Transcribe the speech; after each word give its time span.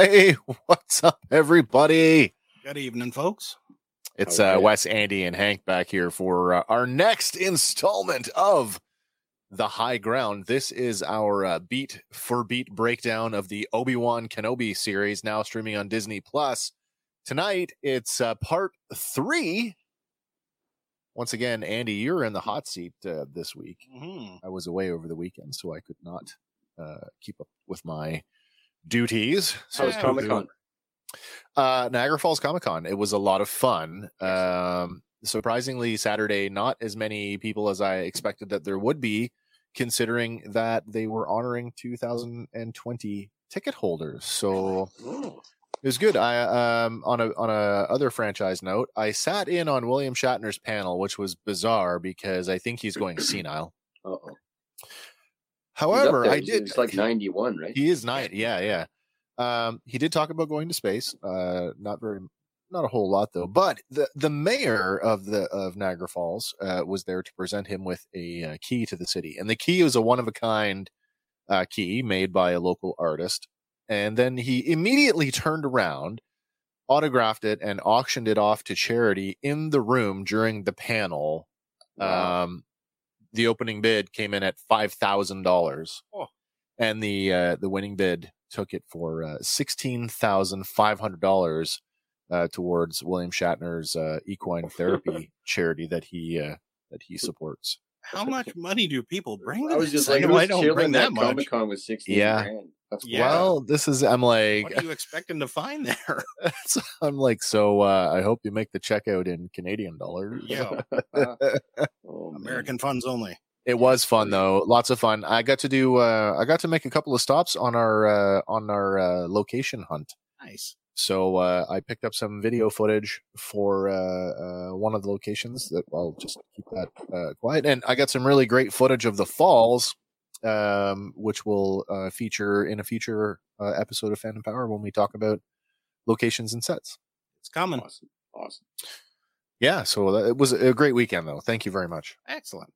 Hey, 0.00 0.36
what's 0.66 1.02
up, 1.02 1.18
everybody? 1.28 2.32
Good 2.62 2.78
evening, 2.78 3.10
folks. 3.10 3.56
It's 4.14 4.38
How 4.38 4.58
uh. 4.58 4.60
Wes, 4.60 4.86
Andy, 4.86 5.24
and 5.24 5.34
Hank 5.34 5.64
back 5.64 5.88
here 5.88 6.12
for 6.12 6.54
uh, 6.54 6.62
our 6.68 6.86
next 6.86 7.34
installment 7.34 8.28
of 8.36 8.78
The 9.50 9.66
High 9.66 9.98
Ground. 9.98 10.44
This 10.46 10.70
is 10.70 11.02
our 11.02 11.44
uh, 11.44 11.58
beat 11.58 12.00
for 12.12 12.44
beat 12.44 12.70
breakdown 12.70 13.34
of 13.34 13.48
the 13.48 13.68
Obi 13.72 13.96
Wan 13.96 14.28
Kenobi 14.28 14.76
series, 14.76 15.24
now 15.24 15.42
streaming 15.42 15.74
on 15.74 15.88
Disney 15.88 16.20
Plus. 16.20 16.70
Tonight, 17.26 17.72
it's 17.82 18.20
uh, 18.20 18.36
part 18.36 18.70
three. 18.94 19.74
Once 21.16 21.32
again, 21.32 21.64
Andy, 21.64 21.94
you're 21.94 22.22
in 22.22 22.32
the 22.32 22.38
hot 22.38 22.68
seat 22.68 22.94
uh, 23.04 23.24
this 23.32 23.56
week. 23.56 23.78
hmm 23.92 24.36
I 24.44 24.48
was 24.48 24.68
away 24.68 24.92
over 24.92 25.08
the 25.08 25.16
weekend, 25.16 25.56
so 25.56 25.74
I 25.74 25.80
could 25.80 25.96
not 26.04 26.32
uh, 26.80 27.08
keep 27.20 27.40
up 27.40 27.48
with 27.66 27.84
my 27.84 28.22
duties. 28.88 29.56
How 29.74 29.86
was 29.86 29.96
Comic 29.96 30.28
Con? 30.28 30.48
Uh, 31.56 31.88
Niagara 31.92 32.18
Falls 32.18 32.40
Comic 32.40 32.62
Con. 32.62 32.86
It 32.86 32.96
was 32.96 33.12
a 33.12 33.18
lot 33.18 33.40
of 33.40 33.48
fun. 33.48 34.10
Um, 34.20 35.02
surprisingly, 35.24 35.96
Saturday, 35.96 36.48
not 36.48 36.76
as 36.80 36.96
many 36.96 37.38
people 37.38 37.68
as 37.68 37.80
I 37.80 37.98
expected 37.98 38.50
that 38.50 38.64
there 38.64 38.78
would 38.78 39.00
be, 39.00 39.32
considering 39.74 40.42
that 40.52 40.84
they 40.86 41.06
were 41.06 41.28
honoring 41.28 41.72
2020 41.76 43.30
ticket 43.50 43.74
holders. 43.74 44.24
So 44.24 44.88
it 45.82 45.86
was 45.86 45.98
good. 45.98 46.16
I 46.16 46.84
um 46.84 47.02
on 47.04 47.20
a 47.20 47.30
on 47.36 47.50
a 47.50 47.86
other 47.88 48.10
franchise 48.10 48.62
note, 48.62 48.88
I 48.96 49.12
sat 49.12 49.48
in 49.48 49.68
on 49.68 49.88
William 49.88 50.14
Shatner's 50.14 50.58
panel, 50.58 50.98
which 50.98 51.18
was 51.18 51.34
bizarre 51.34 51.98
because 51.98 52.48
I 52.48 52.58
think 52.58 52.80
he's 52.80 52.96
going 52.96 53.18
senile. 53.18 53.72
uh-oh. 54.04 54.36
However, 55.78 56.02
He's 56.02 56.08
up 56.08 56.22
there. 56.24 56.32
I 56.32 56.40
did. 56.40 56.62
He's 56.64 56.76
like 56.76 56.92
91, 56.92 57.56
right? 57.56 57.72
He 57.76 57.88
is 57.88 58.04
nine. 58.04 58.30
Yeah, 58.32 58.58
yeah. 58.58 58.86
Um, 59.38 59.80
he 59.86 59.96
did 59.96 60.10
talk 60.10 60.30
about 60.30 60.48
going 60.48 60.66
to 60.66 60.74
space. 60.74 61.14
Uh, 61.22 61.68
not 61.78 62.00
very, 62.00 62.18
not 62.72 62.84
a 62.84 62.88
whole 62.88 63.08
lot 63.08 63.32
though. 63.32 63.46
But 63.46 63.80
the 63.88 64.08
the 64.16 64.28
mayor 64.28 64.98
of 64.98 65.26
the 65.26 65.44
of 65.44 65.76
Niagara 65.76 66.08
Falls 66.08 66.52
uh, 66.60 66.82
was 66.84 67.04
there 67.04 67.22
to 67.22 67.32
present 67.34 67.68
him 67.68 67.84
with 67.84 68.08
a 68.12 68.42
uh, 68.42 68.56
key 68.60 68.86
to 68.86 68.96
the 68.96 69.06
city, 69.06 69.36
and 69.38 69.48
the 69.48 69.54
key 69.54 69.84
was 69.84 69.94
a 69.94 70.02
one 70.02 70.18
of 70.18 70.26
a 70.26 70.32
kind 70.32 70.90
uh, 71.48 71.64
key 71.70 72.02
made 72.02 72.32
by 72.32 72.50
a 72.50 72.60
local 72.60 72.96
artist. 72.98 73.46
And 73.88 74.16
then 74.16 74.36
he 74.36 74.68
immediately 74.68 75.30
turned 75.30 75.64
around, 75.64 76.20
autographed 76.88 77.44
it, 77.44 77.60
and 77.62 77.80
auctioned 77.84 78.26
it 78.26 78.36
off 78.36 78.64
to 78.64 78.74
charity 78.74 79.38
in 79.44 79.70
the 79.70 79.80
room 79.80 80.24
during 80.24 80.64
the 80.64 80.72
panel. 80.72 81.46
Wow. 81.96 82.42
Um, 82.42 82.64
the 83.32 83.46
opening 83.46 83.80
bid 83.80 84.12
came 84.12 84.34
in 84.34 84.42
at 84.42 84.58
five 84.68 84.92
thousand 84.92 85.42
dollars, 85.42 86.02
Oh. 86.14 86.26
and 86.78 87.02
the 87.02 87.32
uh, 87.32 87.56
the 87.56 87.68
winning 87.68 87.96
bid 87.96 88.32
took 88.50 88.72
it 88.72 88.84
for 88.86 89.22
uh, 89.22 89.38
sixteen 89.42 90.08
thousand 90.08 90.66
five 90.66 91.00
hundred 91.00 91.20
dollars 91.20 91.80
uh, 92.30 92.48
towards 92.52 93.02
William 93.02 93.30
Shatner's 93.30 93.94
uh, 93.96 94.20
equine 94.26 94.68
therapy 94.68 95.30
charity 95.44 95.86
that 95.86 96.04
he 96.04 96.40
uh, 96.40 96.56
that 96.90 97.02
he 97.06 97.18
supports. 97.18 97.78
How 98.02 98.24
much 98.24 98.54
money 98.56 98.86
do 98.86 99.02
people 99.02 99.36
bring? 99.36 99.68
To 99.68 99.74
I 99.74 99.76
was 99.76 99.92
just 99.92 100.08
like, 100.08 100.24
I, 100.24 100.26
know 100.26 100.36
I 100.36 100.40
who's 100.40 100.48
don't 100.48 100.62
chilling 100.62 100.74
bring 100.76 100.92
that 100.92 101.06
at 101.06 101.12
much. 101.12 101.24
Comic 101.24 101.50
Con 101.50 101.68
was 101.68 101.84
16 101.86 102.16
Yeah. 102.16 102.42
grand? 102.42 102.68
That's 102.90 103.06
Yeah. 103.06 103.28
Well, 103.28 103.60
this 103.60 103.86
is 103.86 104.02
I'm 104.02 104.22
like 104.22 104.64
What 104.64 104.78
are 104.78 104.82
you 104.82 104.90
expecting 104.90 105.40
to 105.40 105.48
find 105.48 105.84
there? 105.84 106.24
so 106.66 106.80
I'm 107.02 107.18
like 107.18 107.42
so. 107.42 107.82
Uh, 107.82 108.10
I 108.14 108.22
hope 108.22 108.40
you 108.44 108.50
make 108.50 108.72
the 108.72 108.80
checkout 108.80 109.26
in 109.26 109.50
Canadian 109.52 109.98
dollars. 109.98 110.42
Yeah, 110.46 110.80
oh, 111.14 112.30
man. 112.32 112.36
American 112.36 112.78
funds 112.78 113.04
only. 113.04 113.36
It 113.66 113.78
was 113.78 114.04
fun 114.04 114.30
though, 114.30 114.62
lots 114.66 114.88
of 114.88 114.98
fun. 114.98 115.24
I 115.24 115.42
got 115.42 115.58
to 115.58 115.68
do. 115.68 115.96
Uh, 115.96 116.34
I 116.40 116.46
got 116.46 116.60
to 116.60 116.68
make 116.68 116.86
a 116.86 116.90
couple 116.90 117.14
of 117.14 117.20
stops 117.20 117.54
on 117.56 117.74
our 117.76 118.06
uh, 118.38 118.40
on 118.48 118.70
our 118.70 118.98
uh, 118.98 119.28
location 119.28 119.84
hunt. 119.90 120.14
Nice. 120.42 120.74
So 120.98 121.36
uh, 121.36 121.64
I 121.70 121.78
picked 121.78 122.04
up 122.04 122.12
some 122.12 122.42
video 122.42 122.68
footage 122.68 123.22
for 123.36 123.88
uh, 123.88 123.92
uh, 124.72 124.76
one 124.76 124.96
of 124.96 125.02
the 125.02 125.10
locations 125.10 125.68
that 125.68 125.84
I'll 125.94 126.16
just 126.20 126.38
keep 126.56 126.64
that 126.72 126.88
uh, 127.14 127.34
quiet. 127.40 127.64
And 127.66 127.84
I 127.86 127.94
got 127.94 128.10
some 128.10 128.26
really 128.26 128.46
great 128.46 128.72
footage 128.72 129.04
of 129.04 129.16
the 129.16 129.24
falls, 129.24 129.94
um, 130.42 131.12
which 131.14 131.46
will 131.46 131.84
uh, 131.88 132.10
feature 132.10 132.66
in 132.66 132.80
a 132.80 132.84
future 132.84 133.38
uh, 133.60 133.74
episode 133.78 134.10
of 134.10 134.18
Phantom 134.18 134.42
Power 134.42 134.66
when 134.66 134.82
we 134.82 134.90
talk 134.90 135.14
about 135.14 135.40
locations 136.08 136.52
and 136.52 136.64
sets. 136.64 136.98
It's 137.42 137.48
coming. 137.48 137.78
Awesome. 137.78 138.08
Awesome. 138.34 138.66
Yeah, 139.60 139.84
so 139.84 140.10
that, 140.10 140.28
it 140.30 140.36
was 140.36 140.50
a 140.50 140.74
great 140.74 140.96
weekend 140.96 141.28
though. 141.28 141.40
Thank 141.40 141.64
you 141.64 141.70
very 141.70 141.88
much. 141.88 142.16
Excellent. 142.26 142.72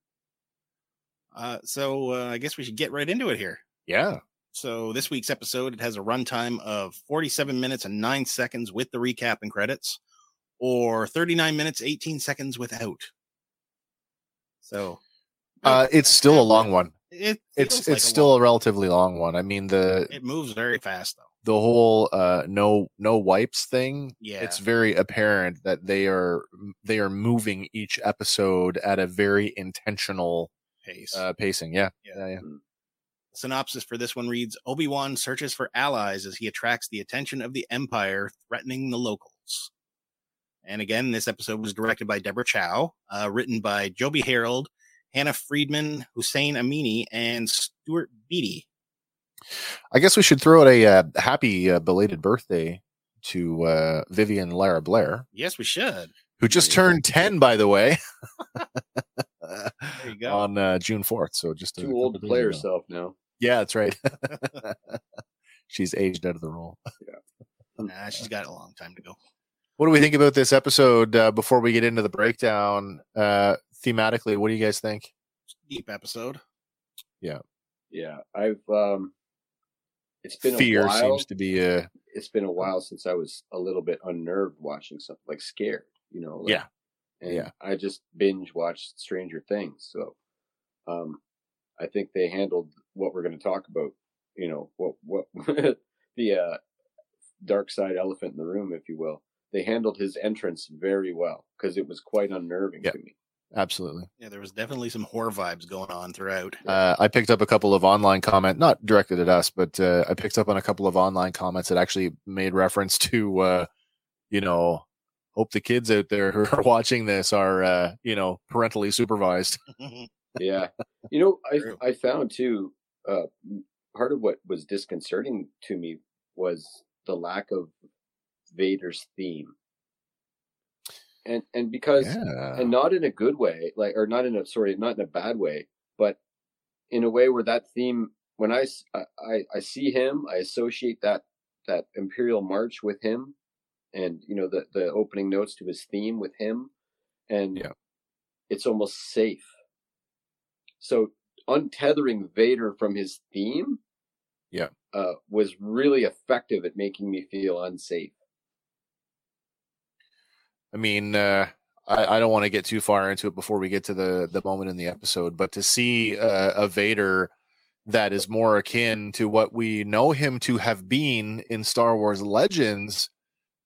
Uh, 1.34 1.58
so 1.64 2.12
uh, 2.12 2.30
I 2.30 2.38
guess 2.38 2.56
we 2.56 2.62
should 2.62 2.76
get 2.76 2.92
right 2.92 3.10
into 3.10 3.30
it 3.30 3.38
here. 3.38 3.58
Yeah, 3.88 4.20
So 4.52 4.92
this 4.92 5.10
week's 5.10 5.30
episode 5.30 5.72
it 5.74 5.80
has 5.80 5.96
a 5.96 6.00
runtime 6.00 6.60
of 6.60 6.94
47 7.08 7.58
minutes 7.58 7.84
and 7.84 8.00
9 8.00 8.24
seconds 8.26 8.72
with 8.72 8.90
the 8.90 8.98
recap 8.98 9.38
and 9.42 9.50
credits 9.50 9.98
or 10.58 11.06
39 11.06 11.56
minutes 11.56 11.82
18 11.82 12.20
seconds 12.20 12.58
without. 12.58 13.00
So 14.60 15.00
uh, 15.64 15.88
it's 15.90 16.08
still 16.10 16.40
a 16.40 16.42
long 16.42 16.70
one. 16.70 16.92
it 17.10 17.40
It's 17.56 17.88
like 17.88 17.96
it's 17.96 18.04
a 18.04 18.08
still 18.08 18.30
long- 18.30 18.40
a 18.40 18.42
relatively 18.42 18.88
long 18.88 19.18
one. 19.18 19.36
I 19.36 19.42
mean 19.42 19.66
the 19.68 20.06
it 20.10 20.22
moves 20.22 20.52
very 20.52 20.78
fast 20.78 21.16
though. 21.16 21.52
the 21.52 21.58
whole 21.58 22.08
uh 22.12 22.44
no 22.46 22.88
no 22.98 23.16
wipes 23.18 23.64
thing 23.66 24.14
Yeah. 24.20 24.40
it's 24.42 24.58
very 24.58 24.94
apparent 24.94 25.58
that 25.64 25.84
they 25.86 26.06
are 26.06 26.44
they 26.84 26.98
are 27.00 27.10
moving 27.10 27.68
each 27.72 27.98
episode 28.04 28.76
at 28.78 28.98
a 28.98 29.06
very 29.06 29.52
intentional 29.56 30.50
Pace. 30.84 31.14
uh 31.16 31.32
pacing 31.34 31.74
yeah 31.74 31.90
Yeah. 32.04 32.12
yeah, 32.18 32.26
yeah. 32.34 32.40
Synopsis 33.34 33.84
for 33.84 33.96
this 33.96 34.14
one 34.14 34.28
reads 34.28 34.58
Obi-Wan 34.66 35.16
searches 35.16 35.54
for 35.54 35.70
allies 35.74 36.26
as 36.26 36.36
he 36.36 36.46
attracts 36.46 36.88
the 36.88 37.00
attention 37.00 37.40
of 37.42 37.52
the 37.52 37.66
Empire, 37.70 38.30
threatening 38.48 38.90
the 38.90 38.98
locals. 38.98 39.70
And 40.64 40.80
again, 40.82 41.10
this 41.10 41.26
episode 41.28 41.60
was 41.60 41.74
directed 41.74 42.06
by 42.06 42.18
Deborah 42.18 42.44
Chow, 42.44 42.94
uh, 43.10 43.30
written 43.32 43.60
by 43.60 43.88
Joby 43.88 44.20
Harold, 44.20 44.68
Hannah 45.14 45.32
Friedman, 45.32 46.06
Hossein 46.14 46.54
Amini, 46.54 47.04
and 47.10 47.48
Stuart 47.50 48.10
Beatty. 48.28 48.66
i 49.92 49.98
guess 49.98 50.16
we 50.16 50.22
should 50.22 50.40
throw 50.40 50.60
out 50.62 50.68
a 50.68 50.86
uh, 50.86 51.02
happy 51.16 51.68
uh, 51.70 51.80
belated 51.80 52.22
birthday 52.22 52.80
to 53.22 53.64
uh 53.64 54.02
vivien 54.10 54.50
lyra 54.50 54.80
blair 54.80 55.26
Yes, 55.32 55.58
we 55.58 55.64
should. 55.64 56.10
who 56.38 56.46
just 56.48 56.70
Yeah. 56.70 56.74
turned 56.76 57.04
10 57.04 57.38
by 57.40 57.56
the 57.56 57.66
way 57.66 57.98
There 59.42 59.70
you 60.06 60.14
go. 60.16 60.32
on 60.38 60.56
uh, 60.58 60.78
june 60.78 61.02
4th 61.02 61.30
so 61.34 61.54
just 61.54 61.78
a 61.78 61.82
Too 61.82 61.92
old 61.92 62.14
to 62.14 62.20
play 62.20 62.38
days 62.38 62.46
ago. 62.46 62.46
herself 62.56 62.82
now. 62.88 63.14
Yeah 63.42 63.58
that's 63.58 63.74
right 63.74 63.94
she's 65.66 65.94
aged 65.94 66.24
out 66.26 66.34
of 66.34 66.40
the 66.40 66.50
role. 66.50 66.78
Nah, 67.78 68.10
she's 68.10 68.28
got 68.28 68.46
a 68.46 68.50
long 68.52 68.74
time 68.78 68.94
to 68.94 69.02
go. 69.02 69.14
What 69.76 69.86
do 69.86 69.92
we 69.92 70.00
think 70.00 70.14
about 70.14 70.34
this 70.34 70.52
episode 70.52 71.16
uh, 71.16 71.32
before 71.32 71.60
we 71.60 71.72
get 71.72 71.82
into 71.82 72.02
the 72.02 72.08
breakdown? 72.08 73.00
Uh, 73.16 73.56
thematically, 73.84 74.36
what 74.36 74.48
do 74.48 74.54
you 74.54 74.64
guys 74.64 74.78
think? 74.78 75.10
Deep 75.68 75.88
episode. 75.90 76.38
Yeah, 77.20 77.38
Yeah. 77.90 78.18
I've 78.34 78.60
um, 78.68 79.12
it's 80.22 80.36
been 80.36 80.56
Fear 80.58 80.82
a 80.82 80.86
while. 80.86 81.00
seems 81.00 81.26
to 81.26 81.34
be 81.34 81.58
a, 81.60 81.90
It's 82.14 82.28
been 82.28 82.44
a 82.44 82.52
while 82.52 82.80
since 82.80 83.06
I 83.06 83.14
was 83.14 83.42
a 83.52 83.58
little 83.58 83.82
bit 83.82 83.98
unnerved 84.04 84.56
watching 84.60 85.00
something 85.00 85.24
like 85.26 85.40
scared. 85.40 85.84
You 86.10 86.20
know. 86.20 86.36
Like, 86.38 86.50
Yeah. 86.50 86.64
And 87.22 87.34
Yeah. 87.34 87.50
I 87.60 87.76
just 87.76 88.02
binge 88.16 88.54
watched 88.54 89.00
Stranger 89.00 89.42
Things, 89.48 89.88
so 89.90 90.14
um, 90.86 91.18
I 91.82 91.86
think 91.86 92.10
they 92.14 92.28
handled 92.28 92.70
what 92.94 93.12
we're 93.12 93.22
going 93.22 93.36
to 93.36 93.42
talk 93.42 93.66
about. 93.68 93.90
You 94.36 94.48
know 94.48 94.70
what 94.76 94.94
what 95.04 95.26
the 96.16 96.34
uh, 96.34 96.56
dark 97.44 97.70
side 97.70 97.96
elephant 97.96 98.32
in 98.32 98.38
the 98.38 98.46
room, 98.46 98.72
if 98.72 98.88
you 98.88 98.96
will. 98.98 99.22
They 99.52 99.62
handled 99.62 99.98
his 99.98 100.16
entrance 100.22 100.68
very 100.72 101.12
well 101.12 101.44
because 101.58 101.76
it 101.76 101.86
was 101.86 102.00
quite 102.00 102.30
unnerving 102.30 102.82
Yeah. 102.84 102.92
to 102.92 102.98
me. 102.98 103.14
absolutely. 103.54 104.04
Yeah, 104.18 104.30
there 104.30 104.40
was 104.40 104.52
definitely 104.52 104.88
some 104.88 105.02
horror 105.02 105.30
vibes 105.30 105.68
going 105.68 105.90
on 105.90 106.14
throughout. 106.14 106.56
Uh, 106.66 106.96
I 106.98 107.08
picked 107.08 107.30
up 107.30 107.42
a 107.42 107.46
couple 107.46 107.74
of 107.74 107.84
online 107.84 108.22
comment, 108.22 108.58
not 108.58 108.86
directed 108.86 109.18
at 109.18 109.28
us, 109.28 109.50
but 109.50 109.78
uh, 109.78 110.04
I 110.08 110.14
picked 110.14 110.38
up 110.38 110.48
on 110.48 110.56
a 110.56 110.62
couple 110.62 110.86
of 110.86 110.96
online 110.96 111.32
comments 111.32 111.68
that 111.68 111.76
actually 111.76 112.12
made 112.26 112.54
reference 112.54 112.96
to, 112.98 113.38
uh, 113.40 113.66
you 114.30 114.40
know, 114.40 114.84
hope 115.34 115.50
the 115.50 115.60
kids 115.60 115.90
out 115.90 116.08
there 116.08 116.32
who 116.32 116.46
are 116.56 116.62
watching 116.64 117.04
this 117.04 117.34
are, 117.34 117.62
uh, 117.62 117.92
you 118.02 118.16
know, 118.16 118.40
parentally 118.50 118.90
supervised. 118.90 119.58
yeah 120.38 120.68
you 121.10 121.20
know 121.20 121.38
i 121.52 121.60
i 121.86 121.92
found 121.92 122.30
too 122.30 122.74
uh 123.08 123.24
part 123.96 124.12
of 124.12 124.20
what 124.20 124.38
was 124.46 124.64
disconcerting 124.64 125.48
to 125.62 125.76
me 125.76 125.98
was 126.36 126.84
the 127.06 127.14
lack 127.16 127.50
of 127.50 127.68
vader's 128.54 129.06
theme 129.16 129.54
and 131.26 131.42
and 131.54 131.70
because 131.70 132.06
Yeah. 132.06 132.56
and 132.56 132.70
not 132.70 132.92
in 132.92 133.04
a 133.04 133.10
good 133.10 133.36
way 133.38 133.72
like 133.76 133.96
or 133.96 134.06
not 134.06 134.26
in 134.26 134.36
a 134.36 134.44
sorry 134.46 134.76
not 134.76 134.96
in 134.96 135.02
a 135.04 135.06
bad 135.06 135.38
way 135.38 135.68
but 135.98 136.18
in 136.90 137.04
a 137.04 137.10
way 137.10 137.28
where 137.28 137.42
that 137.44 137.64
theme 137.74 138.10
when 138.36 138.52
I 138.52 138.66
I 139.54 139.60
see 139.60 139.90
him 139.90 140.26
i 140.30 140.36
associate 140.36 141.00
that 141.02 141.22
that 141.68 141.86
imperial 141.94 142.42
march 142.42 142.82
with 142.82 143.00
him 143.02 143.34
and 143.94 144.22
you 144.26 144.34
know 144.36 144.48
the 144.48 144.66
the 144.74 144.92
opening 144.92 145.30
notes 145.30 145.54
to 145.56 145.66
his 145.66 145.84
theme 145.84 146.20
with 146.20 146.34
him 146.38 146.70
and 147.30 147.58
Yeah. 147.58 147.72
it's 148.50 148.66
almost 148.66 149.12
safe 149.12 149.44
so 150.82 151.10
untethering 151.48 152.28
vader 152.34 152.74
from 152.74 152.94
his 152.94 153.20
theme 153.32 153.78
Yeah. 154.50 154.68
uh 154.92 155.14
was 155.30 155.56
really 155.60 156.04
effective 156.04 156.66
at 156.66 156.76
making 156.76 157.10
me 157.10 157.22
feel 157.30 157.62
unsafe 157.64 158.12
I 160.74 160.78
mean, 160.78 161.14
uh, 161.14 161.48
I, 161.86 162.16
I 162.16 162.20
don't 162.20 162.32
want 162.32 162.44
to 162.44 162.50
get 162.50 162.64
too 162.64 162.80
far 162.80 163.10
into 163.10 163.26
it 163.26 163.34
before 163.34 163.58
we 163.58 163.68
get 163.68 163.84
to 163.84 163.94
the 163.94 164.28
the 164.30 164.42
moment 164.44 164.70
in 164.70 164.76
the 164.76 164.86
episode, 164.86 165.36
but 165.36 165.52
to 165.52 165.62
see 165.62 166.18
uh, 166.18 166.52
a 166.54 166.68
Vader 166.68 167.30
that 167.86 168.12
is 168.12 168.28
more 168.28 168.56
akin 168.58 169.12
to 169.12 169.28
what 169.28 169.52
we 169.52 169.84
know 169.84 170.12
him 170.12 170.38
to 170.40 170.58
have 170.58 170.88
been 170.88 171.40
in 171.50 171.64
Star 171.64 171.96
Wars 171.96 172.22
Legends 172.22 173.10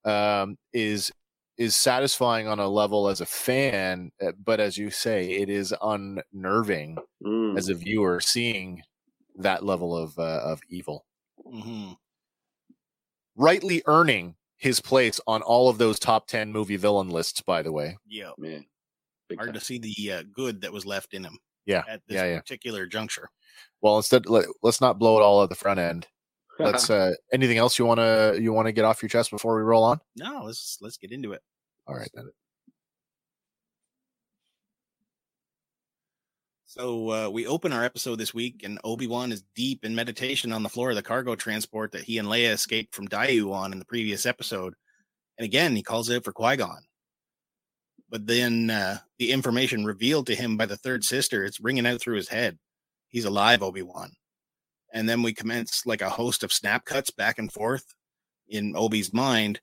um, 0.05 0.57
is 0.73 1.13
is 1.59 1.75
satisfying 1.77 2.47
on 2.49 2.59
a 2.61 2.69
level 2.69 3.09
as 3.09 3.21
a 3.21 3.27
fan, 3.27 4.13
uh, 4.21 4.33
but 4.45 4.61
as 4.61 4.77
you 4.79 4.91
say, 4.91 5.31
it 5.33 5.49
is 5.49 5.75
unnerving 5.83 6.99
Mm. 7.25 7.57
as 7.57 7.69
a 7.69 7.75
viewer 7.75 8.21
seeing 8.21 8.83
that 9.37 9.65
level 9.65 9.97
of 9.97 10.19
uh, 10.19 10.41
of 10.45 10.61
evil. 10.69 11.07
hmm 11.45 11.93
Rightly 13.37 13.83
earning 13.87 14.37
his 14.57 14.81
place 14.81 15.21
on 15.27 15.43
all 15.43 15.69
of 15.69 15.79
those 15.79 15.99
top 15.99 16.27
ten 16.27 16.51
movie 16.53 16.77
villain 16.77 17.11
lists, 17.11 17.43
by 17.43 17.63
the 17.63 17.73
way. 17.73 17.99
Yeah, 18.07 18.31
man 18.39 18.65
Big 19.29 19.39
hard 19.39 19.49
time. 19.49 19.55
to 19.55 19.61
see 19.61 19.79
the 19.79 20.13
uh, 20.13 20.23
good 20.33 20.61
that 20.63 20.73
was 20.73 20.87
left 20.87 21.13
in 21.15 21.25
him 21.25 21.39
Yeah, 21.67 21.83
at 21.89 22.01
this 22.07 22.17
yeah, 22.17 22.25
yeah. 22.27 22.41
particular 22.41 22.87
juncture. 22.87 23.29
Well, 23.83 23.97
instead, 23.99 24.27
let, 24.27 24.47
let's 24.63 24.81
not 24.81 24.99
blow 24.99 25.19
it 25.19 25.23
all 25.23 25.43
at 25.43 25.49
the 25.49 25.55
front 25.55 25.81
end. 25.81 26.07
Let's. 26.59 26.91
uh 26.91 27.13
Anything 27.33 27.59
else 27.59 27.79
you 27.79 27.87
want 27.87 27.99
to 28.01 28.39
you 28.41 28.53
want 28.53 28.67
to 28.67 28.73
get 28.73 28.85
off 28.85 29.03
your 29.03 29.09
chest 29.09 29.31
before 29.31 29.57
we 29.57 29.63
roll 29.63 29.85
on? 29.85 30.01
No, 30.17 30.43
let's 30.45 30.79
let's 30.81 30.97
get 30.97 31.13
into 31.13 31.33
it. 31.33 31.43
All 31.87 31.95
right, 31.95 32.11
then. 32.15 32.31
So 36.77 37.11
uh, 37.11 37.31
we 37.31 37.47
open 37.47 37.73
our 37.73 37.85
episode 37.85 38.17
this 38.17 38.35
week, 38.35 38.61
and 38.63 38.79
Obi 38.85 39.07
Wan 39.07 39.33
is 39.33 39.45
deep 39.55 39.83
in 39.83 39.95
meditation 39.95 40.53
on 40.53 40.63
the 40.63 40.69
floor 40.69 40.91
of 40.91 40.97
the 40.97 41.03
cargo 41.03 41.35
transport 41.35 41.93
that 41.93 42.05
he 42.05 42.19
and 42.19 42.29
Leia 42.29 42.53
escaped 42.53 42.95
from 42.95 43.09
Daiyu 43.09 43.51
on 43.51 43.73
in 43.73 43.79
the 43.79 43.87
previous 43.87 44.27
episode. 44.27 44.75
And 45.39 45.47
again, 45.47 45.75
he 45.75 45.83
calls 45.83 46.11
out 46.11 46.25
for 46.25 46.33
Qui 46.33 46.57
Gon. 46.57 46.83
But 48.11 48.27
then 48.27 48.69
uh, 48.69 48.99
the 49.19 49.33
information 49.33 49.87
revealed 49.87 50.27
to 50.27 50.35
him 50.35 50.59
by 50.59 50.67
the 50.67 50.77
third 50.77 51.03
sister, 51.03 51.45
it's 51.45 51.61
ringing 51.61 51.87
out 51.87 52.01
through 52.01 52.17
his 52.17 52.29
head. 52.29 52.59
He's 53.09 53.25
alive, 53.25 53.63
Obi 53.63 53.83
Wan. 53.83 54.13
And 54.97 55.07
then 55.07 55.23
we 55.23 55.35
commence 55.35 55.85
like 55.85 56.01
a 56.01 56.09
host 56.09 56.43
of 56.43 56.51
snap 56.51 56.87
cuts 56.87 57.11
back 57.11 57.39
and 57.39 57.53
forth 57.53 57.85
in 58.49 58.75
Obi's 58.75 59.13
mind. 59.13 59.61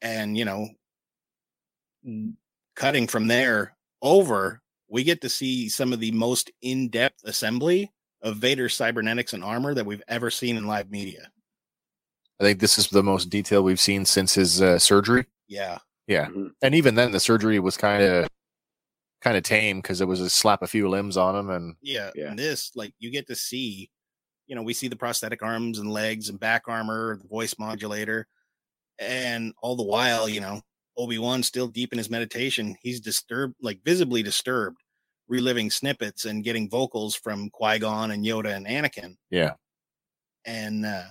And, 0.00 0.36
you 0.36 0.44
know, 0.44 0.68
cutting 2.74 3.06
from 3.06 3.28
there 3.28 3.76
over, 4.02 4.60
we 4.88 5.04
get 5.04 5.20
to 5.20 5.28
see 5.28 5.68
some 5.68 5.92
of 5.92 6.00
the 6.00 6.10
most 6.10 6.50
in 6.62 6.88
depth 6.88 7.22
assembly 7.24 7.92
of 8.22 8.38
Vader's 8.38 8.74
cybernetics 8.74 9.32
and 9.32 9.44
armor 9.44 9.72
that 9.72 9.86
we've 9.86 10.02
ever 10.08 10.30
seen 10.30 10.56
in 10.56 10.66
live 10.66 10.90
media. 10.90 11.30
I 12.40 12.44
think 12.44 12.58
this 12.58 12.76
is 12.76 12.88
the 12.88 13.04
most 13.04 13.30
detail 13.30 13.62
we've 13.62 13.78
seen 13.78 14.04
since 14.04 14.34
his 14.34 14.60
uh, 14.60 14.80
surgery. 14.80 15.26
Yeah. 15.46 15.78
Yeah, 16.08 16.26
Mhm. 16.26 16.50
and 16.60 16.74
even 16.74 16.96
then, 16.96 17.12
the 17.12 17.20
surgery 17.20 17.60
was 17.60 17.76
kind 17.76 18.02
of 18.02 18.28
kind 19.20 19.36
of 19.36 19.44
tame 19.44 19.78
because 19.80 20.00
it 20.00 20.08
was 20.08 20.20
a 20.20 20.28
slap 20.28 20.60
a 20.62 20.66
few 20.66 20.88
limbs 20.88 21.16
on 21.16 21.36
him, 21.36 21.50
and 21.50 21.76
Yeah. 21.80 22.10
Yeah. 22.16 22.30
And 22.30 22.38
this, 22.38 22.72
like, 22.74 22.92
you 22.98 23.10
get 23.12 23.28
to 23.28 23.36
see, 23.36 23.88
you 24.52 24.56
know, 24.56 24.62
we 24.62 24.74
see 24.74 24.86
the 24.86 24.96
prosthetic 24.96 25.42
arms 25.42 25.78
and 25.78 25.90
legs 25.90 26.28
and 26.28 26.38
back 26.38 26.64
armor, 26.68 27.16
the 27.16 27.26
voice 27.26 27.54
modulator. 27.58 28.26
And 28.98 29.54
all 29.62 29.76
the 29.76 29.82
while, 29.82 30.28
you 30.28 30.42
know, 30.42 30.60
Obi 30.98 31.16
Wan 31.18 31.42
still 31.42 31.68
deep 31.68 31.90
in 31.90 31.96
his 31.96 32.10
meditation. 32.10 32.76
He's 32.82 33.00
disturbed, 33.00 33.54
like 33.62 33.80
visibly 33.82 34.22
disturbed, 34.22 34.76
reliving 35.26 35.70
snippets 35.70 36.26
and 36.26 36.44
getting 36.44 36.68
vocals 36.68 37.14
from 37.14 37.48
Qui 37.48 37.78
Gon 37.78 38.10
and 38.10 38.26
Yoda 38.26 38.54
and 38.54 38.66
Anakin. 38.66 39.16
yeah, 39.30 39.54
and 40.44 40.84
uh, 40.84 41.04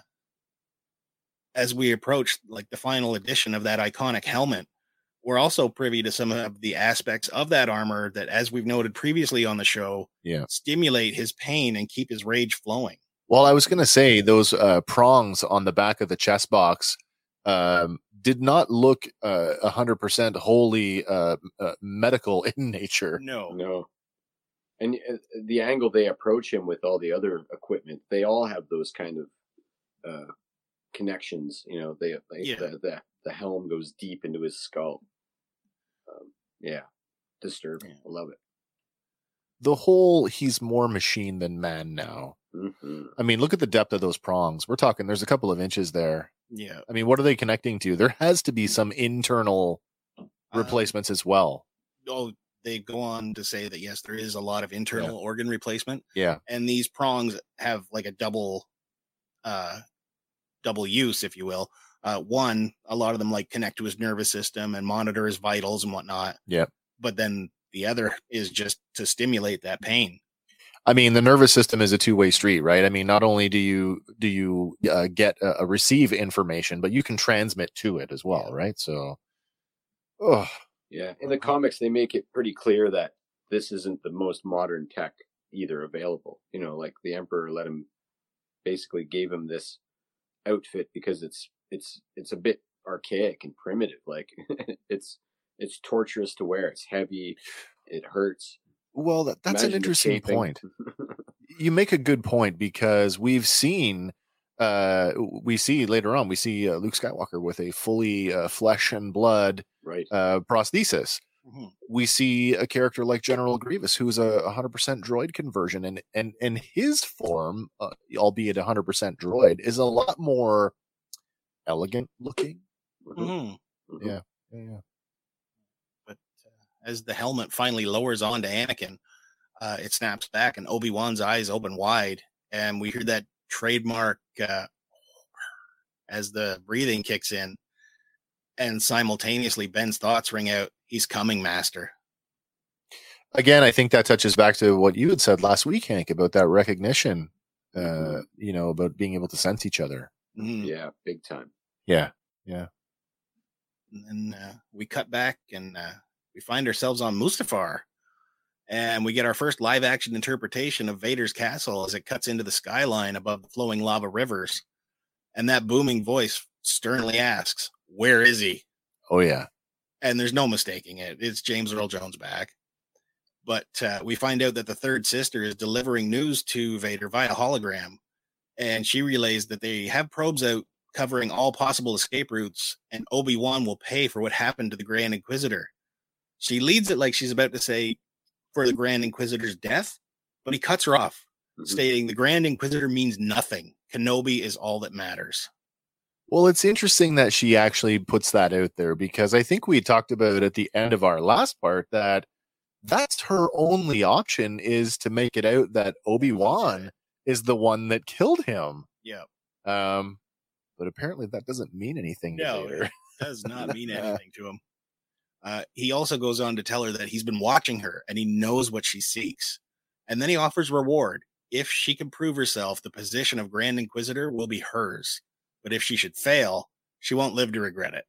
as 1.55 1.73
we 1.73 1.93
approach 1.93 2.37
like 2.47 2.69
the 2.69 2.77
final 2.77 3.15
edition 3.15 3.55
of 3.55 3.63
that 3.63 3.79
iconic 3.79 4.23
helmet 4.25 4.67
we're 5.23 5.39
also 5.39 5.67
privy 5.67 6.03
to 6.03 6.11
some 6.11 6.31
of 6.31 6.61
the 6.61 6.75
aspects 6.75 7.27
of 7.29 7.49
that 7.49 7.69
armor 7.69 8.11
that 8.11 8.27
as 8.27 8.51
we've 8.51 8.65
noted 8.67 8.93
previously 8.93 9.45
on 9.45 9.57
the 9.57 9.65
show 9.65 10.07
Yeah. 10.23 10.45
stimulate 10.47 11.15
his 11.15 11.31
pain 11.33 11.75
and 11.75 11.89
keep 11.89 12.09
his 12.11 12.23
rage 12.23 12.55
flowing 12.55 12.97
Well, 13.31 13.45
I 13.45 13.53
was 13.53 13.65
going 13.65 13.77
to 13.79 13.85
say 13.85 14.19
those 14.19 14.51
uh, 14.51 14.81
prongs 14.81 15.41
on 15.41 15.63
the 15.63 15.71
back 15.71 16.01
of 16.01 16.09
the 16.09 16.17
chest 16.17 16.49
box 16.49 16.97
um, 17.45 17.99
did 18.21 18.41
not 18.41 18.69
look 18.69 19.07
uh, 19.23 19.53
a 19.63 19.69
hundred 19.69 20.01
percent 20.01 20.35
wholly 20.35 21.05
uh, 21.05 21.37
uh, 21.57 21.71
medical 21.81 22.43
in 22.57 22.71
nature. 22.71 23.19
no 23.23 23.51
No. 23.51 23.87
And 24.81 24.99
uh, 25.09 25.13
the 25.45 25.61
angle 25.61 25.89
they 25.89 26.07
approach 26.07 26.53
him 26.53 26.65
with 26.65 26.83
all 26.83 26.99
the 26.99 27.13
other 27.13 27.43
equipment, 27.53 28.01
they 28.09 28.25
all 28.25 28.45
have 28.45 28.67
those 28.69 28.91
kind 28.91 29.17
of 29.17 29.27
uh, 30.05 30.31
connections. 30.93 31.63
You 31.67 31.79
know, 31.79 31.97
they 32.01 32.15
like 32.29 32.41
Yeah. 32.45 32.55
the, 32.55 32.79
the 32.81 33.01
the 33.23 33.31
helm 33.31 33.69
goes 33.69 33.93
deep 33.93 34.25
into 34.25 34.41
his 34.41 34.59
skull. 34.59 35.01
Um, 36.11 36.33
yeah, 36.59 36.81
disturbing. 37.41 37.91
Yeah. 37.91 37.95
I 38.05 38.09
love 38.09 38.27
it. 38.29 38.39
The 39.61 39.75
whole 39.75 40.25
he's 40.25 40.61
more 40.61 40.89
machine 40.89 41.39
than 41.39 41.61
man 41.61 41.95
now. 41.95 42.35
Hmm 42.53 43.05
I 43.17 43.23
mean, 43.23 43.39
look 43.39 43.53
at 43.53 43.59
the 43.59 43.67
depth 43.67 43.93
of 43.93 44.01
those 44.01 44.17
prongs. 44.17 44.67
We're 44.67 44.75
talking. 44.75 45.07
There's 45.07 45.23
a 45.23 45.27
couple 45.27 45.51
of 45.51 45.59
inches 45.61 45.91
there. 45.91 46.31
yeah 46.49 46.81
I 46.89 46.93
mean, 46.93 47.05
what 47.07 47.19
are 47.19 47.23
they 47.23 47.35
connecting 47.35 47.79
to? 47.79 47.95
There 47.95 48.15
has 48.19 48.41
to 48.43 48.51
be 48.51 48.67
some 48.67 48.91
internal 48.91 49.81
Uh, 50.53 50.57
replacements 50.57 51.09
as 51.09 51.25
well. 51.25 51.65
oh 52.09 52.31
they 52.63 52.77
go 52.79 52.99
on 52.99 53.33
to 53.33 53.43
say 53.43 53.67
that 53.69 53.79
yes 53.79 54.01
there 54.01 54.15
is 54.15 54.35
a 54.35 54.41
lot 54.41 54.63
of 54.65 54.71
internal 54.73 55.15
organ 55.17 55.47
replacement 55.47 56.03
Yeah, 56.15 56.39
and 56.47 56.67
these 56.67 56.87
prongs 56.89 57.39
have 57.57 57.85
like 57.91 58.05
a 58.05 58.11
double 58.11 58.67
uh 59.45 59.79
double 60.63 60.85
use 60.85 61.23
if 61.23 61.35
you 61.37 61.45
will 61.45 61.71
uh 62.03 62.19
one 62.21 62.71
a 62.85 62.95
lot 62.95 63.13
of 63.13 63.19
them 63.19 63.31
like 63.31 63.49
connect 63.49 63.77
to 63.77 63.83
his 63.85 63.97
nervous 63.97 64.29
system 64.31 64.75
and 64.75 64.85
monitor 64.85 65.25
his 65.25 65.37
vitals 65.37 65.83
and 65.85 65.93
whatnot 65.93 66.35
Yeah. 66.45 66.65
but 66.99 67.15
then 67.15 67.49
the 67.73 67.85
other 67.87 68.13
is 68.29 68.51
just 68.51 68.79
to 68.95 69.05
stimulate 69.05 69.61
that 69.63 69.81
pain 69.81 70.19
I 70.85 70.93
mean, 70.93 71.13
the 71.13 71.21
nervous 71.21 71.53
system 71.53 71.81
is 71.81 71.91
a 71.91 71.97
two 71.97 72.15
way 72.15 72.31
street, 72.31 72.61
right? 72.61 72.85
I 72.85 72.89
mean, 72.89 73.07
not 73.07 73.23
only 73.23 73.49
do 73.49 73.57
you 73.59 74.01
do 74.19 74.27
you 74.27 74.77
uh, 74.89 75.07
get 75.13 75.37
uh, 75.41 75.55
uh, 75.61 75.65
receive 75.67 76.11
information, 76.13 76.81
but 76.81 76.91
you 76.91 77.03
can 77.03 77.17
transmit 77.17 77.73
to 77.75 77.97
it 77.99 78.11
as 78.11 78.25
well, 78.25 78.49
Yeah. 78.49 78.55
right? 78.55 78.79
So, 78.79 79.19
oh, 80.19 80.47
Yeah, 80.89 81.13
in 81.21 81.29
the 81.29 81.37
comics 81.37 81.79
they 81.79 81.89
make 81.89 82.15
it 82.15 82.27
pretty 82.33 82.53
clear 82.53 82.89
that 82.91 83.13
this 83.49 83.71
isn't 83.71 84.01
the 84.03 84.11
most 84.11 84.45
modern 84.45 84.87
tech 84.89 85.13
either 85.53 85.83
available. 85.83 86.39
You 86.53 86.59
know, 86.61 86.77
like 86.77 86.93
the 87.03 87.13
Emperor 87.15 87.51
let 87.51 87.67
him 87.67 87.85
basically 88.65 89.05
gave 89.05 89.31
him 89.31 89.47
this 89.47 89.79
outfit 90.47 90.89
because 90.93 91.23
it's 91.23 91.49
it's 91.71 92.01
it's 92.17 92.31
a 92.33 92.37
bit 92.37 92.61
archaic 92.87 93.43
and 93.43 93.55
primitive. 93.57 93.99
Like 94.07 94.29
it's 94.89 95.19
it's 95.59 95.79
torturous 95.83 96.35
to 96.35 96.45
wear. 96.45 96.67
It's 96.69 96.85
heavy. 96.89 97.37
It 97.87 98.05
hurts. 98.05 98.59
Well, 98.93 99.23
that, 99.25 99.41
that's 99.43 99.63
an 99.63 99.73
interesting 99.73 100.13
escaping. 100.17 100.35
point. 100.35 100.61
You 101.59 101.71
make 101.71 101.91
a 101.91 101.97
good 101.97 102.23
point 102.23 102.57
because 102.57 103.17
we've 103.19 103.47
seen, 103.47 104.11
uh, 104.59 105.11
we 105.43 105.57
see 105.57 105.85
later 105.85 106.15
on, 106.15 106.27
we 106.27 106.35
see 106.35 106.69
uh, 106.69 106.75
Luke 106.77 106.93
Skywalker 106.95 107.41
with 107.41 107.59
a 107.59 107.71
fully 107.71 108.33
uh, 108.33 108.47
flesh 108.47 108.91
and 108.91 109.13
blood 109.13 109.63
right. 109.83 110.07
uh, 110.11 110.39
prosthesis. 110.41 111.19
Mhm. 111.47 111.71
We 111.89 112.05
see 112.05 112.53
a 112.53 112.67
character 112.67 113.03
like 113.03 113.23
General 113.23 113.57
Grievous, 113.57 113.95
who's 113.95 114.19
a 114.19 114.41
100% 114.45 115.01
droid 115.01 115.33
conversion, 115.33 115.85
and 115.85 115.99
and 116.13 116.33
and 116.39 116.59
his 116.59 117.03
form, 117.03 117.69
uh, 117.79 117.89
albeit 118.15 118.57
100% 118.57 119.17
droid, 119.17 119.59
is 119.59 119.79
a 119.79 119.83
lot 119.85 120.19
more 120.19 120.73
elegant 121.65 122.09
looking. 122.19 122.59
Mhm. 123.07 123.17
Mhm. 123.17 123.57
Mhm. 123.89 124.05
Yeah. 124.05 124.21
Yeah, 124.51 124.59
But 124.59 124.75
uh, 124.75 124.81
as 126.83 127.03
the 127.03 127.13
helmet 127.13 127.51
finally 127.51 127.85
lowers 127.85 128.21
onto 128.21 128.47
Anakin, 128.47 128.97
uh, 129.61 129.77
it 129.79 129.93
snaps 129.93 130.27
back, 130.29 130.57
and 130.57 130.67
Obi 130.67 130.89
Wan's 130.89 131.21
eyes 131.21 131.49
open 131.49 131.75
wide, 131.75 132.21
and 132.51 132.81
we 132.81 132.89
hear 132.89 133.03
that 133.03 133.25
trademark 133.49 134.19
uh, 134.47 134.65
as 136.09 136.31
the 136.31 136.61
breathing 136.65 137.03
kicks 137.03 137.31
in, 137.31 137.55
and 138.57 138.81
simultaneously 138.81 139.67
Ben's 139.67 139.97
thoughts 139.97 140.33
ring 140.33 140.49
out. 140.49 140.69
He's 140.87 141.05
coming, 141.05 141.41
Master. 141.41 141.91
Again, 143.33 143.63
I 143.63 143.71
think 143.71 143.91
that 143.91 144.05
touches 144.05 144.35
back 144.35 144.55
to 144.57 144.77
what 144.77 144.95
you 144.97 145.09
had 145.09 145.21
said 145.21 145.41
last 145.41 145.65
week, 145.65 145.85
Hank, 145.85 146.09
about 146.09 146.33
that 146.33 146.47
recognition. 146.47 147.29
Uh, 147.73 147.79
Mhm. 147.79 148.23
you 148.35 148.51
know, 148.51 148.67
about 148.67 148.97
being 148.97 149.13
able 149.13 149.29
to 149.29 149.37
sense 149.37 149.65
each 149.65 149.79
other. 149.79 150.11
Mhm. 150.37 150.65
Yeah, 150.65 150.89
big 151.05 151.23
time. 151.23 151.53
Yeah, 151.85 152.11
yeah. 152.45 152.67
and 153.93 154.31
then 154.33 154.39
uh, 154.41 154.53
we 154.73 154.85
cut 154.85 155.09
back 155.11 155.37
and 155.51 155.75
uh, 155.77 155.91
we 156.33 156.41
find 156.41 156.67
ourselves 156.67 157.01
on 157.01 157.15
Mustafar, 157.15 157.79
and 158.69 159.03
we 159.03 159.13
get 159.13 159.25
our 159.25 159.33
first 159.33 159.61
live 159.61 159.83
action 159.83 160.15
interpretation 160.15 160.89
of 160.89 160.99
Vader's 160.99 161.33
castle 161.33 161.85
as 161.85 161.93
it 161.93 162.05
cuts 162.05 162.27
into 162.27 162.43
the 162.43 162.51
skyline 162.51 163.15
above 163.15 163.41
the 163.41 163.49
flowing 163.49 163.81
lava 163.81 164.07
rivers, 164.07 164.63
and 165.35 165.49
that 165.49 165.67
booming 165.67 166.03
voice 166.03 166.45
sternly 166.61 167.17
asks, 167.19 167.69
"Where 167.87 168.21
is 168.21 168.39
he?" 168.39 168.63
Oh 169.09 169.19
yeah. 169.19 169.47
And 170.01 170.19
there's 170.19 170.33
no 170.33 170.47
mistaking 170.47 170.99
it; 170.99 171.17
it's 171.19 171.41
James 171.41 171.73
Earl 171.73 171.87
Jones 171.87 172.17
back. 172.17 172.53
But 173.45 173.67
uh, 173.81 173.99
we 174.03 174.15
find 174.15 174.41
out 174.41 174.53
that 174.53 174.67
the 174.67 174.75
third 174.75 175.05
sister 175.05 175.43
is 175.43 175.55
delivering 175.55 176.09
news 176.09 176.43
to 176.43 176.79
Vader 176.79 177.09
via 177.09 177.29
hologram, 177.29 177.97
and 178.57 178.85
she 178.85 179.01
relays 179.01 179.47
that 179.47 179.61
they 179.61 179.87
have 179.87 180.11
probes 180.11 180.43
out 180.43 180.63
covering 180.93 181.31
all 181.31 181.51
possible 181.51 181.95
escape 181.95 182.31
routes, 182.31 182.77
and 182.91 183.05
Obi 183.11 183.35
Wan 183.35 183.65
will 183.65 183.77
pay 183.77 184.07
for 184.07 184.21
what 184.21 184.31
happened 184.31 184.71
to 184.71 184.77
the 184.77 184.83
Grand 184.83 185.13
Inquisitor. 185.13 185.69
She 186.41 186.59
leads 186.59 186.89
it 186.89 186.97
like 186.97 187.13
she's 187.13 187.31
about 187.31 187.53
to 187.53 187.59
say, 187.59 187.97
for 188.53 188.65
the 188.65 188.73
Grand 188.73 189.03
Inquisitor's 189.03 189.55
death, 189.55 189.97
but 190.43 190.53
he 190.55 190.59
cuts 190.59 190.83
her 190.85 190.95
off, 190.95 191.23
Mhm. 191.59 191.67
stating 191.67 192.07
the 192.07 192.13
Grand 192.15 192.45
Inquisitor 192.47 192.89
means 192.89 193.17
nothing. 193.19 193.75
Kenobi 193.93 194.39
is 194.41 194.57
all 194.57 194.79
that 194.81 194.91
matters. 194.93 195.49
Well, 196.27 196.47
it's 196.47 196.65
interesting 196.65 197.15
that 197.15 197.31
she 197.31 197.55
actually 197.55 197.99
puts 197.99 198.31
that 198.31 198.53
out 198.53 198.71
there 198.77 198.95
because 198.95 199.33
I 199.33 199.43
think 199.43 199.67
we 199.67 199.81
talked 199.81 200.11
about 200.11 200.43
at 200.43 200.55
the 200.55 200.69
end 200.73 200.93
of 200.93 201.03
our 201.03 201.21
last 201.21 201.61
part 201.61 201.87
that 201.91 202.25
that's 202.83 203.21
her 203.23 203.47
only 203.55 204.01
option 204.01 204.59
is 204.59 204.97
to 204.99 205.09
make 205.11 205.37
it 205.37 205.45
out 205.45 205.73
that 205.73 205.95
Obi-Wan 206.07 206.89
is 207.25 207.43
the 207.43 207.55
one 207.55 207.89
that 207.89 208.05
killed 208.07 208.43
him. 208.45 208.85
Yeah. 209.03 209.23
Um 209.65 210.17
but 210.79 210.87
apparently 210.87 211.27
that 211.27 211.45
doesn't 211.45 211.73
mean 211.75 211.97
anything 211.99 212.37
to 212.37 212.43
No, 212.43 212.63
Vader. 212.67 212.83
it 212.85 212.91
does 213.19 213.43
not 213.45 213.73
mean 213.75 213.89
anything 213.91 214.31
to 214.35 214.47
him. 214.47 214.59
Uh, 215.43 215.63
he 215.73 215.91
also 215.91 216.17
goes 216.17 216.39
on 216.39 216.55
to 216.55 216.63
tell 216.63 216.83
her 216.83 216.91
that 216.91 217.09
he's 217.09 217.23
been 217.23 217.39
watching 217.39 217.79
her 217.79 218.03
and 218.07 218.17
he 218.17 218.25
knows 218.25 218.71
what 218.71 218.85
she 218.85 219.01
seeks. 219.01 219.59
And 220.07 220.21
then 220.21 220.29
he 220.29 220.35
offers 220.35 220.69
reward. 220.71 221.23
If 221.49 221.67
she 221.69 221.95
can 221.95 222.09
prove 222.09 222.35
herself, 222.35 222.81
the 222.81 222.89
position 222.91 223.39
of 223.39 223.49
Grand 223.51 223.79
Inquisitor 223.79 224.31
will 224.31 224.47
be 224.47 224.59
hers. 224.59 225.21
But 225.63 225.73
if 225.73 225.81
she 225.83 225.95
should 225.95 226.15
fail, 226.15 226.69
she 226.99 227.13
won't 227.15 227.33
live 227.33 227.51
to 227.53 227.59
regret 227.61 227.93
it. 227.93 228.05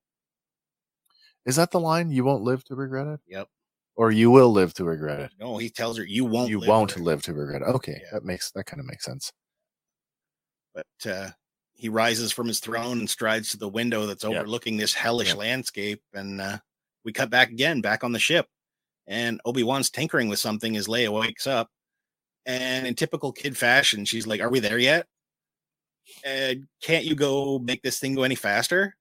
Is 1.47 1.57
that 1.57 1.71
the 1.71 1.81
line? 1.81 2.11
You 2.11 2.25
won't 2.25 2.45
live 2.45 2.62
to 2.65 2.75
regret 2.75 3.07
it? 3.09 3.21
Yep. 3.27 3.49
Or 3.97 4.11
you 4.11 4.31
will 4.31 4.53
live 4.53 4.73
to 4.75 4.85
regret 4.85 5.21
it. 5.21 5.33
No, 5.41 5.59
he 5.59 5.69
tells 5.69 5.99
her 5.99 6.05
you 6.05 6.25
won't. 6.25 6.49
you 6.51 6.61
live 6.61 6.69
won't 6.69 6.91
to 6.91 6.97
regret 7.01 7.15
live 7.15 7.23
to 7.23 7.35
regret 7.35 7.62
it. 7.62 7.69
Okay. 7.75 8.01
Yeah. 8.03 8.09
That 8.12 8.25
makes 8.25 8.51
that 8.53 8.65
kind 8.65 8.81
of 8.81 8.87
makes 8.87 9.05
sense. 9.05 9.33
but 10.75 10.87
uh, 11.11 11.29
he 11.75 11.89
rises 11.89 12.31
from 12.33 12.47
his 12.47 12.61
throne 12.61 13.01
and 13.01 13.11
strides 13.11 13.51
to 13.51 13.57
the 13.59 13.69
window 13.69 14.07
that's 14.07 14.25
overlooking 14.25 14.77
this 14.77 14.95
hellish 14.95 15.31
Yeah. 15.31 15.35
landscape. 15.35 16.01
And 16.15 16.41
uh, 16.41 16.59
we 17.05 17.13
cut 17.13 17.31
back 17.31 17.51
again, 17.51 17.81
back 17.81 18.05
on 18.05 18.13
the 18.13 18.19
ship. 18.19 18.47
And 19.07 19.41
Obi 19.45 19.63
Wan's 19.63 19.91
tinkering 19.91 20.29
with 20.29 20.39
something 20.39 20.77
as 20.77 20.87
Leia 20.87 21.13
wakes 21.13 21.47
up. 21.47 21.69
And 22.47 22.87
in 22.87 22.95
typical 22.95 23.33
kid 23.33 23.57
fashion, 23.57 24.05
she's 24.05 24.27
like, 24.27 24.41
Are 24.41 24.51
we 24.51 24.61
there 24.61 24.79
yet? 24.79 25.07
And 26.25 26.67
can't 26.83 27.05
you 27.05 27.15
go 27.15 27.59
make 27.59 27.83
this 27.83 27.99
thing 27.99 28.15
go 28.15 28.23
any 28.23 28.35
faster? 28.35 28.97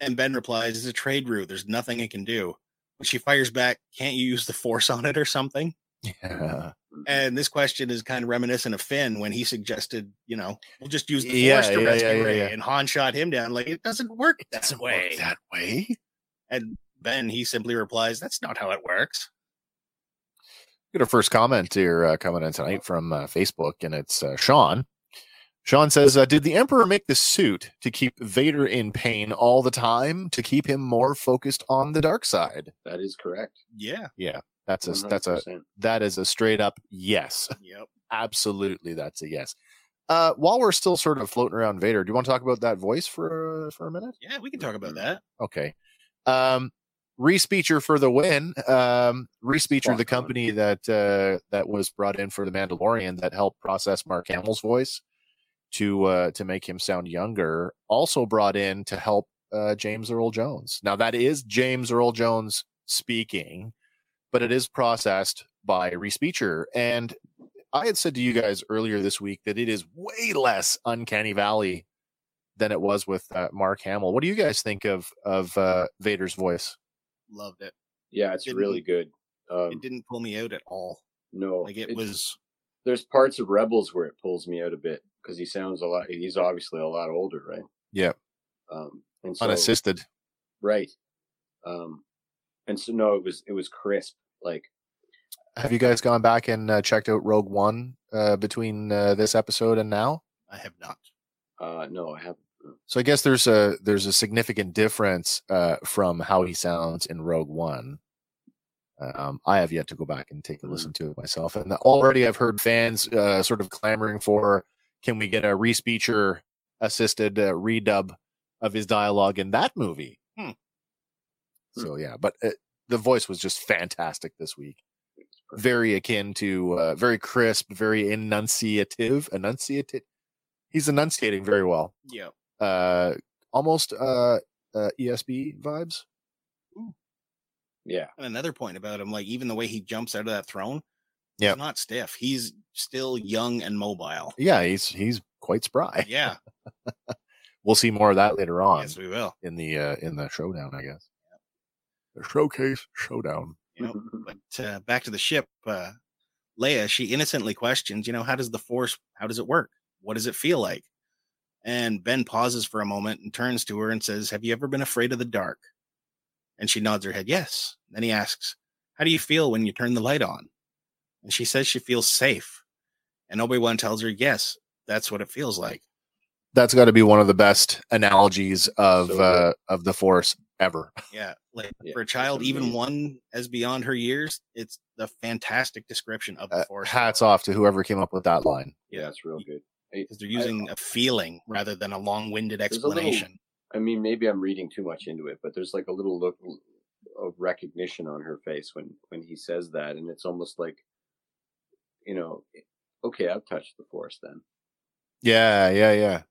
And 0.00 0.16
Ben 0.16 0.34
replies, 0.34 0.76
It's 0.78 0.86
a 0.86 0.92
trade 0.92 1.28
route. 1.28 1.48
There's 1.48 1.66
nothing 1.66 2.00
it 2.00 2.10
can 2.10 2.24
do. 2.24 2.54
But 2.98 3.06
she 3.06 3.18
fires 3.18 3.50
back, 3.50 3.78
Can't 3.96 4.14
you 4.14 4.26
use 4.26 4.46
the 4.46 4.52
force 4.52 4.90
on 4.90 5.04
it 5.04 5.16
or 5.16 5.24
something? 5.24 5.74
Yeah. 6.02 6.72
And 7.08 7.36
this 7.36 7.48
question 7.48 7.90
is 7.90 8.02
kind 8.02 8.22
of 8.22 8.28
reminiscent 8.28 8.74
of 8.74 8.80
Finn 8.80 9.18
when 9.18 9.32
he 9.32 9.42
suggested, 9.42 10.12
you 10.26 10.36
know, 10.36 10.58
we'll 10.80 10.88
just 10.88 11.10
use 11.10 11.24
the 11.24 11.30
Yeah, 11.30 11.56
force 11.62 11.74
to 11.74 11.80
yeah, 11.82 11.88
rescue 11.88 12.08
yeah, 12.24 12.30
yeah. 12.30 12.48
And 12.48 12.62
Han 12.62 12.86
shot 12.86 13.14
him 13.14 13.30
down. 13.30 13.52
Like, 13.52 13.66
it 13.66 13.82
doesn't 13.82 14.16
work 14.16 14.38
that 14.52 14.62
Doesn't 14.62 14.80
way. 14.80 15.08
work 15.10 15.18
that 15.18 15.38
way. 15.52 15.88
And 16.50 16.76
then 17.04 17.28
he 17.28 17.44
simply 17.44 17.74
replies, 17.74 18.18
that's 18.18 18.42
not 18.42 18.58
how 18.58 18.70
it 18.70 18.84
works. 18.84 19.30
Get 20.92 21.02
our 21.02 21.06
first 21.06 21.30
comment 21.30 21.74
here 21.74 22.04
uh, 22.04 22.16
coming 22.16 22.42
in 22.42 22.52
tonight 22.52 22.84
from 22.84 23.12
uh, 23.12 23.26
Facebook, 23.26 23.72
and 23.82 23.94
it's 23.94 24.22
uh, 24.22 24.36
Sean. 24.36 24.86
Sean 25.64 25.90
says, 25.90 26.16
uh, 26.16 26.24
"Did 26.24 26.44
the 26.44 26.54
Emperor 26.54 26.86
make 26.86 27.06
the 27.08 27.14
suit 27.14 27.70
to 27.80 27.90
keep 27.90 28.14
Vader 28.20 28.66
in 28.66 28.92
pain 28.92 29.32
all 29.32 29.62
the 29.62 29.72
time 29.72 30.28
to 30.30 30.42
keep 30.42 30.68
him 30.68 30.80
more 30.80 31.14
focused 31.14 31.64
on 31.68 31.92
the 31.92 32.00
dark 32.00 32.24
side?" 32.24 32.72
That 32.84 33.00
is 33.00 33.16
correct. 33.16 33.58
Yeah. 33.76 34.06
Yeah, 34.16 34.40
that's 34.68 34.86
a 34.86 35.08
that's 35.08 35.26
a 35.26 35.40
that 35.78 36.02
is 36.02 36.16
a 36.18 36.24
straight 36.24 36.60
up 36.60 36.78
yes. 36.90 37.48
Yep. 37.60 37.86
Absolutely, 38.12 38.94
that's 38.94 39.22
a 39.22 39.28
yes. 39.28 39.56
Uh, 40.08 40.34
while 40.36 40.60
we're 40.60 40.70
still 40.70 40.96
sort 40.96 41.18
of 41.18 41.28
floating 41.28 41.56
around 41.56 41.80
Vader, 41.80 42.04
do 42.04 42.10
you 42.10 42.14
want 42.14 42.26
to 42.26 42.30
talk 42.30 42.42
about 42.42 42.60
that 42.60 42.78
voice 42.78 43.06
for 43.06 43.66
uh, 43.66 43.70
for 43.70 43.88
a 43.88 43.90
minute? 43.90 44.14
Yeah, 44.20 44.38
we 44.38 44.50
can 44.50 44.60
talk 44.60 44.76
about 44.76 44.94
that. 44.94 45.22
Okay. 45.40 45.74
Um 46.26 46.70
Respeecher 47.18 47.82
for 47.82 47.98
the 47.98 48.10
win. 48.10 48.54
Um 48.66 49.28
the 49.98 50.04
company 50.04 50.50
that 50.50 50.88
uh 50.88 51.38
that 51.50 51.68
was 51.68 51.90
brought 51.90 52.18
in 52.18 52.30
for 52.30 52.44
the 52.44 52.50
Mandalorian 52.50 53.20
that 53.20 53.32
helped 53.32 53.60
process 53.60 54.04
Mark 54.06 54.26
Hamill's 54.28 54.60
voice 54.60 55.00
to 55.72 56.04
uh 56.04 56.30
to 56.32 56.44
make 56.44 56.68
him 56.68 56.78
sound 56.78 57.06
younger, 57.08 57.72
also 57.88 58.26
brought 58.26 58.56
in 58.56 58.84
to 58.86 58.96
help 58.96 59.28
uh 59.52 59.74
James 59.76 60.10
Earl 60.10 60.30
Jones. 60.30 60.80
Now 60.82 60.96
that 60.96 61.14
is 61.14 61.42
James 61.44 61.92
Earl 61.92 62.12
Jones 62.12 62.64
speaking, 62.86 63.72
but 64.32 64.42
it 64.42 64.50
is 64.50 64.66
processed 64.68 65.46
by 65.64 65.92
Respeecher. 65.92 66.64
And 66.74 67.14
I 67.72 67.86
had 67.86 67.96
said 67.96 68.14
to 68.16 68.20
you 68.20 68.32
guys 68.32 68.64
earlier 68.68 69.00
this 69.00 69.20
week 69.20 69.40
that 69.44 69.58
it 69.58 69.68
is 69.68 69.84
way 69.94 70.32
less 70.32 70.78
uncanny 70.84 71.32
valley 71.32 71.86
than 72.56 72.72
it 72.72 72.80
was 72.80 73.06
with 73.06 73.26
uh, 73.34 73.48
Mark 73.52 73.82
Hamill. 73.82 74.12
What 74.12 74.22
do 74.22 74.28
you 74.28 74.34
guys 74.34 74.62
think 74.62 74.84
of 74.84 75.08
of 75.24 75.56
uh, 75.58 75.86
Vader's 76.00 76.34
voice? 76.34 76.76
Loved 77.30 77.62
it. 77.62 77.72
Yeah, 78.10 78.32
it's 78.34 78.44
Didn't- 78.44 78.58
really 78.58 78.80
good. 78.80 79.10
Um, 79.50 79.72
It 79.72 79.82
didn't 79.82 80.06
pull 80.06 80.20
me 80.20 80.38
out 80.38 80.52
at 80.52 80.62
all. 80.66 81.00
no, 81.32 81.62
Like 81.62 81.76
it 81.76 81.94
was 81.96 82.36
There's 82.84 83.04
parts 83.04 83.38
of 83.38 83.48
Rebels 83.48 83.94
where 83.94 84.06
it 84.06 84.14
pulls 84.20 84.46
me 84.46 84.62
out 84.62 84.72
a 84.74 84.76
bit 84.76 85.02
because 85.22 85.36
he 85.38 85.44
sounds 85.46 85.80
a 85.82 85.86
lot. 85.86 86.06
He's 86.08 86.36
obviously 86.36 86.80
a 86.80 86.86
lot 86.86 87.08
older, 87.10 87.42
right? 87.48 87.62
Yeah, 87.92 88.12
Um, 88.70 89.02
and 89.22 89.36
so 89.36 89.44
unassisted. 89.46 90.00
right. 90.60 90.90
Um, 91.66 92.04
and 92.66 92.78
so 92.78 92.92
no, 92.92 93.14
it 93.14 93.22
was 93.24 93.42
it 93.46 93.52
was 93.52 93.68
crisp. 93.68 94.16
Like 94.42 94.64
Have 95.56 95.72
you 95.72 95.78
guys 95.78 96.00
gone 96.02 96.20
back 96.22 96.48
and 96.48 96.70
uh, 96.70 96.82
checked 96.82 97.08
out 97.08 97.24
Rogue 97.24 97.48
One 97.48 97.96
uh, 98.12 98.36
between 98.36 98.92
uh, 98.92 99.14
this 99.14 99.34
episode 99.34 99.78
and 99.78 99.88
now? 99.88 100.22
I 100.50 100.58
have 100.58 100.74
not. 100.80 100.98
uh, 101.60 101.86
no, 101.90 102.10
I 102.14 102.18
haven't. 102.20 102.43
So 102.86 103.00
I 103.00 103.02
guess 103.02 103.22
there's 103.22 103.46
a 103.46 103.76
there's 103.82 104.06
a 104.06 104.12
significant 104.12 104.74
difference 104.74 105.42
uh, 105.50 105.76
from 105.84 106.20
how 106.20 106.42
he 106.44 106.54
sounds 106.54 107.06
in 107.06 107.22
Rogue 107.22 107.48
One. 107.48 107.98
Um, 109.00 109.40
I 109.44 109.58
have 109.58 109.72
yet 109.72 109.88
to 109.88 109.96
go 109.96 110.04
back 110.04 110.28
and 110.30 110.42
take 110.44 110.62
a 110.62 110.66
Mhm. 110.66 110.70
listen 110.70 110.92
to 110.94 111.10
it 111.10 111.16
myself, 111.16 111.56
and 111.56 111.72
already 111.72 112.26
I've 112.26 112.36
heard 112.36 112.60
fans 112.60 113.08
uh, 113.08 113.42
sort 113.42 113.60
of 113.60 113.70
clamoring 113.70 114.20
for, 114.20 114.64
can 115.02 115.18
we 115.18 115.28
get 115.28 115.44
a 115.44 115.48
respeecher 115.48 116.40
assisted 116.80 117.38
uh, 117.38 117.52
redub 117.52 118.14
of 118.60 118.72
his 118.72 118.86
dialogue 118.86 119.38
in 119.38 119.50
that 119.50 119.72
movie? 119.76 120.20
Hmm. 120.38 120.52
So 121.72 121.96
yeah, 121.96 122.16
but 122.18 122.36
uh, 122.42 122.50
the 122.88 122.98
voice 122.98 123.28
was 123.28 123.38
just 123.40 123.58
fantastic 123.60 124.32
this 124.38 124.56
week. 124.56 124.76
Very 125.54 125.94
akin 125.94 126.32
to, 126.34 126.78
uh, 126.78 126.94
very 126.94 127.18
crisp, 127.18 127.72
very 127.72 128.04
enunciative, 128.04 129.28
enunciative. 129.30 130.02
He's 130.68 130.88
enunciating 130.88 131.44
very 131.44 131.64
well. 131.64 131.94
Yeah. 132.04 132.28
Uh, 132.60 133.14
almost 133.52 133.92
uh, 133.92 134.38
uh, 134.74 134.90
ESB 134.98 135.60
vibes. 135.60 136.02
Yeah. 137.84 138.06
And 138.16 138.26
another 138.26 138.52
point 138.52 138.76
about 138.76 139.00
him, 139.00 139.10
like 139.10 139.26
even 139.26 139.48
the 139.48 139.54
way 139.54 139.66
he 139.66 139.80
jumps 139.80 140.14
out 140.14 140.20
of 140.20 140.26
that 140.26 140.46
throne, 140.46 140.80
yeah, 141.38 141.50
he's 141.50 141.58
not 141.58 141.78
stiff. 141.78 142.14
He's 142.14 142.52
still 142.72 143.18
young 143.18 143.62
and 143.62 143.78
mobile. 143.78 144.32
Yeah, 144.38 144.62
he's 144.62 144.86
he's 144.86 145.20
quite 145.40 145.64
spry. 145.64 146.04
Yeah, 146.08 146.36
We'll 147.64 147.74
see 147.74 147.90
more 147.90 148.10
of 148.10 148.16
that 148.16 148.36
later 148.38 148.60
on 148.62 148.82
yes, 148.82 148.98
we 148.98 149.08
will. 149.08 149.34
in 149.42 149.56
the 149.56 149.78
uh, 149.78 149.96
in 150.02 150.16
the 150.16 150.28
showdown, 150.28 150.70
I 150.74 150.82
guess. 150.82 151.08
The 152.14 152.22
showcase 152.22 152.86
showdown. 152.94 153.56
You 153.76 153.86
know, 153.86 154.02
but 154.26 154.64
uh, 154.64 154.80
back 154.80 155.02
to 155.04 155.10
the 155.10 155.18
ship. 155.18 155.46
Uh, 155.66 155.92
Leia, 156.60 156.88
she 156.88 157.06
innocently 157.06 157.54
questions, 157.54 158.06
you 158.06 158.12
know, 158.12 158.22
how 158.22 158.36
does 158.36 158.50
the 158.50 158.58
Force? 158.58 158.96
How 159.14 159.26
does 159.26 159.40
it 159.40 159.46
work? 159.46 159.70
What 160.02 160.14
does 160.14 160.28
it 160.28 160.36
feel 160.36 160.60
like? 160.60 160.84
And 161.64 162.04
Ben 162.04 162.24
pauses 162.24 162.66
for 162.66 162.80
a 162.82 162.86
moment 162.86 163.20
and 163.22 163.32
turns 163.32 163.64
to 163.66 163.78
her 163.80 163.90
and 163.90 164.02
says, 164.02 164.30
"Have 164.30 164.44
you 164.44 164.52
ever 164.52 164.68
been 164.68 164.82
afraid 164.82 165.12
of 165.12 165.18
the 165.18 165.24
dark?" 165.24 165.58
And 166.58 166.68
she 166.68 166.80
nods 166.80 167.04
her 167.04 167.12
head, 167.12 167.28
"Yes." 167.28 167.76
Then 167.90 168.02
he 168.02 168.12
asks, 168.12 168.56
"How 168.94 169.04
do 169.04 169.10
you 169.10 169.18
feel 169.18 169.50
when 169.50 169.64
you 169.64 169.72
turn 169.72 169.94
the 169.94 170.00
light 170.02 170.22
on?" 170.22 170.50
And 171.22 171.32
she 171.32 171.44
says 171.44 171.66
she 171.66 171.78
feels 171.78 172.06
safe. 172.06 172.62
And 173.30 173.40
Obi 173.40 173.56
Wan 173.58 173.78
tells 173.78 174.02
her, 174.02 174.10
"Yes, 174.10 174.58
that's 174.86 175.10
what 175.10 175.22
it 175.22 175.30
feels 175.30 175.58
like." 175.58 175.82
That's 176.52 176.74
got 176.74 176.84
to 176.84 176.92
be 176.92 177.02
one 177.02 177.18
of 177.18 177.26
the 177.26 177.34
best 177.34 177.80
analogies 177.90 178.68
of 178.76 179.08
So 179.08 179.18
uh, 179.20 179.52
of 179.68 179.82
the 179.84 179.92
Force 179.94 180.36
ever. 180.60 180.92
Yeah, 181.12 181.34
like 181.52 181.72
Yeah, 181.82 181.92
for 181.94 182.02
a 182.02 182.06
child, 182.06 182.42
even 182.42 182.72
one 182.72 183.18
as 183.32 183.48
beyond 183.48 183.84
her 183.86 183.94
years, 183.94 184.40
it's 184.54 184.78
the 184.96 185.08
fantastic 185.08 185.88
description 185.88 186.36
of 186.36 186.50
the 186.50 186.58
Uh, 186.58 186.64
Force. 186.66 186.88
hats 186.90 187.22
off 187.22 187.42
to 187.44 187.52
whoever 187.52 187.82
came 187.82 187.98
up 187.98 188.12
with 188.12 188.22
that 188.24 188.44
line. 188.44 188.74
Yeah, 188.90 189.08
it's 189.08 189.24
real 189.24 189.40
good. 189.40 189.62
I, 189.94 189.98
because 190.02 190.18
they're 190.18 190.28
using 190.28 190.68
a 190.70 190.76
feeling 190.76 191.40
rather 191.46 191.74
than 191.74 191.92
a 191.92 191.98
long-winded 191.98 192.60
a 192.60 192.64
little- 192.64 192.92
explanation. 192.92 193.38
I 193.74 193.78
mean, 193.78 194.00
maybe 194.02 194.26
I'm 194.28 194.40
reading 194.40 194.70
too 194.70 194.84
much 194.84 195.08
into 195.08 195.26
it, 195.26 195.40
but 195.42 195.52
there's 195.54 195.74
like 195.74 195.88
a 195.88 195.92
little 195.92 196.18
look 196.18 196.38
of 197.18 197.34
recognition 197.38 198.06
on 198.06 198.20
her 198.20 198.38
face 198.44 198.70
when 198.74 198.90
when 199.08 199.20
he 199.22 199.34
says 199.34 199.70
that, 199.70 199.96
and 199.96 200.08
it's 200.08 200.24
almost 200.24 200.58
like, 200.60 200.78
you 202.06 202.14
know, 202.14 202.44
eh, 202.56 202.60
okay, 203.02 203.28
I've 203.28 203.44
touched 203.46 203.76
the 203.76 203.84
force 203.90 204.18
then. 204.22 204.40
Yeah, 205.22 205.70
yeah, 205.70 205.92
yeah. 205.92 206.22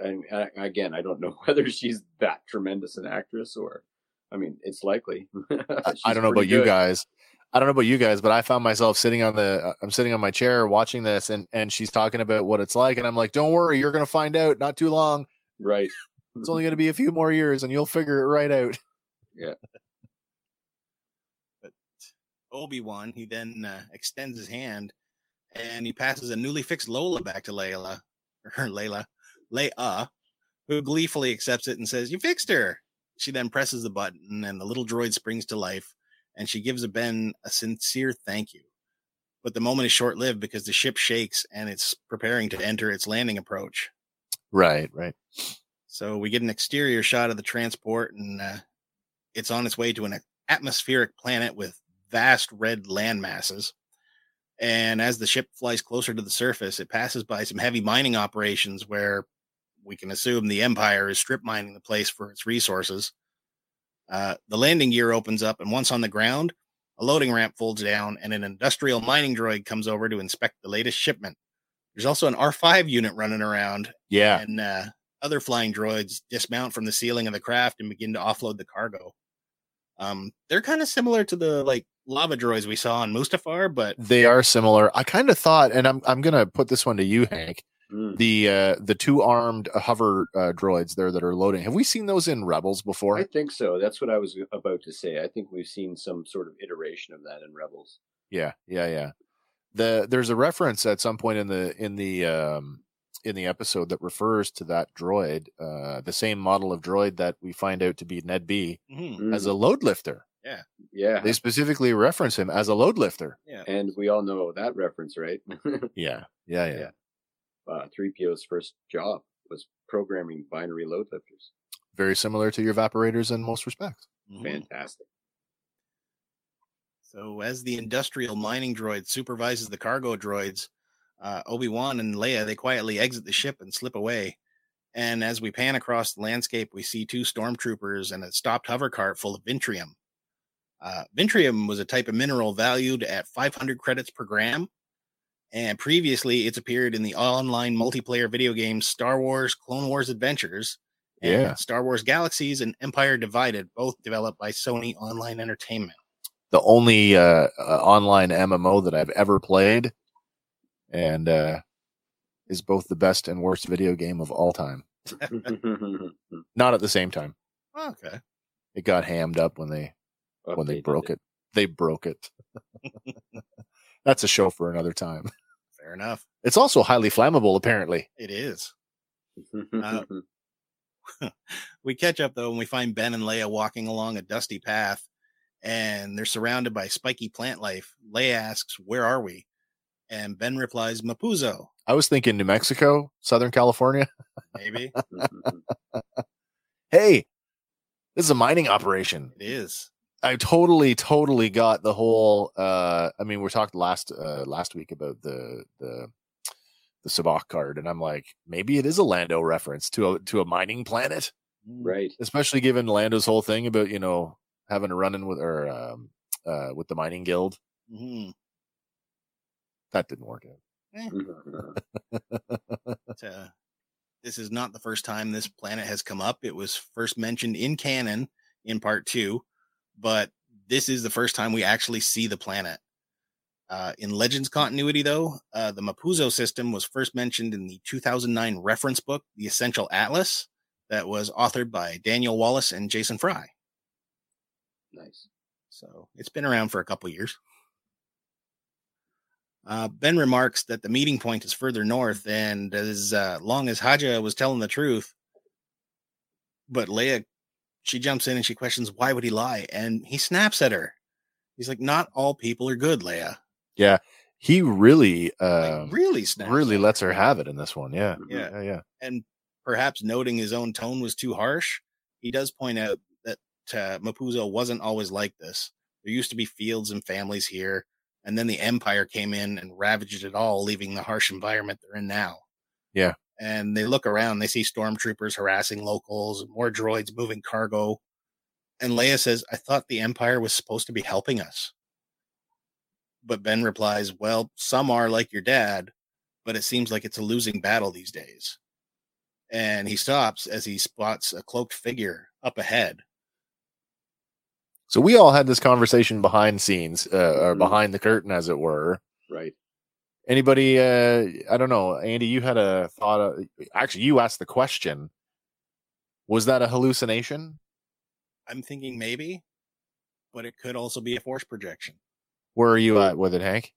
And 0.00 0.24
again, 0.56 0.94
I 0.94 1.00
don't 1.00 1.20
know 1.24 1.36
whether 1.46 1.68
she's 1.70 2.02
that 2.20 2.46
tremendous 2.46 2.98
an 2.98 3.06
actress 3.06 3.56
or, 3.56 3.82
I 4.30 4.36
mean, 4.36 4.56
it's 4.62 4.84
likely. 4.84 5.26
I, 5.50 5.94
I 6.04 6.12
don't 6.12 6.22
know 6.22 6.30
about 6.30 6.40
pretty 6.40 6.52
you 6.52 6.64
guys. 6.64 7.06
I 7.54 7.60
don't 7.60 7.68
know 7.68 7.70
about 7.72 7.82
you 7.82 7.98
guys, 7.98 8.20
but 8.20 8.32
I 8.32 8.42
found 8.42 8.64
myself 8.64 8.98
sitting 8.98 9.22
on 9.22 9.36
the 9.36 9.62
uh, 9.64 9.72
I'm 9.80 9.92
sitting 9.92 10.12
on 10.12 10.20
my 10.20 10.32
chair 10.32 10.66
watching 10.66 11.04
this 11.04 11.30
and 11.30 11.46
and 11.52 11.72
she's 11.72 11.90
talking 11.90 12.20
about 12.20 12.46
what 12.46 12.60
it's 12.60 12.74
like 12.74 12.98
and 12.98 13.06
I'm 13.06 13.14
like, 13.14 13.30
"Don't 13.30 13.52
worry, 13.52 13.78
you're 13.78 13.92
going 13.92 14.04
to 14.04 14.10
find 14.10 14.34
out 14.34 14.58
not 14.58 14.76
too 14.76 14.90
long. 14.90 15.26
Right. 15.60 15.88
It's 16.34 16.48
only 16.48 16.64
going 16.64 16.72
to 16.72 16.76
be 16.76 16.88
a 16.88 16.92
few 16.94 17.12
more 17.12 17.30
years 17.30 17.62
and 17.62 17.70
you'll 17.70 17.86
figure 17.86 18.20
it 18.20 18.26
right 18.26 18.50
out." 18.50 18.78
Yeah. 19.36 19.54
but 21.60 21.72
Obi 22.52 22.80
Wan, 22.80 23.12
he 23.16 23.24
then 23.24 23.64
uh, 23.64 23.82
extends 23.92 24.38
his 24.38 24.46
hand 24.46 24.92
and 25.56 25.84
he 25.84 25.92
passes 25.92 26.30
a 26.30 26.36
newly 26.36 26.62
fixed 26.62 26.88
Lola 26.88 27.20
back 27.20 27.42
to 27.44 27.52
Layla, 27.52 27.98
or 28.56 28.66
Layla, 28.66 29.04
Leia, 29.52 30.06
who 30.68 30.80
gleefully 30.82 31.32
accepts 31.32 31.66
it 31.66 31.78
and 31.78 31.88
says, 31.88 32.12
"You 32.12 32.20
fixed 32.20 32.48
her." 32.48 32.78
She 33.16 33.32
then 33.32 33.48
presses 33.48 33.82
the 33.82 33.90
button 33.90 34.44
and 34.44 34.60
the 34.60 34.64
little 34.64 34.86
droid 34.86 35.12
springs 35.12 35.46
to 35.46 35.56
life, 35.56 35.94
and 36.36 36.48
she 36.48 36.60
gives 36.60 36.82
a 36.82 36.88
Ben 36.88 37.32
a 37.44 37.50
sincere 37.50 38.12
thank 38.12 38.54
you. 38.54 38.62
But 39.42 39.54
the 39.54 39.60
moment 39.60 39.86
is 39.86 39.92
short 39.92 40.16
lived 40.16 40.40
because 40.40 40.64
the 40.64 40.72
ship 40.72 40.96
shakes 40.96 41.44
and 41.52 41.68
it's 41.68 41.94
preparing 42.08 42.48
to 42.50 42.64
enter 42.64 42.90
its 42.90 43.06
landing 43.06 43.38
approach. 43.38 43.90
Right, 44.50 44.88
right. 44.94 45.14
So 45.86 46.16
we 46.16 46.30
get 46.30 46.42
an 46.42 46.50
exterior 46.50 47.02
shot 47.02 47.30
of 47.30 47.36
the 47.36 47.42
transport, 47.42 48.14
and 48.14 48.40
uh, 48.40 48.56
it's 49.34 49.50
on 49.50 49.66
its 49.66 49.78
way 49.78 49.92
to 49.92 50.06
an 50.06 50.18
atmospheric 50.48 51.16
planet 51.16 51.54
with 51.54 51.80
vast 52.10 52.50
red 52.52 52.86
land 52.86 53.20
masses. 53.20 53.74
And 54.60 55.02
as 55.02 55.18
the 55.18 55.26
ship 55.26 55.48
flies 55.52 55.82
closer 55.82 56.14
to 56.14 56.22
the 56.22 56.30
surface, 56.30 56.80
it 56.80 56.88
passes 56.88 57.24
by 57.24 57.44
some 57.44 57.58
heavy 57.58 57.80
mining 57.80 58.16
operations 58.16 58.88
where 58.88 59.26
we 59.84 59.96
can 59.96 60.10
assume 60.10 60.48
the 60.48 60.62
Empire 60.62 61.08
is 61.08 61.18
strip 61.18 61.42
mining 61.44 61.74
the 61.74 61.80
place 61.80 62.08
for 62.08 62.30
its 62.30 62.46
resources. 62.46 63.12
Uh, 64.10 64.34
the 64.48 64.58
landing 64.58 64.90
gear 64.90 65.12
opens 65.12 65.42
up, 65.42 65.60
and 65.60 65.70
once 65.72 65.90
on 65.90 66.00
the 66.00 66.08
ground, 66.08 66.52
a 66.98 67.04
loading 67.04 67.32
ramp 67.32 67.54
folds 67.58 67.82
down, 67.82 68.18
and 68.22 68.32
an 68.32 68.44
industrial 68.44 69.00
mining 69.00 69.34
droid 69.34 69.64
comes 69.64 69.88
over 69.88 70.08
to 70.08 70.20
inspect 70.20 70.54
the 70.62 70.68
latest 70.68 70.98
shipment. 70.98 71.36
There's 71.94 72.06
also 72.06 72.26
an 72.26 72.34
R5 72.34 72.88
unit 72.88 73.14
running 73.14 73.40
around, 73.42 73.92
Yeah. 74.10 74.40
and 74.40 74.60
uh, 74.60 74.84
other 75.22 75.40
flying 75.40 75.72
droids 75.72 76.20
dismount 76.30 76.72
from 76.74 76.84
the 76.84 76.92
ceiling 76.92 77.26
of 77.26 77.32
the 77.32 77.40
craft 77.40 77.80
and 77.80 77.88
begin 77.88 78.12
to 78.14 78.18
offload 78.20 78.58
the 78.58 78.64
cargo. 78.66 79.12
Um, 79.98 80.32
they're 80.48 80.60
kind 80.60 80.82
of 80.82 80.88
similar 80.88 81.24
to 81.24 81.36
the 81.36 81.62
like 81.64 81.86
lava 82.06 82.36
droids 82.36 82.66
we 82.66 82.76
saw 82.76 83.00
on 83.00 83.12
Mustafar, 83.12 83.72
but 83.74 83.94
They 83.98 84.24
are 84.24 84.42
similar. 84.42 84.90
I 84.96 85.04
kind 85.04 85.30
of 85.30 85.38
thought 85.38 85.70
and 85.72 85.86
I'm 85.86 86.02
I'm 86.06 86.20
going 86.20 86.34
to 86.34 86.46
put 86.46 86.66
this 86.68 86.84
one 86.84 86.96
to 86.96 87.04
you, 87.04 87.26
Hank. 87.30 87.62
Mm. 87.92 88.16
The 88.16 88.48
uh 88.48 88.76
the 88.80 88.94
two 88.94 89.22
armed 89.22 89.68
hover 89.74 90.26
uh, 90.34 90.52
droids 90.52 90.94
there 90.94 91.10
that 91.12 91.22
are 91.22 91.34
loading. 91.34 91.62
Have 91.62 91.74
we 91.74 91.84
seen 91.84 92.06
those 92.06 92.28
in 92.28 92.44
Rebels 92.44 92.82
before? 92.82 93.18
I 93.18 93.24
think 93.24 93.50
so. 93.50 93.78
That's 93.78 94.00
what 94.00 94.10
I 94.10 94.18
was 94.18 94.36
about 94.52 94.82
to 94.82 94.92
say. 94.92 95.22
I 95.22 95.28
think 95.28 95.52
we've 95.52 95.66
seen 95.66 95.96
some 95.96 96.24
sort 96.26 96.48
of 96.48 96.54
iteration 96.62 97.14
of 97.14 97.22
that 97.24 97.42
in 97.46 97.54
Rebels. 97.54 97.98
Yeah, 98.30 98.52
yeah, 98.66 98.86
yeah. 98.88 99.10
The 99.74 100.06
there's 100.08 100.30
a 100.30 100.36
reference 100.36 100.86
at 100.86 101.00
some 101.00 101.18
point 101.18 101.38
in 101.38 101.46
the 101.48 101.74
in 101.82 101.96
the 101.96 102.26
um 102.26 102.80
in 103.24 103.34
the 103.34 103.46
episode 103.46 103.88
that 103.88 104.00
refers 104.02 104.50
to 104.52 104.64
that 104.64 104.88
droid, 104.94 105.46
uh 105.60 106.00
the 106.02 106.12
same 106.12 106.38
model 106.38 106.72
of 106.72 106.80
droid 106.80 107.16
that 107.16 107.36
we 107.42 107.52
find 107.52 107.82
out 107.82 107.96
to 107.98 108.04
be 108.04 108.20
NED-B 108.24 108.80
mhm, 108.90 109.34
as 109.34 109.46
a 109.46 109.52
load 109.52 109.82
lifter. 109.82 110.26
Yeah. 110.44 110.62
Yeah, 110.92 111.20
They 111.20 111.32
specifically 111.32 111.92
reference 111.94 112.38
him 112.38 112.50
as 112.50 112.68
a 112.68 112.74
load 112.74 112.98
lifter. 112.98 113.38
yeah, 113.46 113.62
and 113.66 113.92
we 113.96 114.08
all 114.10 114.22
know 114.22 114.52
that 114.52 114.76
reference, 114.76 115.16
right? 115.16 115.40
Yeah, 115.96 116.24
yeah, 116.46 116.66
yeah. 116.66 116.78
Yeah. 116.78 116.90
Uh, 117.68 117.86
3PO's 117.98 118.44
first 118.44 118.74
job 118.90 119.22
was 119.50 119.66
programming 119.88 120.44
binary 120.50 120.86
load 120.86 121.06
lifters. 121.12 121.52
Very 121.94 122.16
similar 122.16 122.50
to 122.50 122.62
your 122.62 122.74
evaporators 122.74 123.32
in 123.32 123.42
most 123.42 123.66
respects. 123.66 124.08
mhm. 124.30 124.42
Fantastic. 124.42 125.06
So 127.02 127.42
as 127.42 127.62
the 127.62 127.78
industrial 127.78 128.34
mining 128.34 128.74
droid 128.74 129.06
supervises 129.06 129.68
the 129.68 129.76
cargo 129.76 130.16
droids, 130.16 130.68
uh, 131.22 131.42
Obi 131.46 131.68
Wan 131.68 132.00
and 132.00 132.14
Leia 132.16 132.44
they 132.44 132.56
quietly 132.56 132.98
exit 132.98 133.24
the 133.24 133.32
ship 133.32 133.58
and 133.60 133.72
slip 133.72 133.94
away. 133.94 134.36
And 134.94 135.22
as 135.22 135.40
we 135.40 135.50
pan 135.50 135.74
across 135.74 136.12
the 136.12 136.22
landscape, 136.22 136.70
we 136.72 136.82
see 136.82 137.04
two 137.04 137.22
stormtroopers 137.22 138.12
and 138.12 138.24
a 138.24 138.32
stopped 138.32 138.66
hover 138.66 138.90
cart 138.90 139.18
full 139.18 139.34
of 139.34 139.44
Vintrium. 139.44 139.94
Uh, 140.80 141.04
Vintrium 141.16 141.66
was 141.66 141.78
a 141.78 141.84
type 141.84 142.08
of 142.08 142.14
mineral 142.14 142.52
valued 142.52 143.02
at 143.02 143.28
500 143.28 143.78
credits 143.78 144.10
per 144.10 144.24
gram. 144.24 144.68
And 145.54 145.78
previously, 145.78 146.48
it's 146.48 146.58
appeared 146.58 146.96
in 146.96 147.04
the 147.04 147.14
online 147.14 147.76
multiplayer 147.76 148.28
video 148.28 148.52
games 148.52 148.88
Star 148.88 149.20
Wars 149.20 149.54
Clone 149.54 149.88
Wars 149.88 150.08
Adventures, 150.10 150.78
and 151.22 151.42
Yeah. 151.42 151.54
Star 151.54 151.84
Wars 151.84 152.02
Galaxies, 152.02 152.60
and 152.60 152.76
Empire 152.80 153.16
Divided, 153.16 153.70
both 153.76 153.94
developed 154.02 154.36
by 154.36 154.50
Sony 154.50 154.96
Online 154.96 155.38
Entertainment. 155.38 155.92
The 156.50 156.60
only 156.62 157.16
uh, 157.16 157.48
uh 157.56 157.80
online 157.82 158.30
MMO 158.30 158.84
that 158.84 158.94
I've 158.94 159.10
ever 159.10 159.38
played 159.38 159.92
and 160.90 161.28
uh 161.28 161.60
is 162.48 162.60
both 162.60 162.88
the 162.88 162.96
best 162.96 163.28
and 163.28 163.40
worst 163.40 163.66
video 163.68 163.94
game 163.94 164.20
of 164.20 164.32
all 164.32 164.52
time. 164.52 164.84
Not 166.56 166.74
at 166.74 166.80
the 166.80 166.88
same 166.88 167.10
time. 167.12 167.34
Okay. 167.78 168.20
It 168.74 168.84
got 168.84 169.04
hammed 169.04 169.38
up 169.38 169.58
when 169.58 169.68
they 169.68 169.94
when 170.44 170.66
they 170.66 170.80
Updated 170.80 170.84
broke 170.84 171.10
it. 171.10 171.20
They 171.54 171.66
broke 171.66 172.06
it. 172.06 172.30
That's 174.04 174.24
a 174.24 174.28
show 174.28 174.50
for 174.50 174.70
another 174.70 174.92
time. 174.92 175.30
Fair 175.84 175.92
enough. 175.94 176.24
It's 176.42 176.56
also 176.56 176.82
highly 176.82 177.10
flammable, 177.10 177.56
apparently. 177.56 178.08
It 178.16 178.30
is. 178.30 178.72
Uh, 179.72 180.02
We 181.84 181.94
catch 181.94 182.18
up 182.20 182.34
though, 182.34 182.48
and 182.48 182.58
we 182.58 182.64
find 182.64 182.94
Ben 182.94 183.12
and 183.12 183.22
Leia 183.24 183.50
walking 183.50 183.86
along 183.86 184.16
a 184.16 184.22
dusty 184.22 184.58
path, 184.58 185.06
and 185.62 186.16
they're 186.16 186.24
surrounded 186.24 186.72
by 186.72 186.88
spiky 186.88 187.28
plant 187.28 187.60
life. 187.60 187.94
Leia 188.10 188.32
asks, 188.32 188.78
"Where 188.78 189.04
are 189.04 189.20
we?" 189.20 189.46
And 190.08 190.38
Ben 190.38 190.56
replies, 190.56 191.02
"Mapuzo." 191.02 191.66
I 191.86 191.92
was 191.92 192.08
thinking 192.08 192.38
New 192.38 192.44
Mexico, 192.44 193.12
Southern 193.20 193.50
California. 193.50 194.08
Maybe 194.56 194.90
Hey, 196.90 197.26
this 198.16 198.24
is 198.24 198.30
a 198.30 198.34
mining 198.34 198.68
operation. 198.68 199.32
it 199.38 199.44
is. 199.44 199.90
I 200.24 200.36
totally, 200.36 200.94
totally 200.94 201.50
got 201.50 201.82
the 201.82 201.92
whole. 201.92 202.50
uh 202.56 203.10
I 203.20 203.24
mean, 203.24 203.42
we 203.42 203.50
talked 203.50 203.74
last 203.74 204.10
uh 204.10 204.44
last 204.46 204.74
week 204.74 204.90
about 204.90 205.20
the 205.22 205.64
the 205.78 206.10
the 207.02 207.10
sabacc 207.10 207.48
card, 207.48 207.78
and 207.78 207.86
I'm 207.88 208.00
like, 208.00 208.26
maybe 208.46 208.78
it 208.78 208.86
is 208.86 208.98
a 208.98 209.02
Lando 209.04 209.40
reference 209.40 209.90
to 209.90 210.14
a 210.14 210.18
to 210.20 210.40
a 210.40 210.44
mining 210.44 210.84
planet, 210.84 211.32
right. 211.66 212.10
especially 212.20 212.60
given 212.60 212.86
Lando's 212.86 213.26
whole 213.26 213.42
thing 213.42 213.66
about 213.66 213.90
you 213.90 213.98
know 213.98 214.38
having 214.68 214.90
a 214.90 214.94
run 214.96 215.14
in 215.14 215.26
with 215.26 215.38
or 215.38 215.68
um 215.68 216.10
uh 216.46 216.70
with 216.74 216.88
the 216.88 216.94
mining 216.94 217.24
guild. 217.24 217.58
Mhm. 217.92 218.32
That 219.92 220.08
didn't 220.08 220.26
work 220.26 220.44
out. 220.46 220.58
But, 223.06 223.22
uh, 223.22 223.46
this 224.22 224.38
is 224.38 224.50
not 224.50 224.72
the 224.72 224.78
first 224.80 225.04
time 225.04 225.30
this 225.30 225.46
planet 225.46 225.86
has 225.86 226.02
come 226.02 226.20
up. 226.20 226.38
It 226.42 226.54
was 226.54 226.74
first 226.94 227.18
mentioned 227.18 227.56
in 227.56 227.76
canon 227.76 228.28
in 228.64 228.80
part 228.80 229.04
two, 229.06 229.42
but 229.98 230.30
this 230.68 230.88
is 230.88 231.02
the 231.02 231.10
first 231.10 231.34
time 231.34 231.52
we 231.52 231.62
actually 231.62 232.00
see 232.00 232.26
the 232.26 232.36
planet. 232.36 232.78
Uh, 233.70 233.92
in 233.98 234.10
Legends 234.10 234.48
continuity, 234.48 235.02
though, 235.02 235.38
uh, 235.54 235.72
the 235.72 235.82
Mapuzo 235.82 236.30
system 236.30 236.70
was 236.70 236.84
first 236.84 237.14
mentioned 237.14 237.54
in 237.54 237.66
the 237.66 237.80
2009 237.84 238.58
reference 238.58 239.00
book, 239.00 239.24
The 239.36 239.46
Essential 239.46 239.88
Atlas, 239.90 240.48
that 240.90 241.08
was 241.08 241.30
authored 241.30 241.70
by 241.70 241.98
Daniel 242.04 242.36
Wallace 242.36 242.72
and 242.72 242.90
Jason 242.90 243.18
Fry. 243.18 243.46
Nice. 244.92 245.28
So 245.70 246.08
it's 246.16 246.28
been 246.28 246.44
around 246.44 246.68
for 246.68 246.80
a 246.80 246.84
couple 246.84 247.08
years. 247.08 247.36
Uh, 249.66 249.88
ben 249.88 250.16
remarks 250.16 250.64
that 250.64 250.82
the 250.82 250.90
meeting 250.90 251.18
point 251.18 251.44
is 251.44 251.52
further 251.52 251.84
north, 251.84 252.26
and 252.28 252.74
as 252.74 253.14
uh, 253.14 253.38
long 253.40 253.68
as 253.68 253.80
Haja 253.80 254.20
was 254.20 254.34
telling 254.34 254.58
the 254.58 254.68
truth, 254.68 255.14
but 256.68 256.88
Leia, 256.88 257.24
she 257.84 257.98
jumps 258.00 258.26
in 258.26 258.36
and 258.36 258.44
she 258.44 258.54
questions 258.56 258.90
why 258.92 259.12
would 259.12 259.22
he 259.24 259.30
lie, 259.30 259.66
and 259.72 260.04
he 260.04 260.18
snaps 260.18 260.60
at 260.60 260.72
her. 260.72 260.94
He's 261.56 261.68
like, 261.68 261.80
"Not 261.80 262.10
all 262.14 262.34
people 262.34 262.68
are 262.68 262.76
good, 262.76 263.00
Leia." 263.00 263.38
Yeah, 263.76 263.98
he 264.38 264.60
really, 264.62 265.24
Like, 265.40 265.42
uh, 265.72 265.86
really 265.90 266.24
snaps. 266.24 266.50
really 266.50 266.76
at 266.76 266.80
lets 266.82 267.00
her 267.00 267.12
have 267.12 267.38
it 267.38 267.46
in 267.48 267.56
this 267.56 267.76
one. 267.76 267.92
Yeah, 267.92 268.16
Yeah. 268.28 268.50
yeah, 268.50 268.60
yeah. 268.62 268.80
and 269.00 269.24
perhaps 269.64 270.02
noting 270.02 270.36
his 270.36 270.52
own 270.52 270.72
tone 270.72 271.00
was 271.00 271.14
too 271.14 271.34
harsh, 271.34 271.80
he 272.20 272.30
does 272.30 272.50
point 272.50 272.78
out 272.78 272.98
that 273.24 273.38
uh, 273.72 273.98
Mapuzo 274.00 274.50
wasn't 274.50 274.80
always 274.82 275.10
like 275.10 275.34
this. 275.38 275.70
There 276.04 276.12
used 276.12 276.30
to 276.30 276.36
be 276.36 276.44
fields 276.44 276.90
and 276.90 277.04
families 277.04 277.46
here, 277.46 277.86
and 278.24 278.36
then 278.36 278.46
the 278.46 278.60
Empire 278.60 279.04
came 279.06 279.32
in 279.34 279.58
and 279.58 279.78
ravaged 279.78 280.24
it 280.24 280.34
all, 280.34 280.62
leaving 280.64 280.94
the 280.94 281.02
harsh 281.02 281.30
environment 281.30 281.80
they're 281.82 281.98
in 281.98 282.06
now. 282.06 282.38
Yeah. 282.92 283.14
And 283.40 283.76
they 283.76 283.84
look 283.86 284.06
around, 284.06 284.38
they 284.38 284.46
see 284.46 284.62
stormtroopers 284.62 285.36
harassing 285.36 285.84
locals, 285.84 286.46
more 286.48 286.70
droids 286.70 287.16
moving 287.16 287.42
cargo. 287.42 288.00
And 288.80 288.92
Leia 288.92 289.18
says, 289.18 289.44
I 289.50 289.56
thought 289.56 289.88
the 289.88 290.00
Empire 290.00 290.40
was 290.40 290.52
supposed 290.52 290.86
to 290.86 290.92
be 290.92 291.02
helping 291.02 291.40
us. 291.40 291.72
But 293.24 293.42
Ben 293.42 293.62
replies, 293.64 294.12
Well, 294.12 294.50
some 294.54 294.90
are 294.90 295.08
like 295.08 295.32
your 295.32 295.42
dad, 295.42 295.90
but 296.44 296.56
it 296.56 296.62
seems 296.64 296.92
like 296.92 297.04
it's 297.04 297.18
a 297.18 297.22
losing 297.22 297.60
battle 297.60 297.90
these 297.90 298.12
days 298.12 298.58
and 299.50 299.88
he 299.88 299.96
stops 299.96 300.46
as 300.46 300.64
he 300.64 300.78
spots 300.78 301.32
a 301.32 301.42
cloaked 301.42 301.72
figure 301.72 302.28
up 302.42 302.58
ahead. 302.58 303.00
So 304.88 305.00
we 305.00 305.16
all 305.16 305.32
had 305.32 305.46
this 305.46 305.60
conversation 305.60 306.20
behind 306.22 306.60
scenes, 306.60 307.06
uh, 307.12 307.38
or 307.40 307.54
Mhm. 307.54 307.58
behind 307.58 307.94
the 307.94 307.98
curtain, 307.98 308.30
as 308.30 308.48
it 308.48 308.58
were. 308.58 309.00
Right. 309.30 309.54
Anybody? 310.28 310.78
Uh, 310.78 311.26
I 311.50 311.56
don't 311.56 311.68
know, 311.68 311.98
Andy. 311.98 312.26
You 312.26 312.40
had 312.40 312.56
a 312.56 312.88
thought. 312.88 313.20
Of, 313.20 313.44
actually, 313.74 314.04
you 314.04 314.20
asked 314.20 314.38
the 314.38 314.46
question. 314.46 315.10
Was 316.28 316.46
that 316.46 316.62
a 316.62 316.68
hallucination? 316.68 317.58
I'm 318.48 318.62
thinking 318.62 318.98
maybe, 318.98 319.42
but 320.32 320.46
it 320.46 320.54
could 320.60 320.76
also 320.76 321.00
be 321.00 321.16
a 321.16 321.20
force 321.20 321.44
projection. 321.44 321.94
Where 322.54 322.70
are 322.70 322.78
you 322.78 323.00
at 323.00 323.18
with 323.18 323.34
it, 323.34 323.42
Hank? 323.42 323.72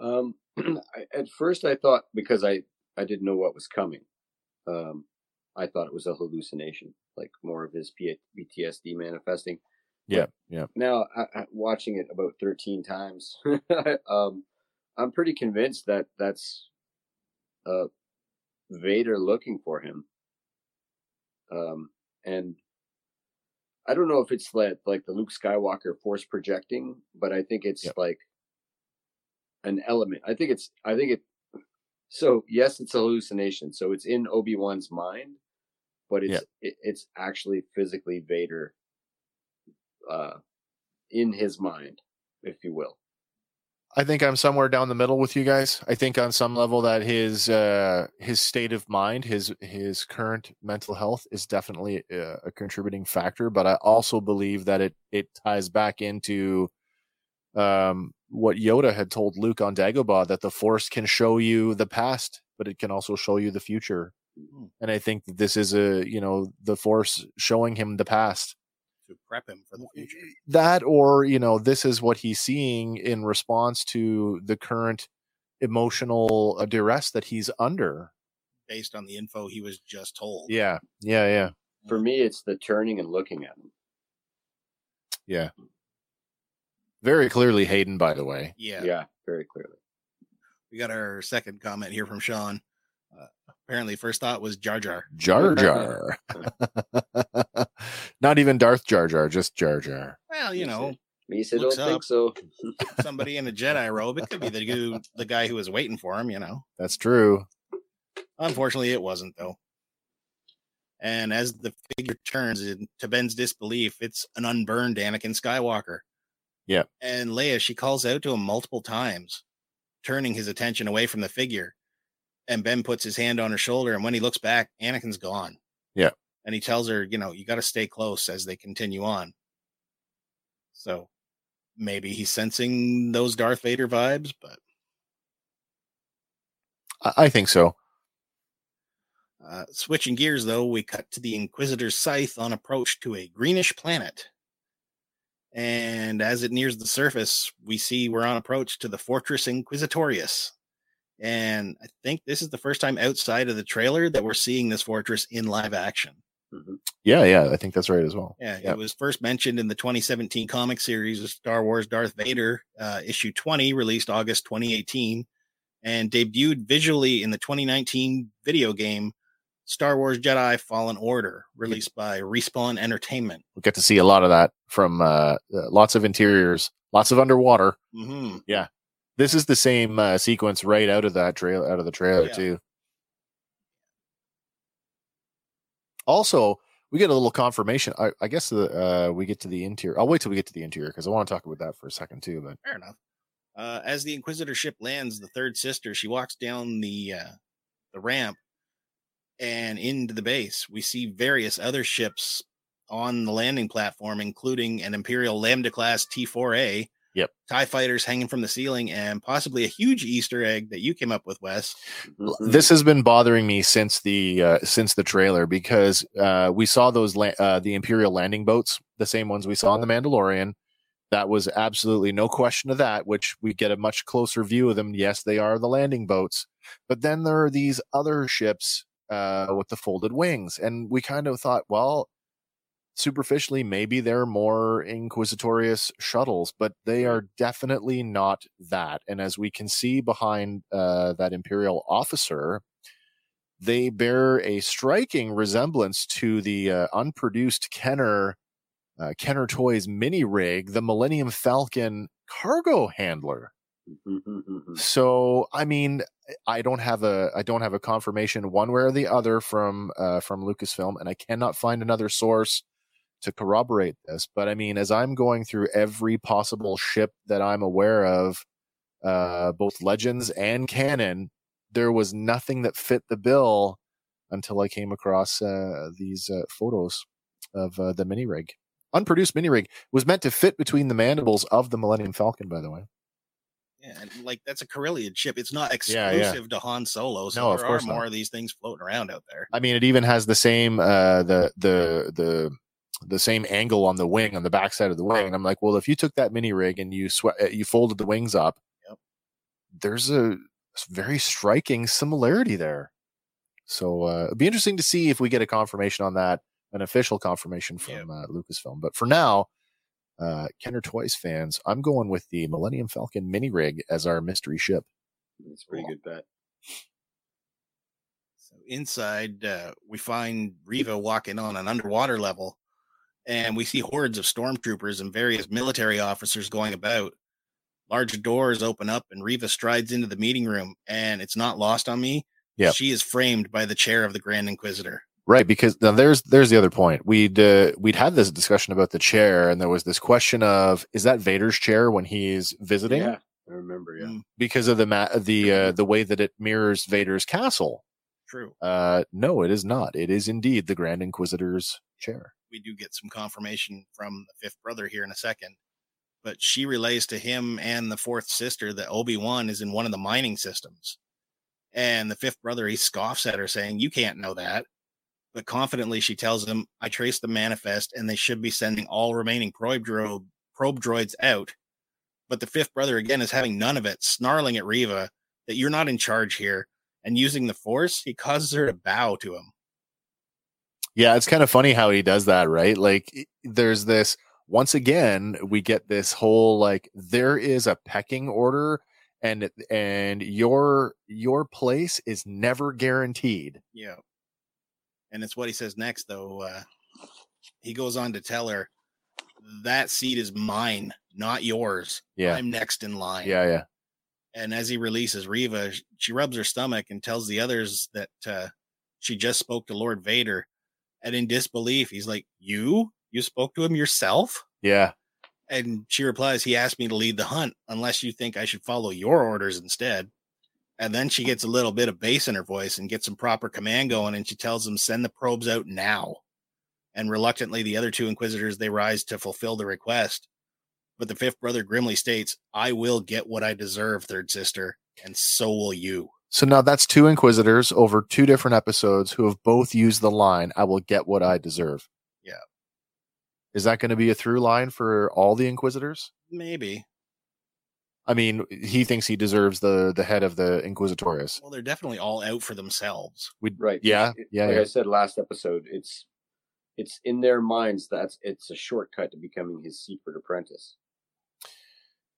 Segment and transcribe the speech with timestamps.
[0.00, 0.34] Um,
[1.14, 2.62] at first, I thought because I
[2.96, 4.00] I didn't know what was coming,
[4.66, 5.04] um,
[5.56, 9.58] I thought it was a hallucination, like more of his P- PTSD manifesting.
[10.08, 10.66] Yeah, yeah.
[10.74, 13.36] Now, I, I, watching it about thirteen times,
[14.10, 14.44] um,
[14.96, 16.70] I'm pretty convinced that that's
[17.66, 17.88] uh,
[18.70, 20.06] Vader looking for him.
[21.50, 21.90] Um,
[22.24, 22.56] and
[23.86, 27.64] I don't know if it's like like the Luke Skywalker force projecting, but I think
[27.64, 27.96] it's Yep.
[27.96, 28.18] like
[29.64, 30.22] an element.
[30.26, 31.22] I think it's I think it
[32.10, 33.72] so yes, it's a hallucination.
[33.72, 35.36] So it's in Obi-Wan's mind,
[36.10, 36.46] but it's Yep.
[36.62, 38.74] it, it's actually physically Vader
[40.10, 40.38] uh
[41.10, 42.02] in his mind,
[42.42, 42.98] if you will.
[43.94, 45.82] I think I'm somewhere down the middle with you guys.
[45.86, 50.52] I think on some level that his uh, his state of mind, his his current
[50.62, 53.50] mental health is definitely a, a contributing factor.
[53.50, 56.70] But I also believe that it it ties back into
[57.54, 61.86] um, what Yoda had told Luke on Dagobah that the Force can show you the
[61.86, 64.14] past, but it can also show you the future.
[64.38, 64.70] Mhm.
[64.80, 68.56] And I think that this is a you know the Force showing him the past
[69.12, 70.16] to prep him for the future.
[70.46, 75.08] that or you know this is what he's seeing in response to the current
[75.60, 78.10] emotional uh, duress that he's under
[78.68, 80.50] based on the info he was just told.
[80.50, 81.50] yeah yeah yeah
[81.88, 83.70] For me, it's the turning and looking at him.
[85.26, 85.50] yeah
[87.02, 88.82] very clearly hayden by the way Yeah.
[88.84, 89.76] Yeah, very clearly.
[90.70, 92.60] We got our second comment here from Sean.
[93.18, 93.26] Uh,
[93.68, 95.04] apparently, first thought was Jar Jar.
[95.16, 96.18] jar jar
[98.20, 100.94] not even darth jar jar just jar jar Well, you know,
[101.28, 102.34] Me say Looks don't think so.
[103.02, 104.18] somebody in a Jedi robe.
[104.18, 106.30] It could be the dude, the guy who was waiting for him.
[106.30, 106.64] You know.
[106.78, 107.44] that's true
[108.38, 109.56] Unfortunately, it wasn't though.
[111.00, 115.98] And as the figure turns in, to Ben's disbelief, it's an unburned Anakin Skywalker.
[116.66, 116.84] Yeah.
[117.00, 119.42] And Leia, she calls out to him multiple times,
[120.06, 121.74] turning his attention away from the figure.
[122.48, 125.58] And Ben puts his hand on her shoulder, and when he looks back, Anakin's gone.
[125.94, 126.10] Yeah.
[126.44, 129.32] And he tells her, you know, you got to stay close as they continue on.
[130.72, 131.08] So
[131.76, 134.58] maybe he's sensing those Darth Vader vibes, but
[137.02, 137.76] i, I think so
[139.44, 143.74] Uh, switching gears, though, we cut to the Inquisitor's scythe on approach to a greenish
[143.76, 144.28] planet.
[145.52, 150.52] And as it nears the surface, we see we're on approach to the Fortress Inquisitorius.
[151.22, 154.68] And I think this is the first time outside of the trailer that we're seeing
[154.68, 156.12] this fortress in live action.
[156.52, 156.76] Mhm.
[157.02, 158.72] yeah yeah i think that's right as well Yeah, Yep.
[158.74, 163.00] it was first mentioned in the 2017 comic series of Star Wars Darth Vader, uh,
[163.06, 165.24] issue 20, released August 2018,
[165.82, 169.12] and debuted visually in the 2019 video game
[169.64, 173.42] Star Wars Jedi Fallen Order, released by Respawn Entertainment.
[173.56, 177.10] we'll get to see a lot of that from uh, uh, lots of interiors lots
[177.12, 178.36] of underwater hmm
[179.18, 182.26] this is the same uh, sequence right out of that trail out of the trailer
[182.26, 182.32] Yeah.
[182.32, 182.58] too
[186.06, 186.58] also
[186.90, 189.98] we get a little confirmation i, I guess the, uh, we get to the interior
[189.98, 191.76] i'll wait till we get to the interior because i want to talk about that
[191.76, 192.96] for a second too but Fair enough.
[193.54, 197.32] Uh, as the Inquisitor ship lands, the third sister she walks down the uh,
[197.92, 198.34] the ramp,
[199.38, 202.40] and into the base, we see various other ships
[202.88, 206.86] on the landing platform, including an Imperial Lambda class T4A.
[207.14, 207.30] Yep.
[207.50, 211.12] TIE fighters hanging from the ceiling, and possibly a huge Easter egg that you came
[211.12, 211.74] up with, Wes.
[212.18, 212.34] Mhm.
[212.52, 216.90] this has been bothering me since the uh, since the trailer because uh, we saw
[216.90, 220.54] those la- uh, the imperial landing boats the same ones we saw in the mandalorian
[221.10, 224.76] that was absolutely no question of that which we get a much closer view of
[224.76, 226.46] them yes they are the landing boats
[226.88, 231.26] but then there are these other ships uh, with the folded wings and we kind
[231.26, 232.08] of thought well
[232.94, 239.50] superficially maybe they're more inquisitorius shuttles but they are definitely not that and as we
[239.50, 242.60] can see behind uh, that imperial officer
[243.60, 248.36] they bear a striking resemblance to the uh, unproduced kenner
[249.00, 253.52] uh, kenner toys mini rig the millennium falcon cargo handler
[254.06, 254.74] Mhm.
[254.74, 256.02] so i mean
[256.46, 259.90] i don't have a i don't have a confirmation one way or the other from
[259.98, 262.62] uh from lucasfilm and i cannot find another source
[263.22, 267.62] to corroborate this but i mean as i'm going through every possible ship that i'm
[267.62, 268.44] aware of
[269.04, 271.30] uh both legends and canon
[271.70, 273.78] there was nothing that fit the bill
[274.30, 277.04] until i came across uh these uh, photos
[277.54, 278.52] of uh, the mini rig
[278.94, 282.60] unproduced mini rig was meant to fit between the mandibles of the millennium falcon by
[282.60, 282.86] the way
[283.82, 285.38] Yeah, and like that's a Corellian ship.
[285.38, 286.18] It's not Yeah, yeah.
[286.30, 287.94] exclusive to Han Solo, so No, of there course are not.
[287.94, 289.48] more of these things floating around out there.
[289.52, 292.56] I mean, it even has the same uh, the the the
[293.06, 295.26] the same angle on the wing on the backside of the wing.
[295.26, 297.64] And I'm like, well, if you took that mini rig and you swe- uh, you
[297.64, 298.98] folded the wings up, Yep.
[299.80, 300.36] there's a
[300.90, 302.92] very striking similarity there.
[303.64, 306.40] So uh, it'd be interesting to see if we get a confirmation on that,
[306.72, 308.80] an official confirmation from uh, Lucasfilm.
[308.80, 309.46] But for now,
[310.18, 314.58] uh, Kenner Toys fans, I'm going with the Millennium Falcon mini rig as our mystery
[314.58, 314.84] ship.
[315.50, 316.24] It's a pretty good bet.
[318.36, 322.58] So inside, uh, we find Reva walking on an underwater level,
[323.26, 327.14] and we see hordes of stormtroopers and various military officers going about.
[327.90, 331.88] Large doors open up, and Reva strides into the meeting room, and it's not lost
[331.88, 332.24] on me.
[332.56, 332.74] Yep.
[332.74, 335.02] She is framed by the chair of the Grand Inquisitor.
[335.26, 337.06] Right, because now there's there's the other point.
[337.06, 340.84] We'd uh, we'd had this discussion about the chair, and there was this question of
[340.92, 343.96] is that Vader's chair when he's visiting Yeah, I remember.
[343.96, 344.06] Yeah.
[344.06, 347.84] Mm, because of the ma- the uh, the way that it mirrors Vader's castle.
[348.28, 348.54] true.
[348.60, 349.94] Uh, no, it is not.
[349.94, 352.32] It is indeed the Grand Inquisitor's chair.
[352.52, 355.56] We do get some confirmation from the fifth brother here in a second.
[356.22, 359.86] But she relays to him and the fourth sister that Obi Wan is in one
[359.86, 360.98] of the mining systems.
[361.72, 364.66] And the fifth brother, he scoffs at her, saying, You can't know that.
[365.34, 369.14] But confidently, she tells him, I traced the manifest and they should be sending all
[369.14, 371.54] remaining probe, dro- probe droids out.
[372.28, 375.08] But the fifth brother, again, is having none of it, snarling at Reva
[375.48, 376.68] that you're not in charge here.
[377.04, 379.52] And using the force, he causes her to bow to him.
[380.94, 382.76] Yeah, it's kind of funny how he does that, right?
[382.76, 384.16] Like there's this
[384.48, 388.80] once again we get this whole like there is a pecking order
[389.22, 393.62] and and your your place is never guaranteed.
[393.72, 393.96] Yeah.
[395.12, 396.42] And it's what he says next, though.
[396.42, 396.62] Uh,
[397.60, 398.68] he goes on to tell her,
[399.62, 402.02] that seat is mine, not yours.
[402.16, 402.34] Yeah.
[402.34, 403.28] I'm next in line.
[403.28, 403.64] Yeah, yeah.
[404.34, 408.48] And as he releases Reva, she rubs her stomach and tells the others that uh,
[409.00, 410.46] she just spoke to Lord Vader.
[411.02, 412.92] And in disbelief, he's like, You?
[413.10, 414.44] You spoke to him yourself?
[414.62, 414.92] Yeah.
[415.48, 418.64] And she replies, He asked me to lead the hunt, unless you think I should
[418.64, 420.10] follow your orders instead.
[420.78, 423.16] And then she gets a little bit of bass in her voice and gets some
[423.16, 426.16] proper command going, and she tells him, Send the probes out now.
[426.94, 430.28] And reluctantly, the other two inquisitors they rise to fulfill the request.
[430.98, 435.16] But the fifth brother grimly states, I will get what I deserve, third sister, and
[435.16, 436.10] so will you.
[436.32, 440.50] So now that's two inquisitors over two different episodes who have both used the line,
[440.56, 441.86] I will get what I deserve.
[442.24, 442.40] Yeah.
[443.52, 446.10] Is that going to be a through line for all the inquisitors?
[446.30, 446.86] Maybe.
[448.06, 451.40] I mean, he thinks he deserves the the head of the Inquisitorius.
[451.42, 453.30] Well, they're definitely all out for themselves.
[453.42, 453.80] We, Right.
[453.82, 454.60] Yeah, It- yeah, Like yeah.
[454.62, 456.06] I said last episode, it's
[456.78, 460.76] it's in their minds that's it's a shortcut to becoming his secret apprentice.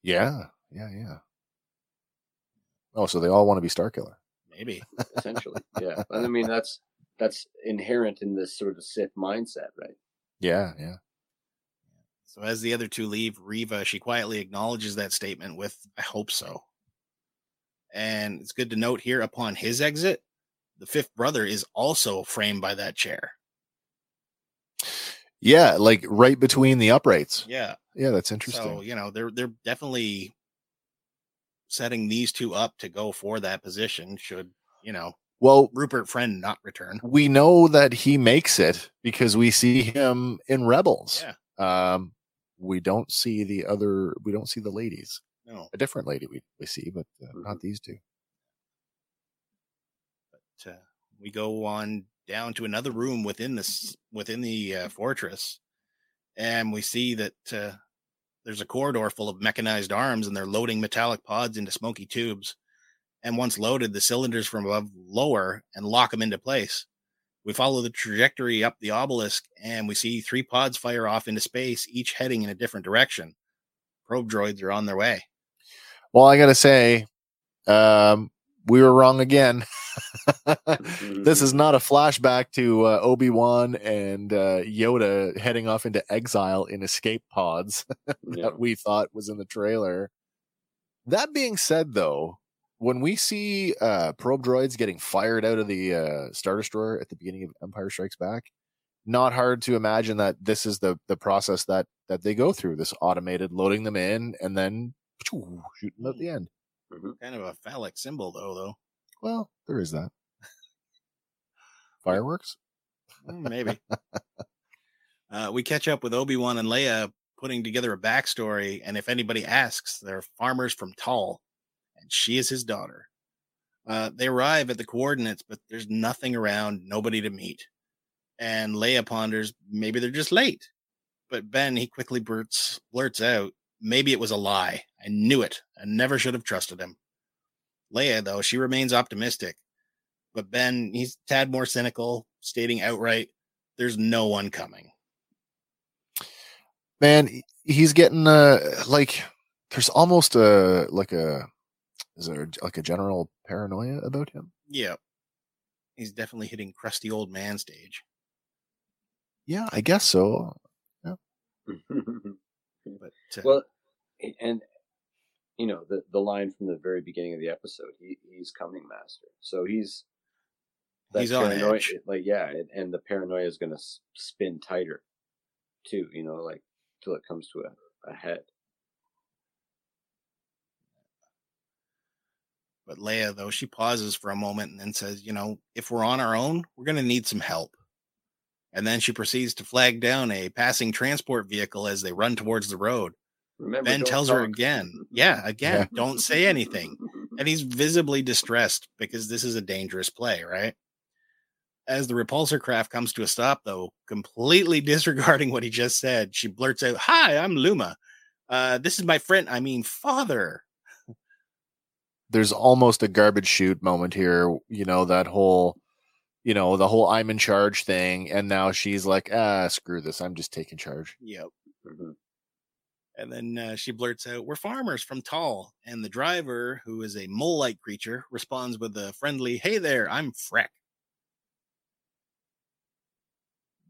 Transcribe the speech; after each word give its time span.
Yeah, 0.04 0.44
yeah, 0.70 0.88
yeah. 0.90 1.16
Oh, 2.94 3.06
so 3.06 3.20
they 3.20 3.28
all 3.28 3.46
want 3.46 3.58
to 3.58 3.62
be 3.62 3.68
Starkiller. 3.68 4.14
Maybe. 4.56 4.82
essentially. 5.16 5.60
yeah. 5.80 6.02
I 6.10 6.26
mean 6.28 6.46
that's 6.46 6.80
that's 7.18 7.46
inherent 7.64 8.22
in 8.22 8.34
this 8.34 8.56
sort 8.56 8.76
of 8.76 8.84
Sith 8.84 9.14
mindset, 9.16 9.68
right? 9.78 9.96
Yeah, 10.40 10.72
yeah. 10.78 10.96
So 12.26 12.42
as 12.42 12.60
the 12.60 12.74
other 12.74 12.88
two 12.88 13.06
leave, 13.06 13.38
Reva, 13.40 13.84
she 13.84 14.00
quietly 14.00 14.40
acknowledges 14.40 14.96
that 14.96 15.12
statement 15.12 15.56
with, 15.56 15.78
I 15.96 16.02
hope 16.02 16.32
so. 16.32 16.64
And 17.92 18.40
it's 18.40 18.50
good 18.50 18.70
to 18.70 18.76
note 18.76 19.00
here 19.00 19.20
upon 19.20 19.54
his 19.54 19.80
exit, 19.80 20.20
the 20.78 20.86
fifth 20.86 21.14
brother 21.14 21.44
is 21.44 21.64
also 21.74 22.24
framed 22.24 22.60
by 22.60 22.74
that 22.74 22.96
chair. 22.96 23.34
Yeah, 25.40 25.76
like 25.78 26.04
right 26.08 26.38
between 26.38 26.78
the 26.78 26.90
uprights. 26.90 27.44
Yeah. 27.48 27.76
Yeah, 27.94 28.10
that's 28.10 28.32
interesting. 28.32 28.64
So, 28.64 28.80
you 28.80 28.96
know, 28.96 29.10
they're 29.12 29.30
they're 29.30 29.52
definitely 29.64 30.33
setting 31.74 32.08
these 32.08 32.32
two 32.32 32.54
up 32.54 32.76
to 32.78 32.88
go 32.88 33.12
for 33.12 33.40
that 33.40 33.62
position 33.62 34.16
should, 34.16 34.50
you 34.82 34.92
know, 34.92 35.12
Well, 35.40 35.70
Rupert 35.74 36.08
Friend 36.08 36.40
not 36.40 36.58
return. 36.62 37.00
we 37.02 37.28
know 37.28 37.68
that 37.68 37.92
he 37.92 38.16
makes 38.16 38.58
it 38.58 38.90
because 39.02 39.36
we 39.36 39.50
see 39.50 39.82
him 39.82 40.38
in 40.48 40.66
Rebels. 40.66 41.24
Yeah. 41.58 41.94
Um, 41.94 42.12
we 42.58 42.80
don't 42.80 43.10
see 43.12 43.44
the 43.44 43.66
other. 43.66 44.14
We 44.24 44.32
don't 44.32 44.48
see 44.48 44.60
the 44.60 44.70
ladies. 44.70 45.20
No. 45.46 45.68
A 45.74 45.76
different 45.76 46.06
lady 46.08 46.26
we, 46.26 46.40
we 46.58 46.66
see, 46.66 46.90
but 46.94 47.06
uh, 47.22 47.26
not 47.34 47.60
these 47.60 47.78
two. 47.80 47.96
But 50.32 50.70
uh, 50.72 50.76
we 51.20 51.30
go 51.30 51.64
on 51.64 52.04
down 52.26 52.54
to 52.54 52.64
another 52.64 52.90
room 52.90 53.22
within 53.22 53.54
this 53.54 53.96
within 54.12 54.40
the 54.40 54.76
uh, 54.76 54.88
fortress, 54.88 55.60
and 56.36 56.72
we 56.72 56.80
see 56.80 57.14
that 57.14 57.34
uh, 57.52 57.72
there's 58.44 58.60
a 58.60 58.66
corridor 58.66 59.08
full 59.10 59.28
of 59.28 59.40
mechanized 59.40 59.92
arms, 59.92 60.26
and 60.26 60.36
they're 60.36 60.46
loading 60.46 60.80
metallic 60.80 61.24
pods 61.24 61.56
into 61.56 61.70
smoky 61.70 62.06
tubes. 62.06 62.56
And 63.22 63.38
once 63.38 63.58
loaded, 63.58 63.92
the 63.92 64.00
cylinders 64.00 64.46
from 64.46 64.66
above 64.66 64.90
lower 64.94 65.62
and 65.74 65.86
lock 65.86 66.10
them 66.10 66.22
into 66.22 66.38
place. 66.38 66.86
We 67.44 67.52
follow 67.52 67.82
the 67.82 67.90
trajectory 67.90 68.62
up 68.62 68.76
the 68.80 68.90
obelisk, 68.90 69.44
and 69.62 69.88
we 69.88 69.94
see 69.94 70.20
three 70.20 70.42
pods 70.42 70.76
fire 70.76 71.06
off 71.06 71.28
into 71.28 71.40
space, 71.40 71.86
each 71.88 72.12
heading 72.12 72.42
in 72.42 72.50
a 72.50 72.54
different 72.54 72.84
direction. 72.84 73.34
Probe 74.06 74.30
droids 74.30 74.62
are 74.62 74.72
on 74.72 74.86
their 74.86 74.96
way. 74.96 75.24
Well, 76.12 76.26
I 76.26 76.36
gotta 76.36 76.54
say, 76.54 77.06
um, 77.66 78.30
we 78.66 78.82
were 78.82 78.92
wrong 78.92 79.20
again. 79.20 79.64
this 81.00 81.40
is 81.42 81.54
not 81.54 81.74
a 81.74 81.78
flashback 81.78 82.50
to 82.52 82.84
uh, 82.84 82.98
Obi 83.02 83.30
Wan 83.30 83.76
and 83.76 84.32
uh, 84.32 84.62
Yoda 84.62 85.36
heading 85.38 85.68
off 85.68 85.86
into 85.86 86.02
exile 86.12 86.64
in 86.64 86.82
escape 86.82 87.22
pods 87.30 87.86
Yeah. 88.32 88.44
that 88.44 88.58
we 88.58 88.74
thought 88.74 89.08
was 89.12 89.28
in 89.28 89.36
the 89.38 89.44
trailer. 89.44 90.10
That 91.06 91.32
being 91.32 91.56
said, 91.56 91.94
though, 91.94 92.38
when 92.78 93.00
we 93.00 93.14
see 93.16 93.74
uh, 93.80 94.12
probe 94.14 94.42
droids 94.44 94.76
getting 94.76 94.98
fired 94.98 95.44
out 95.44 95.58
of 95.58 95.68
the 95.68 95.94
uh, 95.94 96.32
Star 96.32 96.56
Destroyer 96.56 96.98
at 97.00 97.08
the 97.08 97.16
beginning 97.16 97.44
of 97.44 97.50
Empire 97.62 97.90
Strikes 97.90 98.16
Back, 98.16 98.44
not 99.06 99.32
hard 99.34 99.60
to 99.62 99.76
imagine 99.76 100.16
that 100.16 100.36
this 100.42 100.64
is 100.66 100.78
the 100.78 100.98
the 101.08 101.16
process 101.16 101.66
that 101.66 101.86
that 102.08 102.22
they 102.22 102.34
go 102.34 102.52
through. 102.52 102.76
This 102.76 102.94
automated 103.02 103.52
loading 103.52 103.84
them 103.84 103.96
in 103.96 104.34
and 104.40 104.56
then 104.56 104.94
shooting 105.26 105.62
them 105.98 106.06
at 106.12 106.18
the 106.18 106.28
end. 106.30 106.48
Kind 107.20 107.34
of 107.34 107.42
a 107.42 107.54
phallic 107.54 107.96
symbol, 107.96 108.32
though. 108.32 108.54
Though 108.54 108.74
Well, 109.22 109.50
there 109.66 109.80
is 109.80 109.90
that. 109.92 110.10
Fireworks. 112.04 112.56
Mm, 113.28 113.48
maybe. 113.48 113.78
uh, 115.30 115.50
we 115.52 115.62
catch 115.62 115.88
up 115.88 116.02
with 116.02 116.14
Obi 116.14 116.36
Wan 116.36 116.58
and 116.58 116.68
Leia 116.68 117.10
putting 117.38 117.62
together 117.62 117.92
a 117.92 117.98
backstory, 117.98 118.80
and 118.84 118.96
if 118.96 119.08
anybody 119.08 119.44
asks, 119.44 119.98
they're 119.98 120.22
farmers 120.38 120.72
from 120.72 120.94
Tawl, 120.96 121.40
and 121.96 122.10
she 122.10 122.38
is 122.38 122.48
his 122.48 122.64
daughter. 122.64 123.08
Uh, 123.86 124.10
they 124.14 124.28
arrive 124.28 124.70
at 124.70 124.78
the 124.78 124.84
coordinates, 124.84 125.42
but 125.46 125.58
there's 125.68 125.88
nothing 125.88 126.34
around, 126.34 126.86
nobody 126.86 127.20
to 127.20 127.30
meet. 127.30 127.66
And 128.38 128.74
Leia 128.74 129.04
ponders, 129.04 129.52
maybe 129.70 130.00
they're 130.00 130.10
just 130.10 130.32
late. 130.32 130.68
But 131.30 131.50
Ben, 131.50 131.76
he 131.76 131.86
quickly 131.86 132.20
blurts, 132.20 132.80
blurts 132.92 133.20
out, 133.20 133.52
maybe 133.80 134.12
it 134.12 134.20
was 134.20 134.30
a 134.30 134.36
lie. 134.36 134.82
I 135.04 135.08
knew 135.08 135.42
it. 135.42 135.62
I 135.80 135.84
never 135.84 136.18
should 136.18 136.34
have 136.34 136.44
trusted 136.44 136.80
him. 136.80 136.96
Leia, 137.94 138.24
though, 138.24 138.42
she 138.42 138.58
remains 138.58 138.92
optimistic. 138.92 139.56
But 140.34 140.50
Ben, 140.50 140.92
he's 140.92 141.14
a 141.14 141.28
tad 141.28 141.52
more 141.52 141.66
cynical, 141.66 142.26
stating 142.40 142.82
outright, 142.82 143.28
there's 143.78 143.98
no 143.98 144.26
one 144.26 144.50
coming. 144.50 144.90
Man, 147.00 147.28
he's 147.64 147.92
getting 147.92 148.26
uh 148.26 148.58
like 148.88 149.22
there's 149.70 149.88
almost 149.88 150.34
a 150.36 150.86
like 150.90 151.12
a 151.12 151.46
is 152.16 152.26
there 152.26 152.48
like 152.62 152.78
a 152.78 152.82
general 152.82 153.30
paranoia 153.46 153.98
about 153.98 154.30
him? 154.30 154.52
Yeah. 154.68 154.94
He's 155.96 156.12
definitely 156.12 156.46
hitting 156.46 156.72
crusty 156.72 157.10
old 157.10 157.30
man 157.30 157.58
stage. 157.58 158.04
Yeah, 159.46 159.68
I 159.72 159.80
guess 159.80 160.04
so. 160.04 160.56
But 162.84 163.12
uh, 163.38 163.42
well, 163.44 163.62
and 164.40 164.62
you 165.58 165.66
know 165.66 165.84
the 165.88 166.02
the 166.12 166.20
line 166.20 166.50
from 166.50 166.66
the 166.66 166.78
very 166.82 167.00
beginning 167.00 167.34
of 167.34 167.40
the 167.40 167.48
episode, 167.48 167.92
he, 167.98 168.18
he's 168.28 168.50
coming, 168.50 168.82
master. 168.88 169.28
So 169.40 169.64
he's 169.64 170.04
He's 171.20 171.32
on 171.32 171.52
edge. 171.52 171.94
Like 172.06 172.22
yeah, 172.24 172.48
and, 172.48 172.68
and 172.74 172.92
the 172.92 172.98
paranoia 172.98 173.44
is 173.44 173.58
going 173.58 173.70
to 173.70 173.82
spin 174.14 174.60
tighter, 174.60 175.02
too. 175.86 176.08
You 176.12 176.24
know, 176.24 176.36
like 176.36 176.62
till 177.02 177.14
it 177.14 177.22
comes 177.26 177.48
to 177.50 177.60
a, 177.60 178.10
a 178.10 178.14
head. 178.14 178.40
But 182.86 182.98
Leia, 182.98 183.34
though, 183.34 183.50
she 183.50 183.66
pauses 183.66 184.14
for 184.14 184.30
a 184.30 184.36
moment 184.36 184.72
and 184.72 184.80
then 184.80 184.92
says, 184.92 185.24
You 185.24 185.32
know, 185.32 185.58
if 185.74 185.90
we're 185.90 186.04
on 186.04 186.20
our 186.20 186.36
own, 186.36 186.64
we're 186.76 186.84
going 186.84 186.96
to 186.96 187.02
need 187.02 187.26
some 187.26 187.40
help. 187.40 187.74
And 188.74 188.86
then 188.86 189.00
she 189.00 189.12
proceeds 189.12 189.54
to 189.54 189.64
flag 189.64 190.00
down 190.00 190.30
a 190.32 190.48
passing 190.50 190.90
transport 190.92 191.48
vehicle 191.48 191.86
as 191.86 192.02
they 192.02 192.12
run 192.12 192.34
towards 192.36 192.68
the 192.68 192.76
road. 192.76 193.12
Remember, 193.60 193.88
Ben 193.88 194.00
don't 194.00 194.08
tells 194.08 194.28
her 194.30 194.42
again, 194.42 194.92
Yeah, 195.12 195.40
again, 195.44 195.82
Yeah. 195.82 195.86
don't 195.94 196.18
say 196.20 196.46
anything. 196.46 196.96
And 197.38 197.46
he's 197.46 197.60
visibly 197.62 198.20
distressed 198.20 198.88
because 198.98 199.28
this 199.28 199.44
is 199.44 199.54
a 199.54 199.60
dangerous 199.60 200.10
play, 200.10 200.42
right? 200.42 200.74
As 201.86 202.08
the 202.08 202.14
repulsor 202.14 202.60
craft 202.60 202.90
comes 202.90 203.12
to 203.12 203.22
a 203.22 203.26
stop, 203.28 203.60
though, 203.64 203.92
completely 204.08 204.80
disregarding 204.92 205.50
what 205.52 205.62
he 205.62 205.70
just 205.70 206.00
said, 206.00 206.34
she 206.34 206.48
blurts 206.48 206.82
out, 206.82 206.96
Hi, 206.96 207.38
I'm 207.38 207.54
Luma. 207.54 207.96
Uh, 208.48 208.78
this 208.78 208.98
is 208.98 209.04
my 209.04 209.18
friend, 209.18 209.48
I 209.48 209.60
mean, 209.60 209.84
father. 209.84 210.62
There's 212.30 212.52
almost 212.52 213.02
a 213.04 213.08
garbage 213.08 213.46
chute 213.46 213.82
moment 213.82 214.14
here, 214.14 214.56
you 214.68 214.84
know, 214.84 215.04
that 215.04 215.26
whole 215.28 215.76
you 216.44 216.54
know, 216.54 216.76
the 216.76 216.88
whole 216.88 217.08
I'm 217.08 217.30
in 217.30 217.38
charge 217.38 217.84
thing, 217.84 218.30
and 218.30 218.48
now 218.48 218.72
she's 218.72 219.06
like, 219.06 219.30
ah, 219.32 219.68
screw 219.68 220.00
this, 220.00 220.20
I'm 220.20 220.34
just 220.34 220.52
taking 220.52 220.78
charge. 220.78 221.16
Yep. 221.20 221.48
Mhm. 221.86 222.16
And 223.16 223.32
then 223.32 223.58
uh, 223.58 223.76
she 223.76 223.92
blurts 223.92 224.26
out, 224.26 224.44
We're 224.46 224.56
farmers 224.56 225.02
from 225.02 225.22
Tawl. 225.22 225.72
And 225.86 226.04
the 226.04 226.08
driver, 226.08 226.80
who 226.84 227.02
is 227.02 227.16
a 227.16 227.26
mole 227.28 227.58
like 227.58 227.80
creature, 227.80 228.24
responds 228.30 228.78
with 228.78 228.96
a 228.96 229.12
friendly, 229.14 229.56
Hey 229.58 229.78
there, 229.78 230.10
I'm 230.10 230.32
Freck. 230.32 230.68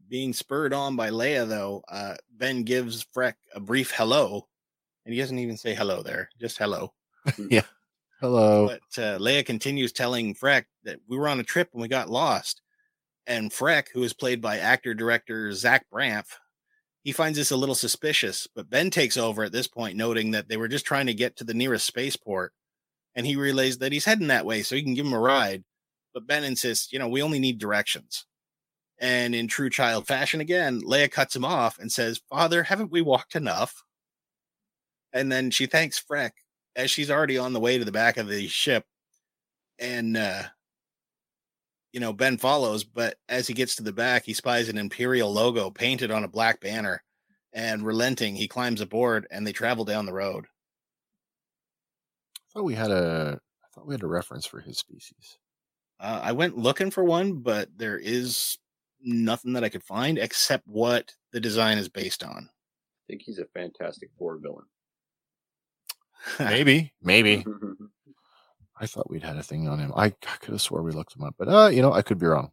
Being 0.07 0.33
spurred 0.33 0.73
on 0.73 0.95
by 0.95 1.09
Leia, 1.09 1.47
though, 1.47 1.83
uh, 1.87 2.15
Ben 2.29 2.63
gives 2.63 3.03
Freck 3.05 3.35
a 3.53 3.59
brief 3.59 3.91
hello. 3.91 4.47
And 5.05 5.13
he 5.13 5.19
doesn't 5.19 5.39
even 5.39 5.57
say 5.57 5.75
hello 5.75 6.03
there, 6.03 6.29
just 6.39 6.57
hello. 6.57 6.93
Hello. 8.21 8.67
But 8.67 9.03
uh, 9.03 9.19
Leia 9.19 9.45
continues 9.45 9.91
telling 9.91 10.35
Freck 10.35 10.65
that 10.83 10.99
we 11.07 11.17
were 11.17 11.27
on 11.27 11.39
a 11.39 11.43
trip 11.43 11.69
and 11.73 11.81
we 11.81 11.87
got 11.87 12.09
lost. 12.09 12.61
And 13.27 13.51
Freck, 13.51 13.87
who 13.93 14.03
is 14.03 14.13
played 14.13 14.41
by 14.41 14.59
actor 14.59 14.93
director 14.93 15.51
Zach 15.51 15.85
Braff, 15.93 16.25
he 17.03 17.11
finds 17.11 17.37
this 17.37 17.51
a 17.51 17.57
little 17.57 17.75
suspicious. 17.75 18.47
But 18.55 18.69
Ben 18.69 18.89
takes 18.89 19.17
over 19.17 19.43
at 19.43 19.51
this 19.51 19.67
point, 19.67 19.97
noting 19.97 20.31
that 20.31 20.47
they 20.47 20.57
were 20.57 20.69
just 20.69 20.85
trying 20.85 21.07
to 21.07 21.13
get 21.13 21.35
to 21.37 21.43
the 21.43 21.53
nearest 21.53 21.85
spaceport. 21.85 22.53
And 23.15 23.25
he 23.25 23.35
relays 23.35 23.79
that 23.79 23.91
he's 23.91 24.05
heading 24.05 24.27
that 24.27 24.45
way 24.45 24.61
so 24.61 24.75
he 24.75 24.83
can 24.83 24.93
give 24.93 25.05
him 25.05 25.13
a 25.13 25.19
ride. 25.19 25.63
But 26.13 26.27
Ben 26.27 26.43
insists, 26.43 26.93
you 26.93 26.99
know, 26.99 27.09
we 27.09 27.21
only 27.21 27.39
need 27.39 27.57
directions. 27.57 28.25
And 28.97 29.35
in 29.35 29.47
true 29.47 29.69
child 29.69 30.07
fashion 30.07 30.39
again, 30.39 30.81
Leia 30.81 31.11
cuts 31.11 31.35
him 31.35 31.43
off 31.43 31.79
and 31.79 31.91
says, 31.91 32.21
Father, 32.29 32.63
haven't 32.63 32.91
we 32.91 33.01
walked 33.01 33.35
enough? 33.35 33.83
And 35.11 35.29
then 35.29 35.51
she 35.51 35.65
thanks 35.65 36.01
Freck 36.01 36.31
as 36.75 36.91
she's 36.91 37.11
already 37.11 37.37
on 37.37 37.53
the 37.53 37.59
way 37.59 37.77
to 37.77 37.85
the 37.85 37.91
back 37.91 38.17
of 38.17 38.27
the 38.27 38.47
ship 38.47 38.85
and 39.79 40.15
uh 40.17 40.43
you 41.91 41.99
know 41.99 42.13
ben 42.13 42.37
follows 42.37 42.83
but 42.83 43.17
as 43.29 43.47
he 43.47 43.53
gets 43.53 43.75
to 43.75 43.83
the 43.83 43.93
back 43.93 44.25
he 44.25 44.33
spies 44.33 44.69
an 44.69 44.77
imperial 44.77 45.31
logo 45.31 45.69
painted 45.69 46.11
on 46.11 46.23
a 46.23 46.27
black 46.29 46.59
banner 46.59 47.03
and 47.53 47.85
relenting 47.85 48.35
he 48.35 48.47
climbs 48.47 48.81
aboard 48.81 49.27
and 49.31 49.45
they 49.45 49.53
travel 49.53 49.85
down 49.85 50.05
the 50.05 50.13
road 50.13 50.45
I 52.37 52.47
thought 52.53 52.63
we 52.65 52.75
had 52.75 52.91
a 52.91 53.39
I 53.63 53.67
thought 53.73 53.87
we 53.87 53.93
had 53.93 54.03
a 54.03 54.07
reference 54.07 54.45
for 54.45 54.61
his 54.61 54.77
species. 54.79 55.37
uh, 55.99 56.21
i 56.23 56.31
went 56.31 56.57
looking 56.57 56.91
for 56.91 57.03
one 57.03 57.39
but 57.41 57.69
there 57.77 57.97
is 57.99 58.57
nothing 59.01 59.53
that 59.53 59.63
i 59.63 59.69
could 59.69 59.83
find 59.83 60.17
except 60.17 60.67
what 60.67 61.15
the 61.31 61.39
design 61.39 61.77
is 61.77 61.89
based 61.89 62.23
on 62.23 62.49
I 62.49 63.05
think 63.07 63.21
he's 63.23 63.37
a 63.39 63.45
fantastic 63.45 64.09
Four 64.17 64.37
villain. 64.39 64.65
Maybe, 66.39 66.93
maybe. 67.01 67.45
I 68.79 68.87
thought 68.87 69.09
we'd 69.09 69.23
had 69.23 69.37
a 69.37 69.43
thing 69.43 69.67
on 69.67 69.79
him. 69.79 69.93
I, 69.95 70.05
I 70.07 70.09
could 70.39 70.51
have 70.51 70.61
swore 70.61 70.81
we 70.83 70.91
looked 70.91 71.15
him 71.15 71.23
up, 71.23 71.35
but 71.37 71.47
uh, 71.47 71.67
you 71.69 71.81
know, 71.81 71.93
I 71.93 72.01
could 72.01 72.19
be 72.19 72.25
wrong. 72.27 72.51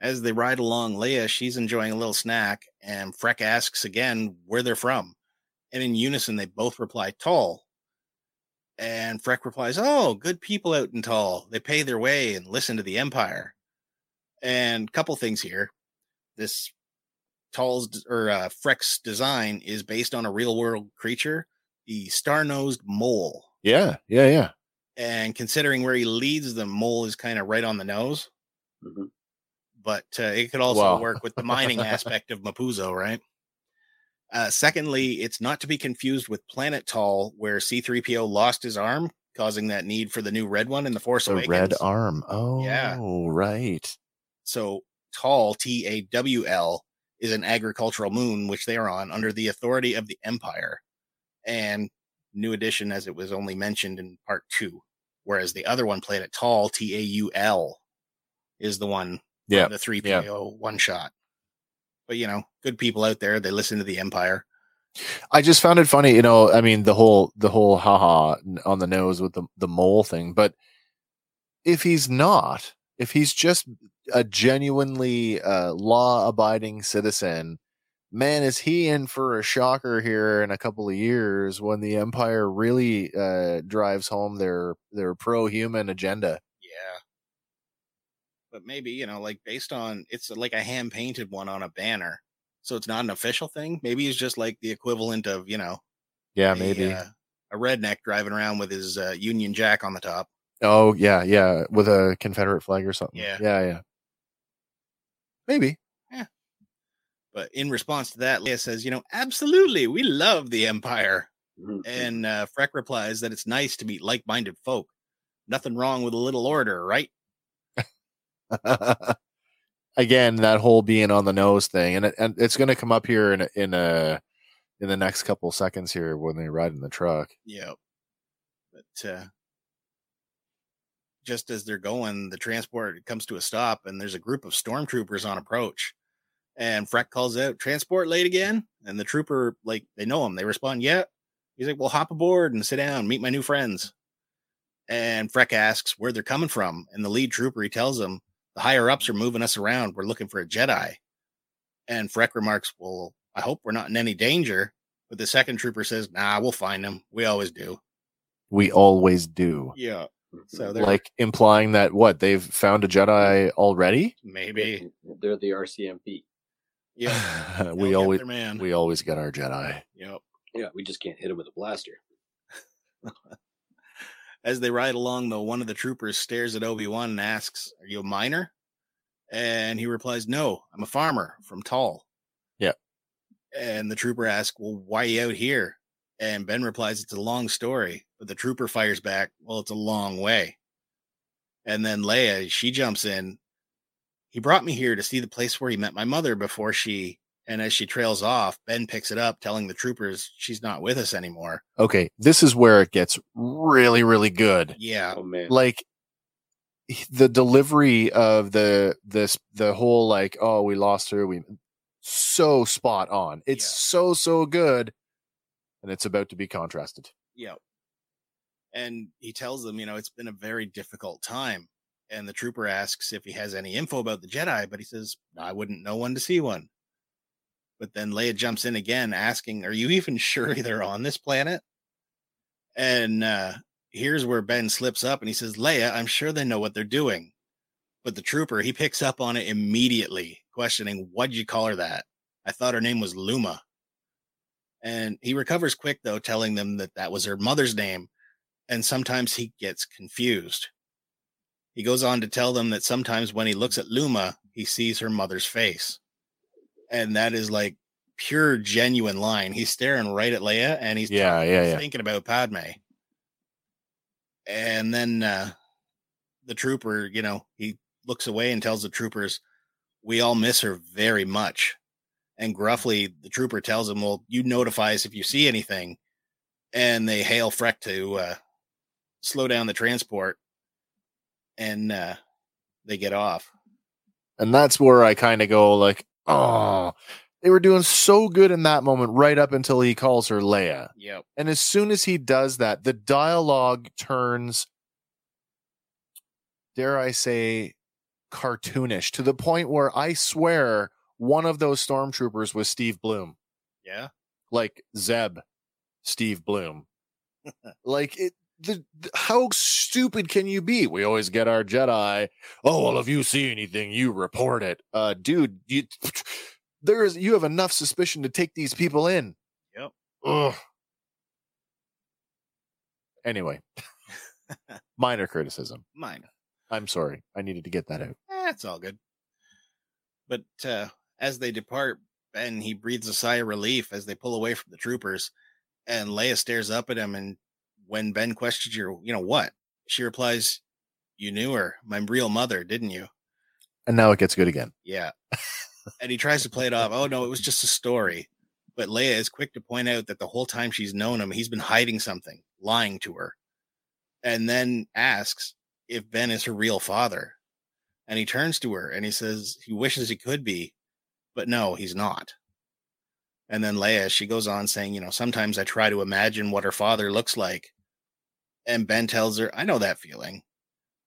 as 0.00 0.22
they 0.22 0.32
ride 0.32 0.58
along 0.58 0.96
leia 0.96 1.28
she's 1.28 1.56
enjoying 1.56 1.92
a 1.92 1.96
little 1.96 2.12
snack 2.14 2.66
and 2.82 3.16
freck 3.16 3.40
asks 3.40 3.84
again 3.84 4.36
where 4.46 4.62
they're 4.62 4.76
from 4.76 5.14
and 5.72 5.82
in 5.82 5.94
unison 5.94 6.36
they 6.36 6.46
both 6.46 6.78
reply 6.78 7.10
tawl 7.12 7.62
and 8.78 9.22
freck 9.22 9.44
replies 9.44 9.78
oh 9.78 10.14
good 10.14 10.40
people 10.40 10.74
out 10.74 10.90
in 10.92 11.00
tawl 11.00 11.46
they 11.50 11.60
pay 11.60 11.82
their 11.82 11.98
way 11.98 12.34
and 12.34 12.46
listen 12.46 12.76
to 12.76 12.82
the 12.82 12.98
empire 12.98 13.54
and 14.42 14.92
couple 14.92 15.14
things 15.16 15.40
here 15.40 15.70
this 16.36 16.72
tall's 17.52 18.04
or 18.08 18.28
uh, 18.30 18.48
freck's 18.48 18.98
design 18.98 19.62
is 19.64 19.82
based 19.84 20.14
on 20.14 20.26
a 20.26 20.32
real 20.32 20.56
world 20.56 20.88
creature 20.96 21.46
the 21.86 22.08
star-nosed 22.08 22.80
mole 22.84 23.44
Yeah, 23.62 23.96
yeah, 24.08 24.26
yeah. 24.28 24.50
And 24.96 25.34
considering 25.34 25.82
where 25.82 25.94
he 25.94 26.04
leads, 26.04 26.54
the 26.54 26.66
mole 26.66 27.04
is 27.06 27.16
kind 27.16 27.38
of 27.38 27.46
right 27.48 27.64
on 27.64 27.78
the 27.78 27.84
nose. 27.84 28.30
Mhm. 28.84 29.10
But 29.80 30.06
uh, 30.18 30.24
it 30.24 30.50
could 30.50 30.60
also 30.60 30.80
Wow. 30.80 30.98
work 30.98 31.22
with 31.22 31.34
the 31.36 31.42
mining 31.44 31.78
aspect 31.84 32.30
of 32.30 32.42
Mapuzo, 32.42 32.92
right? 32.94 33.20
Uh, 34.32 34.50
secondly, 34.50 35.22
it's 35.22 35.40
not 35.40 35.60
to 35.60 35.66
be 35.66 35.78
confused 35.78 36.28
with 36.28 36.46
Planet 36.48 36.86
Taul, 36.86 37.32
where 37.36 37.60
C3PO 37.60 38.26
lost 38.26 38.62
his 38.62 38.76
arm, 38.76 39.10
causing 39.36 39.68
that 39.68 39.84
need 39.84 40.12
for 40.12 40.22
the 40.22 40.32
new 40.32 40.46
red 40.46 40.68
one 40.68 40.86
in 40.86 40.92
the 40.94 41.00
Force 41.00 41.28
The 41.28 41.32
Awakens. 41.32 41.48
red 41.48 41.74
arm. 41.80 42.24
Oh, 42.28 42.64
Yeah. 42.64 42.96
right. 42.98 43.96
So 44.44 44.82
Tawl, 45.12 45.54
T 45.54 45.86
A 45.86 46.02
W 46.02 46.46
L, 46.46 46.84
is 47.20 47.32
an 47.32 47.44
agricultural 47.44 48.10
moon 48.10 48.48
which 48.48 48.66
they 48.66 48.76
are 48.76 48.88
on 48.88 49.10
under 49.12 49.32
the 49.32 49.48
authority 49.48 49.94
of 49.94 50.06
the 50.06 50.18
Empire. 50.24 50.80
And 51.46 51.90
new 52.32 52.52
edition, 52.52 52.92
as 52.92 53.06
it 53.06 53.14
was 53.14 53.32
only 53.32 53.54
mentioned 53.54 53.98
in 53.98 54.18
part 54.26 54.44
two, 54.50 54.82
whereas 55.24 55.52
the 55.52 55.66
other 55.66 55.86
one, 55.86 56.00
played 56.00 56.22
at 56.22 56.32
Taul, 56.32 56.68
T 56.68 56.94
A 56.96 57.00
U 57.00 57.30
L, 57.34 57.78
is 58.58 58.78
the 58.78 58.86
one, 58.86 59.20
Yeah, 59.48 59.68
the 59.68 59.78
three 59.78 60.00
PO 60.00 60.56
one 60.58 60.78
shot. 60.78 61.12
But 62.08 62.16
you 62.16 62.26
know, 62.26 62.42
good 62.62 62.78
people 62.78 63.04
out 63.04 63.20
there, 63.20 63.40
they 63.40 63.50
listen 63.50 63.78
to 63.78 63.84
the 63.84 63.98
Empire. 63.98 64.44
I 65.32 65.42
just 65.42 65.60
found 65.60 65.78
it 65.78 65.88
funny, 65.88 66.14
you 66.14 66.22
know. 66.22 66.52
I 66.52 66.60
mean, 66.60 66.84
the 66.84 66.94
whole 66.94 67.32
the 67.36 67.48
whole 67.48 67.76
haha 67.76 68.36
on 68.64 68.78
the 68.78 68.86
nose 68.86 69.20
with 69.20 69.32
the 69.32 69.42
the 69.56 69.68
mole 69.68 70.04
thing. 70.04 70.34
But 70.34 70.54
if 71.64 71.82
he's 71.82 72.08
not, 72.08 72.74
if 72.98 73.10
he's 73.10 73.32
just 73.32 73.68
a 74.12 74.22
genuinely 74.22 75.40
uh, 75.40 75.72
law 75.72 76.28
abiding 76.28 76.82
citizen, 76.82 77.58
man, 78.14 78.42
is 78.44 78.58
he 78.58 78.88
in 78.88 79.06
for 79.08 79.38
a 79.38 79.42
shocker 79.42 80.00
here 80.00 80.42
in 80.42 80.50
a 80.52 80.56
couple 80.58 80.88
of 80.88 80.94
years 80.94 81.60
when 81.60 81.80
the 81.80 81.96
Empire 81.96 82.50
really 82.50 83.12
uh, 83.14 83.60
drives 83.66 84.08
home 84.08 84.36
their 84.36 84.74
their 84.92 85.14
pro 85.14 85.46
human 85.46 85.90
agenda? 85.90 86.38
Yeah. 86.62 86.98
But 88.52 88.64
maybe, 88.64 88.92
you 88.92 89.06
know, 89.06 89.20
like 89.20 89.40
based 89.44 89.72
on 89.72 90.04
it's 90.10 90.30
like 90.30 90.52
a 90.52 90.60
hand 90.62 90.92
painted 90.92 91.30
one 91.30 91.48
on 91.48 91.62
a 91.64 91.68
banner. 91.70 92.20
So 92.62 92.76
it's 92.76 92.88
not 92.88 93.04
an 93.04 93.10
official 93.10 93.48
thing. 93.48 93.80
Maybe 93.82 94.04
he's 94.06 94.16
just 94.16 94.38
like 94.38 94.56
the 94.62 94.70
equivalent 94.70 95.26
of, 95.26 95.48
you 95.48 95.58
know, 95.58 95.78
Yeah, 96.34 96.52
a, 96.52 96.56
maybe. 96.56 96.92
uh, 96.92 97.04
a 97.52 97.56
redneck 97.58 97.96
driving 98.04 98.32
around 98.32 98.58
with 98.58 98.70
his 98.70 98.96
uh, 98.96 99.14
Union 99.18 99.52
Jack 99.52 99.84
on 99.84 99.92
the 99.92 100.00
top. 100.00 100.28
oh, 100.62 100.94
yeah, 100.94 101.22
yeah, 101.24 101.64
with 101.70 101.88
a 101.88 102.16
Confederate 102.20 102.62
flag 102.62 102.86
or 102.86 102.92
something. 102.94 103.20
Yeah. 103.20 103.36
yeah, 103.40 103.60
yeah. 103.60 103.80
Maybe. 105.46 105.76
But 107.34 107.52
in 107.52 107.68
response 107.68 108.12
to 108.12 108.18
that, 108.20 108.40
Leia 108.40 108.58
says, 108.58 108.84
you 108.84 108.90
know, 108.90 109.02
absolutely, 109.12 109.86
we 109.88 110.04
love 110.04 110.50
the 110.50 110.66
Empire. 110.66 111.28
Mhm. 111.60 111.82
And 111.86 112.24
uh, 112.24 112.46
Freck 112.56 112.68
replies 112.72 113.20
that 113.20 113.32
it's 113.32 113.46
nice 113.46 113.76
to 113.78 113.84
meet 113.84 114.02
like 114.02 114.22
minded 114.26 114.56
folk. 114.64 114.88
Nothing 115.46 115.74
wrong 115.74 116.02
with 116.02 116.14
a 116.14 116.18
little 116.18 116.46
order, 116.46 116.84
right? 116.86 117.10
again 119.96 120.36
that 120.36 120.60
whole 120.60 120.82
being 120.82 121.10
on 121.10 121.24
the 121.24 121.32
nose 121.32 121.66
thing 121.66 121.96
and 121.96 122.04
it, 122.06 122.14
and 122.18 122.34
it's 122.36 122.56
going 122.56 122.68
to 122.68 122.74
come 122.74 122.92
up 122.92 123.06
here 123.06 123.32
in 123.32 123.40
a, 123.40 123.48
in 123.54 123.74
a 123.74 124.20
in 124.80 124.88
the 124.88 124.96
next 124.96 125.22
couple 125.22 125.50
seconds 125.50 125.92
here 125.92 126.16
when 126.16 126.36
they 126.36 126.48
ride 126.48 126.72
in 126.72 126.80
the 126.80 126.88
truck 126.88 127.30
Yep. 127.46 127.76
But 128.72 129.08
uh, 129.08 129.24
just 131.24 131.50
as 131.50 131.64
they're 131.64 131.78
going, 131.78 132.28
the 132.28 132.36
transport 132.36 133.04
comes 133.06 133.26
to 133.26 133.36
a 133.36 133.40
stop 133.40 133.86
and 133.86 134.00
there's 134.00 134.14
a 134.14 134.20
group 134.20 134.44
of 134.44 134.52
stormtroopers 134.52 135.28
on 135.28 135.38
approach. 135.38 135.94
And 136.56 136.88
Freck 136.88 137.10
calls 137.10 137.36
out, 137.36 137.58
Transport 137.58 138.08
late 138.08 138.26
again? 138.26 138.66
And 138.86 138.98
the 138.98 139.04
trooper, 139.04 139.56
like, 139.64 139.84
they 139.96 140.04
know 140.04 140.24
him. 140.24 140.34
They 140.34 140.44
respond, 140.44 140.82
Yeah. 140.82 141.04
He's 141.56 141.66
like, 141.66 141.78
Well, 141.78 141.88
hop 141.88 142.10
aboard 142.10 142.54
and 142.54 142.64
sit 142.64 142.76
down, 142.76 143.08
meet 143.08 143.20
my 143.20 143.30
new 143.30 143.42
friends. 143.42 143.92
And 144.88 145.32
Freck 145.32 145.52
asks 145.52 145.98
where 145.98 146.12
they're 146.12 146.22
coming 146.22 146.48
from. 146.48 146.86
And 146.92 147.04
the 147.04 147.08
lead 147.08 147.32
trooper, 147.32 147.62
he 147.62 147.68
tells 147.68 147.98
him, 148.00 148.20
The 148.54 148.60
higher 148.62 148.90
ups 148.90 149.08
are 149.08 149.14
moving 149.14 149.42
us 149.42 149.56
around. 149.56 149.94
We're 149.94 150.04
looking 150.04 150.28
for 150.28 150.40
a 150.40 150.46
Jedi. 150.46 150.94
And 151.88 152.10
Freck 152.10 152.34
remarks, 152.34 152.72
Well, 152.78 153.14
I 153.34 153.40
hope 153.40 153.60
we're 153.64 153.72
not 153.72 153.88
in 153.88 153.96
any 153.96 154.14
danger. 154.14 154.72
But 155.10 155.18
the 155.18 155.26
second 155.26 155.56
trooper 155.56 155.84
says, 155.84 156.10
Nah, 156.10 156.40
we'll 156.40 156.52
find 156.52 156.84
them. 156.84 157.02
We 157.10 157.24
always 157.24 157.50
do. 157.50 157.80
we 158.50 158.70
always 158.70 159.26
do 159.26 159.72
Yeah. 159.76 160.06
So 160.48 160.64
mm-hmm. 160.64 160.72
they're 160.72 160.84
like 160.84 161.10
implying 161.18 161.72
that 161.72 161.92
what 161.92 162.20
they've 162.20 162.42
found 162.42 162.84
a 162.84 162.88
jedi 162.88 163.50
already 163.52 164.16
maybe. 164.24 164.90
they're 165.20 165.36
the 165.36 165.50
RCMP. 165.50 166.24
Yeah. 166.96 167.72
we 167.72 167.90
they'll 167.90 168.00
always 168.00 168.24
man. 168.24 168.58
we 168.58 168.72
always 168.72 169.02
get 169.02 169.18
our 169.18 169.32
jedi 169.32 169.82
Yep. 169.96 170.18
Yeah, 170.54 170.68
we 170.74 170.84
just 170.84 171.00
can't 171.00 171.18
hit 171.18 171.30
him 171.30 171.36
with 171.36 171.48
a 171.48 171.52
blaster. 171.56 172.00
As 174.44 174.60
they 174.60 174.70
ride 174.70 174.94
along, 174.94 175.30
though, 175.30 175.42
one 175.42 175.60
of 175.60 175.66
the 175.66 175.74
troopers 175.74 176.18
stares 176.18 176.54
at 176.54 176.62
Obi 176.62 176.86
Wan 176.86 177.10
and 177.10 177.20
asks, 177.20 177.72
Are 177.80 177.86
you 177.86 178.00
a 178.00 178.04
miner? 178.04 178.52
And 179.32 179.80
he 179.80 179.86
replies, 179.86 180.28
No, 180.28 180.60
I'm 180.72 180.82
a 180.82 180.86
farmer 180.86 181.34
from 181.42 181.62
Tawl. 181.62 182.04
Yeah. 182.58 182.74
And 183.58 183.90
the 183.90 183.96
trooper 183.96 184.26
asks, 184.26 184.56
Well, 184.58 184.82
why 184.86 185.02
are 185.02 185.06
you 185.06 185.22
out 185.22 185.34
here? 185.34 185.78
And 186.20 186.46
Ben 186.46 186.62
replies, 186.62 187.02
It's 187.02 187.14
a 187.14 187.20
long 187.20 187.48
story. 187.48 188.06
But 188.18 188.28
the 188.28 188.34
trooper 188.34 188.68
fires 188.68 189.00
back, 189.00 189.32
Well, 189.40 189.60
it's 189.60 189.70
a 189.70 189.74
long 189.74 190.20
way. 190.20 190.58
And 191.64 191.84
then 191.84 192.02
Leia, 192.02 192.50
she 192.50 192.70
jumps 192.70 193.06
in. 193.06 193.38
He 194.34 194.40
brought 194.40 194.64
me 194.64 194.72
here 194.74 194.96
to 194.96 195.02
see 195.02 195.20
the 195.20 195.28
place 195.28 195.60
where 195.60 195.70
he 195.70 195.76
met 195.76 195.94
my 195.94 196.04
mother 196.04 196.34
before 196.34 196.72
she. 196.72 197.18
And 197.46 197.62
as 197.62 197.72
she 197.72 197.86
trails 197.86 198.22
off, 198.22 198.58
Ben 198.66 198.86
picks 198.86 199.10
it 199.12 199.18
up, 199.18 199.38
telling 199.38 199.68
the 199.68 199.74
troopers 199.74 200.32
she's 200.38 200.60
not 200.62 200.82
with 200.82 200.98
us 200.98 201.14
anymore. 201.14 201.62
okay 201.78 202.08
this 202.18 202.42
is 202.42 202.54
where 202.56 202.82
it 202.82 202.90
gets 202.90 203.18
really 203.34 204.02
really 204.02 204.30
good 204.30 204.74
Yeah. 204.78 205.14
Oh 205.16 205.22
man, 205.22 205.46
like 205.50 205.84
the 207.10 207.28
delivery 207.28 208.10
of 208.12 208.50
the 208.52 208.96
this 209.06 209.38
the 209.54 209.72
whole 209.74 210.08
like 210.08 210.36
oh 210.40 210.62
we 210.62 210.74
lost 210.74 211.10
her 211.10 211.26
we 211.26 211.42
so 212.00 212.64
spot 212.64 213.08
on 213.10 213.42
it's 213.46 213.64
Yeah. 213.64 213.68
so 214.00 214.14
so 214.14 214.44
good 214.46 214.92
and 215.82 215.92
it's 215.92 216.04
about 216.06 216.28
to 216.30 216.36
be 216.36 216.46
contrasted 216.48 217.10
Yeah, 217.34 217.54
And 218.74 219.08
he 219.20 219.32
tells 219.32 219.62
them, 219.62 219.78
you 219.78 219.86
know, 219.86 219.96
it's 219.96 220.10
been 220.10 220.28
a 220.28 220.32
very 220.32 220.66
difficult 220.66 221.22
time. 221.22 221.68
And 222.10 222.28
the 222.28 222.32
trooper 222.32 222.66
asks 222.66 223.12
if 223.12 223.24
he 223.24 223.32
has 223.32 223.54
any 223.54 223.74
info 223.74 223.98
about 223.98 224.20
the 224.20 224.28
Jedi, 224.28 224.68
but 224.68 224.78
he 224.78 224.84
says, 224.84 225.16
I 225.38 225.52
wouldn't 225.52 225.82
know 225.82 225.96
one 225.96 226.14
to 226.14 226.20
see 226.20 226.40
one. 226.40 226.68
But 227.80 227.92
then 227.94 228.12
Leia 228.12 228.34
jumps 228.34 228.64
in 228.64 228.76
again, 228.76 229.12
asking, 229.12 229.64
Are 229.64 229.72
you 229.72 229.90
even 229.90 230.16
sure 230.18 230.54
they're 230.54 230.82
on 230.82 231.02
this 231.02 231.18
planet? 231.18 231.62
And 232.76 233.22
uh, 233.22 233.52
here's 233.90 234.26
where 234.26 234.42
Ben 234.42 234.68
slips 234.68 235.04
up 235.04 235.20
and 235.20 235.28
he 235.28 235.34
says, 235.34 235.56
Leia, 235.56 235.92
I'm 235.92 236.06
sure 236.06 236.32
they 236.32 236.44
know 236.44 236.60
what 236.60 236.74
they're 236.74 236.84
doing. 236.84 237.32
But 238.04 238.14
the 238.14 238.22
trooper, 238.22 238.60
he 238.60 238.72
picks 238.72 239.00
up 239.00 239.20
on 239.20 239.36
it 239.36 239.48
immediately, 239.48 240.40
questioning, 240.52 241.08
What'd 241.12 241.34
you 241.34 241.46
call 241.46 241.66
her 241.66 241.76
that? 241.76 242.04
I 242.46 242.52
thought 242.52 242.74
her 242.74 242.80
name 242.80 243.00
was 243.00 243.16
Luma. 243.16 243.60
And 244.82 245.18
he 245.22 245.32
recovers 245.32 245.74
quick, 245.74 246.00
though, 246.04 246.18
telling 246.18 246.54
them 246.54 246.76
that 246.76 246.94
that 246.94 247.10
was 247.10 247.24
her 247.24 247.38
mother's 247.38 247.74
name. 247.74 248.08
And 248.68 248.84
sometimes 248.84 249.34
he 249.34 249.52
gets 249.58 249.86
confused. 249.86 250.68
He 251.74 251.82
goes 251.82 252.04
on 252.04 252.20
to 252.20 252.28
tell 252.28 252.52
them 252.52 252.70
that 252.70 252.84
sometimes 252.84 253.34
when 253.34 253.46
he 253.46 253.54
looks 253.54 253.78
at 253.78 253.88
Luma, 253.88 254.36
he 254.52 254.64
sees 254.64 255.00
her 255.00 255.10
mother's 255.10 255.44
face. 255.44 255.98
And 256.90 257.16
that 257.16 257.34
is 257.34 257.50
like 257.50 257.76
pure, 258.16 258.56
genuine 258.56 259.18
line. 259.18 259.52
He's 259.52 259.70
staring 259.70 260.12
right 260.12 260.32
at 260.32 260.42
Leia 260.42 260.78
and 260.80 260.98
he's 260.98 261.10
yeah 261.10 261.42
yeah 261.42 261.64
yeah 261.64 261.76
thinking 261.76 262.00
about 262.00 262.24
Padme. 262.24 262.58
And 264.46 264.94
then 264.94 265.22
uh, 265.22 265.50
the 266.46 266.54
trooper, 266.54 267.06
you 267.06 267.22
know, 267.22 267.46
he 267.56 267.78
looks 268.06 268.26
away 268.26 268.52
and 268.52 268.62
tells 268.62 268.82
the 268.82 268.88
troopers, 268.88 269.40
We 270.02 270.20
all 270.20 270.34
miss 270.34 270.60
her 270.60 270.74
very 270.74 271.24
much. 271.24 271.76
And 272.36 272.54
gruffly, 272.54 273.14
the 273.22 273.28
trooper 273.28 273.60
tells 273.60 273.88
him, 273.88 274.02
Well, 274.02 274.22
you 274.28 274.42
notify 274.42 274.94
us 274.94 275.06
if 275.06 275.14
you 275.14 275.22
see 275.22 275.48
anything. 275.48 275.96
And 276.72 277.08
they 277.08 277.22
hail 277.22 277.50
Freck 277.50 277.80
to 277.80 278.16
uh, 278.16 278.34
slow 279.22 279.48
down 279.48 279.66
the 279.66 279.72
transport 279.72 280.38
and 281.58 281.90
uh, 281.92 282.14
they 282.84 282.96
get 282.96 283.12
off. 283.12 283.50
and 284.38 284.52
that's 284.54 284.78
where 284.80 285.04
i 285.04 285.14
kind 285.14 285.40
of 285.42 285.48
go 285.48 285.76
like 285.76 286.04
oh 286.26 286.92
they 287.42 287.50
were 287.50 287.60
doing 287.60 287.82
so 287.82 288.28
good 288.28 288.50
in 288.50 288.62
that 288.64 288.82
moment 288.82 289.12
right 289.12 289.38
up 289.38 289.52
until 289.52 289.80
he 289.80 289.94
calls 289.94 290.28
her 290.28 290.40
leia 290.40 290.88
Yep. 290.96 291.24
and 291.36 291.48
as 291.48 291.60
soon 291.60 291.90
as 291.90 292.04
he 292.04 292.18
does 292.18 292.56
that 292.58 292.82
the 292.84 292.92
dialogue 292.92 293.88
turns 293.96 294.66
dare 296.76 296.98
i 296.98 297.10
say 297.10 297.74
cartoonish 298.32 299.10
to 299.12 299.22
the 299.22 299.34
point 299.34 299.68
where 299.68 299.96
i 299.96 300.12
swear 300.12 300.90
one 301.18 301.46
of 301.46 301.58
those 301.60 301.84
stormtroopers 301.86 302.54
was 302.54 302.68
steve 302.68 303.00
blum 303.00 303.36
Yeah. 303.84 304.08
like 304.50 304.82
zeb 304.96 305.38
steve 306.02 306.44
blum 306.44 306.86
like 307.84 308.18
it 308.18 308.32
the, 308.60 308.84
how 309.14 309.48
stupid 309.52 310.28
can 310.28 310.46
you 310.46 310.62
be 310.62 310.86
we 310.86 311.02
always 311.04 311.28
get 311.28 311.48
our 311.48 311.64
jedi 311.64 312.28
oh 312.64 312.84
well 312.84 312.98
if 312.98 313.08
you 313.08 313.22
see 313.22 313.50
anything 313.50 313.90
you 313.92 314.12
report 314.12 314.62
it 314.62 314.80
uh 314.92 315.14
dude 315.20 315.58
you 315.66 315.82
there 316.82 317.04
is 317.04 317.16
you 317.16 317.32
have 317.32 317.44
enough 317.44 317.72
suspicion 317.72 318.22
to 318.22 318.28
take 318.28 318.54
these 318.54 318.74
people 318.74 319.06
in 319.06 319.34
Yep. 319.76 319.90
Ugh. 320.24 320.54
anyway 323.24 323.60
Minor 324.98 325.26
criticism. 325.26 325.84
Minor. 325.94 326.28
I'm 326.70 326.86
sorry. 326.86 327.22
I 327.36 327.42
needed 327.42 327.64
to 327.64 327.70
get 327.70 327.86
that 327.88 328.02
out. 328.02 328.16
Eh, 328.30 328.52
all 328.66 328.78
good. 328.78 328.98
But 330.28 330.42
uh, 330.64 330.88
as 331.18 331.38
they 331.38 331.50
depart, 331.50 331.98
Ben 332.32 332.60
he 332.60 332.74
breathes 332.74 333.08
a 333.08 333.14
sigh 333.14 333.36
of 333.36 333.46
relief 333.48 333.92
as 333.92 334.06
they 334.06 334.14
pull 334.14 334.34
away 334.34 334.54
from 334.54 334.70
the 334.70 334.76
troopers, 334.76 335.30
and 335.86 336.08
Leia 336.08 336.36
stares 336.36 336.70
up 336.70 336.90
at 336.90 336.96
him. 336.96 337.14
And 337.14 337.36
when 337.86 338.12
Ben 338.12 338.34
questions 338.34 338.76
her, 338.76 338.94
you 339.02 339.12
know 339.12 339.20
what? 339.20 339.52
She 339.86 340.02
replies, 340.02 340.60
"You 341.16 341.32
knew 341.32 341.52
her, 341.52 341.76
my 341.84 341.98
real 341.98 342.28
mother, 342.28 342.64
didn't 342.64 342.90
you?" 342.90 343.08
And 343.86 343.96
now 343.96 344.10
it 344.12 344.18
gets 344.18 344.34
good 344.34 344.48
again. 344.48 344.72
Yeah. 344.84 345.10
and 346.00 346.10
he 346.10 346.16
tries 346.16 346.42
to 346.42 346.50
play 346.50 346.66
it 346.66 346.72
off. 346.72 346.92
Oh 346.92 347.06
no, 347.06 347.24
it 347.24 347.30
was 347.30 347.40
just 347.40 347.64
a 347.64 347.68
story. 347.68 348.28
But 348.76 348.88
Leia 348.88 349.16
is 349.16 349.28
quick 349.28 349.52
to 349.54 349.60
point 349.60 349.88
out 349.88 350.06
that 350.08 350.18
the 350.18 350.26
whole 350.26 350.46
time 350.46 350.70
she's 350.70 350.94
known 350.94 351.20
him, 351.20 351.30
he's 351.30 351.48
been 351.48 351.60
hiding 351.60 352.00
something, 352.00 352.42
lying 352.60 352.98
to 353.00 353.14
her. 353.14 353.34
And 354.22 354.48
then 354.48 354.86
asks 354.94 355.54
if 355.88 356.10
Ben 356.10 356.30
is 356.30 356.44
her 356.44 356.52
real 356.52 356.80
father. 356.80 357.34
And 358.08 358.18
he 358.18 358.24
turns 358.24 358.58
to 358.60 358.74
her 358.74 358.88
and 358.88 359.04
he 359.04 359.10
says 359.10 359.58
he 359.64 359.72
wishes 359.72 360.08
he 360.08 360.16
could 360.16 360.44
be, 360.44 360.74
but 361.34 361.48
no, 361.48 361.74
he's 361.74 361.94
not. 361.94 362.34
And 363.48 363.62
then 363.62 363.76
Leia, 363.76 364.10
she 364.10 364.26
goes 364.26 364.46
on 364.46 364.66
saying, 364.66 364.94
you 364.94 365.00
know, 365.00 365.10
sometimes 365.10 365.58
I 365.58 365.64
try 365.64 365.90
to 365.90 366.02
imagine 366.02 366.50
what 366.50 366.64
her 366.64 366.72
father 366.72 367.12
looks 367.12 367.36
like. 367.36 367.72
And 368.66 368.86
Ben 368.86 369.06
tells 369.06 369.38
her, 369.38 369.50
I 369.54 369.64
know 369.64 369.78
that 369.78 369.98
feeling 369.98 370.42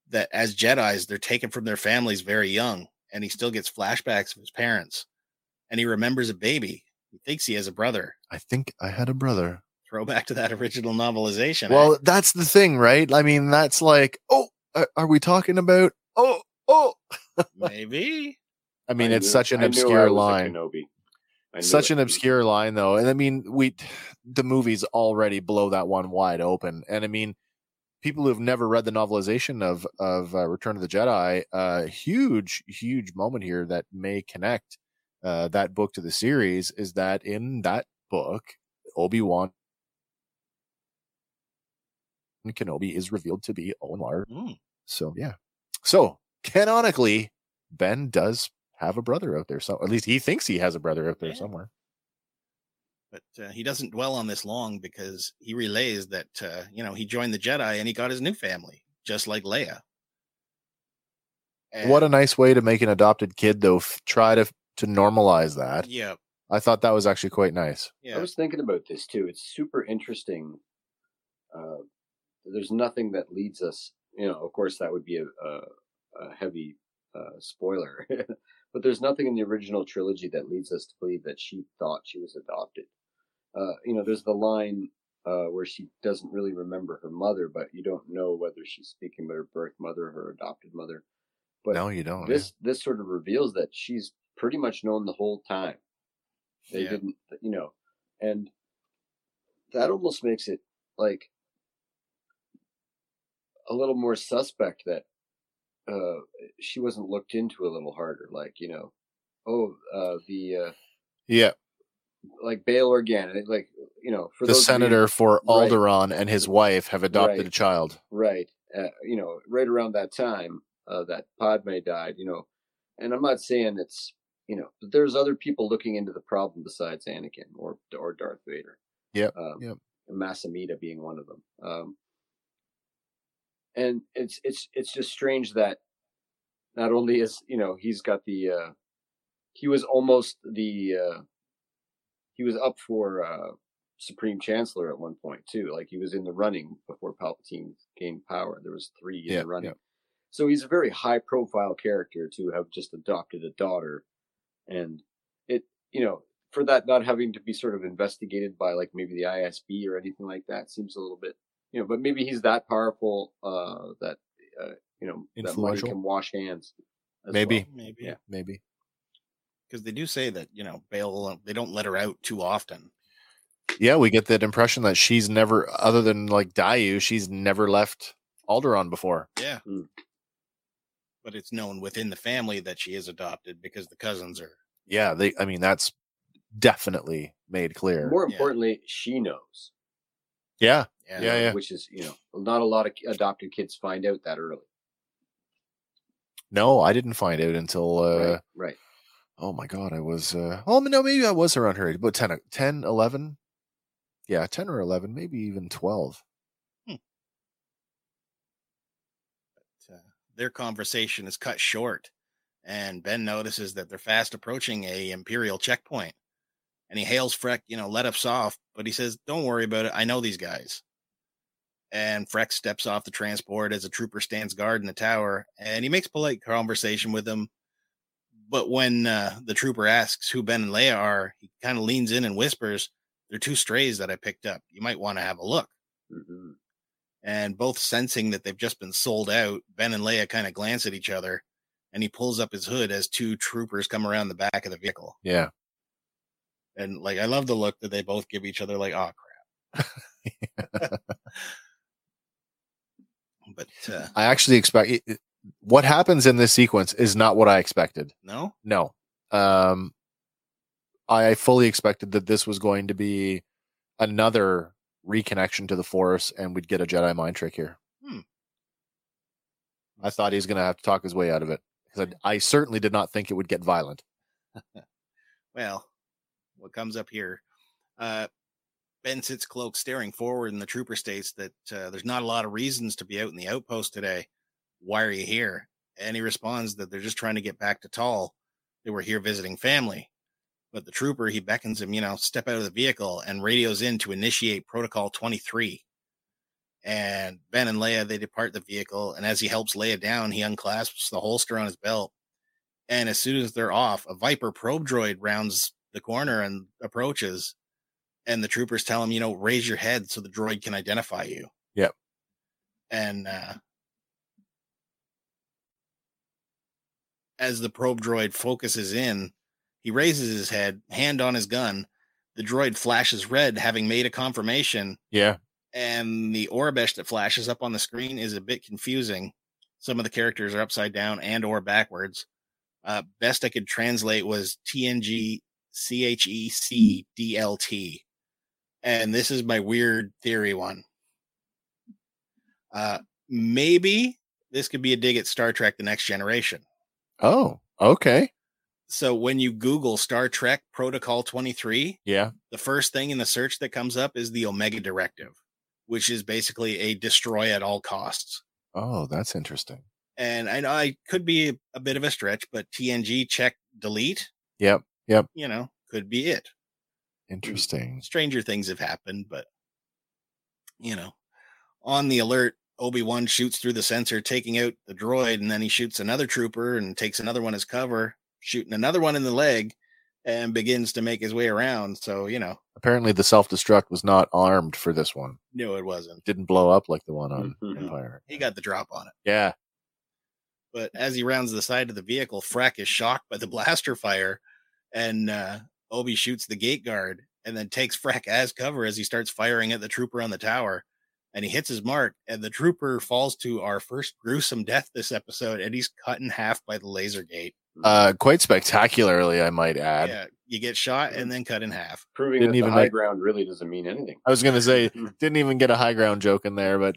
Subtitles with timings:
[0.10, 4.36] that as Jedi's, they're taken from their families very young, and he still gets flashbacks
[4.36, 5.05] of his parents.
[5.70, 6.84] And he remembers a baby.
[7.12, 8.16] He thinks he has a brother.
[8.32, 9.62] I think I had a brother.
[9.89, 11.70] Throwback to that original novelization.
[11.70, 11.97] Well, eh?
[12.03, 13.12] that's the thing, right?
[13.14, 15.93] I mean, that's like, oh, are, are we talking about?
[16.16, 16.93] Oh, oh.
[17.55, 18.38] maybe.
[18.88, 20.53] I mean, I it's knew- such an I obscure line.
[20.53, 20.84] Kenobi.
[21.60, 21.93] Such it.
[21.95, 22.97] an obscure line, though.
[22.97, 23.76] And I mean, we,
[24.26, 26.84] the movies already blow that one wide open.
[26.88, 27.36] And I mean,
[28.02, 31.84] people who have never read the novelization of of uh, Return of the Jedi, uh,
[31.84, 34.78] huge, huge moment here that may connect
[35.24, 38.43] uh, that book to the series is that in that book,
[38.95, 39.52] Obi Wan
[42.48, 44.26] Kenobi is revealed to be Owen Lar.
[44.32, 44.58] Mm.
[44.86, 45.34] So yeah,
[45.84, 47.32] so canonically,
[47.72, 49.60] Ben does have a brother out there.
[49.60, 51.36] So at least he thinks he has a brother out there Yeah.
[51.36, 51.70] somewhere.
[53.12, 56.93] But uh, he doesn't dwell on this long because he relays that, uh, you know,
[56.93, 59.80] he joined the Jedi and he got his new family, just like Leia.
[61.86, 63.78] What a nice way to make an adopted kid, though.
[63.78, 64.47] F- try to
[64.78, 65.88] to normalize that.
[65.88, 66.16] Yeah.
[66.49, 67.91] I thought that was actually quite nice.
[68.01, 68.18] Yeah.
[68.18, 69.28] I was thinking about this too.
[69.28, 70.58] It's super interesting.
[71.53, 71.78] Uh,
[72.45, 75.60] there's nothing that leads us, you know, of course, that would be a, a,
[76.22, 76.78] a heavy
[77.14, 78.08] uh, spoiler,
[78.74, 82.01] but there's nothing in the original trilogy that leads us to believe that she thought
[82.05, 82.86] she was adopted.
[83.58, 84.89] Uh, you know, there's the line
[85.26, 89.26] uh, where she doesn't really remember her mother, but you don't know whether she's speaking
[89.26, 91.03] about her birth mother or her adopted mother.
[91.66, 92.28] But no, you don't.
[92.28, 95.78] this this sort of reveals that she's pretty much known the whole time.
[96.72, 96.89] They Yeah.
[96.91, 97.74] didn't, you know,
[98.22, 98.51] and
[99.74, 100.62] that almost makes it
[100.97, 101.30] like
[103.70, 105.05] a little more suspect that
[105.88, 106.22] uh
[106.60, 108.28] she wasn't looked into a little harder.
[108.32, 108.93] Like you know,
[109.45, 110.72] oh, uh the uh
[111.28, 111.53] yeah.
[112.41, 113.69] Like Bail Organa, like
[114.03, 115.69] you know, for The those of you- senator for Right.
[115.71, 117.47] Alderaan and his wife have adopted Right.
[117.47, 117.99] a child.
[118.11, 122.45] right uh, you know right around that time uh, that padme died you know
[122.99, 124.13] and i'm not saying it's
[124.47, 128.39] you know but there's other people looking into the problem besides anakin or or darth
[128.45, 128.78] vader
[129.13, 129.78] Yeah, um, yep.
[130.09, 131.97] Mas Amedda being one of them um
[133.75, 135.78] and it's it's it's just strange that
[136.75, 138.69] not only is you know he's got the uh
[139.53, 141.19] he was almost the uh
[142.38, 143.52] he was up for uh
[144.00, 148.24] supreme chancellor at one point too like he was in the running before palpatine gained
[148.28, 149.76] power there was three in Yeah, the running yeah.
[150.30, 154.04] so he's a very high profile character to have just adopted a daughter
[154.68, 155.02] and
[155.48, 156.22] it you know
[156.52, 159.98] for that not having to be sort of investigated by like maybe the isb or
[159.98, 161.36] anything like that seems a little bit
[161.72, 164.18] you know but maybe he's that powerful uh that
[164.62, 166.74] uh you know that money can wash hands
[167.30, 167.58] Maybe.
[167.58, 167.66] well.
[167.86, 168.04] Maybe.
[168.06, 168.16] Yeah.
[168.30, 168.62] Maybe.
[169.70, 172.91] Because they do say that, you know, Bail, they don't let her out too often.
[173.80, 178.15] Yeah, we get that impression that she's never, other than like Daiyu, she's never left
[178.49, 179.28] Alderaan before.
[179.39, 179.59] Yeah.
[179.68, 179.89] Mm.
[181.24, 184.51] But it's known within the family that she is adopted because the cousins are.
[184.88, 185.34] Yeah, they.
[185.38, 185.91] I mean, that's
[186.57, 188.09] definitely made clear.
[188.09, 188.36] more Yeah.
[188.36, 189.72] importantly she knows
[190.59, 191.22] yeah, Yeah.
[191.22, 191.53] Yeah, yeah.
[191.53, 194.61] which is you know not a lot of adopted kids find out that early
[196.49, 197.99] no, I didn't find out until.
[197.99, 198.78] uh right right
[199.40, 200.36] Oh my god, I was.
[200.36, 203.38] uh Oh no, maybe I was around her age, but 10, 10 11?
[204.28, 206.24] Yeah, ten or eleven, maybe even twelve.
[209.92, 209.98] uh,
[210.36, 212.10] their conversation is cut short
[212.66, 216.14] and ben notices that they're fast approaching a imperial checkpoint
[216.90, 219.86] and he hails freck you know let us off but he says don't worry about
[219.86, 220.84] it i know these guys
[221.92, 225.84] and freck steps off the transport as a trooper stands guard in the tower and
[225.86, 227.48] he makes polite conversation with him
[228.50, 232.12] but when uh, the trooper asks who ben and leia are he kind of leans
[232.12, 232.89] in and whispers
[233.30, 235.70] they're two strays that i picked up you might want to have a look
[236.12, 236.52] hmm
[237.28, 240.86] and both sensing that they've just been sold out, Ben and Leia kind of glance
[240.86, 241.43] at each other,
[241.91, 244.78] and he pulls up his hood as two troopers come around the back of the
[244.78, 245.14] vehicle.
[245.24, 245.50] Yeah,
[246.78, 249.12] And like, I love the look that they both give each other, like, oh
[249.74, 249.88] crap.
[253.56, 254.89] but uh, I actually expect
[255.62, 258.14] what happens in this sequence is not what I expected.
[258.24, 258.54] no.
[258.64, 258.93] No.
[259.32, 259.93] Um,
[261.10, 263.43] I fully expected that this was going to be
[264.00, 264.74] another
[265.08, 267.78] reconnection to the Force, and we'd get a Jedi mind trick here.
[268.06, 268.20] Hmm.
[270.02, 272.14] I thought he was going to have to talk his way out of it because
[272.24, 274.04] I, I certainly did not think it would get violent.
[275.58, 275.84] Well,
[276.58, 277.41] what comes up here?
[277.98, 278.28] Uh,
[279.04, 282.45] ben sits cloaked, staring forward, and the trooper states that uh, there's not a lot
[282.45, 284.28] of reasons to be out in the outpost today.
[284.80, 285.67] Why are you here?
[285.99, 288.34] And he responds that they're just trying to get back to Tawl.
[288.86, 290.09] They were here visiting family.
[290.73, 293.82] But the trooper, he beckons him, you know, step out of the vehicle and radios
[293.82, 295.84] in to initiate Protocol 23.
[296.84, 299.13] And Ben and Leia, they depart the vehicle.
[299.13, 302.11] And as he helps Leia down, he unclasps the holster on his belt.
[302.89, 307.55] And as soon as they're off, a Viper probe droid rounds the corner and approaches.
[308.25, 311.23] And the troopers tell him, you know, raise your head so the droid can identify
[311.23, 311.47] you.
[311.75, 311.93] Yep.
[312.91, 313.53] And uh,
[317.40, 319.32] as the probe droid focuses in,
[319.84, 321.88] he raises his head, hand on his gun.
[322.36, 325.38] The droid flashes red, having made a confirmation Yeah.
[325.74, 329.32] and the Aurebesh that flashes up on the screen is a bit confusing.
[329.80, 332.26] Some of the characters are upside down and or backwards.
[332.84, 335.40] Uh, best I could translate was TNG
[335.74, 338.00] CHEC DLT.
[338.84, 340.84] And this is my weird theory one.
[342.74, 344.20] Uh, maybe
[344.52, 346.62] this could be a dig at Star Trek The Next Generation.
[347.22, 348.32] Oh, okay.
[348.88, 352.32] So when you Google Star Trek Protocol 23, Yeah.
[352.51, 355.34] the first thing in the search that comes up is the Omega Directive,
[355.88, 358.43] which is basically a destroy at all costs.
[358.74, 359.84] Oh, that's interesting.
[360.15, 363.55] And I know I could be a, a bit of a stretch, but TNG check
[363.78, 364.82] delete, Yep.
[365.07, 365.28] Yep.
[365.36, 366.49] you know, could be it.
[367.30, 368.01] Interesting.
[368.01, 369.45] Stranger things have happened, but
[370.80, 371.11] you know,
[371.84, 375.61] on the alert, Obi Wan shoots through the sensor, taking out the droid, and then
[375.61, 379.32] he shoots another trooper and takes another one as cover, shooting another one in the
[379.32, 379.73] leg,
[380.25, 381.97] and begins to make his way around.
[381.97, 385.38] So you know, Apparently, the self destruct was not armed for this one.
[385.53, 386.19] no, it wasn't.
[386.19, 387.78] It didn't blow up like the one on Mhm.
[387.84, 388.21] Empire.
[388.28, 389.13] He got the drop on it.
[389.25, 389.53] Yeah.
[390.73, 393.95] but as he rounds the side of the vehicle, Freck is shocked by the blaster
[393.95, 394.39] fire,
[394.93, 395.59] and uh,
[395.89, 399.71] Obi shoots the gate guard and then takes Freck as cover as he starts firing
[399.71, 400.84] at the trooper on the tower.
[401.38, 405.12] And he hits his mark, and the trooper falls to our first gruesome death this
[405.12, 407.54] episode, and he's cut in half by the laser gate.
[407.84, 410.10] Uh, quite spectacularly, I might add.
[410.10, 412.08] yeah, you get shot and then cut in half.
[412.16, 414.16] Proving Didn't that even the high make- ground really doesn't mean anything.
[414.26, 416.96] I was going to say, didn't even get a high ground joke in there, but.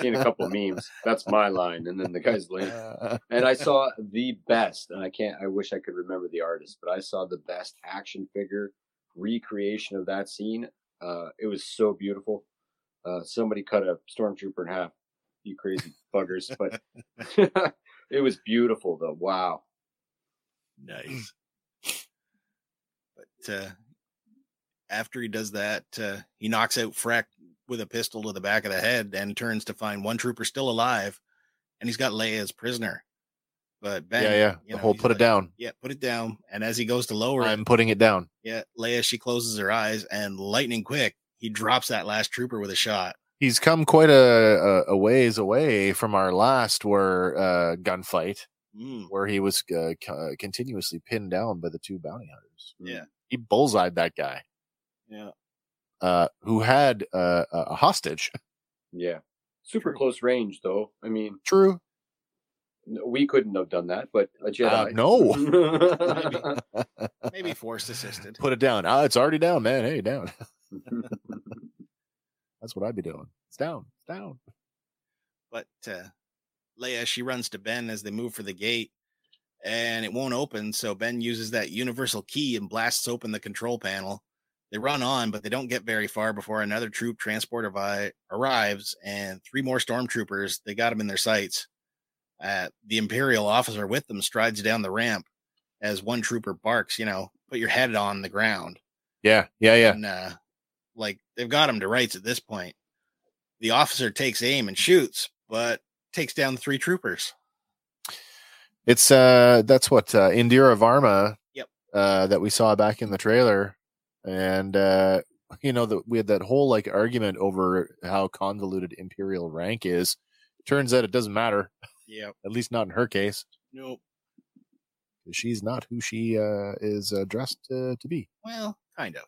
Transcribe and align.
Seen 0.00 0.14
a 0.14 0.22
couple 0.24 0.46
of 0.46 0.52
memes. 0.54 0.88
That's 1.04 1.28
my 1.28 1.48
line, 1.48 1.86
and 1.86 2.00
then 2.00 2.12
the 2.12 2.20
guy's 2.20 2.48
like, 2.48 2.72
Uh, 2.72 3.18
and 3.30 3.44
I 3.44 3.52
saw 3.52 3.90
the 3.98 4.38
best, 4.48 4.90
and 4.90 5.04
I 5.04 5.10
can't. 5.10 5.36
I 5.38 5.48
wish 5.48 5.74
I 5.74 5.80
could 5.80 5.96
remember 5.96 6.28
the 6.28 6.40
artist, 6.40 6.78
but 6.82 6.90
I 6.90 7.00
saw 7.00 7.26
the 7.26 7.36
best 7.46 7.76
action 7.84 8.26
figure 8.34 8.72
recreation 9.16 9.98
of 9.98 10.06
that 10.06 10.30
scene. 10.30 10.66
Uh, 11.02 11.28
it 11.38 11.46
was 11.46 11.64
so 11.64 11.92
beautiful. 11.92 12.44
Uh, 13.04 13.22
somebody 13.24 13.62
cut 13.62 13.82
a 13.82 13.98
stormtrooper 14.18 14.66
in 14.66 14.72
half. 14.72 14.90
You 15.42 15.56
crazy 15.56 15.92
buggers! 16.14 16.54
But 16.58 16.80
it 18.10 18.20
was 18.20 18.38
beautiful, 18.44 18.98
though. 18.98 19.16
Wow. 19.18 19.62
Nice. 20.82 21.32
But 23.16 23.54
uh, 23.54 23.68
after 24.88 25.20
he 25.20 25.28
does 25.28 25.52
that, 25.52 25.84
uh, 26.00 26.16
he 26.38 26.48
knocks 26.48 26.78
out 26.78 26.92
Freck 26.92 27.24
with 27.68 27.80
a 27.80 27.86
pistol 27.86 28.22
to 28.22 28.32
the 28.32 28.40
back 28.40 28.64
of 28.64 28.72
the 28.72 28.80
head 28.80 29.14
and 29.14 29.36
turns 29.36 29.64
to 29.66 29.74
find 29.74 30.02
one 30.02 30.16
trooper 30.16 30.44
still 30.44 30.68
alive, 30.70 31.20
and 31.80 31.88
he's 31.88 31.96
got 31.96 32.12
Leia 32.12 32.38
as 32.40 32.52
prisoner. 32.52 33.04
But 33.82 34.08
Ben, 34.10 34.24
yeah, 34.24 34.30
yeah. 34.30 34.56
you 34.66 34.70
The 34.70 34.76
know, 34.76 34.82
whole 34.82 34.92
he's 34.92 35.02
put 35.02 35.10
it 35.10 35.18
down. 35.18 35.52
Yeah, 35.56 35.70
put 35.80 35.90
it 35.90 36.00
down. 36.00 36.36
And 36.50 36.62
as 36.62 36.76
he 36.76 36.84
goes 36.84 37.06
to 37.06 37.14
lower 37.14 37.44
I'm 37.44 37.60
it, 37.60 37.66
putting 37.66 37.88
it 37.88 37.98
down. 37.98 38.28
yeah, 38.42 38.62
Leia 38.78 39.02
she 39.02 39.16
closes 39.16 39.58
her 39.58 39.70
eyes 39.70 40.04
and 40.04 40.38
lightning 40.38 40.84
quick, 40.84 41.16
he 41.40 41.48
drops 41.48 41.88
that 41.88 42.06
last 42.06 42.28
trooper 42.30 42.60
with 42.60 42.70
a 42.70 42.76
shot. 42.76 43.16
He's 43.40 43.58
come 43.58 43.84
quite 43.84 44.10
a, 44.10 44.84
a, 44.88 44.92
a 44.92 44.96
ways 44.96 45.36
away 45.38 45.92
from 45.92 46.14
our 46.14 46.32
last 46.32 46.84
where 46.84 47.36
uh, 47.36 47.76
gunfight, 47.76 48.46
Mm, 48.78 49.06
where 49.10 49.26
he 49.26 49.40
was 49.40 49.64
uh, 49.76 49.94
c- 50.00 50.08
uh, 50.08 50.28
continuously 50.38 51.02
pinned 51.04 51.32
down 51.32 51.58
by 51.58 51.70
the 51.70 51.78
two 51.80 51.98
bounty 51.98 52.28
hunters. 52.32 52.76
yeah, 52.78 53.02
He 53.26 53.36
bullseyed 53.36 53.96
that 53.96 54.14
guy, 54.14 54.42
yeah. 55.08 55.30
uh, 56.00 56.28
who 56.42 56.60
had 56.60 57.04
uh, 57.12 57.46
a 57.52 57.58
a 57.58 57.74
hostage. 57.74 58.30
Yeah. 58.92 59.18
Super 59.64 59.90
True. 59.90 59.98
close 59.98 60.22
range, 60.22 60.60
though. 60.62 60.92
I 61.02 61.08
mean, 61.08 61.40
True. 61.44 61.80
we 63.04 63.26
couldn't 63.26 63.56
have 63.56 63.68
done 63.68 63.88
that, 63.88 64.08
but 64.12 64.30
a 64.46 64.50
Jedi. 64.52 64.92
no. 64.92 65.34
Maybe 67.32 67.54
force 67.54 67.88
assisted. 67.88 68.36
Put 68.38 68.52
it 68.52 68.58
down. 68.60 68.86
Ah, 68.86 69.02
it's 69.02 69.16
already 69.16 69.38
down, 69.38 69.62
man. 69.64 69.82
Hey, 69.84 70.00
down. 70.00 70.30
That's 72.60 72.76
what 72.76 72.86
I'd 72.86 72.96
be 72.96 73.02
doing. 73.02 73.26
It's 73.48 73.56
down. 73.56 73.86
It's 73.98 74.18
down. 74.18 74.38
but 75.50 75.66
uh, 75.86 76.08
Leia 76.80 77.06
she 77.06 77.22
runs 77.22 77.48
to 77.50 77.58
Ben 77.58 77.90
as 77.90 78.02
they 78.02 78.10
move 78.10 78.34
for 78.34 78.42
the 78.42 78.52
gate, 78.52 78.90
and 79.64 80.04
it 80.04 80.12
won't 80.12 80.34
open. 80.34 80.72
So 80.72 80.94
Ben 80.94 81.20
uses 81.20 81.50
that 81.52 81.70
universal 81.70 82.22
key 82.22 82.56
and 82.56 82.68
blasts 82.68 83.08
open 83.08 83.32
the 83.32 83.40
control 83.40 83.78
panel. 83.78 84.22
They 84.70 84.78
run 84.78 85.02
on, 85.02 85.30
but 85.32 85.42
they 85.42 85.48
don't 85.48 85.66
get 85.68 85.82
very 85.82 86.06
far 86.06 86.32
before 86.32 86.62
another 86.62 86.88
troop 86.90 87.18
transport 87.18 87.64
arri- 87.72 88.12
arrives, 88.30 88.94
and 89.04 89.40
three 89.42 89.62
more 89.62 89.78
stormtroopers. 89.78 90.60
They 90.64 90.74
got 90.74 90.90
them 90.90 91.00
in 91.00 91.08
their 91.08 91.16
sights. 91.16 91.66
Uh, 92.42 92.68
the 92.86 92.98
Imperial 92.98 93.46
officer 93.46 93.86
with 93.86 94.06
them 94.06 94.22
strides 94.22 94.62
down 94.62 94.82
the 94.82 94.90
ramp 94.90 95.26
as 95.82 96.02
one 96.02 96.20
trooper 96.22 96.54
barks, 96.54 96.98
"You 96.98 97.06
know, 97.06 97.30
put 97.48 97.58
your 97.58 97.68
head 97.68 97.94
on 97.96 98.22
the 98.22 98.28
ground." 98.28 98.78
Yeah. 99.22 99.46
Yeah. 99.58 99.74
Yeah. 99.74 99.92
And 99.92 100.06
uh, 100.06 100.30
like 101.00 101.18
they've 101.36 101.48
got 101.48 101.68
him 101.68 101.80
to 101.80 101.88
rights 101.88 102.14
at 102.14 102.22
this 102.22 102.38
point. 102.38 102.74
The 103.60 103.70
officer 103.72 104.10
takes 104.10 104.42
aim 104.42 104.68
and 104.68 104.78
shoots, 104.78 105.28
but 105.48 105.80
takes 106.12 106.34
down 106.34 106.56
three 106.56 106.78
troopers. 106.78 107.32
It's 108.86 109.10
uh 109.10 109.62
that's 109.66 109.90
what 109.90 110.14
uh 110.14 110.30
Indira 110.30 110.76
Varma 110.76 111.36
Yep. 111.54 111.68
uh 111.92 112.26
that 112.28 112.40
we 112.40 112.50
saw 112.50 112.74
back 112.74 113.02
in 113.02 113.10
the 113.10 113.18
trailer. 113.18 113.76
And 114.24 114.76
uh 114.76 115.22
you 115.62 115.72
know 115.72 115.86
that 115.86 116.06
we 116.08 116.18
had 116.18 116.28
that 116.28 116.42
whole 116.42 116.68
like 116.68 116.88
argument 116.88 117.36
over 117.38 117.96
how 118.04 118.28
convoluted 118.28 118.94
imperial 118.96 119.50
rank 119.50 119.84
is. 119.84 120.16
Turns 120.66 120.94
out 120.94 121.04
it 121.04 121.10
doesn't 121.10 121.32
matter, 121.32 121.70
Yeah. 122.06 122.30
at 122.44 122.52
least 122.52 122.70
not 122.72 122.86
in 122.86 122.90
her 122.90 123.06
case. 123.08 123.44
Nope. 123.72 124.00
She's 125.32 125.62
not 125.62 125.86
who 125.90 126.00
she 126.00 126.38
uh 126.38 126.72
is 126.80 127.12
uh, 127.12 127.24
dressed 127.28 127.58
uh, 127.70 127.94
to 128.00 128.08
be. 128.08 128.28
Well, 128.44 128.76
kind 128.96 129.16
of. 129.16 129.24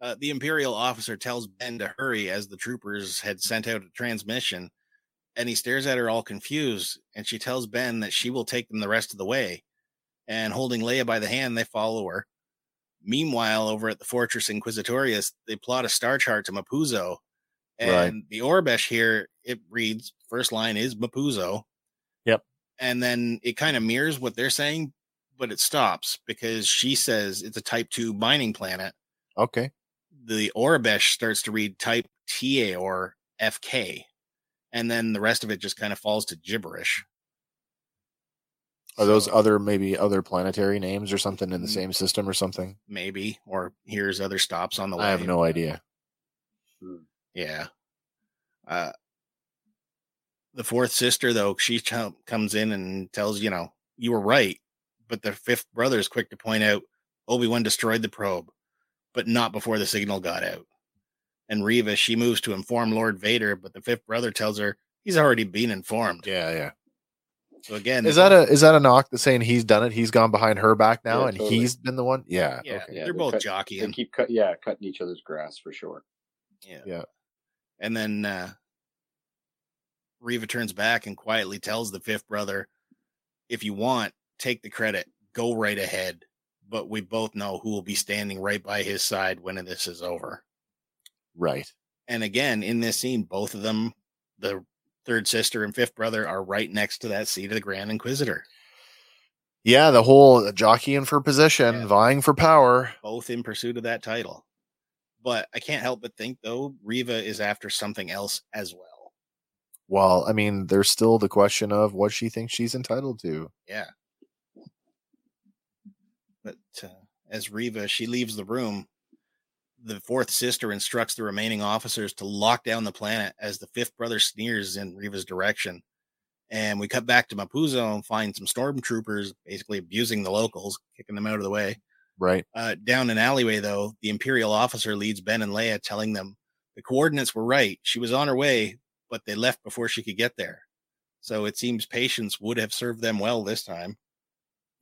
Uh, 0.00 0.14
the 0.18 0.30
Imperial 0.30 0.74
officer 0.74 1.16
tells 1.16 1.46
Ben 1.46 1.78
to 1.78 1.94
hurry 1.98 2.30
as 2.30 2.48
the 2.48 2.56
troopers 2.56 3.20
had 3.20 3.40
sent 3.40 3.66
out 3.66 3.82
a 3.82 3.90
transmission, 3.94 4.70
and 5.36 5.48
he 5.48 5.54
stares 5.54 5.86
at 5.86 5.98
her 5.98 6.10
all 6.10 6.22
confused. 6.22 7.00
And 7.14 7.26
she 7.26 7.38
tells 7.38 7.66
Ben 7.66 8.00
that 8.00 8.12
she 8.12 8.30
will 8.30 8.44
take 8.44 8.68
them 8.68 8.80
the 8.80 8.88
rest 8.88 9.12
of 9.12 9.18
the 9.18 9.24
way. 9.24 9.64
And 10.28 10.52
holding 10.52 10.82
Leia 10.82 11.06
by 11.06 11.18
the 11.18 11.28
hand, 11.28 11.56
they 11.56 11.64
follow 11.64 12.06
her. 12.08 12.26
Meanwhile, 13.02 13.68
over 13.68 13.88
at 13.88 13.98
the 13.98 14.04
Fortress 14.04 14.48
Inquisitorius, 14.48 15.32
they 15.46 15.56
plot 15.56 15.84
a 15.84 15.88
star 15.88 16.18
chart 16.18 16.46
to 16.46 16.52
Mapuzo. 16.52 17.18
And 17.78 17.90
Right. 18.16 18.28
the 18.30 18.38
Aurebesh 18.40 18.88
here, 18.88 19.28
it 19.44 19.60
reads 19.70 20.12
first 20.28 20.50
line 20.52 20.76
is 20.76 20.94
Mapuzo. 20.94 21.62
Yep. 22.24 22.42
And 22.78 23.02
then 23.02 23.38
it 23.42 23.54
kind 23.54 23.76
of 23.76 23.82
mirrors 23.82 24.18
what 24.18 24.34
they're 24.34 24.50
saying, 24.50 24.92
but 25.38 25.52
it 25.52 25.60
stops 25.60 26.18
because 26.26 26.66
she 26.66 26.94
says 26.94 27.42
it's 27.42 27.56
a 27.56 27.62
type 27.62 27.90
2 27.90 28.12
mining 28.14 28.52
planet. 28.52 28.94
Okay. 29.38 29.70
The 30.26 30.50
Aurebesh 30.56 31.12
starts 31.12 31.42
to 31.42 31.52
read 31.52 31.78
type 31.78 32.06
TA 32.28 32.74
or 32.76 33.14
FK. 33.40 34.02
And 34.72 34.90
then 34.90 35.12
the 35.12 35.20
rest 35.20 35.44
of 35.44 35.50
it 35.50 35.58
just 35.60 35.76
kind 35.76 35.92
of 35.92 35.98
falls 35.98 36.24
to 36.26 36.36
gibberish. 36.36 37.04
Are 38.98 39.06
those 39.06 39.26
So- 39.26 39.32
other 39.32 39.58
maybe 39.58 39.96
other 39.96 40.22
planetary 40.22 40.78
names 40.80 41.12
or 41.12 41.18
something 41.18 41.52
in 41.52 41.62
the 41.62 41.68
same 41.68 41.92
system 41.92 42.28
or 42.28 42.32
something? 42.32 42.78
maybe 42.88 43.38
or 43.46 43.72
here's 43.84 44.20
other 44.20 44.38
stops 44.38 44.78
on 44.78 44.90
the 44.90 44.96
way. 44.96 45.04
I 45.04 45.10
have 45.10 45.26
no 45.26 45.42
idea. 45.44 45.82
Yeah. 47.34 47.68
Uh 48.66 48.92
the 50.54 50.64
fourth 50.64 50.90
sister 50.92 51.32
though, 51.34 51.54
she 51.58 51.78
ch- 51.80 51.92
comes 52.26 52.54
in 52.54 52.72
and 52.72 53.12
tells, 53.12 53.40
you 53.40 53.50
know, 53.50 53.74
you 53.98 54.10
were 54.12 54.20
right, 54.20 54.58
but 55.08 55.20
the 55.22 55.32
fifth 55.32 55.66
brother 55.74 55.98
is 55.98 56.08
quick 56.08 56.30
to 56.30 56.36
point 56.36 56.64
out 56.64 56.82
Obi-Wan 57.28 57.62
destroyed 57.62 58.00
the 58.02 58.08
probe, 58.08 58.50
but 59.16 59.26
not 59.26 59.50
before 59.50 59.78
the 59.80 59.86
signal 59.86 60.20
got 60.20 60.44
out. 60.44 60.64
And 61.48 61.64
Reva, 61.64 61.96
she 61.96 62.14
moves 62.16 62.40
to 62.42 62.52
inform 62.52 62.92
Lord 62.92 63.18
Vader, 63.18 63.56
but 63.56 63.72
the 63.72 63.80
fifth 63.80 64.06
brother 64.06 64.30
tells 64.30 64.58
her 64.58 64.76
he's 65.04 65.16
already 65.16 65.44
been 65.44 65.70
informed. 65.70 66.26
Yeah, 66.26 66.50
yeah. 66.50 66.70
So 67.62 67.74
again, 67.74 68.04
Is 68.06 68.16
that 68.16 68.30
a 68.30 68.42
is 68.42 68.60
that 68.60 68.74
a 68.76 68.80
knock 68.80 69.08
that's 69.10 69.22
saying 69.24 69.40
he's 69.40 69.64
done 69.64 69.84
it? 69.84 69.92
He's 69.92 70.10
gone 70.12 70.30
behind 70.30 70.58
her 70.60 70.74
back 70.76 71.04
now, 71.04 71.22
Yeah, 71.22 71.28
and 71.28 71.38
totally. 71.38 71.58
he's 71.58 71.74
been 71.74 71.96
the 71.96 72.04
one. 72.04 72.22
Yeah. 72.28 72.60
yeah, 72.64 72.74
Okay. 72.74 72.84
Yeah, 72.92 73.04
they're 73.04 73.12
they 73.12 73.18
both 73.18 73.32
cut- 73.32 73.40
They 73.42 73.48
jockeying. 73.48 73.92
keep 73.92 74.12
cut, 74.12 74.30
yeah, 74.30 74.54
cutting 74.62 74.86
each 74.86 75.00
other's 75.00 75.22
grass 75.24 75.58
for 75.58 75.72
sure. 75.72 76.04
Yeah. 76.62 76.82
Yeah. 76.86 77.02
And 77.80 77.96
then 77.96 78.24
uh 78.24 78.50
Reva 80.20 80.46
turns 80.46 80.72
back 80.72 81.06
and 81.06 81.16
quietly 81.16 81.58
tells 81.58 81.90
the 81.90 82.00
fifth 82.00 82.26
brother, 82.28 82.68
if 83.48 83.64
you 83.64 83.72
want, 83.72 84.12
take 84.38 84.62
the 84.62 84.70
credit, 84.70 85.08
go 85.32 85.54
right 85.54 85.78
ahead. 85.78 86.24
But 86.68 86.88
we 86.88 87.00
both 87.00 87.34
know 87.34 87.58
who 87.62 87.70
will 87.70 87.82
be 87.82 87.94
standing 87.94 88.40
right 88.40 88.62
by 88.62 88.82
his 88.82 89.02
side 89.02 89.40
when 89.40 89.54
this 89.64 89.86
is 89.86 90.02
over. 90.02 90.42
Right. 91.36 91.70
And 92.08 92.22
again, 92.22 92.62
in 92.62 92.80
this 92.80 92.98
scene, 92.98 93.22
both 93.22 93.54
of 93.54 93.62
them, 93.62 93.92
the 94.38 94.64
third 95.04 95.28
sister 95.28 95.62
and 95.64 95.74
fifth 95.74 95.94
brother, 95.94 96.26
are 96.26 96.42
right 96.42 96.70
next 96.70 96.98
to 96.98 97.08
that 97.08 97.28
seat 97.28 97.46
of 97.46 97.54
the 97.54 97.60
Grand 97.60 97.90
Inquisitor, 97.90 98.44
Yeah, 99.64 99.90
the 99.90 100.02
whole 100.02 100.46
uh, 100.46 100.52
jockeying 100.52 101.04
for 101.04 101.20
position, 101.20 101.74
Yeah. 101.80 101.86
vying 101.86 102.20
for 102.22 102.34
power. 102.34 102.92
both 103.02 103.30
in 103.30 103.42
pursuit 103.42 103.76
of 103.76 103.82
that 103.84 104.02
title. 104.02 104.44
But 105.22 105.48
I 105.54 105.58
can't 105.60 105.82
help 105.82 106.00
but 106.02 106.16
think, 106.16 106.38
though, 106.42 106.74
Reva 106.84 107.14
is 107.24 107.40
after 107.40 107.68
something 107.70 108.10
else 108.10 108.42
as 108.52 108.72
well. 108.74 109.12
Well, 109.88 110.24
I 110.28 110.32
mean, 110.32 110.66
there's 110.66 110.90
still 110.90 111.18
the 111.18 111.28
question 111.28 111.70
of 111.72 111.94
what 111.94 112.12
she 112.12 112.28
thinks 112.28 112.52
she's 112.54 112.74
entitled 112.76 113.20
to. 113.20 113.50
Yeah. 113.68 113.86
Uh, 116.84 116.88
as 117.30 117.50
Reva, 117.50 117.88
she 117.88 118.06
leaves 118.06 118.36
the 118.36 118.44
room, 118.44 118.86
the 119.82 120.00
fourth 120.00 120.30
sister 120.30 120.72
instructs 120.72 121.14
the 121.14 121.22
remaining 121.22 121.62
officers 121.62 122.12
to 122.14 122.24
lock 122.24 122.64
down 122.64 122.84
the 122.84 122.92
planet 122.92 123.34
as 123.40 123.58
the 123.58 123.66
fifth 123.68 123.96
brother 123.96 124.18
sneers 124.18 124.76
in 124.76 124.96
Reva's 124.96 125.24
direction. 125.24 125.82
And 126.50 126.78
we 126.78 126.88
cut 126.88 127.06
back 127.06 127.28
to 127.28 127.36
Mapuzo 127.36 127.94
and 127.94 128.06
find 128.06 128.34
some 128.34 128.46
stormtroopers 128.46 129.32
basically 129.44 129.78
abusing 129.78 130.22
the 130.22 130.30
locals, 130.30 130.78
kicking 130.96 131.14
them 131.14 131.26
out 131.26 131.36
of 131.36 131.42
the 131.42 131.50
way. 131.50 131.80
Right. 132.18 132.46
Uh, 132.54 132.76
down 132.82 133.10
an 133.10 133.18
alleyway, 133.18 133.58
though, 133.58 133.94
the 134.00 134.10
Imperial 134.10 134.52
officer 134.52 134.96
leads 134.96 135.20
Ben 135.20 135.42
and 135.42 135.52
Leia, 135.52 135.80
telling 135.82 136.12
them 136.12 136.36
the 136.76 136.82
coordinates 136.82 137.34
were 137.34 137.44
right. 137.44 137.78
She 137.82 137.98
was 137.98 138.12
on 138.12 138.28
her 138.28 138.36
way, 138.36 138.78
but 139.10 139.22
they 139.26 139.34
left 139.34 139.62
before 139.64 139.88
she 139.88 140.02
could 140.02 140.16
get 140.16 140.36
there. 140.36 140.62
So 141.20 141.44
it 141.44 141.58
seems 141.58 141.84
patience 141.84 142.40
would 142.40 142.58
have 142.58 142.72
served 142.72 143.02
them 143.02 143.18
well 143.18 143.42
this 143.42 143.64
time. 143.64 143.98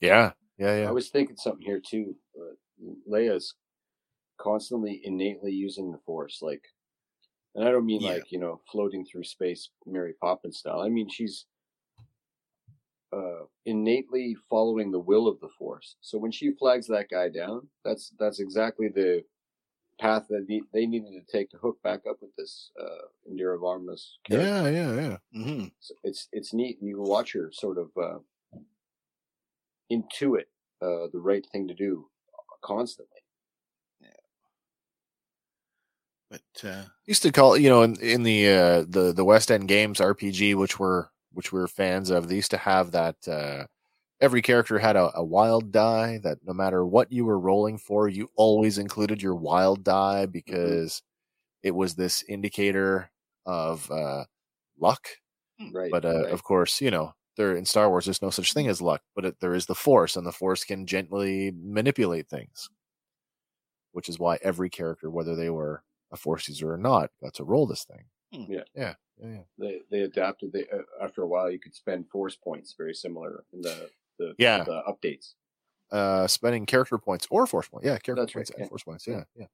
Yeah. 0.00 0.32
Yeah. 0.58 0.80
Yeah. 0.82 0.88
I 0.88 0.92
was 0.92 1.10
thinking 1.10 1.36
something 1.36 1.64
here 1.64 1.80
too. 1.80 2.14
Uh, 2.38 2.54
Leia's 3.10 3.54
constantly 4.38 5.00
innately 5.04 5.52
using 5.52 5.90
the 5.92 5.98
Force, 5.98 6.40
like, 6.42 6.62
and 7.54 7.64
I 7.66 7.70
don't 7.70 7.86
mean 7.86 8.00
Yeah. 8.02 8.12
like 8.12 8.32
you 8.32 8.38
know 8.38 8.60
floating 8.70 9.04
through 9.04 9.24
space, 9.24 9.70
Mary 9.86 10.14
Poppins 10.20 10.58
style. 10.58 10.80
I 10.80 10.88
mean 10.88 11.08
she's 11.08 11.46
uh, 13.12 13.44
innately 13.64 14.36
following 14.50 14.90
the 14.90 14.98
will 14.98 15.28
of 15.28 15.38
the 15.40 15.48
Force. 15.58 15.96
So 16.00 16.18
when 16.18 16.32
she 16.32 16.52
flags 16.52 16.86
that 16.88 17.08
guy 17.10 17.28
down, 17.28 17.68
that's 17.84 18.12
that's 18.18 18.40
exactly 18.40 18.88
the 18.88 19.24
path 20.00 20.26
that 20.28 20.46
ne- 20.48 20.62
they 20.72 20.86
needed 20.86 21.12
to 21.24 21.32
take 21.32 21.50
to 21.50 21.58
hook 21.58 21.80
back 21.82 22.00
up 22.10 22.16
with 22.20 22.34
this 22.36 22.72
uh, 22.80 23.06
Indira 23.30 23.58
Varma's 23.60 24.18
character. 24.24 24.48
Yeah. 24.48 24.68
Yeah. 24.68 24.94
Yeah. 25.32 25.42
hmm 25.42 25.64
So 25.78 25.94
it's 26.02 26.28
it's 26.32 26.52
neat, 26.52 26.78
and 26.80 26.88
you 26.88 26.96
can 26.96 27.04
watch 27.04 27.32
her 27.34 27.50
sort 27.52 27.78
of 27.78 27.90
uh, 27.96 28.18
intuit 29.90 30.46
uh, 30.82 31.08
the 31.12 31.20
right 31.20 31.44
thing 31.52 31.68
to 31.68 31.74
do 31.74 32.06
constantly. 32.62 33.20
But 36.30 36.68
uh, 36.68 36.84
used 37.06 37.22
to 37.22 37.32
call 37.32 37.56
you 37.56 37.68
know 37.68 37.82
in, 37.82 37.96
in 38.00 38.22
the 38.22 38.48
uh 38.48 38.84
the 38.88 39.12
the 39.14 39.24
west 39.24 39.50
end 39.50 39.68
games 39.68 40.00
rpg 40.00 40.56
which 40.56 40.78
were 40.78 41.10
which 41.32 41.52
we 41.52 41.60
were 41.60 41.68
fans 41.68 42.10
of 42.10 42.28
they 42.28 42.34
used 42.36 42.50
to 42.50 42.56
have 42.56 42.90
that 42.92 43.16
uh 43.28 43.66
every 44.20 44.42
character 44.42 44.78
had 44.78 44.96
a, 44.96 45.10
a 45.16 45.22
wild 45.24 45.70
die 45.70 46.18
that 46.24 46.38
no 46.44 46.52
matter 46.52 46.84
what 46.84 47.12
you 47.12 47.24
were 47.24 47.38
rolling 47.38 47.78
for 47.78 48.08
you 48.08 48.28
always 48.36 48.78
included 48.78 49.22
your 49.22 49.34
wild 49.36 49.84
die 49.84 50.26
because 50.26 51.02
it 51.62 51.72
was 51.72 51.94
this 51.94 52.24
indicator 52.28 53.10
of 53.46 53.90
uh 53.90 54.24
luck 54.80 55.08
Right. 55.72 55.90
but 55.90 56.04
uh, 56.04 56.24
right. 56.24 56.32
of 56.32 56.42
course 56.42 56.80
you 56.80 56.90
know 56.90 57.12
there 57.36 57.54
in 57.56 57.64
star 57.64 57.88
wars 57.88 58.04
there's 58.06 58.22
no 58.22 58.30
such 58.30 58.52
thing 58.52 58.68
as 58.68 58.80
luck 58.82 59.02
but 59.14 59.24
it, 59.24 59.40
there 59.40 59.54
is 59.54 59.66
the 59.66 59.74
force 59.74 60.16
and 60.16 60.26
the 60.26 60.32
force 60.32 60.64
can 60.64 60.86
gently 60.86 61.52
manipulate 61.56 62.28
things 62.28 62.68
which 63.92 64.08
is 64.08 64.18
why 64.18 64.38
every 64.42 64.68
character 64.70 65.10
whether 65.10 65.34
they 65.36 65.50
were 65.50 65.82
a 66.12 66.16
force 66.16 66.48
user 66.48 66.72
or 66.72 66.76
not 66.78 67.10
got 67.22 67.34
to 67.34 67.44
roll 67.44 67.66
this 67.66 67.84
thing 67.84 68.04
Hmm. 68.32 68.50
Yeah. 68.52 68.62
yeah 68.74 68.94
yeah, 69.22 69.28
yeah. 69.30 69.42
they 69.58 69.80
they 69.92 70.00
adapted. 70.00 70.52
They 70.52 70.62
uh, 70.72 70.78
after 71.00 71.22
a 71.22 71.26
while 71.28 71.48
you 71.48 71.60
could 71.60 71.72
spend 71.76 72.08
force 72.10 72.34
points, 72.34 72.74
very 72.76 72.92
similar 72.94 73.44
in 73.52 73.60
the 73.62 73.88
the 74.18 74.34
Yeah. 74.38 74.64
the 74.64 74.82
updates. 74.88 75.34
uh 75.92 76.26
spending 76.26 76.66
character 76.66 76.98
points 76.98 77.28
or 77.30 77.46
force 77.46 77.68
points 77.68 77.86
yeah 77.86 77.96
character 77.98 78.22
That's 78.22 78.34
right, 78.34 78.40
points 78.40 78.50
and 78.50 78.60
yeah. 78.64 78.68
force 78.68 78.82
points 78.82 79.06
yeah 79.06 79.22
yeah 79.36 79.46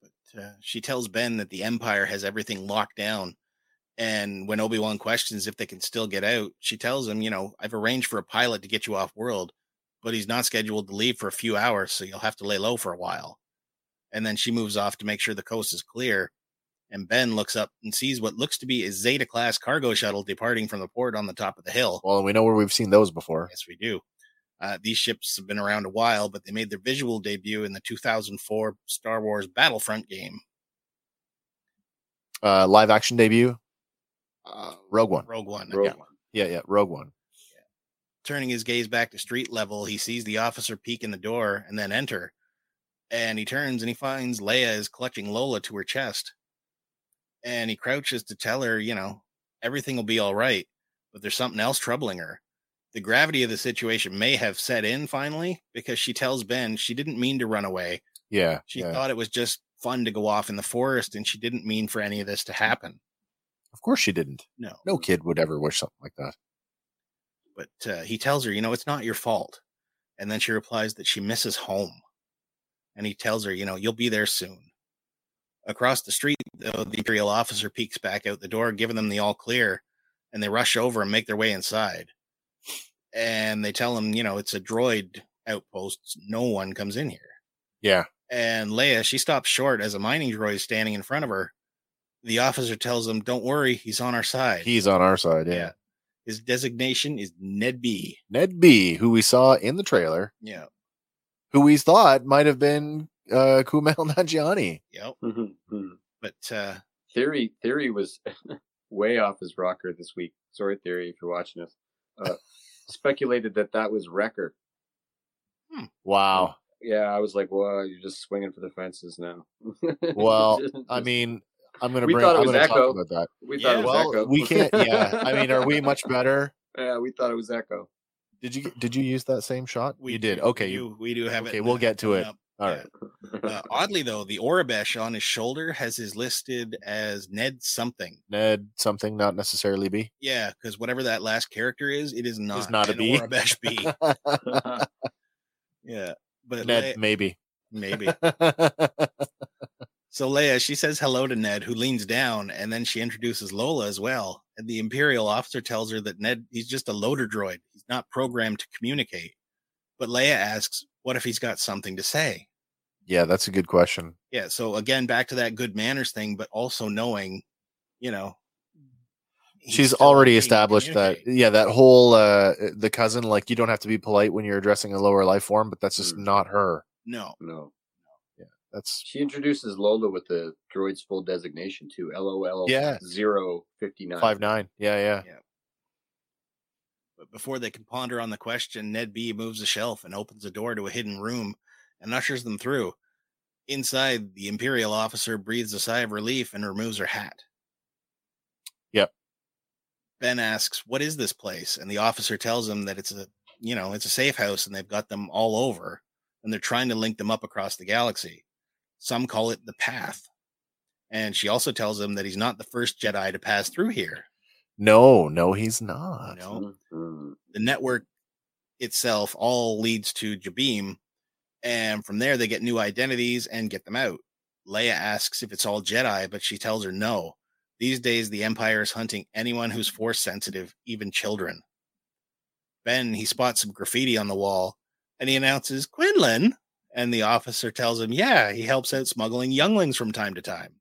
but 0.00 0.40
uh, 0.42 0.50
she 0.60 0.80
tells 0.80 1.08
Ben 1.08 1.38
that 1.38 1.50
the 1.50 1.64
Empire 1.64 2.06
has 2.06 2.24
everything 2.24 2.66
locked 2.68 2.96
down. 2.96 3.34
And 3.98 4.48
when 4.48 4.60
Obi 4.60 4.78
Wan 4.78 4.98
questions 4.98 5.46
if 5.46 5.56
they 5.56 5.66
can 5.66 5.80
still 5.80 6.06
get 6.06 6.24
out, 6.24 6.52
she 6.58 6.76
tells 6.76 7.06
him, 7.06 7.20
you 7.20 7.30
know, 7.30 7.52
I've 7.60 7.74
arranged 7.74 8.06
for 8.06 8.18
a 8.18 8.24
pilot 8.24 8.62
to 8.62 8.68
get 8.68 8.86
you 8.86 8.96
off 8.96 9.12
world, 9.14 9.52
but 10.02 10.14
he's 10.14 10.28
not 10.28 10.46
scheduled 10.46 10.88
to 10.88 10.96
leave 10.96 11.18
for 11.18 11.28
a 11.28 11.32
few 11.32 11.56
hours, 11.56 11.92
so 11.92 12.04
you'll 12.04 12.18
have 12.20 12.36
to 12.36 12.46
lay 12.46 12.58
low 12.58 12.76
for 12.76 12.92
a 12.92 12.98
while. 12.98 13.38
And 14.12 14.24
then 14.24 14.36
she 14.36 14.50
moves 14.50 14.76
off 14.76 14.96
to 14.98 15.06
make 15.06 15.20
sure 15.20 15.34
the 15.34 15.42
coast 15.42 15.74
is 15.74 15.82
clear. 15.82 16.32
And 16.90 17.08
Ben 17.08 17.36
looks 17.36 17.54
up 17.54 17.70
and 17.84 17.94
sees 17.94 18.20
what 18.20 18.34
looks 18.34 18.58
to 18.58 18.66
be 18.66 18.84
a 18.84 18.90
Zeta 18.90 19.24
class 19.24 19.58
cargo 19.58 19.94
shuttle 19.94 20.24
departing 20.24 20.66
from 20.66 20.80
the 20.80 20.88
port 20.88 21.14
on 21.14 21.26
the 21.26 21.32
top 21.32 21.56
of 21.58 21.64
the 21.64 21.70
hill. 21.70 22.00
well 22.02 22.22
we 22.22 22.32
know 22.32 22.42
where 22.42 22.54
we've 22.54 22.72
seen 22.72 22.90
those 22.90 23.10
before 23.12 23.46
Yes, 23.50 23.64
we 23.68 23.76
do. 23.76 24.00
Uh, 24.60 24.76
these 24.82 24.98
ships 24.98 25.36
have 25.36 25.46
been 25.46 25.58
around 25.58 25.86
a 25.86 25.90
while, 25.90 26.28
but 26.28 26.44
they 26.44 26.52
made 26.52 26.68
their 26.68 26.80
visual 26.80 27.18
debut 27.20 27.64
in 27.64 27.72
the 27.72 27.80
2004 27.80 28.74
Star 28.86 29.22
Wars 29.22 29.46
Battlefront 29.46 30.08
game. 30.08 30.40
uh 32.42 32.66
live 32.66 32.90
action 32.90 33.16
debut 33.16 33.56
Uh, 34.46 34.74
rogue 34.90 35.10
one 35.10 35.26
Rogue 35.26 35.46
One. 35.46 35.68
Rogue 35.72 35.86
yeah. 35.86 35.94
One. 35.94 36.08
yeah 36.32 36.46
yeah 36.46 36.60
rogue 36.66 36.88
one 36.90 37.12
Turning 38.22 38.50
his 38.50 38.64
gaze 38.64 38.86
back 38.86 39.10
to 39.10 39.18
street 39.18 39.50
level, 39.50 39.86
he 39.86 39.96
sees 39.96 40.24
the 40.24 40.38
officer 40.38 40.76
peek 40.76 41.02
in 41.02 41.10
the 41.10 41.16
door 41.16 41.64
and 41.68 41.78
then 41.78 41.90
enter. 41.90 42.32
And 43.10 43.38
he 43.38 43.44
turns 43.46 43.82
and 43.82 43.88
he 43.88 43.94
finds 43.94 44.40
Leia 44.40 44.76
is 44.76 44.88
clutching 44.88 45.30
Lola 45.32 45.60
to 45.62 45.76
her 45.78 45.84
chest. 45.84 46.34
And 47.44 47.70
he 47.70 47.76
crouches 47.76 48.22
to 48.24 48.36
tell 48.36 48.62
her, 48.62 48.78
you 48.78 48.94
know, 48.94 49.22
everything 49.62 49.96
will 49.96 50.02
be 50.04 50.18
all 50.18 50.34
right, 50.34 50.68
but 51.12 51.22
there's 51.22 51.34
something 51.34 51.60
else 51.60 51.78
troubling 51.78 52.18
her. 52.18 52.40
The 52.92 53.00
gravity 53.00 53.42
of 53.42 53.50
the 53.50 53.56
situation 53.56 54.18
may 54.18 54.36
have 54.36 54.60
set 54.60 54.84
in 54.84 55.06
finally 55.06 55.62
because 55.72 55.98
she 55.98 56.12
tells 56.12 56.44
Ben 56.44 56.76
she 56.76 56.92
didn't 56.92 57.18
mean 57.18 57.38
to 57.38 57.46
run 57.46 57.64
away. 57.64 58.02
yeah 58.28 58.60
She 58.66 58.80
yeah. 58.80 58.92
thought 58.92 59.10
it 59.10 59.16
was 59.16 59.28
just 59.28 59.60
fun 59.82 60.04
to 60.04 60.10
go 60.10 60.26
off 60.26 60.50
in 60.50 60.56
the 60.56 60.62
forest 60.62 61.14
and 61.14 61.26
she 61.26 61.38
didn't 61.38 61.64
mean 61.64 61.88
for 61.88 62.00
any 62.02 62.20
of 62.20 62.26
this 62.26 62.44
to 62.44 62.52
happen. 62.52 63.00
Of 63.72 63.80
course 63.82 64.00
she 64.00 64.12
didn't 64.12 64.46
No. 64.58 64.72
no 64.86 64.98
kid 64.98 65.24
would 65.24 65.38
ever 65.38 65.58
wish 65.60 65.78
something 65.78 65.98
like 66.02 66.14
that 66.18 66.34
But 67.56 67.68
uh, 67.86 68.02
he 68.02 68.16
tells 68.18 68.44
her, 68.44 68.52
you 68.52 68.62
know, 68.62 68.72
it's 68.72 68.86
not 68.86 69.04
your 69.04 69.14
fault. 69.14 69.60
And 70.18 70.30
then 70.30 70.40
she 70.40 70.52
replies 70.52 70.94
that 70.94 71.06
she 71.06 71.20
misses 71.20 71.56
home. 71.56 71.92
And 72.96 73.06
he 73.06 73.14
tells 73.14 73.44
her, 73.44 73.52
you 73.52 73.66
know, 73.66 73.76
you'll 73.76 73.92
be 73.92 74.08
there 74.08 74.26
soon. 74.26 74.58
Across 75.66 76.02
the 76.02 76.12
street, 76.12 76.36
though, 76.54 76.84
the 76.84 76.98
Imperial 76.98 77.28
officer 77.28 77.68
peeks 77.70 77.98
back 77.98 78.26
out 78.26 78.40
the 78.40 78.48
door, 78.48 78.72
giving 78.72 78.96
them 78.96 79.08
the 79.10 79.18
all 79.18 79.34
clear, 79.34 79.82
and 80.32 80.42
they 80.42 80.48
rush 80.48 80.76
over 80.76 81.02
and 81.02 81.10
make 81.10 81.26
their 81.26 81.36
way 81.36 81.52
inside. 81.52 82.12
And 83.12 83.64
they 83.64 83.72
tell 83.72 83.96
him, 83.96 84.14
you 84.14 84.22
know, 84.22 84.38
it's 84.38 84.54
a 84.54 84.60
droid 84.60 85.20
outpost. 85.46 86.18
No 86.28 86.42
one 86.42 86.72
comes 86.72 86.96
in 86.96 87.10
here. 87.10 87.20
Yeah. 87.82 88.04
And 88.30 88.70
Leia, 88.70 89.04
she 89.04 89.18
stops 89.18 89.48
short 89.50 89.80
as 89.80 89.94
a 89.94 89.98
mining 89.98 90.30
droid 90.32 90.54
is 90.54 90.62
standing 90.62 90.94
in 90.94 91.02
front 91.02 91.24
of 91.24 91.30
her. 91.30 91.52
The 92.22 92.38
officer 92.40 92.76
tells 92.76 93.08
him, 93.08 93.20
Don't 93.20 93.44
worry, 93.44 93.74
he's 93.74 94.00
on 94.00 94.14
our 94.14 94.22
side. 94.22 94.62
He's 94.62 94.86
on 94.86 95.00
our 95.00 95.16
side. 95.16 95.46
Yeah. 95.46 95.54
Yeah. 95.54 95.70
His 96.26 96.40
designation 96.40 97.18
is 97.18 97.32
NED-B. 97.40 98.18
Ned 98.28 98.60
B, 98.60 98.94
who 98.94 99.10
we 99.10 99.22
saw 99.22 99.54
in 99.54 99.76
the 99.76 99.82
trailer, 99.82 100.32
Yeah. 100.40 100.66
who 101.52 101.62
we 101.62 101.76
thought 101.78 102.24
might 102.24 102.46
have 102.46 102.58
been 102.58 103.08
uh, 103.32 103.62
Kumail 103.66 103.94
Nanjiani. 104.14 104.82
Yep. 104.92 105.14
Mhm. 105.24 105.54
But 106.20 106.52
uh 106.52 106.74
Theory 107.14 107.52
Theory 107.62 107.90
was 107.90 108.20
way 108.90 109.18
off 109.18 109.40
his 109.40 109.56
rocker 109.56 109.92
this 109.96 110.12
week. 110.16 110.32
Sorry, 110.52 110.76
Theory, 110.76 111.08
if 111.08 111.16
you're 111.22 111.30
watching 111.30 111.62
us. 111.62 111.74
Uh, 112.18 112.34
speculated 112.90 113.54
that 113.54 113.72
that 113.72 113.90
was 113.90 114.08
Wrecker. 114.08 114.54
Wow. 116.04 116.56
Yeah, 116.82 117.02
I 117.14 117.18
was 117.18 117.34
like, 117.34 117.48
well, 117.50 117.84
you're 117.86 118.00
just 118.00 118.20
swinging 118.20 118.52
for 118.52 118.60
the 118.60 118.70
fences 118.70 119.18
now. 119.18 119.44
Well, 120.14 120.58
Just- 120.60 120.76
I 120.88 121.00
mean, 121.00 121.42
I'm 121.82 121.92
gonna 121.92 122.06
We 122.06 122.14
bring. 122.14 122.24
thought 122.24 122.36
it 122.36 122.40
I'm 122.40 122.46
was 122.46 122.52
gonna 122.52 122.68
talk 122.68 122.76
Echo. 122.76 122.90
about 122.90 123.08
that. 123.10 123.28
we 123.46 123.62
thought 123.62 123.70
yeah, 123.72 123.78
it 123.80 123.84
was 123.84 123.94
Well, 123.94 124.10
Echo. 124.10 124.26
we 124.26 124.46
can't. 124.46 124.70
Yeah. 124.74 125.20
I 125.24 125.32
mean, 125.32 125.50
are 125.50 125.64
we 125.66 125.80
much 125.80 126.06
better? 126.08 126.52
yeah, 126.78 126.98
we 126.98 127.10
thought 127.12 127.30
it 127.30 127.34
was 127.36 127.50
Echo. 127.50 127.88
Did 128.42 128.54
you 128.54 128.70
did 128.78 128.94
you 128.96 129.02
use 129.02 129.24
that 129.24 129.42
same 129.42 129.66
shot? 129.66 129.96
we 129.98 130.12
you 130.12 130.18
did. 130.18 130.40
Okay. 130.40 130.66
We 130.66 130.72
you- 130.72 130.88
do, 130.90 130.96
we 130.98 131.14
do 131.14 131.24
have 131.28 131.46
it. 131.46 131.50
okay, 131.50 131.60
we'll 131.60 131.78
get 131.78 131.98
to 131.98 132.14
it. 132.14 132.26
up. 132.26 132.36
All 132.58 132.68
Yeah. 132.70 132.82
right. 133.32 133.44
Uh, 133.44 133.62
oddly 133.70 134.02
though, 134.02 134.24
the 134.24 134.38
Aurebesh 134.38 135.00
on 135.00 135.14
his 135.14 135.22
shoulder 135.22 135.72
has 135.72 135.96
his 135.96 136.14
listed 136.14 136.76
as 136.82 137.28
Ned 137.30 137.62
something. 137.62 138.18
Ned 138.28 138.68
something, 138.76 139.16
not 139.16 139.34
necessarily 139.34 139.88
B. 139.88 140.10
Yeah, 140.20 140.52
because 140.52 140.78
whatever 140.78 141.02
that 141.04 141.22
last 141.22 141.46
character 141.46 141.88
is, 141.88 142.12
it 142.12 142.26
is 142.26 142.38
not, 142.38 142.70
not 142.70 142.88
a 142.88 142.92
an 142.92 142.98
B. 142.98 143.16
Aurebesh 143.18 143.58
B. 143.62 143.88
Yeah, 145.82 146.12
but 146.46 146.66
Ned, 146.66 146.94
Leia- 146.94 146.98
maybe. 146.98 147.38
maybe. 147.72 148.08
So 150.12 150.28
Leia, 150.28 150.60
she 150.60 150.74
says 150.74 150.98
hello 150.98 151.26
to 151.28 151.36
Ned, 151.36 151.62
who 151.62 151.74
leans 151.74 152.04
down, 152.04 152.50
and 152.50 152.72
then 152.72 152.84
she 152.84 153.00
introduces 153.00 153.52
Lola 153.52 153.86
as 153.86 154.00
well. 154.00 154.42
And 154.58 154.66
the 154.68 154.80
Imperial 154.80 155.28
officer 155.28 155.60
tells 155.60 155.90
her 155.92 156.00
that 156.00 156.18
Ned, 156.20 156.44
he's 156.50 156.66
just 156.68 156.88
a 156.88 156.92
loader 156.92 157.28
droid. 157.28 157.58
He's 157.72 157.84
not 157.88 158.10
programmed 158.10 158.58
to 158.58 158.66
communicate. 158.76 159.32
But 160.00 160.08
Leia 160.08 160.32
asks, 160.34 160.84
what 161.02 161.16
if 161.16 161.22
he's 161.24 161.38
got 161.38 161.58
something 161.58 161.96
to 161.96 162.02
say? 162.02 162.46
yeah, 163.06 163.24
that's 163.24 163.48
a 163.48 163.50
good 163.50 163.66
question. 163.66 164.14
Yeah. 164.30 164.46
So 164.48 164.76
again, 164.76 165.06
back 165.06 165.26
to 165.28 165.34
that 165.36 165.56
good 165.56 165.74
manners 165.74 166.12
thing, 166.12 166.36
but 166.36 166.48
also 166.52 166.88
knowing, 166.88 167.42
you 167.98 168.10
know, 168.10 168.36
She's 169.68 169.92
already 169.94 170.36
established 170.36 170.94
that. 170.94 171.18
Yeah, 171.26 171.50
that 171.50 171.68
whole 171.68 172.14
uh 172.14 172.54
the 172.76 172.88
cousin. 172.88 173.24
Like, 173.24 173.50
you 173.50 173.56
don't 173.56 173.68
have 173.68 173.80
to 173.80 173.88
be 173.88 173.98
polite 173.98 174.32
when 174.32 174.44
you're 174.44 174.56
addressing 174.58 174.94
a 174.94 174.98
lower 174.98 175.24
life 175.24 175.42
form, 175.44 175.68
but 175.70 175.80
that's 175.80 175.96
just 175.96 176.16
Mm. 176.16 176.24
not 176.24 176.46
her. 176.46 176.84
No. 177.04 177.34
no. 177.40 177.72
That's 178.72 179.02
She 179.04 179.18
introduces 179.18 179.78
Lola 179.78 180.08
with 180.08 180.26
the 180.26 180.54
droid's 180.74 181.02
full 181.02 181.22
designation 181.22 181.88
too. 181.94 182.12
LOL 182.14 182.66
Yeah. 182.68 182.98
059. 183.00 184.20
five 184.20 184.38
nine. 184.38 184.68
Yeah, 184.78 184.96
yeah. 184.96 185.22
But 187.18 187.30
before 187.32 187.58
they 187.58 187.70
can 187.70 187.84
ponder 187.84 188.20
on 188.20 188.30
the 188.30 188.38
question, 188.38 188.92
Ned 188.92 189.12
B 189.12 189.32
moves 189.32 189.60
a 189.60 189.66
shelf 189.66 190.04
and 190.04 190.14
opens 190.14 190.44
a 190.44 190.50
door 190.50 190.74
to 190.74 190.86
a 190.86 190.90
hidden 190.90 191.20
room 191.20 191.54
and 192.00 192.14
ushers 192.14 192.44
them 192.44 192.56
through. 192.58 192.94
Inside, 193.68 194.34
the 194.34 194.48
Imperial 194.48 194.92
officer 194.92 195.36
breathes 195.36 195.74
a 195.74 195.80
sigh 195.80 196.00
of 196.00 196.12
relief 196.12 196.54
and 196.54 196.64
removes 196.64 196.96
her 196.96 197.06
hat. 197.06 197.44
Yep. 198.92 199.12
Ben 200.20 200.38
asks, 200.38 200.86
"What 200.86 201.02
is 201.02 201.16
this 201.16 201.32
place?" 201.32 201.76
And 201.76 201.90
the 201.90 201.98
officer 201.98 202.36
tells 202.38 202.68
him 202.68 202.84
that 202.86 202.98
it's 202.98 203.12
a, 203.12 203.26
you 203.58 203.74
know, 203.74 203.92
it's 203.92 204.06
a 204.06 204.10
safe 204.10 204.36
house 204.36 204.66
and 204.66 204.74
they've 204.74 204.88
got 204.88 205.08
them 205.08 205.28
all 205.30 205.56
over 205.56 206.02
and 206.42 206.52
they're 206.52 206.60
trying 206.60 206.88
to 206.88 206.94
link 206.94 207.18
them 207.18 207.30
up 207.30 207.44
across 207.44 207.76
the 207.76 207.84
galaxy. 207.84 208.44
Some 209.00 209.26
call 209.26 209.50
it 209.50 209.66
the 209.66 209.72
path. 209.74 210.28
And 211.10 211.34
she 211.34 211.48
also 211.48 211.72
tells 211.72 211.98
him 212.00 212.14
that 212.14 212.24
he's 212.24 212.36
not 212.36 212.58
the 212.58 212.64
first 212.64 213.00
Jedi 213.00 213.32
to 213.32 213.38
pass 213.40 213.68
through 213.68 213.88
here. 213.88 214.24
No, 214.78 215.26
no, 215.28 215.52
he's 215.52 215.82
not. 215.82 216.38
No 216.38 216.74
Mhm. 216.92 217.34
the 217.50 217.58
network 217.60 218.06
itself 218.78 219.34
all 219.38 219.80
leads 219.80 220.12
to 220.14 220.38
Jabiim, 220.38 220.96
and 221.62 222.04
from 222.04 222.18
there 222.18 222.36
they 222.36 222.46
get 222.46 222.62
new 222.62 222.78
identities 222.78 223.46
and 223.46 223.68
get 223.70 223.84
them 223.84 223.96
out. 223.96 224.20
Leia 224.66 224.92
asks 224.92 225.42
if 225.42 225.52
it's 225.52 225.66
all 225.66 225.82
Jedi, 225.82 226.30
but 226.30 226.42
she 226.42 226.56
tells 226.58 226.84
her 226.84 226.92
no. 226.92 227.36
These 227.78 228.00
days, 228.00 228.30
the 228.30 228.44
Empire 228.44 228.82
is 228.82 228.92
hunting 228.92 229.26
anyone 229.34 229.70
who's 229.70 229.88
force 229.88 230.20
sensitive, 230.20 230.74
even 230.86 231.10
children. 231.10 231.62
Ben 232.84 233.14
he 233.14 233.24
spots 233.24 233.60
some 233.62 233.72
graffiti 233.72 234.16
on 234.16 234.28
the 234.28 234.34
wall, 234.34 234.76
and 235.18 235.28
he 235.28 235.36
announces 235.36 235.86
Quinlan, 235.86 236.54
and 236.94 237.12
the 237.12 237.22
officer 237.22 237.70
tells 237.70 238.00
him, 238.00 238.12
"Yeah, 238.12 238.52
he 238.52 238.62
helps 238.62 238.92
out 238.92 239.08
smuggling 239.08 239.52
younglings 239.52 239.96
from 239.96 240.12
time 240.12 240.34
to 240.34 240.42
time." 240.42 240.74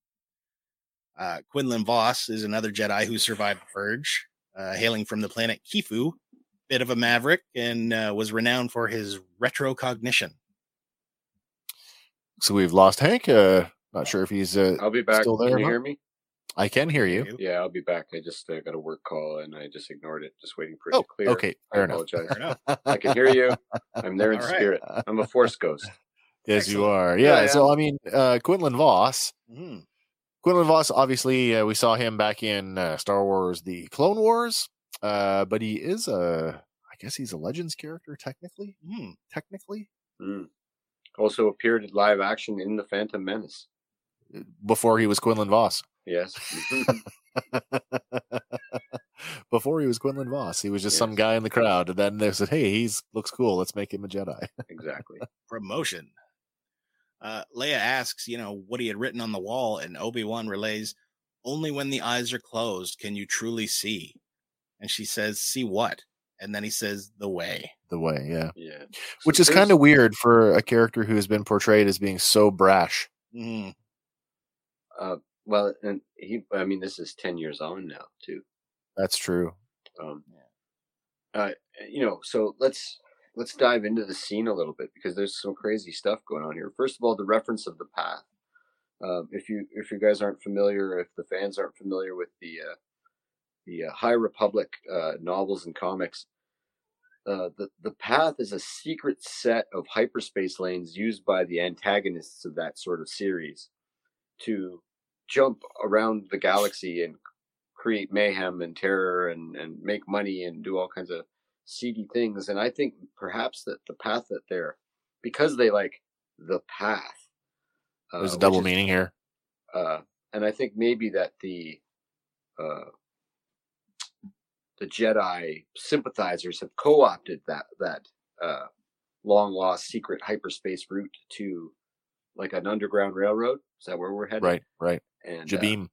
Uh, 1.18 1.40
Quinlan 1.52 1.86
Vos 1.86 2.30
is 2.30 2.44
another 2.44 2.72
Jedi 2.72 3.06
who 3.06 3.18
survived 3.18 3.62
the 3.62 3.66
Purge, 3.74 4.28
uh, 4.58 4.74
hailing 4.74 5.06
from 5.06 5.22
the 5.22 5.30
planet 5.30 5.62
Kiffu, 5.66 6.14
bit 6.70 6.82
of 6.82 6.92
a 6.92 6.96
maverick, 6.96 7.42
and 7.56 7.92
uh, 7.92 8.14
was 8.16 8.32
renowned 8.32 8.72
for 8.72 8.88
his 8.88 9.20
retrocognition. 9.42 10.32
So 12.42 12.54
we've 12.54 12.72
lost 12.72 13.02
Hank. 13.02 13.28
Uh, 13.28 13.66
not 13.94 14.08
sure 14.08 14.24
if 14.24 14.30
he's. 14.30 14.56
Uh, 14.56 14.78
I'll 14.80 14.90
be 14.90 15.02
back. 15.02 15.22
Still 15.22 15.36
there, 15.36 15.50
Can 15.50 15.60
you 15.60 15.66
hear 15.66 15.80
me? 15.80 16.00
I 16.58 16.68
can 16.68 16.90
hear 16.90 17.06
you. 17.06 17.38
Yeah, 17.40 17.60
I'll 17.60 17.70
be 17.70 17.80
back. 17.82 18.08
I 18.14 18.20
just 18.20 18.50
uh, 18.50 18.60
got 18.62 18.74
a 18.76 18.80
work 18.80 19.02
call 19.04 19.40
and 19.40 19.56
I 19.56 19.68
just 19.68 19.90
ignored 19.92 20.24
it, 20.24 20.34
just 20.42 20.58
waiting 20.58 20.78
for 20.84 20.90
it 20.92 20.96
Oh, 20.96 21.02
to 21.04 21.08
clear. 21.08 21.30
okay, 21.30 21.56
I 21.74 21.78
enough. 21.78 21.90
apologize. 21.90 22.28
Fair 22.28 22.38
enough. 22.38 22.58
I 22.86 22.98
can 22.98 23.14
hear 23.14 23.28
you. 23.30 23.56
I'm 23.96 24.18
there 24.18 24.32
in 24.34 24.40
All 24.42 24.46
right. 24.48 24.56
spirit. 24.56 24.82
I'm 25.08 25.20
a 25.20 25.28
force 25.28 25.56
ghost. 25.56 25.90
Yes, 26.46 26.68
you 26.68 26.86
are. 26.86 27.18
Yeah. 27.18 27.36
Yeah, 27.36 27.42
I 27.42 27.46
so 27.48 27.72
I 27.72 27.76
mean, 27.76 27.98
uh, 28.12 28.40
Quinlan 28.44 28.76
Vos. 28.76 29.32
Mhm. 29.52 29.86
Quinlan 30.42 30.66
Vos. 30.66 30.90
Obviously, 30.90 31.56
uh, 31.56 31.66
we 31.66 31.76
saw 31.76 31.96
him 31.96 32.18
back 32.18 32.42
in 32.44 32.78
uh, 32.78 32.98
Star 32.98 33.24
Wars: 33.24 33.62
The 33.62 33.88
Clone 33.88 34.18
Wars. 34.18 34.68
Uh, 35.02 35.46
but 35.46 35.62
he 35.62 35.76
is 35.76 36.08
a. 36.08 36.64
I 36.92 36.96
guess 37.00 37.16
he's 37.16 37.32
a 37.32 37.38
Legends 37.38 37.76
character 37.76 38.18
technically. 38.20 38.76
Mhm. 38.86 39.14
Technically, 39.32 39.90
Mm. 40.22 40.50
Also 41.18 41.48
appeared 41.48 41.84
in 41.86 41.92
live 41.94 42.20
action 42.20 42.60
in 42.60 42.76
The 42.76 42.84
Phantom 42.84 43.24
Menace. 43.24 43.68
before 44.66 45.00
he 45.00 45.08
was 45.08 45.20
Quinlan 45.20 45.50
Vos. 45.50 45.82
Yes. 46.10 46.34
before 49.52 49.80
he 49.82 49.88
was 49.88 50.00
Quinlan 50.00 50.30
Vos, 50.30 50.62
he 50.62 50.70
was 50.70 50.82
just 50.84 50.98
some 50.98 51.16
guy 51.16 51.36
in 51.36 51.44
the 51.44 51.50
crowd, 51.50 51.90
and 51.90 51.98
then 51.98 52.18
they 52.18 52.32
said, 52.32 52.50
"Hey, 52.50 52.72
he's 52.72 53.04
looks 53.14 53.32
cool. 53.32 53.58
Let's 53.58 53.76
make 53.76 53.94
him 53.94 54.04
a 54.04 54.08
Jedi." 54.08 54.48
exactly. 54.70 55.20
Promotion. 55.48 56.10
Uh, 57.22 57.44
Leia 57.56 57.74
asks, 57.74 58.28
you 58.28 58.38
know, 58.38 58.64
what 58.68 58.80
he 58.80 58.88
had 58.88 58.98
written 58.98 59.22
on 59.22 59.32
the 59.32 59.40
wall, 59.40 59.78
and 59.78 59.98
Obi 59.98 60.24
Wan 60.24 60.48
relays, 60.48 60.96
"Only 61.46 61.70
when 61.72 61.90
the 61.90 62.02
eyes 62.02 62.34
are 62.34 62.40
closed 62.40 63.00
can 63.00 63.16
you 63.16 63.26
truly 63.26 63.68
see." 63.68 64.16
And 64.80 64.90
she 64.90 65.06
says, 65.06 65.40
"See 65.40 65.64
what?" 65.64 66.04
And 66.40 66.56
then 66.56 66.64
he 66.64 66.70
says, 66.70 67.12
"The 67.20 67.30
way." 67.30 67.72
the 67.90 68.00
way, 68.00 68.28
yeah. 68.30 68.52
Yeah. 68.56 68.84
Which 69.24 69.38
So 69.38 69.42
is 69.42 69.50
kind 69.50 69.72
of 69.72 69.80
weird 69.80 70.16
for 70.16 70.54
a 70.54 70.62
character 70.62 71.04
who 71.04 71.16
has 71.16 71.26
been 71.26 71.44
portrayed 71.44 71.88
as 71.88 71.98
being 71.98 72.20
so 72.20 72.52
brash. 72.52 73.10
Mhm. 73.36 73.74
Uh, 75.00 75.18
well, 75.50 75.74
and 75.82 76.02
he. 76.16 76.44
I 76.54 76.64
mean, 76.64 76.80
this 76.80 77.00
is 77.00 77.16
ten 77.16 77.38
years 77.38 77.60
on 77.60 77.88
now 77.88 78.06
too. 78.24 78.42
That's 78.96 79.18
true. 79.18 79.54
Um, 80.02 80.24
uh, 81.34 81.52
you 81.90 82.06
know, 82.06 82.20
so 82.24 82.56
let's 82.60 83.00
let's 83.36 83.56
dive 83.56 83.84
into 83.84 84.06
the 84.06 84.14
scene 84.14 84.48
a 84.48 84.54
little 84.54 84.74
bit 84.74 84.92
because 84.94 85.16
there's 85.16 85.42
some 85.42 85.56
crazy 85.56 85.92
stuff 85.92 86.20
going 86.28 86.44
on 86.44 86.54
here. 86.54 86.72
First 86.78 86.98
of 86.98 87.04
all, 87.04 87.16
the 87.16 87.26
reference 87.26 87.66
of 87.66 87.78
the 87.80 87.88
path. 87.96 88.24
Um, 89.04 89.30
if 89.32 89.50
you 89.50 89.66
if 89.72 89.92
you 89.92 90.00
guys 90.00 90.22
aren't 90.22 90.44
familiar, 90.44 91.00
if 91.00 91.08
the 91.18 91.24
fans 91.24 91.58
aren't 91.58 91.78
familiar 91.78 92.16
with 92.16 92.30
the 92.42 92.60
uh, 92.62 92.76
the 93.66 93.86
uh, 93.86 93.92
High 93.92 94.12
Republic 94.12 94.74
uh, 94.92 95.14
novels 95.20 95.66
and 95.66 95.74
comics, 95.74 96.28
uh, 97.26 97.50
the 97.58 97.70
the 97.82 97.92
path 97.92 98.36
is 98.38 98.54
a 98.54 98.60
secret 98.60 99.24
set 99.24 99.66
of 99.74 99.88
hyperspace 99.88 100.60
lanes 100.60 100.96
used 100.96 101.26
by 101.26 101.44
the 101.44 101.60
antagonists 101.60 102.46
of 102.46 102.56
that 102.56 102.78
sort 102.78 103.02
of 103.02 103.10
series 103.10 103.70
to 104.42 104.82
jump 105.30 105.62
around 105.84 106.28
the 106.32 106.38
galaxy 106.38 107.04
and 107.04 107.16
create 107.76 108.12
mayhem 108.12 108.62
and 108.62 108.76
terror 108.76 109.30
and, 109.30 109.56
and 109.56 109.82
make 109.82 110.08
money 110.08 110.44
and 110.46 110.64
do 110.64 110.78
all 110.78 110.90
kinds 110.94 111.12
of 111.12 111.24
seedy 111.66 112.08
things. 112.14 112.50
And 112.50 112.60
I 112.60 112.70
think 112.70 112.96
perhaps 113.16 113.64
that 113.66 113.78
the 113.88 113.94
path 113.94 114.26
that 114.30 114.42
they're, 114.50 114.76
because 115.22 115.56
they 115.56 115.70
like 115.70 116.02
the 116.40 116.60
path. 116.68 117.28
uh, 118.12 118.20
There's 118.20 118.34
a 118.34 118.40
double 118.40 118.60
is- 118.60 118.66
meaning 118.66 118.88
here. 118.88 119.14
Uh, 119.74 120.00
and 120.34 120.44
I 120.44 120.52
think 120.52 120.74
maybe 120.76 121.10
that 121.12 121.34
the, 121.42 121.80
uh, 122.60 122.90
the 124.80 124.88
Jedi 124.88 125.66
sympathizers 125.76 126.60
have 126.62 126.76
co-opted 126.76 127.42
that, 127.48 127.66
that, 127.80 128.02
uh, 128.42 128.66
long 129.24 129.52
lost 129.54 129.86
secret 129.88 130.22
hyperspace 130.24 130.86
route 130.90 131.16
to 131.30 131.72
like 132.36 132.54
an 132.54 132.66
underground 132.66 133.14
railroad. 133.16 133.60
Is 133.80 133.86
that 133.86 134.00
where 134.00 134.14
we're 134.14 134.28
headed? 134.28 134.44
Right, 134.44 134.64
right. 134.80 135.02
And 135.26 135.52
uh, 135.54 135.58
Jabiim. 135.58 135.90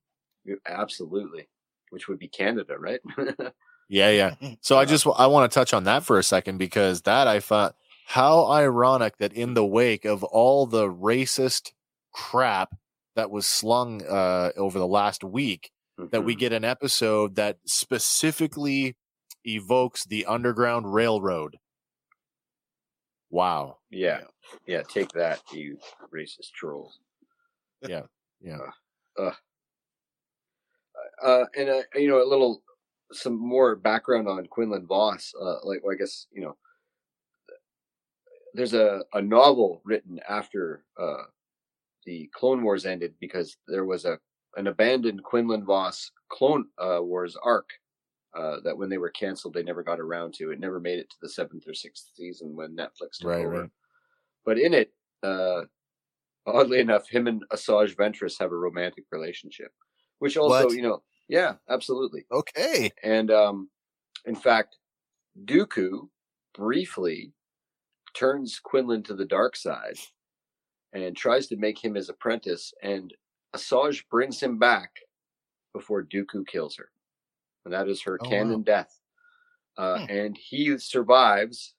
absolutely, 0.67 1.49
which 1.91 2.09
would 2.09 2.19
be 2.19 2.29
Canada, 2.29 2.79
right? 2.79 3.01
Yeah, 3.89 4.11
yeah. 4.11 4.35
So 4.63 4.77
I 4.79 4.85
just 4.85 5.07
I 5.17 5.29
want 5.29 5.49
to 5.51 5.55
touch 5.55 5.73
on 5.73 5.85
that 5.85 6.03
for 6.03 6.19
a 6.19 6.23
second 6.25 6.59
because 6.59 7.03
that 7.03 7.29
I 7.29 7.39
thought 7.39 7.77
how 8.07 8.47
ironic 8.51 9.19
that 9.19 9.33
in 9.33 9.55
the 9.55 9.65
wake 9.65 10.05
of 10.05 10.25
all 10.25 10.67
the 10.67 10.89
racist 10.89 11.71
crap 12.13 12.75
that 13.15 13.31
was 13.31 13.47
slung 13.47 14.05
uh, 14.05 14.51
over 14.57 14.79
the 14.81 14.87
last 14.89 15.23
week, 15.23 15.71
that 16.11 16.25
we 16.25 16.35
Mhm. 16.35 16.39
get 16.41 16.53
an 16.53 16.65
episode 16.65 17.37
that 17.37 17.59
specifically 17.65 18.97
evokes 19.45 20.05
the 20.05 20.27
Underground 20.27 20.93
Railroad. 20.93 21.57
Wow. 23.31 23.79
yeah, 23.91 24.23
yeah. 24.67 24.83
Take 24.83 25.11
that, 25.13 25.41
you 25.53 25.79
racist 26.13 26.53
trolls. 26.55 26.99
Yeah. 27.87 28.03
Yeah. 28.41 28.59
Uh, 29.19 29.31
uh, 31.25 31.45
and 31.57 31.69
uh, 31.69 31.83
you 31.95 32.09
know 32.09 32.23
a 32.23 32.29
little 32.29 32.63
some 33.13 33.39
more 33.39 33.77
background 33.77 34.29
on 34.29 34.47
Quinlan 34.47 34.87
Vos. 34.87 35.33
Uh, 35.41 35.57
like 35.65 35.83
well, 35.83 35.95
I 35.95 35.99
guess 35.99 36.27
you 36.33 36.43
know, 36.43 36.57
there's 38.55 38.75
a 38.75 39.03
a 39.15 39.23
novel 39.23 39.81
written 39.85 40.21
after 40.29 40.85
uh, 41.01 41.25
the 42.05 42.29
Clone 42.35 42.63
Wars 42.63 42.87
ended 42.87 43.15
because 43.21 43.57
there 43.67 43.85
was 43.85 44.05
a 44.05 44.19
an 44.57 44.67
abandoned 44.69 45.23
Quinlan 45.23 45.65
Vos 45.65 46.11
Clone 46.29 46.67
uh, 46.79 46.99
Wars 47.03 47.37
arc. 47.43 47.69
Uh, 48.37 48.61
that 48.65 48.77
when 48.77 48.91
they 48.91 48.99
were 48.99 49.09
canceled, 49.09 49.55
they 49.55 49.63
never 49.63 49.83
got 49.83 49.99
around 49.99 50.35
to. 50.35 50.51
It 50.51 50.61
never 50.61 50.79
made 50.79 50.99
it 50.99 51.09
to 51.09 51.17
the 51.23 51.29
seventh 51.29 51.67
or 51.67 51.73
sixth 51.73 52.11
season 52.15 52.55
when 52.55 52.77
Netflix 52.77 53.17
took 53.19 53.31
Right, 53.31 53.47
over. 53.47 53.61
right. 53.63 53.71
But 54.45 54.59
in 54.59 54.75
it, 54.75 54.93
uh, 55.23 55.63
oddly 56.47 56.81
enough, 56.81 57.09
him 57.09 57.27
and 57.27 57.45
Asajj 57.53 57.97
Ventress 57.97 58.39
have 58.41 58.53
a 58.53 58.57
romantic 58.57 59.05
relationship, 59.13 59.73
which 60.19 60.37
also, 60.37 60.69
What? 60.69 60.71
you 60.71 60.83
know, 60.83 61.03
yeah, 61.29 61.57
absolutely. 61.69 62.27
Okay. 62.31 62.91
And 63.03 63.31
um, 63.31 63.71
in 64.27 64.37
fact, 64.37 64.79
Dooku 65.45 66.09
briefly 66.55 67.33
turns 68.15 68.61
Quinlan 68.61 69.03
to 69.05 69.15
the 69.15 69.27
dark 69.27 69.57
side 69.57 69.97
and 70.93 71.17
tries 71.17 71.47
to 71.49 71.57
make 71.57 71.83
him 71.85 71.95
his 71.95 72.09
apprentice, 72.09 72.73
and 72.83 73.15
Asajj 73.55 74.09
brings 74.11 74.43
him 74.43 74.59
back 74.59 74.91
before 75.75 76.05
Dooku 76.05 76.47
kills 76.47 76.77
her, 76.77 76.91
and 77.65 77.75
that 77.75 77.89
is 77.89 78.03
her 78.03 78.19
Oh, 78.19 78.29
canon 78.29 78.59
wow. 78.59 78.65
death. 78.65 79.01
Uh, 79.79 79.99
Hmm. 79.99 80.07
And 80.09 80.37
he 80.39 80.79
survives, 80.79 81.75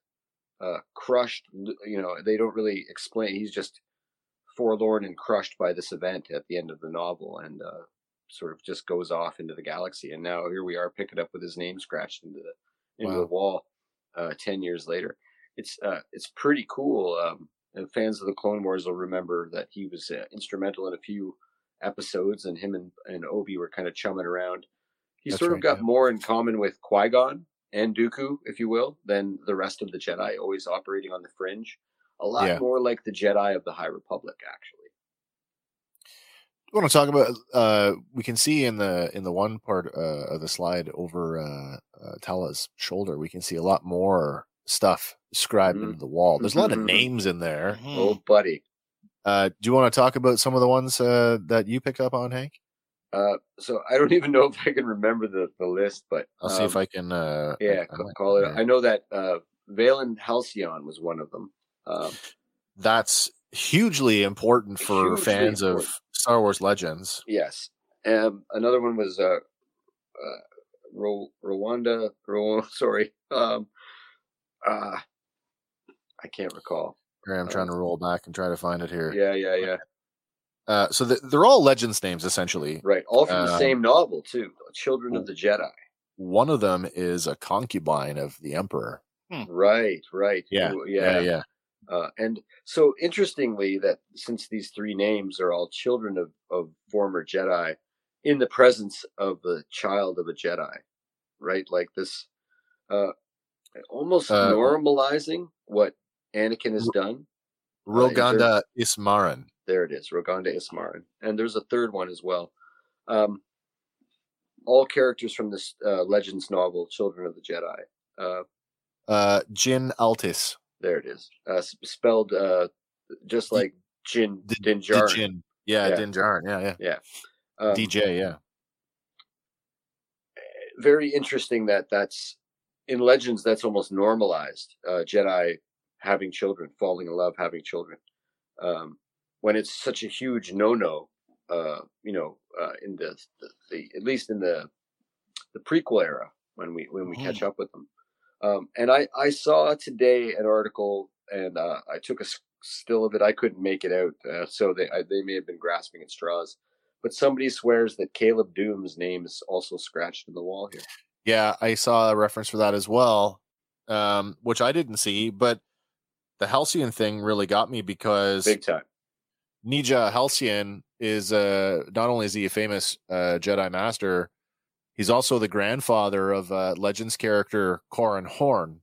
uh, 0.61 0.79
crushed. 0.95 1.47
You 1.53 2.01
know, 2.01 2.17
they 2.23 2.37
don't 2.37 2.55
really 2.55 2.85
explain. 2.89 3.35
He's 3.35 3.51
just 3.51 3.81
forlorn 4.57 5.05
and 5.05 5.15
crushed 5.15 5.57
by 5.57 5.71
this 5.71 5.91
event 5.91 6.27
at 6.33 6.43
the 6.49 6.57
end 6.57 6.71
of 6.71 6.81
the 6.81 6.89
novel, 6.89 7.39
and 7.39 7.61
uh, 7.61 7.83
sort 8.29 8.51
of 8.51 8.61
just 8.63 8.85
goes 8.87 9.11
off 9.11 9.39
into 9.39 9.53
the 9.55 9.61
galaxy. 9.61 10.11
And 10.11 10.23
now 10.23 10.49
here 10.49 10.63
we 10.63 10.75
are, 10.75 10.89
picking 10.89 11.19
up 11.19 11.29
with 11.31 11.43
his 11.43 11.57
name 11.57 11.79
scratched 11.79 12.23
into 12.23 12.39
the 12.39 13.03
into 13.03 13.19
the 13.19 13.27
wall. 13.27 13.65
Uh, 14.17 14.33
Ten 14.39 14.63
years 14.63 14.87
later, 14.87 15.15
it's 15.55 15.77
uh, 15.83 15.99
it's 16.11 16.31
pretty 16.35 16.65
cool. 16.69 17.15
Um, 17.15 17.47
and 17.75 17.91
fans 17.91 18.19
of 18.19 18.27
the 18.27 18.33
Clone 18.33 18.63
Wars 18.63 18.85
will 18.85 18.93
remember 18.93 19.49
that 19.53 19.67
he 19.69 19.85
was 19.85 20.09
uh, 20.09 20.23
instrumental 20.33 20.87
in 20.87 20.95
a 20.95 20.97
few 20.97 21.35
episodes, 21.83 22.45
and 22.45 22.57
him 22.57 22.73
and, 22.73 22.91
and 23.05 23.23
Obi 23.25 23.57
were 23.57 23.69
kind 23.69 23.87
of 23.87 23.93
chumming 23.93 24.25
around. 24.25 24.65
He 25.21 25.29
That's 25.29 25.39
sort 25.39 25.51
of 25.51 25.57
right, 25.57 25.63
got 25.63 25.77
yeah. 25.77 25.83
more 25.83 26.09
in 26.09 26.19
common 26.19 26.57
with 26.59 26.81
Qui 26.81 27.09
Gon 27.09 27.45
and 27.73 27.95
Dooku, 27.95 28.37
if 28.45 28.59
you 28.59 28.69
will, 28.69 28.97
than 29.05 29.37
the 29.45 29.55
rest 29.55 29.81
of 29.81 29.91
the 29.91 29.99
Jedi, 29.99 30.37
always 30.39 30.67
operating 30.67 31.11
on 31.11 31.21
the 31.21 31.29
fringe. 31.37 31.77
A 32.19 32.25
lot 32.27 32.47
Yeah. 32.47 32.59
more 32.59 32.79
like 32.79 33.03
the 33.03 33.11
Jedi 33.11 33.55
of 33.55 33.63
the 33.63 33.71
High 33.73 33.87
Republic, 33.87 34.35
actually. 34.47 34.89
I 36.73 36.77
want 36.77 36.91
to 36.91 36.97
talk 36.97 37.07
about 37.07 37.35
uh 37.53 37.93
we 38.13 38.23
can 38.23 38.35
see 38.35 38.65
in 38.65 38.77
the 38.77 39.09
in 39.13 39.23
the 39.23 39.31
one 39.31 39.57
part 39.59 39.87
uh, 39.95 40.25
of 40.33 40.41
the 40.41 40.49
slide 40.49 40.89
over 40.93 41.39
uh, 41.39 41.77
uh 42.03 42.15
Tala's 42.21 42.67
shoulder 42.75 43.17
we 43.17 43.29
can 43.29 43.41
see 43.41 43.55
a 43.55 43.61
lot 43.63 43.85
more 43.85 44.47
stuff 44.65 45.15
scribed 45.33 45.79
Mhm. 45.79 45.83
into 45.83 45.99
the 45.99 46.05
wall. 46.07 46.39
There's 46.39 46.55
a 46.55 46.59
lot 46.59 46.73
of 46.73 46.79
Mhm. 46.79 46.85
names 46.85 47.25
in 47.25 47.39
there. 47.39 47.79
Mhm. 47.81 47.95
Oh, 47.97 48.15
buddy. 48.27 48.63
Uh 49.23 49.49
do 49.61 49.67
you 49.69 49.73
want 49.73 49.91
to 49.93 49.97
talk 49.97 50.17
about 50.17 50.39
some 50.39 50.55
of 50.55 50.59
the 50.61 50.67
ones 50.67 50.99
uh 50.99 51.37
that 51.45 51.67
you 51.67 51.79
pick 51.79 51.99
up 52.01 52.13
on, 52.13 52.31
Hank? 52.31 52.59
Uh, 53.13 53.37
so 53.57 53.81
I 53.89 53.97
don't 53.97 54.11
even 54.19 54.33
know 54.33 54.43
if 54.47 54.57
I 54.67 54.73
can 54.73 54.85
remember 54.85 55.27
the, 55.27 55.49
the 55.59 55.65
list, 55.67 56.03
but 56.09 56.27
I'll 56.41 56.49
see 56.49 56.65
if 56.65 56.75
um, 56.75 56.81
I 56.81 56.85
can 56.85 57.11
uh 57.13 57.55
yeah, 57.61 57.85
I- 57.89 57.95
I 57.95 58.13
call 58.13 58.37
it. 58.37 58.45
I 58.57 58.63
know 58.63 58.81
that 58.81 59.05
uh, 59.11 59.39
Valin 59.69 60.17
Halcyon 60.19 60.85
was 60.85 60.99
one 60.99 61.21
of 61.21 61.31
them. 61.31 61.53
Um, 61.87 62.11
That's 62.77 63.29
hugely 63.51 64.23
important 64.23 64.79
for 64.79 65.15
Hugely 65.15 65.23
fans 65.23 65.61
of. 65.61 65.87
Star 66.11 66.41
Wars 66.41 66.59
Legends. 66.61 67.23
yes. 67.27 67.69
Um, 68.05 68.43
another 68.51 68.81
one 68.81 68.95
was 68.97 69.19
uh, 69.19 69.35
uh, 69.35 70.39
Ro- 70.93 71.29
Rwanda. 71.43 72.09
Ro- 72.27 72.65
sorry. 72.71 73.11
Um, 73.31 73.67
uh, 74.67 74.97
I 76.23 76.27
can't 76.29 76.53
recall. 76.53 76.97
Here 77.25 77.35
I'm 77.35 77.47
trying 77.47 77.67
to 77.67 77.75
roll 77.75 77.97
back 77.97 78.25
and 78.25 78.33
try 78.33 78.49
to 78.49 78.57
find 78.57 78.81
it 78.81 78.89
here. 78.89 79.13
Yeah, 79.13 79.33
yeah, 79.33 79.55
yeah. 79.55 79.77
Uh, 80.67 80.89
so 80.89 81.05
th- 81.05 81.19
they're 81.23 81.45
all 81.45 81.63
Legends 81.63 82.01
names 82.01 82.25
essentially. 82.25 82.81
Right. 82.83 83.03
All 83.07 83.25
from 83.25 83.45
the 83.45 83.53
Um, 83.53 83.59
same 83.59 83.81
novel 83.81 84.21
too. 84.21 84.51
Children 84.73 85.15
of 85.15 85.25
the 85.25 85.33
Jedi. 85.33 85.69
One 86.15 86.49
of 86.49 86.61
them 86.61 86.87
is 86.95 87.27
a 87.27 87.35
concubine 87.35 88.17
of 88.17 88.37
the 88.41 88.55
Emperor. 88.55 89.01
Right. 89.47 90.01
Right. 90.11 90.45
Yeah, 90.49 90.71
Ooh, 90.73 90.85
Yeah, 90.87 91.19
yeah. 91.19 91.43
Uh, 91.89 92.09
and 92.17 92.39
so 92.65 92.93
interestingly, 92.99 93.77
that 93.77 93.99
since 94.15 94.47
these 94.47 94.71
three 94.71 94.93
names 94.93 95.39
are 95.39 95.53
all 95.53 95.69
children 95.69 96.17
of, 96.17 96.31
of 96.51 96.69
former 96.91 97.23
Jedi, 97.23 97.75
in 98.23 98.37
the 98.39 98.47
presence 98.47 99.05
of 99.17 99.41
the 99.41 99.63
child 99.69 100.19
of 100.19 100.27
a 100.27 100.33
Jedi, 100.33 100.75
right? 101.39 101.65
Like 101.69 101.87
this, 101.95 102.27
uh, 102.89 103.11
almost 103.89 104.31
Uh, 104.31 104.51
normalizing 104.51 105.47
what 105.65 105.93
Anakin 106.35 106.73
has 106.73 106.89
done. 106.93 107.25
Uh, 107.87 107.91
Roganda 107.91 108.61
Ismaren. 108.77 109.45
There 109.65 109.85
it 109.85 109.91
is, 109.93 110.09
Roganda 110.09 110.53
Ismaren, 110.53 111.03
and 111.21 111.39
there's 111.39 111.55
a 111.55 111.61
third 111.69 111.93
one 111.93 112.09
as 112.09 112.21
well. 112.21 112.51
Um, 113.07 113.41
all 114.65 114.85
characters 114.85 115.33
from 115.33 115.49
this 115.49 115.75
uh, 115.85 116.03
Legends 116.03 116.51
novel, 116.51 116.87
Children 116.87 117.27
of 117.27 117.35
the 117.35 117.41
Jedi. 117.41 117.79
Uh, 118.17 118.43
Uh, 119.07 119.41
Djinn 119.53 119.93
Altis. 119.99 120.57
There 120.81 120.97
it 120.97 121.05
is, 121.05 121.29
uh, 121.49 121.61
spelled 121.83 122.33
uh, 122.33 122.67
just 123.25 123.51
like 123.51 123.73
Jin 124.05 124.41
D- 124.45 124.55
Din 124.61 124.79
Djarin. 124.79 125.07
Dijin. 125.09 125.41
Yeah, 125.65 125.87
Yeah. 125.89 125.95
Din 125.95 126.11
Djarin. 126.11 126.41
Yeah, 126.45 126.75
yeah. 126.79 126.97
Um, 127.59 127.75
DJ. 127.75 128.17
Yeah. 128.19 128.35
very 130.79 131.09
interesting 131.09 131.65
that 131.65 131.89
that's 131.89 132.37
in 132.87 132.99
legends 132.99 133.41
that's 133.41 133.63
almost 133.63 133.91
normalized 133.91 134.75
uh 134.87 135.01
jedi 135.11 135.57
having 135.97 136.31
children 136.31 136.69
falling 136.79 137.07
in 137.07 137.13
love 137.13 137.33
having 137.35 137.63
children 137.63 137.97
um 138.61 138.95
when 139.41 139.55
it's 139.55 139.73
such 139.73 140.03
a 140.03 140.07
huge 140.07 140.53
no-no 140.53 141.09
uh 141.49 141.79
you 142.03 142.13
know 142.13 142.37
uh 142.61 142.73
in 142.85 142.95
the, 142.95 143.17
the, 143.41 143.49
the 143.71 143.89
at 143.95 144.03
least 144.03 144.29
in 144.29 144.39
the 144.39 144.69
the 145.55 145.59
prequel 145.61 146.03
era 146.03 146.29
when 146.55 146.75
we 146.75 146.87
when 146.91 147.09
we 147.09 147.15
catch 147.25 147.41
up 147.41 147.55
with 147.57 147.71
them 147.71 147.87
um 148.41 148.67
and 148.77 148.91
i 148.91 149.07
i 149.17 149.29
saw 149.29 149.73
today 149.75 150.33
an 150.35 150.45
article 150.45 151.09
and 151.31 151.57
uh 151.57 151.79
i 151.91 151.97
took 152.01 152.21
a 152.21 152.25
still 152.63 153.05
of 153.05 153.13
it 153.13 153.21
i 153.21 153.31
couldn't 153.31 153.61
make 153.61 153.83
it 153.83 153.91
out 153.91 154.13
uh, 154.31 154.45
so 154.45 154.73
they 154.73 154.89
I, 154.89 155.03
they 155.09 155.21
may 155.23 155.35
have 155.35 155.47
been 155.47 155.59
grasping 155.59 156.01
at 156.01 156.11
straws 156.11 156.57
but 157.03 157.13
somebody 157.13 157.49
swears 157.49 157.95
that 157.97 158.13
caleb 158.13 158.53
dume's 158.55 158.97
name 158.97 159.25
is 159.25 159.41
also 159.47 159.77
scratched 159.77 160.27
in 160.27 160.33
the 160.33 160.41
wall 160.43 160.69
here 160.71 160.81
Yeah, 161.25 161.55
I 161.59 161.75
saw 161.75 162.09
a 162.09 162.15
reference 162.15 162.47
for 162.47 162.57
that 162.57 162.73
as 162.73 162.87
well, 162.87 163.41
um, 163.89 164.37
which 164.43 164.61
I 164.61 164.71
didn't 164.71 164.95
see. 164.95 165.29
But 165.29 165.59
the 166.39 166.47
Halcyon 166.47 166.91
thing 166.91 167.19
really 167.19 167.45
got 167.45 167.69
me 167.69 167.81
because 167.81 168.45
big 168.45 168.61
time 168.61 168.83
Nejaa 169.65 170.11
Halcyon 170.11 170.83
is 170.99 171.33
uh, 171.33 171.83
not 171.93 172.09
only 172.09 172.25
is 172.25 172.33
he 172.33 172.45
a 172.45 172.49
famous 172.49 172.97
uh, 173.09 173.39
Jedi 173.39 173.69
Master, 173.69 174.29
he's 174.97 175.09
also 175.09 175.39
the 175.39 175.47
grandfather 175.47 176.31
of 176.31 176.51
uh, 176.51 176.73
Legends 176.77 177.15
character 177.15 177.81
Corran 177.91 178.27
Horn. 178.27 178.81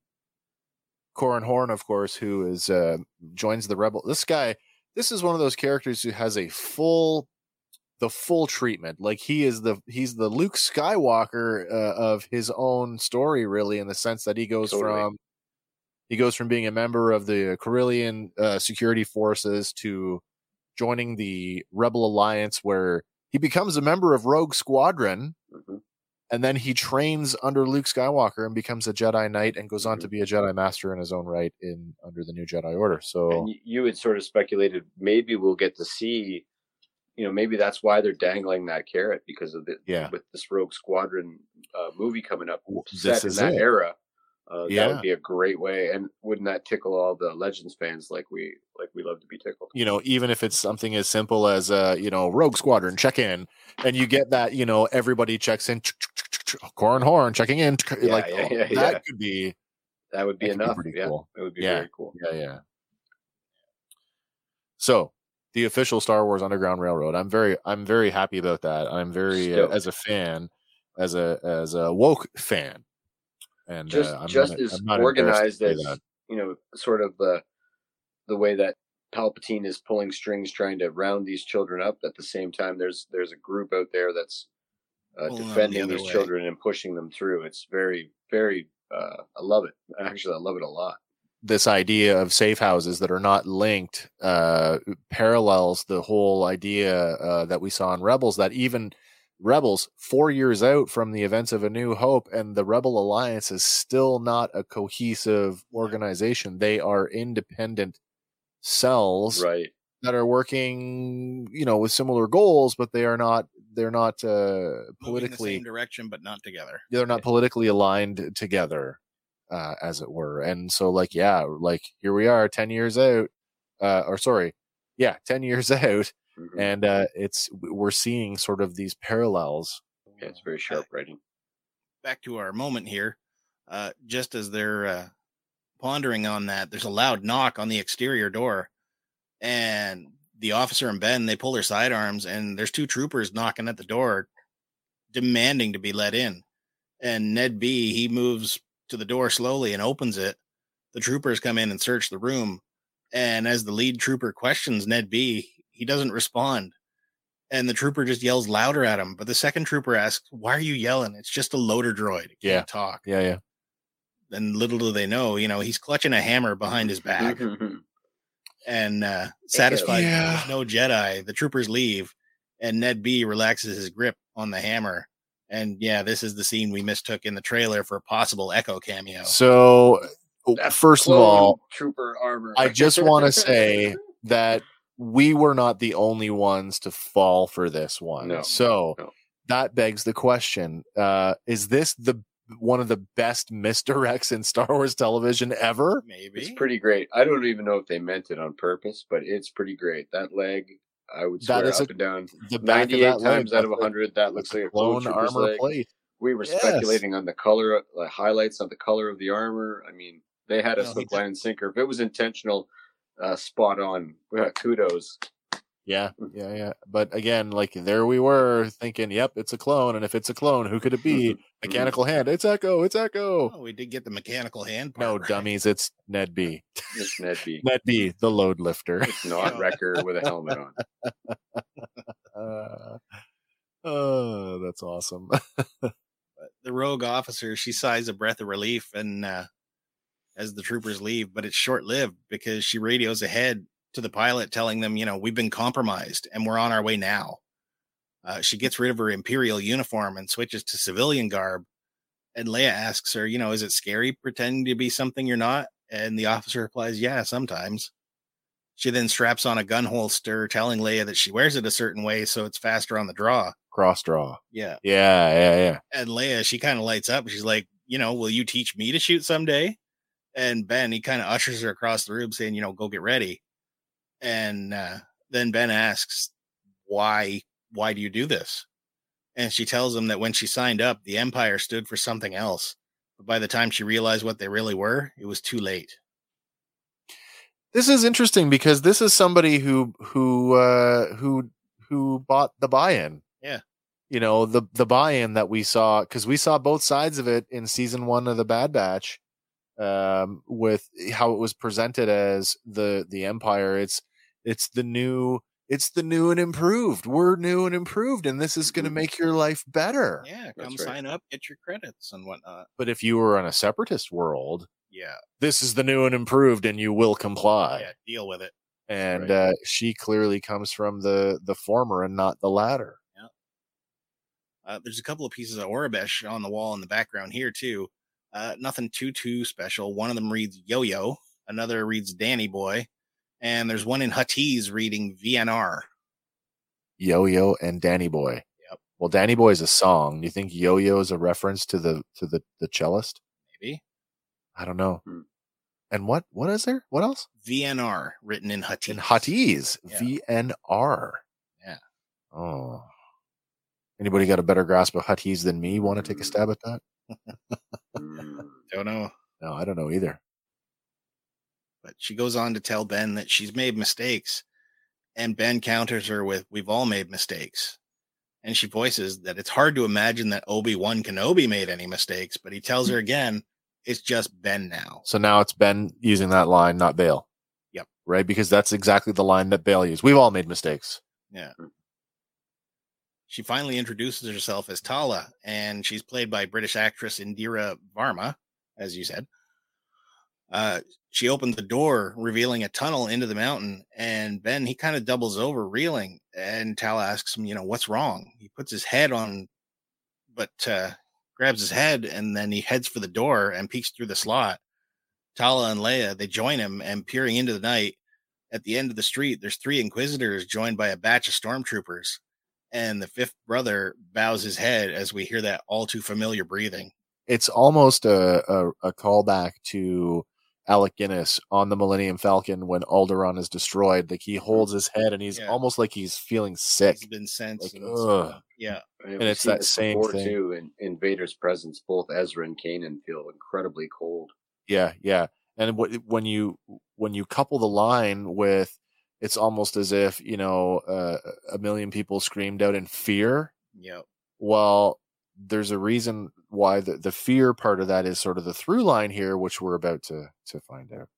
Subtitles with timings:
[1.17, 2.99] Corran Horn, of course, who is uh,
[3.35, 4.03] joins the Rebel.
[4.07, 4.57] This guy,
[4.97, 7.29] this is one of those characters who has a full,
[8.01, 9.01] the full treatment.
[9.01, 13.87] Like he is the he's the Luke Skywalker uh, of his own story, really, in
[13.87, 14.93] the sense that he goes Totally.
[14.93, 15.17] from
[16.09, 20.21] he goes from being a member of the Corellian uh, security forces to
[20.77, 25.35] joining the Rebel Alliance, where he becomes a member of Rogue Squadron.
[26.35, 29.99] And then he trains under Luke Skywalker and becomes a Jedi Knight and goes on
[30.01, 33.01] to be a Jedi Master in his own right in under the new Jedi Order.
[33.03, 36.45] So And you, had sort of speculated maybe we'll get to see,
[37.17, 40.11] you know, maybe that's why they're dangling that carrot because of the Yeah.
[40.11, 41.39] with this Rogue Squadron
[41.79, 43.61] uh, movie coming up set this in is that it.
[43.61, 43.95] era.
[44.51, 48.11] Uh, That would be a great way, and wouldn't that tickle all the Legends fans
[48.11, 49.71] like we like we love to be tickled?
[49.75, 53.19] you know, even if it's something as simple as uh, you know, Rogue Squadron check
[53.19, 53.47] in,
[53.85, 55.81] and you get that, you know, everybody checks in,
[56.77, 58.99] Corran Horn checking in, Yeah, like yeah, oh, that yeah.
[59.07, 59.55] could be,
[60.13, 61.29] That would be that could be yeah, cool.
[61.37, 61.75] it would be Yeah.
[61.77, 62.13] very cool.
[62.23, 62.59] yeah, yeah.
[64.77, 65.13] So,
[65.55, 67.15] the official Star Wars Underground Railroad.
[67.15, 68.93] I'm very, I'm very happy about that.
[68.93, 70.51] I'm very, uh, as a fan,
[70.99, 72.85] as a as a woke fan,
[73.69, 74.53] and Just uh, just
[74.83, 75.81] not, as organized as
[76.29, 77.43] you know, sort of the
[78.29, 78.77] the way that
[79.15, 81.99] Palpatine is pulling strings, trying to round these children up.
[82.05, 84.49] At the same time, there's there's a group out there that's
[85.19, 86.09] uh, Pulling them the defending these way.
[86.13, 87.43] children and pushing them through.
[87.43, 88.69] It's very very.
[88.95, 89.75] Uh, I love it.
[90.01, 90.97] Actually, I love it a lot.
[91.43, 94.79] this idea of safe houses that are not linked uh,
[95.11, 98.93] parallels the whole idea uh, that we saw in Rebels that even
[99.41, 103.51] Rebels four years out from the events of A New Hope and the Rebel Alliance
[103.51, 106.59] is still not a cohesive organization.
[106.59, 107.99] They are independent
[108.63, 109.71] cells Right.
[110.03, 113.47] that are working, you know, with similar goals, but they are not.
[113.75, 116.81] They're not uh, Moving the politically same direction, but not together.
[116.91, 118.99] they're not politically aligned together
[119.51, 123.29] uh as it were and so like yeah like here we are 10 years out
[123.83, 124.55] uh or sorry
[124.97, 126.61] yeah 10 years out Mhm.
[126.61, 129.83] and uh it's we're seeing sort of these parallels
[130.21, 131.21] yeah, it's very sharp writing.
[132.03, 133.17] back to our moment here.
[133.67, 135.09] Uh, just as they're uh,
[135.81, 138.71] pondering on that, there's a loud knock on the exterior door,
[139.41, 140.09] and
[140.39, 143.85] the officer and Ben they pull their sidearms, and there's two troopers knocking at the
[143.85, 144.29] door,
[145.13, 146.43] demanding to be let in.
[147.01, 148.61] And NED-B he moves
[148.91, 150.37] to the door slowly and opens it.
[150.95, 152.61] The troopers come in and search the room,
[153.13, 156.73] and as the lead trooper questions NED-B, he doesn't respond.
[157.51, 159.15] And the trooper just yells louder at him.
[159.15, 161.15] But the second trooper asks, Why are you yelling?
[161.15, 162.25] It's just a loader droid.
[162.27, 162.63] It can't Yeah.
[162.63, 163.03] talk.
[163.05, 163.37] yeah yeah
[164.33, 167.37] And little do they know, you know, he's clutching a hammer behind his back.
[167.37, 167.83] Mhm.
[168.67, 170.37] and uh, satisfied Yeah.
[170.37, 172.15] there's no Jedi, the troopers leave,
[172.61, 175.07] and NED-B relaxes his grip on the hammer.
[175.51, 178.81] And yeah, this is the scene we mistook in the trailer for a possible Echo
[178.81, 179.23] cameo.
[179.25, 180.01] so
[180.57, 182.55] That's first of all trooper armor.
[182.57, 183.95] I just wanna say
[184.25, 184.63] that
[184.97, 189.11] we were not the only ones to fall for this one No, so no.
[189.49, 192.23] that begs the question uh is this the
[192.59, 197.09] one of the best misdirects in star wars television ever Maybe It's pretty great.
[197.13, 200.09] I don't even know if they meant it on purpose, but it's pretty great.
[200.13, 200.67] That leg,
[201.15, 202.29] I would That swear is up a- and down.
[202.51, 205.15] the 98 that leg, times out of a- 100, that looks like a clone clone
[205.15, 205.59] armor leg.
[205.59, 205.89] plate
[206.21, 206.61] We were Yes.
[206.61, 209.83] speculating on the color, the highlights on the color of the armor.
[209.89, 211.71] I mean, they had us No, he hook, line, and sinker.
[211.71, 212.69] If it was intentional,
[213.23, 214.15] uh, spot on.
[214.37, 215.19] Uh, kudos.
[215.87, 216.31] Yeah, Mm.
[216.33, 216.73] yeah, yeah.
[216.87, 219.97] But again, like there we were thinking, yep, it's a clone.
[219.97, 221.37] And if it's a clone, who could it be?
[221.63, 222.27] Mechanical hand.
[222.27, 222.83] It's Echo.
[222.85, 223.51] It's Echo.
[223.55, 225.07] Oh, we did get the mechanical hand part.
[225.07, 225.29] No, right.
[225.29, 225.67] dummies.
[225.67, 226.63] It's NED-B.
[226.97, 227.61] It's NED-B.
[227.65, 229.03] Ned B, the load lifter.
[229.03, 230.73] It's not Wrecker with a helmet on.
[232.35, 232.99] Uh,
[233.85, 235.29] oh, that's awesome.
[236.63, 239.45] The rogue officer, she sighs a breath of relief and uh,
[240.37, 244.51] as the troopers leave, but it's short lived because she radios ahead to the pilot
[244.51, 247.37] telling them, you know, we've been compromised and we're on our way now.
[248.25, 251.65] Uh, she gets rid of her imperial uniform and switches to civilian garb.
[252.35, 255.67] And Leia asks her, you know, is it scary pretending to be something you're not?
[255.91, 257.93] And the officer replies, yeah, sometimes.
[258.77, 262.03] She then straps on a gun holster, telling Leia that she wears it a certain
[262.03, 263.53] way so it's faster on the draw.
[263.71, 264.39] Cross draw.
[264.51, 264.79] Yeah.
[264.83, 265.79] Yeah, yeah, yeah.
[265.93, 267.29] And Leia, she kind of lights up.
[267.29, 269.77] She's like, you know, will you teach me to shoot someday?
[270.37, 273.03] And Ben, he kind of ushers her across the room saying, you know, go get
[273.03, 273.41] ready.
[274.21, 274.99] And uh,
[275.31, 276.31] then Ben asks,
[276.87, 277.43] why,
[277.73, 278.67] why do you do this?
[279.37, 282.77] And she tells him that when she signed up, the Empire stood for something else.
[283.17, 285.99] But by the time she realized what they really were, it was too late.
[287.73, 291.51] This is interesting because this is somebody who who uh who
[291.89, 293.23] who bought the buy-in.
[293.43, 293.61] Yeah.
[294.09, 297.47] You know, the the buy-in that we saw cuz we saw both sides of it
[297.51, 299.21] in season 1 of the Bad Batch
[299.79, 304.01] um with how it was presented as the the empire it's
[304.45, 307.07] it's the new it's the new and improved.
[307.07, 308.95] We're new and improved and this is going to Mhm.
[308.95, 310.23] make your life better.
[310.27, 310.79] Yeah, come right.
[310.79, 312.69] sign up, get your credits and whatnot.
[312.79, 316.65] But if you were on a separatist world, Yeah, this is the new and improved
[316.67, 317.81] and you will comply.
[317.81, 318.53] yeah, deal with it.
[318.89, 319.31] and Right.
[319.31, 322.99] uh, she clearly comes from the the former and not the latter.
[324.65, 327.51] Uh, there's a couple of pieces of Aurebesh on the wall in the background here
[327.51, 327.89] too.
[328.35, 329.95] Uh, nothing too too special.
[329.95, 331.17] One of them reads Yo Yo,
[331.49, 332.87] another reads Danny Boy,
[333.41, 335.81] and there's one in Huttese reading VNR.
[336.99, 338.43] Yo Yo and Danny Boy.
[338.71, 338.81] Yep.
[338.99, 340.21] Well, Danny Boy is a song.
[340.21, 343.21] Do you think Yo Yo is a reference to the to the the cellist?
[343.63, 343.83] Maybe
[344.57, 345.01] I don't know.
[345.05, 345.21] Hmm.
[345.93, 346.85] And what what is there?
[346.91, 347.29] What else?
[347.47, 348.89] VNR written in Huttese.
[348.91, 349.99] In Huttese, Yeah.
[350.69, 351.13] VNR.
[351.65, 351.77] Yeah.
[352.33, 352.83] Oh.
[354.01, 355.79] Anybody got a better grasp of Huttese than me?
[355.79, 356.27] Want to take a Mm.
[356.27, 356.81] stab at that?
[358.05, 358.49] Mm.
[358.73, 359.11] Don't know.
[359.41, 360.21] No, I don't know either.
[361.83, 364.43] But she goes on to tell Ben that she's made mistakes.
[365.17, 367.79] And Ben counters her with, We've all made mistakes.
[368.43, 372.37] And she voices that it's hard to imagine that Obi Wan Kenobi made any mistakes,
[372.37, 373.43] but he tells her again,
[373.87, 375.01] it's just Ben now.
[375.05, 377.27] So now it's Ben using that line, not Bail.
[377.73, 377.87] Yep.
[378.07, 378.27] Right?
[378.27, 380.03] Because that's exactly the line that Bail used.
[380.03, 381.01] We've all made mistakes.
[381.31, 381.53] Yeah.
[383.27, 388.37] She finally introduces herself as Tala, and she's played by British actress Indira Varma,
[388.79, 389.27] as you said.
[390.51, 390.81] Uh,
[391.11, 395.05] she opened the door, revealing a tunnel into the mountain, and Ben he kind of
[395.05, 396.21] doubles over, reeling.
[396.37, 399.49] And Tala asks him, "You know what's wrong?" He puts his head on,
[400.35, 400.93] but uh,
[401.37, 404.61] grabs his head, and then he heads for the door and peeks through the slot.
[405.37, 407.97] Tala and Leia they join him, and peering into the night,
[408.53, 412.21] at the end of the street, there's three inquisitors joined by a batch of stormtroopers,
[412.75, 416.91] and the fifth brother bows his head as we hear that all too familiar breathing.
[417.27, 420.27] It's almost a, a, a callback to
[420.69, 424.11] Alec Guinness on the Millennium Falcon when Alderaan is destroyed.
[424.11, 425.47] Like he holds his head and he's Yeah.
[425.47, 426.97] almost like he's feeling sick.
[427.01, 427.75] He's been sensed.
[427.75, 430.27] Like, and yeah, And, it's that same thing.
[430.27, 430.53] too.
[430.53, 434.31] In, in Vader's presence, both Ezra and Kanan feel incredibly cold.
[434.69, 435.27] Yeah, yeah.
[435.57, 436.59] And wh- when you
[436.97, 438.77] when you couple the line with,
[439.21, 441.19] it's almost as if you know uh,
[441.53, 443.53] a million people screamed out in fear.
[443.79, 444.01] yeah.
[444.39, 445.01] Well,
[445.37, 448.83] there's a reason why the the fear part of that is sort of the through
[448.83, 451.09] line here, which we're about to to find out.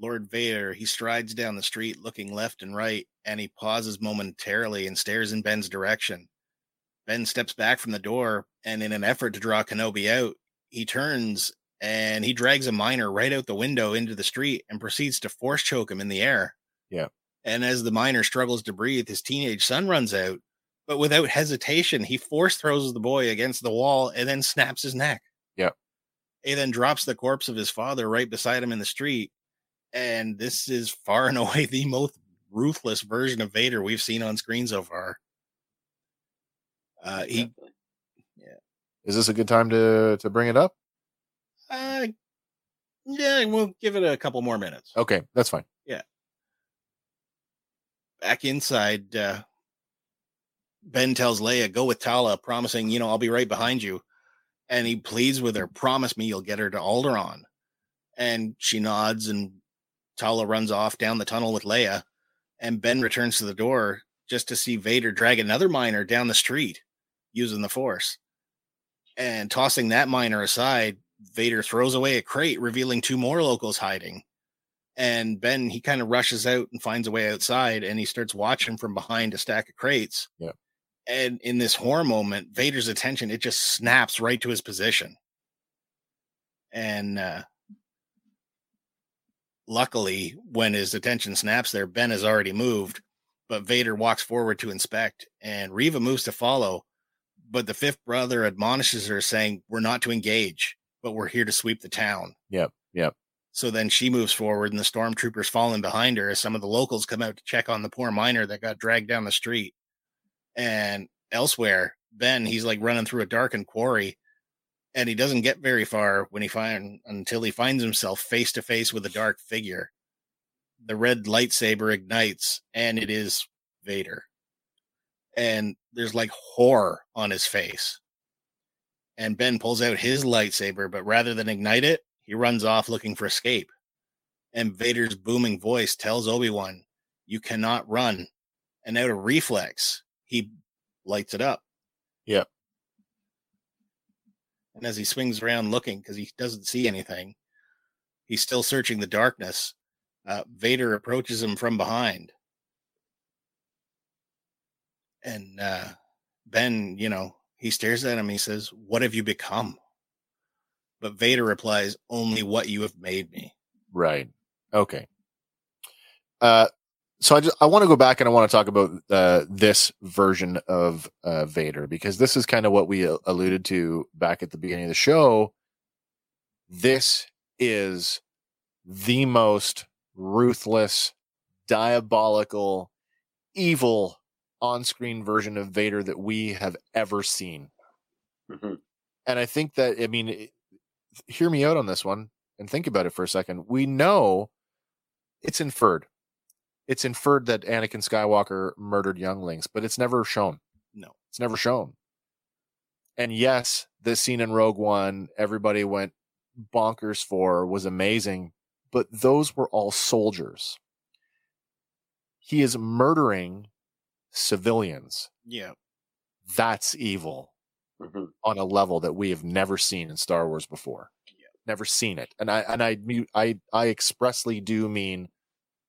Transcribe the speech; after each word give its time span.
Lord 0.00 0.30
Vader, 0.30 0.72
he 0.72 0.86
strides 0.86 1.34
down 1.34 1.56
the 1.56 1.62
street 1.62 1.98
looking 2.00 2.32
left 2.32 2.62
and 2.62 2.74
right, 2.74 3.06
and 3.24 3.38
he 3.38 3.48
pauses 3.48 4.00
momentarily 4.00 4.86
and 4.86 4.96
stares 4.96 5.32
in 5.32 5.42
Ben's 5.42 5.68
direction. 5.68 6.28
Ben 7.06 7.26
steps 7.26 7.52
back 7.52 7.78
from 7.78 7.92
the 7.92 7.98
door, 7.98 8.46
and 8.64 8.82
in 8.82 8.92
an 8.92 9.04
effort 9.04 9.34
to 9.34 9.40
draw 9.40 9.62
Kenobi 9.62 10.10
out, 10.10 10.36
he 10.70 10.86
turns 10.86 11.52
and 11.80 12.24
he 12.24 12.32
drags 12.32 12.66
a 12.66 12.72
miner 12.72 13.10
right 13.10 13.32
out 13.32 13.46
the 13.46 13.54
window 13.54 13.94
into 13.94 14.14
the 14.14 14.24
street 14.24 14.64
and 14.68 14.80
proceeds 14.80 15.20
to 15.20 15.28
force 15.28 15.62
choke 15.62 15.90
him 15.90 16.00
in 16.00 16.08
the 16.08 16.20
air. 16.20 16.54
Yeah. 16.90 17.08
And 17.44 17.64
as 17.64 17.82
the 17.82 17.90
miner 17.90 18.22
struggles 18.22 18.62
to 18.64 18.72
breathe, 18.72 19.08
his 19.08 19.22
teenage 19.22 19.64
son 19.64 19.88
runs 19.88 20.12
out, 20.12 20.40
but 20.86 20.98
without 20.98 21.28
hesitation, 21.28 22.04
he 22.04 22.18
force 22.18 22.56
throws 22.56 22.92
the 22.92 23.00
boy 23.00 23.30
against 23.30 23.62
the 23.62 23.70
wall 23.70 24.10
and 24.10 24.28
then 24.28 24.42
snaps 24.42 24.82
his 24.82 24.94
neck. 24.94 25.22
Yeah. 25.56 25.70
He 26.44 26.54
then 26.54 26.70
drops 26.70 27.04
the 27.04 27.14
corpse 27.14 27.48
of 27.48 27.56
his 27.56 27.70
father 27.70 28.08
right 28.08 28.28
beside 28.28 28.62
him 28.62 28.72
in 28.72 28.78
the 28.78 28.84
street 28.84 29.32
and 29.92 30.38
this 30.38 30.68
is 30.68 30.90
far 30.90 31.28
and 31.28 31.38
away 31.38 31.66
the 31.66 31.84
most 31.86 32.18
ruthless 32.50 33.02
version 33.02 33.40
of 33.40 33.52
Vader 33.52 33.82
we've 33.82 34.02
seen 34.02 34.22
on 34.22 34.36
screen 34.36 34.66
so 34.66 34.82
far. 34.82 35.18
Uh, 37.02 37.24
he, 37.24 37.44
Definitely. 37.44 37.70
Is 39.04 39.16
this 39.16 39.28
a 39.28 39.34
good 39.34 39.48
time 39.48 39.70
to 39.70 40.18
to 40.20 40.30
bring 40.30 40.48
it 40.48 40.56
up? 40.56 40.74
Uh, 41.70 42.06
yeah, 43.06 43.44
we'll 43.44 43.72
give 43.80 43.96
it 43.96 44.04
a 44.04 44.16
couple 44.16 44.42
more 44.42 44.58
minutes. 44.58 44.92
Okay, 44.96 45.22
that's 45.34 45.48
fine. 45.48 45.64
Yeah. 45.86 46.02
Back 48.20 48.44
inside, 48.44 49.14
uh, 49.16 49.42
Ben 50.82 51.14
tells 51.14 51.40
Leia, 51.40 51.72
"Go 51.72 51.84
with 51.84 51.98
Tala," 51.98 52.36
promising, 52.38 52.90
"You 52.90 52.98
know, 52.98 53.08
I'll 53.08 53.18
be 53.18 53.30
right 53.30 53.48
behind 53.48 53.82
you." 53.82 54.02
And 54.68 54.86
he 54.86 54.96
pleads 54.96 55.40
with 55.40 55.56
her, 55.56 55.66
"Promise 55.66 56.16
me 56.16 56.26
you'll 56.26 56.42
get 56.42 56.58
her 56.58 56.70
to 56.70 56.78
Alderaan." 56.78 57.42
And 58.16 58.54
she 58.58 58.80
nods, 58.80 59.28
and 59.28 59.52
Tala 60.16 60.46
runs 60.46 60.70
off 60.70 60.98
down 60.98 61.18
the 61.18 61.24
tunnel 61.24 61.52
with 61.52 61.64
Leia. 61.64 62.02
And 62.58 62.82
Ben 62.82 63.00
returns 63.00 63.38
to 63.38 63.46
the 63.46 63.54
door 63.54 64.02
just 64.28 64.48
to 64.48 64.56
see 64.56 64.76
Vader 64.76 65.12
drag 65.12 65.38
another 65.38 65.68
miner 65.68 66.04
down 66.04 66.28
the 66.28 66.34
street 66.34 66.82
using 67.32 67.62
the 67.62 67.68
Force. 67.70 68.18
And 69.16 69.50
tossing 69.50 69.88
that 69.88 70.08
miner 70.08 70.42
aside, 70.42 70.98
Vader 71.34 71.62
throws 71.62 71.94
away 71.94 72.16
a 72.16 72.22
crate, 72.22 72.60
revealing 72.60 73.00
two 73.00 73.18
more 73.18 73.42
locals 73.42 73.78
hiding. 73.78 74.22
And 74.96 75.40
Ben, 75.40 75.70
he 75.70 75.80
kind 75.80 76.02
of 76.02 76.08
rushes 76.08 76.46
out 76.46 76.68
and 76.72 76.82
finds 76.82 77.08
a 77.08 77.10
way 77.10 77.30
outside 77.30 77.84
and 77.84 77.98
he 77.98 78.04
starts 78.04 78.34
watching 78.34 78.76
from 78.76 78.94
behind 78.94 79.32
a 79.32 79.38
stack 79.38 79.68
of 79.68 79.76
crates. 79.76 80.28
Yep. 80.38 80.56
And 81.06 81.40
in 81.42 81.58
this 81.58 81.74
horror 81.74 82.04
moment, 82.04 82.48
Vader's 82.52 82.88
attention, 82.88 83.30
it 83.30 83.40
just 83.40 83.60
snaps 83.60 84.20
right 84.20 84.40
to 84.40 84.50
his 84.50 84.60
position. 84.60 85.16
And 86.72 87.18
uh, 87.18 87.42
luckily, 89.66 90.36
when 90.52 90.74
his 90.74 90.94
attention 90.94 91.34
snaps 91.34 91.72
there, 91.72 91.86
Ben 91.86 92.10
has 92.10 92.24
already 92.24 92.52
moved, 92.52 93.00
but 93.48 93.62
Vader 93.62 93.94
walks 93.94 94.22
forward 94.22 94.58
to 94.60 94.70
inspect 94.70 95.26
and 95.40 95.72
Reva 95.72 95.98
moves 95.98 96.24
to 96.24 96.32
follow. 96.32 96.84
But 97.50 97.66
the 97.66 97.74
fifth 97.74 98.04
brother 98.04 98.44
admonishes 98.44 99.08
her, 99.08 99.20
saying, 99.20 99.62
We're 99.68 99.80
not 99.80 100.02
to 100.02 100.12
engage, 100.12 100.76
but 101.02 101.12
we're 101.12 101.28
here 101.28 101.44
to 101.44 101.52
sweep 101.52 101.80
the 101.80 101.88
town. 101.88 102.34
Yep, 102.50 102.72
yep. 102.92 103.14
So 103.52 103.70
then 103.70 103.88
she 103.88 104.10
moves 104.10 104.32
forward, 104.32 104.72
and 104.72 104.78
the 104.78 104.84
stormtroopers 104.84 105.48
fall 105.48 105.74
in 105.74 105.80
behind 105.80 106.18
her 106.18 106.30
as 106.30 106.38
some 106.38 106.54
of 106.54 106.60
the 106.60 106.68
locals 106.68 107.06
come 107.06 107.22
out 107.22 107.36
to 107.36 107.44
check 107.44 107.68
on 107.68 107.82
the 107.82 107.88
poor 107.88 108.10
miner 108.10 108.46
that 108.46 108.60
got 108.60 108.78
dragged 108.78 109.08
down 109.08 109.24
the 109.24 109.32
street. 109.32 109.74
And 110.56 111.08
elsewhere, 111.32 111.96
Ben, 112.12 112.46
he's 112.46 112.64
like 112.64 112.78
running 112.80 113.04
through 113.04 113.22
a 113.22 113.26
darkened 113.26 113.66
quarry, 113.66 114.18
and 114.94 115.08
he 115.08 115.14
doesn't 115.14 115.42
get 115.42 115.58
very 115.58 115.84
far 115.84 116.28
when 116.30 116.42
he 116.42 116.48
find 116.48 117.00
until 117.06 117.42
he 117.42 117.50
finds 117.50 117.82
himself 117.82 118.20
face 118.20 118.52
to 118.52 118.62
face 118.62 118.92
with 118.92 119.06
a 119.06 119.10
dark 119.10 119.40
figure. 119.40 119.90
The 120.84 120.96
red 120.96 121.24
lightsaber 121.24 121.92
ignites, 121.92 122.62
and 122.72 122.98
it 122.98 123.10
is 123.10 123.46
Vader. 123.84 124.24
And 125.36 125.76
there's 125.92 126.14
like 126.14 126.30
horror 126.30 127.02
on 127.14 127.30
his 127.30 127.46
face. 127.46 128.00
And 129.20 129.36
Ben 129.36 129.58
pulls 129.58 129.82
out 129.82 129.98
his 129.98 130.24
lightsaber, 130.24 130.90
but 130.90 131.04
rather 131.04 131.34
than 131.34 131.50
ignite 131.50 131.84
it, 131.84 132.00
he 132.24 132.32
runs 132.32 132.64
off 132.64 132.88
looking 132.88 133.14
for 133.14 133.26
escape. 133.26 133.70
And 134.54 134.72
Vader's 134.72 135.14
booming 135.14 135.60
voice 135.60 135.94
tells 135.94 136.26
Obi-Wan, 136.26 136.86
"You 137.26 137.38
cannot 137.38 137.86
run." 137.86 138.28
And 138.82 138.96
out 138.96 139.10
of 139.10 139.18
reflex, 139.18 140.02
he 140.24 140.50
lights 141.04 141.34
it 141.34 141.42
up. 141.42 141.62
Yep. 142.24 142.48
And 144.74 144.86
as 144.86 144.96
he 144.96 145.04
swings 145.04 145.42
around 145.42 145.70
looking 145.70 145.98
because 145.98 146.16
he 146.16 146.30
doesn't 146.38 146.66
see 146.66 146.88
anything, 146.88 147.34
he's 148.24 148.40
still 148.40 148.62
searching 148.62 149.00
the 149.00 149.06
darkness. 149.06 149.74
Uh, 150.26 150.44
Vader 150.50 150.94
approaches 150.94 151.42
him 151.42 151.56
from 151.56 151.76
behind. 151.76 152.32
And 155.22 155.60
uh, 155.60 155.88
Ben, 156.46 156.96
you 156.96 157.10
know, 157.10 157.36
he 157.60 157.70
stares 157.70 158.04
at 158.06 158.16
him. 158.16 158.28
He 158.28 158.38
says, 158.38 158.68
What 158.68 159.02
have 159.02 159.14
you 159.14 159.22
become? 159.22 159.76
But 161.00 161.12
Vader 161.12 161.44
replies, 161.44 161.96
Only 162.08 162.42
what 162.42 162.68
you 162.68 162.82
have 162.82 162.98
made 162.98 163.30
me. 163.30 163.54
Right. 163.92 164.30
Okay. 164.72 165.06
Uh 166.40 166.68
so 167.20 167.36
I 167.36 167.40
just 167.40 167.56
I 167.60 167.66
want 167.66 167.82
to 167.82 167.88
go 167.88 167.96
back 167.96 168.20
and 168.20 168.28
I 168.28 168.32
want 168.32 168.50
to 168.50 168.56
talk 168.56 168.66
about 168.66 168.92
uh, 169.10 169.44
this 169.50 169.92
version 170.00 170.58
of 170.66 171.10
uh, 171.22 171.44
Vader 171.44 171.86
because 171.86 172.16
this 172.16 172.34
is 172.34 172.46
kind 172.46 172.64
of 172.64 172.72
what 172.72 172.88
we 172.88 173.06
uh, 173.06 173.18
alluded 173.26 173.66
to 173.66 174.08
back 174.14 174.42
at 174.42 174.50
the 174.52 174.56
beginning 174.56 174.86
of 174.86 174.90
the 174.90 174.94
show. 174.94 175.52
This 176.70 177.26
is 177.58 178.22
the 178.86 179.26
most 179.26 179.84
ruthless, 180.14 181.12
diabolical, 181.68 182.90
evil 183.54 184.19
on-screen 184.60 185.24
version 185.24 185.56
of 185.56 185.68
Vader 185.70 186.02
that 186.02 186.18
we 186.18 186.52
have 186.54 186.76
ever 186.94 187.22
seen. 187.22 187.70
Mhm. 188.50 188.80
And 189.26 189.38
I 189.38 189.46
think 189.46 189.74
that 189.74 190.00
I 190.00 190.06
mean, 190.06 190.28
it- 190.28 190.54
hear 191.26 191.50
me 191.50 191.64
out 191.64 191.76
on 191.76 191.86
this 191.86 192.04
one 192.04 192.30
and 192.58 192.68
think 192.68 192.86
about 192.86 193.06
it 193.06 193.10
for 193.10 193.22
a 193.22 193.28
second. 193.28 193.66
We 193.68 193.86
know 193.86 194.50
it's 195.42 195.60
inferred. 195.60 196.06
It's 196.86 197.04
inferred 197.04 197.46
that 197.46 197.62
Anakin 197.62 198.02
Skywalker 198.02 198.76
murdered 198.76 199.18
younglings, 199.18 199.66
but 199.66 199.84
it's 199.84 199.98
never 199.98 200.24
shown. 200.24 200.60
No. 200.92 201.14
It's 201.28 201.40
never 201.40 201.56
shown. 201.56 201.96
And 203.16 203.32
yes, 203.32 203.86
this 204.00 204.20
scene 204.20 204.40
in 204.40 204.52
Rogue 204.52 204.76
One, 204.78 205.28
everybody 205.36 205.84
went 205.84 206.14
bonkers 206.72 207.24
for, 207.24 207.66
was 207.66 207.84
amazing, 207.84 208.52
but 208.90 209.06
those 209.10 209.56
were 209.56 209.68
all 209.68 209.90
soldiers. 209.90 210.78
He 212.38 212.62
is 212.62 212.76
murdering 212.76 213.68
civilians. 214.30 215.30
Yeah. 215.44 215.72
That's 216.56 216.94
evil 216.96 217.52
Mhm. 218.00 218.32
on 218.44 218.58
a 218.58 218.64
level 218.64 219.00
that 219.00 219.12
we 219.12 219.30
have 219.30 219.44
never 219.44 219.76
seen 219.78 220.10
in 220.10 220.16
Star 220.16 220.48
Wars 220.48 220.66
before. 220.66 221.10
Yeah. 221.36 221.46
Never 221.66 221.84
seen 221.84 222.18
it. 222.18 222.34
And 222.38 222.50
I 222.50 222.60
and 222.60 222.82
I 222.82 222.96
mu- 222.96 223.26
I 223.34 223.60
I 223.72 223.88
expressly 223.88 224.60
do 224.60 224.88
mean 224.88 225.28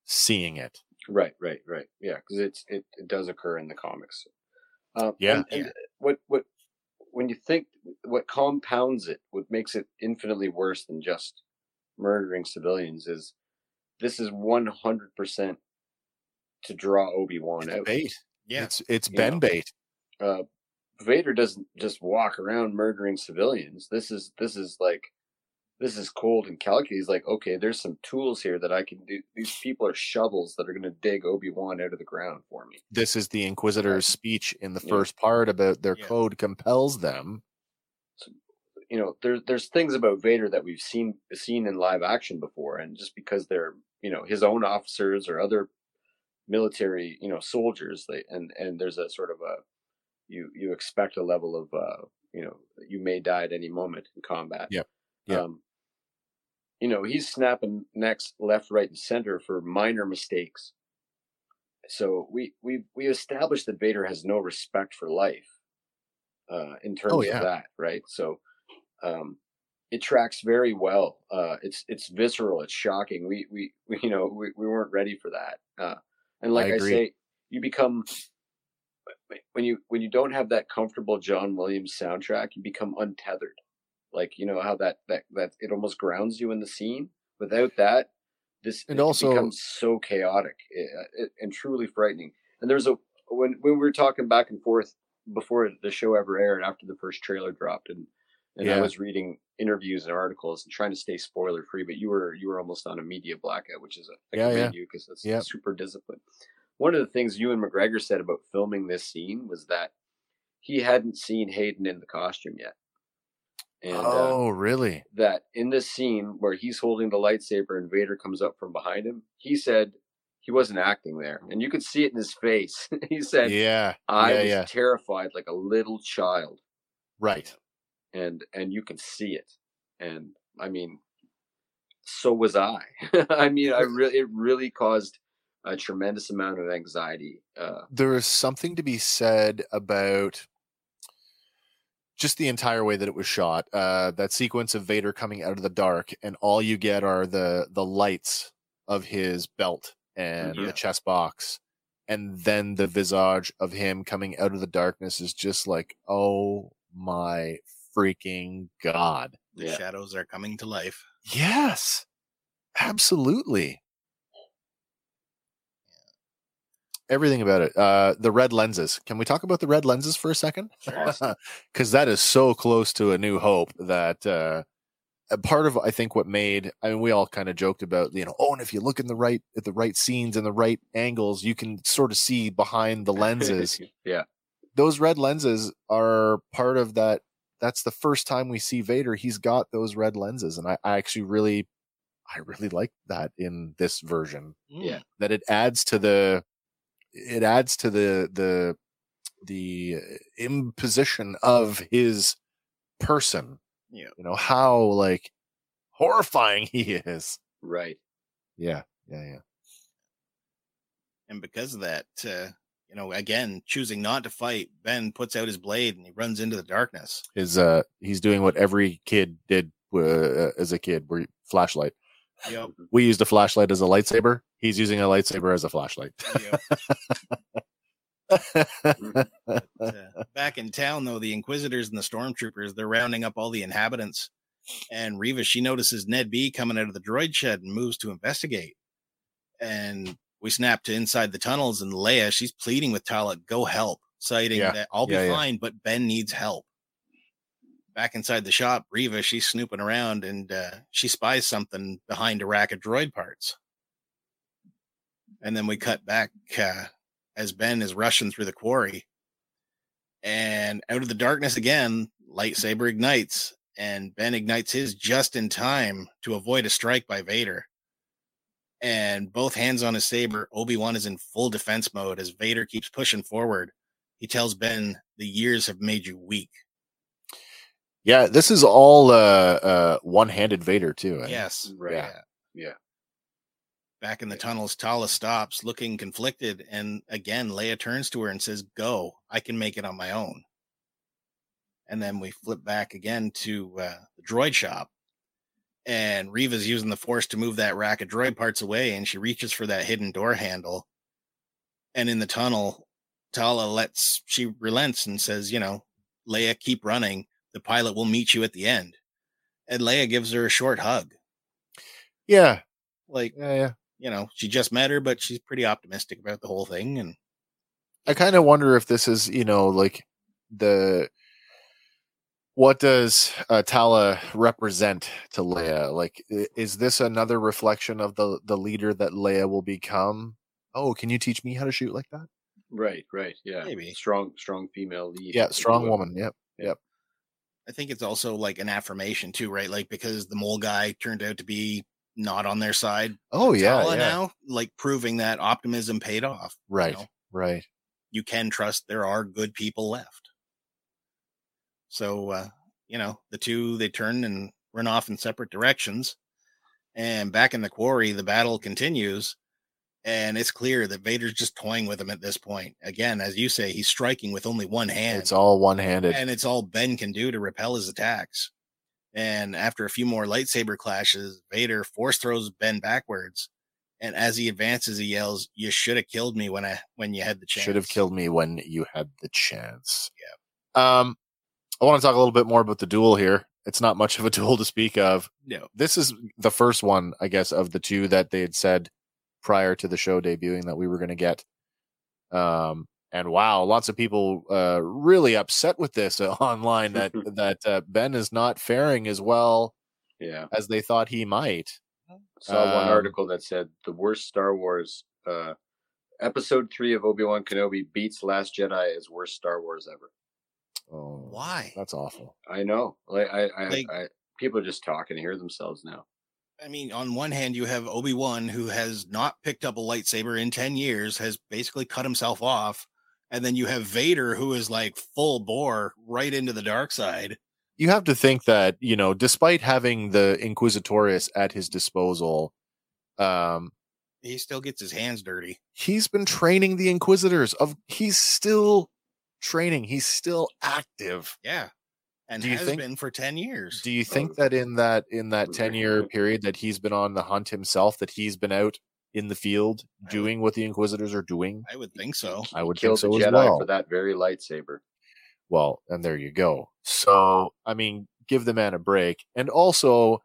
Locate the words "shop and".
294.56-296.32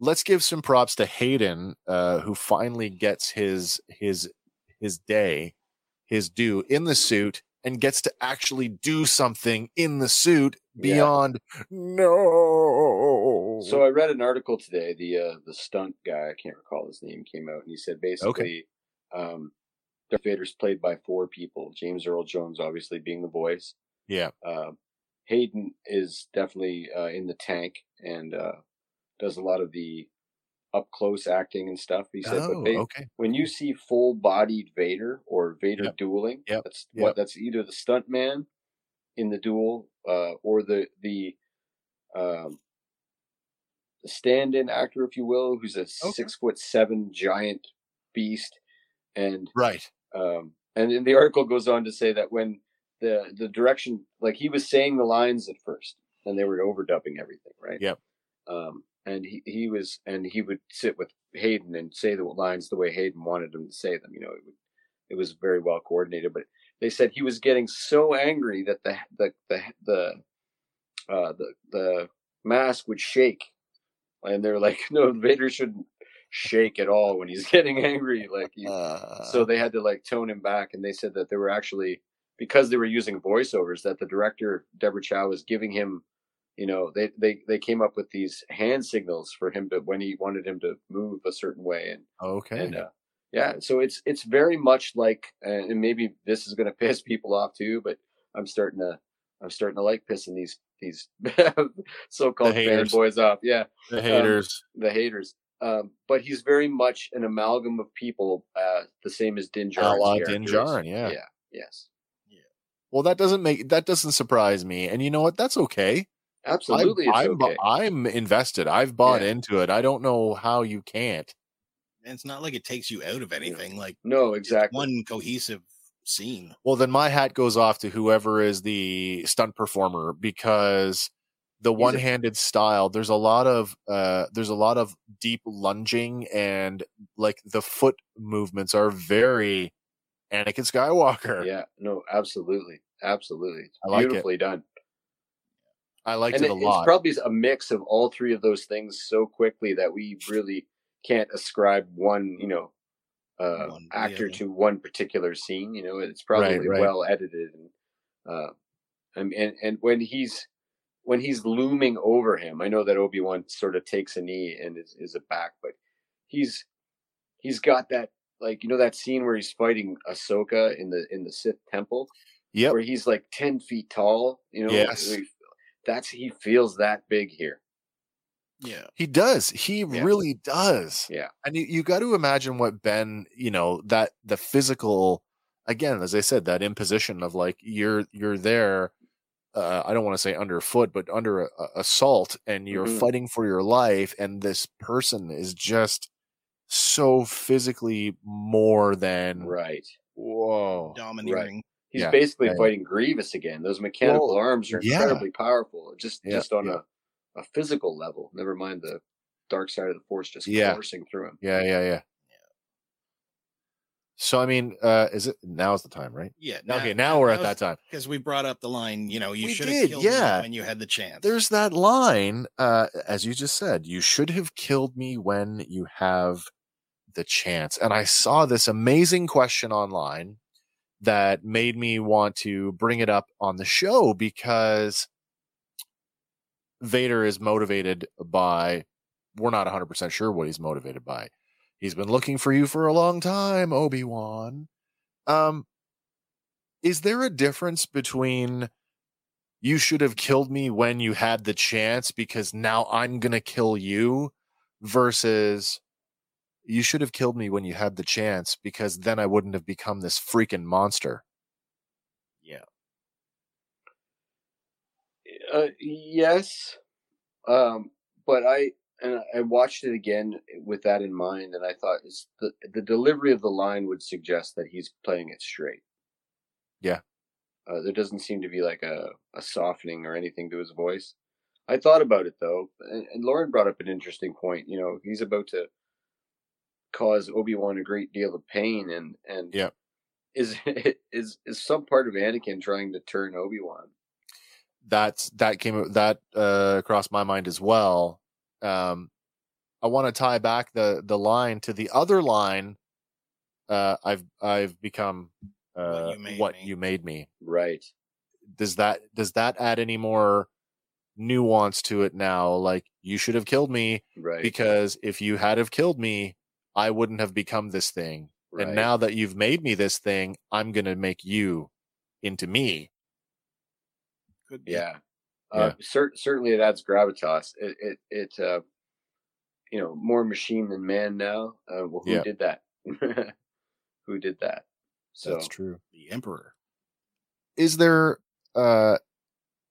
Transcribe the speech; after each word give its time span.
let's 0.00 0.22
give 0.22 0.44
some 0.44 0.60
props 0.62 0.94
to 0.96 1.06
hayden 1.06 1.74
uh 1.88 2.20
who 2.20 2.34
finally 2.34 2.90
gets 2.90 3.30
his 3.30 3.80
his 3.88 4.30
his 4.80 4.98
day 4.98 5.54
his 6.06 6.28
due 6.28 6.62
in 6.68 6.84
the 6.84 6.94
suit 6.94 7.42
and 7.64 7.80
gets 7.80 8.02
to 8.02 8.12
actually 8.20 8.68
do 8.68 9.06
something 9.06 9.70
in 9.76 9.98
the 9.98 10.08
suit 10.08 10.56
Yeah. 10.74 10.82
beyond 10.82 11.40
no 11.70 13.60
So 13.64 13.82
I 13.82 13.88
read 13.88 14.10
an 14.10 14.20
article 14.20 14.58
today. 14.58 14.94
The 14.94 15.18
uh, 15.18 15.34
the 15.46 15.54
stunt 15.54 15.96
guy, 16.06 16.30
I 16.30 16.34
can't 16.40 16.56
recall 16.56 16.86
his 16.86 17.02
name, 17.02 17.24
came 17.24 17.48
out 17.48 17.62
and 17.62 17.68
he 17.68 17.76
said 17.76 18.00
basically, 18.00 18.66
um, 19.14 19.52
Darth 20.10 20.24
Vader's 20.24 20.52
played 20.52 20.80
by 20.80 20.96
four 21.06 21.26
people. 21.28 21.72
James 21.74 22.06
Earl 22.06 22.24
Jones, 22.24 22.60
obviously 22.60 22.98
being 22.98 23.22
the 23.22 23.28
voice. 23.28 23.74
yeah 24.08 24.30
Uh, 24.46 24.72
Hayden 25.26 25.74
is 25.86 26.28
definitely 26.34 26.88
uh, 26.96 27.06
in 27.06 27.26
the 27.26 27.34
tank 27.34 27.76
and 28.00 28.34
uh, 28.34 28.56
does 29.18 29.38
a 29.38 29.42
lot 29.42 29.60
of 29.62 29.72
the 29.72 30.06
up 30.74 30.90
close 30.90 31.26
acting 31.26 31.68
and 31.68 31.78
stuff. 31.78 32.08
He 32.12 32.22
said, 32.22 32.42
oh 32.42 32.54
but 32.54 32.64
they, 32.64 32.76
okay 32.76 33.06
when 33.16 33.32
you 33.32 33.46
see 33.46 33.72
full 33.72 34.14
bodied 34.14 34.70
Vader 34.76 35.22
or 35.26 35.56
Vader 35.60 35.84
Yep. 35.84 35.96
dueling, 35.96 36.42
Yep. 36.48 36.64
that's 36.64 36.86
Yep. 36.94 37.02
what 37.02 37.16
that's 37.16 37.36
either 37.36 37.62
the 37.62 37.72
stunt 37.72 38.08
man 38.08 38.46
in 39.16 39.30
the 39.30 39.38
duel 39.38 39.88
uh, 40.08 40.32
or 40.42 40.62
the 40.62 40.86
the 41.00 41.36
um, 42.16 42.58
the 44.02 44.08
stand-in 44.08 44.68
actor, 44.68 45.04
if 45.04 45.16
you 45.16 45.24
will, 45.24 45.58
who's 45.58 45.76
a 45.76 45.86
six 45.86 46.34
foot 46.34 46.58
seven 46.58 47.10
giant 47.12 47.66
beast, 48.12 48.58
and 49.16 49.50
right 49.54 49.90
um, 50.14 50.52
and 50.76 50.90
then 50.90 51.04
the 51.04 51.14
article 51.14 51.44
goes 51.44 51.68
on 51.68 51.84
to 51.84 51.92
say 51.92 52.12
that 52.12 52.30
when 52.30 52.60
the 53.00 53.32
the 53.36 53.48
direction, 53.48 54.04
like 54.20 54.34
he 54.34 54.48
was 54.48 54.68
saying 54.68 54.96
the 54.96 55.04
lines 55.04 55.48
at 55.48 55.56
first, 55.64 55.96
and 56.26 56.38
they 56.38 56.44
were 56.44 56.58
overdubbing 56.58 57.20
everything, 57.20 57.52
right? 57.62 57.80
Yep. 57.80 57.98
Um, 58.48 58.84
and 59.06 59.24
he, 59.24 59.42
he 59.44 59.68
was, 59.68 60.00
and 60.06 60.26
he 60.26 60.42
would 60.42 60.60
sit 60.70 60.96
with 60.98 61.10
Hayden 61.34 61.74
and 61.76 61.92
say 61.94 62.14
the 62.14 62.24
lines 62.24 62.68
the 62.68 62.76
way 62.76 62.92
Hayden 62.92 63.22
wanted 63.22 63.54
him 63.54 63.66
to 63.66 63.72
say 63.72 63.98
them. 63.98 64.12
You 64.12 64.20
know, 64.20 64.28
it 64.28 64.42
would, 64.44 64.54
it 65.10 65.16
was 65.16 65.32
very 65.32 65.60
well 65.60 65.80
coordinated. 65.80 66.32
But 66.32 66.44
they 66.80 66.90
said 66.90 67.10
he 67.12 67.22
was 67.22 67.38
getting 67.38 67.66
so 67.68 68.14
angry 68.14 68.64
that 68.64 68.82
the 68.84 68.96
the 69.18 69.32
the 69.48 69.60
the 69.86 70.12
uh, 71.08 71.32
the 71.32 71.52
the 71.70 72.08
mask 72.44 72.88
would 72.88 73.00
shake, 73.00 73.44
and 74.22 74.44
they're 74.44 74.60
like, 74.60 74.78
no, 74.90 75.12
Vader 75.12 75.50
shouldn't 75.50 75.86
shake 76.30 76.78
at 76.78 76.88
all 76.88 77.18
when 77.18 77.28
he's 77.28 77.46
getting 77.50 77.84
angry. 77.84 78.28
Like, 78.32 78.52
he, 78.54 78.66
Uh, 78.66 79.24
so 79.24 79.44
they 79.44 79.58
had 79.58 79.72
to 79.72 79.80
like 79.80 80.04
tone 80.04 80.30
him 80.30 80.40
back, 80.40 80.70
and 80.74 80.84
they 80.84 80.92
said 80.92 81.14
that 81.14 81.28
they 81.30 81.36
were 81.36 81.50
actually 81.50 82.02
because 82.38 82.68
they 82.68 82.76
were 82.76 82.84
using 82.84 83.20
voiceovers 83.20 83.82
that 83.82 83.98
the 83.98 84.06
director 84.06 84.64
Deborah 84.78 85.02
Chow 85.02 85.28
was 85.28 85.42
giving 85.44 85.70
him. 85.70 86.02
You 86.56 86.66
know, 86.66 86.92
they 86.94 87.10
they 87.18 87.40
they 87.48 87.58
came 87.58 87.82
up 87.82 87.96
with 87.96 88.10
these 88.10 88.44
hand 88.50 88.84
signals 88.86 89.34
for 89.36 89.50
him 89.50 89.68
to 89.70 89.80
when 89.80 90.00
he 90.00 90.16
wanted 90.18 90.46
him 90.46 90.60
to 90.60 90.74
move 90.90 91.20
a 91.26 91.32
certain 91.32 91.64
way, 91.64 91.90
and 91.90 92.02
okay. 92.22 92.64
and 92.64 92.76
uh, 92.76 92.88
yeah, 93.32 93.54
so 93.58 93.80
it's 93.80 94.00
it's 94.06 94.22
very 94.22 94.56
much 94.56 94.92
like, 94.94 95.26
uh, 95.44 95.50
and 95.50 95.80
maybe 95.80 96.14
this 96.24 96.46
is 96.46 96.54
going 96.54 96.66
to 96.70 96.72
piss 96.72 97.02
people 97.02 97.34
off 97.34 97.54
too, 97.54 97.80
but 97.84 97.98
I'm 98.36 98.46
starting 98.46 98.78
to 98.80 98.98
I'm 99.42 99.50
starting 99.50 99.76
to 99.76 99.82
like 99.82 100.04
pissing 100.08 100.34
these 100.34 100.58
these 100.80 101.08
so-called 102.10 102.54
The 102.54 102.66
fanboys 102.66 103.18
off. 103.18 103.40
Yeah, 103.42 103.64
the 103.90 104.00
haters. 104.00 104.62
the 104.74 104.90
haters. 104.90 105.34
Um, 105.60 105.92
but 106.08 106.20
he's 106.20 106.42
very 106.42 106.68
much 106.68 107.10
an 107.12 107.24
amalgam 107.24 107.80
of 107.80 107.92
people, 107.94 108.44
uh, 108.54 108.82
the 109.02 109.10
same 109.10 109.38
as 109.38 109.48
Din 109.48 109.72
A 109.78 109.94
la 109.94 110.16
Djarin's 110.16 110.28
Din. 110.28 110.44
Djarin, 110.44 110.84
yeah. 110.84 111.08
yeah, 111.10 111.24
yes, 111.52 111.88
Yeah. 112.28 112.40
well, 112.90 113.02
that 113.04 113.16
doesn't 113.16 113.42
make 113.42 113.68
that 113.70 113.86
doesn't 113.86 114.12
surprise 114.12 114.64
me. 114.64 114.88
And 114.88 115.02
you 115.02 115.10
know 115.10 115.22
what? 115.22 115.36
That's 115.36 115.56
okay. 115.56 116.08
Absolutely. 116.46 117.08
I'm, 117.08 117.32
I'm, 117.32 117.42
okay. 117.42 117.56
I'm 117.62 118.06
invested. 118.06 118.66
I've 118.68 118.96
bought 118.96 119.22
Yeah. 119.22 119.28
into 119.28 119.60
it. 119.60 119.70
I 119.70 119.82
don't 119.82 120.02
know 120.02 120.34
how 120.34 120.62
you 120.62 120.82
can't. 120.82 121.32
And 122.04 122.12
it's 122.14 122.24
not 122.24 122.42
like 122.42 122.54
it 122.54 122.64
takes 122.64 122.90
you 122.90 123.02
out 123.02 123.22
of 123.22 123.32
anything. 123.32 123.76
Like 123.76 123.96
no, 124.04 124.34
exactly. 124.34 124.76
one 124.76 125.04
cohesive 125.08 125.62
scene. 126.04 126.54
Well, 126.64 126.76
then 126.76 126.90
my 126.90 127.08
hat 127.08 127.32
goes 127.34 127.56
off 127.56 127.78
to 127.78 127.88
whoever 127.88 128.42
is 128.42 128.62
the 128.62 129.24
stunt 129.26 129.56
performer 129.56 130.12
because 130.12 131.10
the 131.62 131.72
He's 131.72 131.80
one-handed 131.80 132.36
style. 132.36 132.90
There's 132.90 133.08
a 133.08 133.14
lot 133.14 133.46
of 133.46 133.74
uh, 133.88 134.26
there's 134.34 134.50
a 134.50 134.54
lot 134.54 134.76
of 134.76 134.94
deep 135.20 135.40
lunging 135.46 136.26
and 136.34 136.82
like 137.16 137.40
the 137.46 137.62
foot 137.62 137.96
movements 138.18 138.74
are 138.74 138.90
very 138.90 139.72
Anakin 140.30 140.70
Skywalker. 140.70 141.46
Yeah, 141.46 141.64
no, 141.78 142.02
absolutely, 142.12 142.82
absolutely. 143.02 143.62
It's 143.62 143.78
I 143.82 143.88
like 143.88 144.04
it. 144.04 144.08
beautifully 144.08 144.36
done. 144.36 144.62
I 146.06 146.14
liked 146.16 146.36
and 146.36 146.44
it 146.44 146.50
a 146.50 146.54
lot. 146.54 146.80
it's 146.80 146.84
probably 146.84 147.14
a 147.24 147.30
mix 147.30 147.70
of 147.70 147.82
all 147.82 148.10
three 148.10 148.34
of 148.34 148.42
those 148.42 148.64
things 148.64 149.04
so 149.06 149.26
quickly 149.26 149.72
that 149.74 149.92
we 149.92 150.18
really 150.28 150.66
can't 151.06 151.28
ascribe 151.32 151.86
one, 151.94 152.36
you 152.38 152.46
know, 152.46 152.70
uh, 153.40 153.66
One 153.68 153.88
actor 153.92 154.26
other. 154.26 154.28
to 154.30 154.50
one 154.50 154.78
particular 154.78 155.34
scene. 155.34 155.74
You 155.74 155.82
know, 155.82 155.98
it's 155.98 156.22
probably 156.22 156.68
right. 156.68 156.80
well 156.80 157.04
edited, 157.04 157.50
and 157.54 157.68
uh, 158.32 158.50
and 159.16 159.32
and 159.32 159.54
and 159.62 159.78
when 159.80 160.00
he's 160.00 160.46
when 161.02 161.20
he's 161.20 161.44
looming 161.44 161.98
over 162.02 162.36
him, 162.36 162.62
I 162.62 162.68
know 162.68 162.84
that 162.84 162.96
Obi 162.96 163.20
Wan 163.20 163.44
sort 163.48 163.76
of 163.76 163.84
takes 163.84 164.16
a 164.16 164.22
knee 164.22 164.56
and 164.62 164.78
is 164.78 164.94
is 164.98 165.14
a 165.16 165.20
back, 165.28 165.52
but 165.62 165.72
he's 166.28 166.64
he's 167.38 167.58
got 167.58 167.88
that 167.88 168.10
like 168.40 168.62
you 168.62 168.68
know 168.68 168.76
that 168.76 168.94
scene 168.94 169.24
where 169.24 169.36
he's 169.36 169.52
fighting 169.52 169.96
Ahsoka 170.08 170.76
in 170.78 170.90
the 170.90 171.06
in 171.10 171.24
the 171.24 171.32
Sith 171.32 171.58
temple 171.70 172.08
yep. 172.52 172.72
where 172.72 172.82
he's 172.82 173.06
like 173.06 173.24
10 173.32 173.60
feet 173.60 173.90
tall 173.90 174.40
you 174.52 174.66
know 174.66 174.72
Yes. 174.72 175.16
That's 175.86 176.08
he 176.08 176.30
feels 176.30 176.76
that 176.76 177.02
big 177.08 177.30
here 177.30 177.60
Yeah. 178.60 178.86
He 178.94 179.06
does. 179.06 179.50
He 179.50 179.80
Yeah. 179.80 180.04
really 180.04 180.34
does. 180.34 181.10
Yeah. 181.10 181.28
And 181.44 181.56
you, 181.56 181.62
you 181.64 181.82
got 181.82 181.98
to 182.00 182.14
imagine 182.14 182.58
what 182.58 182.82
Ben, 182.82 183.26
you 183.36 183.50
know, 183.50 183.82
that 183.84 184.12
the 184.24 184.36
physical, 184.36 185.22
again, 185.66 186.02
as 186.02 186.14
I 186.14 186.20
said, 186.20 186.44
that 186.46 186.62
imposition 186.62 187.22
of 187.22 187.34
like 187.34 187.58
you're 187.60 188.04
you're 188.12 188.38
there. 188.38 188.92
Uh, 189.54 189.82
I 189.86 189.94
don't 189.94 190.04
want 190.04 190.14
to 190.14 190.18
say 190.22 190.34
underfoot, 190.34 190.92
but 190.92 191.08
under 191.10 191.42
a, 191.44 191.48
a 191.58 191.68
assault, 191.80 192.36
and 192.46 192.68
you're 192.68 192.86
Mhm. 192.86 192.98
fighting 193.00 193.28
for 193.28 193.46
your 193.46 193.62
life, 193.62 194.14
and 194.18 194.42
this 194.42 194.66
person 194.80 195.30
is 195.30 195.54
just 195.54 196.10
so 196.68 197.24
physically 197.24 198.16
more 198.24 198.96
than 198.96 199.44
right 199.44 199.86
whoa. 200.14 200.92
Domineering. 200.96 201.62
He's 201.94 202.02
Yeah. 202.02 202.10
basically 202.10 202.48
Yeah, 202.48 202.52
yeah. 202.52 202.58
fighting 202.58 202.82
grievous 202.82 203.32
again 203.34 203.62
those 203.62 203.80
mechanical 203.80 204.28
Well, 204.28 204.36
arms 204.36 204.70
are 204.74 204.80
yeah. 204.82 205.00
incredibly 205.00 205.30
powerful 205.30 205.94
just 205.96 206.20
Yeah, 206.24 206.32
just 206.38 206.52
on 206.52 206.66
yeah. 206.66 206.80
a, 207.36 207.40
a 207.40 207.44
physical 207.54 207.96
level 207.96 208.30
never 208.34 208.54
mind 208.54 208.82
the 208.82 209.00
dark 209.48 209.70
side 209.70 209.88
of 209.88 209.94
the 209.94 210.04
force 210.08 210.28
just 210.28 210.46
Yeah. 210.46 210.74
coursing 210.74 211.06
through 211.10 211.28
him 211.28 211.38
Yeah, 211.40 211.62
yeah, 211.62 211.80
yeah. 211.80 212.02
So 214.16 214.40
I 214.40 214.46
mean, 214.46 214.76
uh, 214.80 215.08
is 215.12 215.26
it 215.26 215.36
now's 215.42 215.82
the 215.82 215.88
time, 215.88 216.12
right? 216.14 216.32
Yeah. 216.38 216.60
okay, 216.70 216.94
now 216.94 217.18
we're 217.18 217.30
at 217.30 217.42
that 217.42 217.58
time. 217.58 217.76
Because 217.90 218.06
we 218.06 218.18
brought 218.18 218.44
up 218.46 218.60
the 218.60 218.68
line, 218.68 219.10
you 219.10 219.18
know, 219.18 219.32
you 219.32 219.48
should 219.52 219.66
have 219.68 219.88
killed 219.88 220.04
me 220.04 220.10
yeah. 220.10 220.40
when 220.40 220.52
you 220.52 220.62
had 220.62 220.78
the 220.78 220.86
chance. 220.86 221.18
there's 221.22 221.48
that 221.48 221.72
line 221.72 222.46
uh 222.58 222.86
as 223.08 223.24
you 223.26 223.34
just 223.34 223.56
said 223.56 223.86
you 223.86 224.00
should 224.00 224.30
have 224.30 224.54
killed 224.54 224.96
me 224.96 225.18
when 225.18 225.64
you 225.68 225.86
have 225.96 226.44
the 227.14 227.24
chance 227.24 227.76
and 227.78 227.92
i 227.92 228.02
saw 228.04 228.46
this 228.46 228.66
amazing 228.68 229.26
question 229.26 229.72
online 229.72 230.36
that 231.00 231.44
made 231.44 231.76
me 231.76 231.98
want 231.98 232.36
to 232.36 232.72
bring 232.72 233.00
it 233.00 233.08
up 233.08 233.28
on 233.40 233.56
the 233.56 233.64
show 233.64 234.14
because 234.14 235.08
vader 236.80 237.24
is 237.24 237.40
motivated 237.40 238.06
by 238.24 238.84
we're 239.36 239.50
not 239.50 239.66
100% 239.66 240.10
sure 240.12 240.30
what 240.30 240.46
he's 240.46 240.60
motivated 240.60 241.04
by. 241.04 241.28
He's 241.80 241.94
been 241.94 242.08
looking 242.08 242.38
for 242.38 242.52
you 242.52 242.68
for 242.68 242.86
a 242.86 242.92
long 242.92 243.20
time 243.20 243.72
obi-wan. 243.72 244.68
Um 245.26 245.66
is 246.82 247.00
there 247.00 247.22
a 247.22 247.30
difference 247.30 247.86
between 247.86 248.68
you 249.62 249.78
should 249.78 250.02
have 250.02 250.16
killed 250.16 250.50
me 250.50 250.68
when 250.68 251.00
you 251.00 251.14
had 251.14 251.44
the 251.44 251.54
chance 251.54 252.10
because 252.10 252.52
now 252.52 252.86
I'm 252.92 253.18
going 253.18 253.32
to 253.32 253.40
kill 253.40 253.78
you 253.78 254.30
versus 254.82 255.80
you 256.64 256.82
should 256.82 257.00
have 257.00 257.12
killed 257.12 257.36
me 257.36 257.50
when 257.50 257.64
you 257.64 257.74
had 257.74 257.96
the 257.96 258.02
chance 258.02 258.56
because 258.62 258.98
then 259.00 259.18
I 259.18 259.26
wouldn't 259.26 259.54
have 259.54 259.66
become 259.66 260.00
this 260.00 260.18
freaking 260.18 260.64
monster. 260.64 261.24
yeah. 262.42 262.64
uh, 265.52 265.68
yes 265.80 266.76
um 267.48 267.90
but 268.26 268.44
i 268.46 268.70
and 269.02 269.20
i 269.34 269.40
watched 269.40 269.84
it 269.84 269.92
again 269.94 270.34
with 270.64 270.82
that 270.82 271.02
in 271.02 271.12
mind 271.12 271.54
and 271.54 271.64
i 271.64 271.72
thought 271.74 272.00
it's 272.04 272.28
the 272.40 272.50
the 272.72 272.82
delivery 272.82 273.32
of 273.32 273.40
the 273.40 273.50
line 273.50 273.86
would 273.86 274.02
suggest 274.02 274.54
that 274.56 274.66
he's 274.66 274.92
playing 275.04 275.28
it 275.30 275.42
straight 275.42 275.82
Yeah. 276.80 277.00
uh, 277.70 277.80
there 277.82 277.92
doesn't 277.92 278.20
seem 278.20 278.40
to 278.42 278.48
be 278.48 278.62
like 278.62 278.82
a, 278.82 279.08
a 279.34 279.42
softening 279.42 280.06
or 280.06 280.14
anything 280.16 280.50
to 280.50 280.58
his 280.58 280.70
voice 280.70 281.14
i 281.68 281.76
thought 281.76 282.02
about 282.02 282.26
it 282.26 282.34
though 282.40 282.70
and, 282.80 283.06
and 283.12 283.24
lauren 283.24 283.50
brought 283.50 283.68
up 283.68 283.80
an 283.80 283.88
interesting 283.88 284.34
point 284.34 284.68
you 284.68 284.78
know 284.78 284.98
he's 285.04 285.20
about 285.20 285.46
to 285.48 285.66
cause 286.94 287.30
obi-wan 287.34 287.78
a 287.78 287.82
great 287.82 288.12
deal 288.12 288.34
of 288.34 288.46
pain 288.48 288.90
and 288.90 289.16
and 289.28 289.54
Yeah. 289.54 289.70
is 290.34 290.56
is 291.12 291.38
is 291.46 291.62
some 291.62 291.86
part 291.86 292.08
of 292.08 292.14
anakin 292.14 292.60
trying 292.62 292.92
to 292.94 293.00
turn 293.00 293.36
obi-wan 293.36 293.90
That's 294.86 295.30
that 295.30 295.58
came 295.60 295.92
that 295.92 296.20
uh 296.34 296.82
crossed 296.84 297.10
my 297.10 297.24
mind 297.24 297.48
as 297.48 297.60
well. 297.60 298.20
Um 298.60 299.10
I 299.82 299.88
want 299.88 300.06
to 300.14 300.18
tie 300.18 300.38
back 300.38 300.72
the 300.74 301.02
the 301.04 301.18
line 301.18 301.60
to 301.62 301.72
the 301.72 301.90
other 301.92 302.22
line 302.22 302.78
uh 303.68 303.96
I've 304.04 304.24
I've 304.42 304.80
become 304.80 305.32
uh 305.76 306.14
you 306.14 306.18
made 306.18 306.38
what 306.38 306.62
you 306.62 306.76
made 306.76 307.04
me. 307.04 307.28
right 307.40 307.84
does 308.56 308.76
that 308.76 309.00
does 309.14 309.32
that 309.32 309.56
add 309.60 309.78
any 309.78 309.96
more 309.96 310.48
nuance 311.16 311.82
to 311.82 312.02
it 312.02 312.14
now 312.14 312.52
like 312.54 312.86
you 313.02 313.18
should 313.18 313.34
have 313.36 313.46
killed 313.46 313.70
me 313.70 314.02
right 314.16 314.42
because 314.42 314.98
if 315.02 315.20
you 315.20 315.36
had 315.36 315.58
have 315.58 315.70
killed 315.70 315.98
me 316.00 316.36
i 316.76 316.90
wouldn't 316.90 317.20
have 317.20 317.32
become 317.34 317.70
this 317.70 317.90
thing 317.90 318.28
right. 318.52 318.66
and 318.66 318.74
now 318.76 318.96
that 318.96 319.14
you've 319.14 319.36
made 319.36 319.62
me 319.62 319.74
this 319.74 319.98
thing 319.98 320.36
i'm 320.52 320.72
going 320.72 320.84
to 320.84 320.96
make 320.96 321.24
you 321.24 321.70
into 322.22 322.46
me 322.46 322.90
Could 324.48 324.64
be. 324.64 324.72
Yeah. 324.72 324.96
Uh, 325.52 325.72
cer- 325.80 326.12
certainly 326.16 326.50
it 326.52 326.58
adds 326.60 326.82
gravitas. 326.82 327.52
It, 327.56 327.76
it, 327.80 327.98
it, 328.10 328.34
uh, 328.44 328.60
you 329.70 329.78
know, 329.78 329.94
more 329.94 330.24
machine 330.24 330.68
than 330.68 330.84
man 330.84 331.16
now. 331.16 331.54
Uh, 331.70 331.86
well, 331.86 332.02
who 332.04 332.10
Yeah. 332.12 332.22
did 332.24 332.38
that? 332.40 332.62
who 334.06 334.18
did 334.18 334.38
that? 334.40 334.64
So, 335.12 335.30
that's 335.30 335.46
true 335.46 335.78
The 335.92 336.10
Emperor. 336.10 336.54
is 337.56 337.76
there 337.76 338.18
uh 338.56 338.98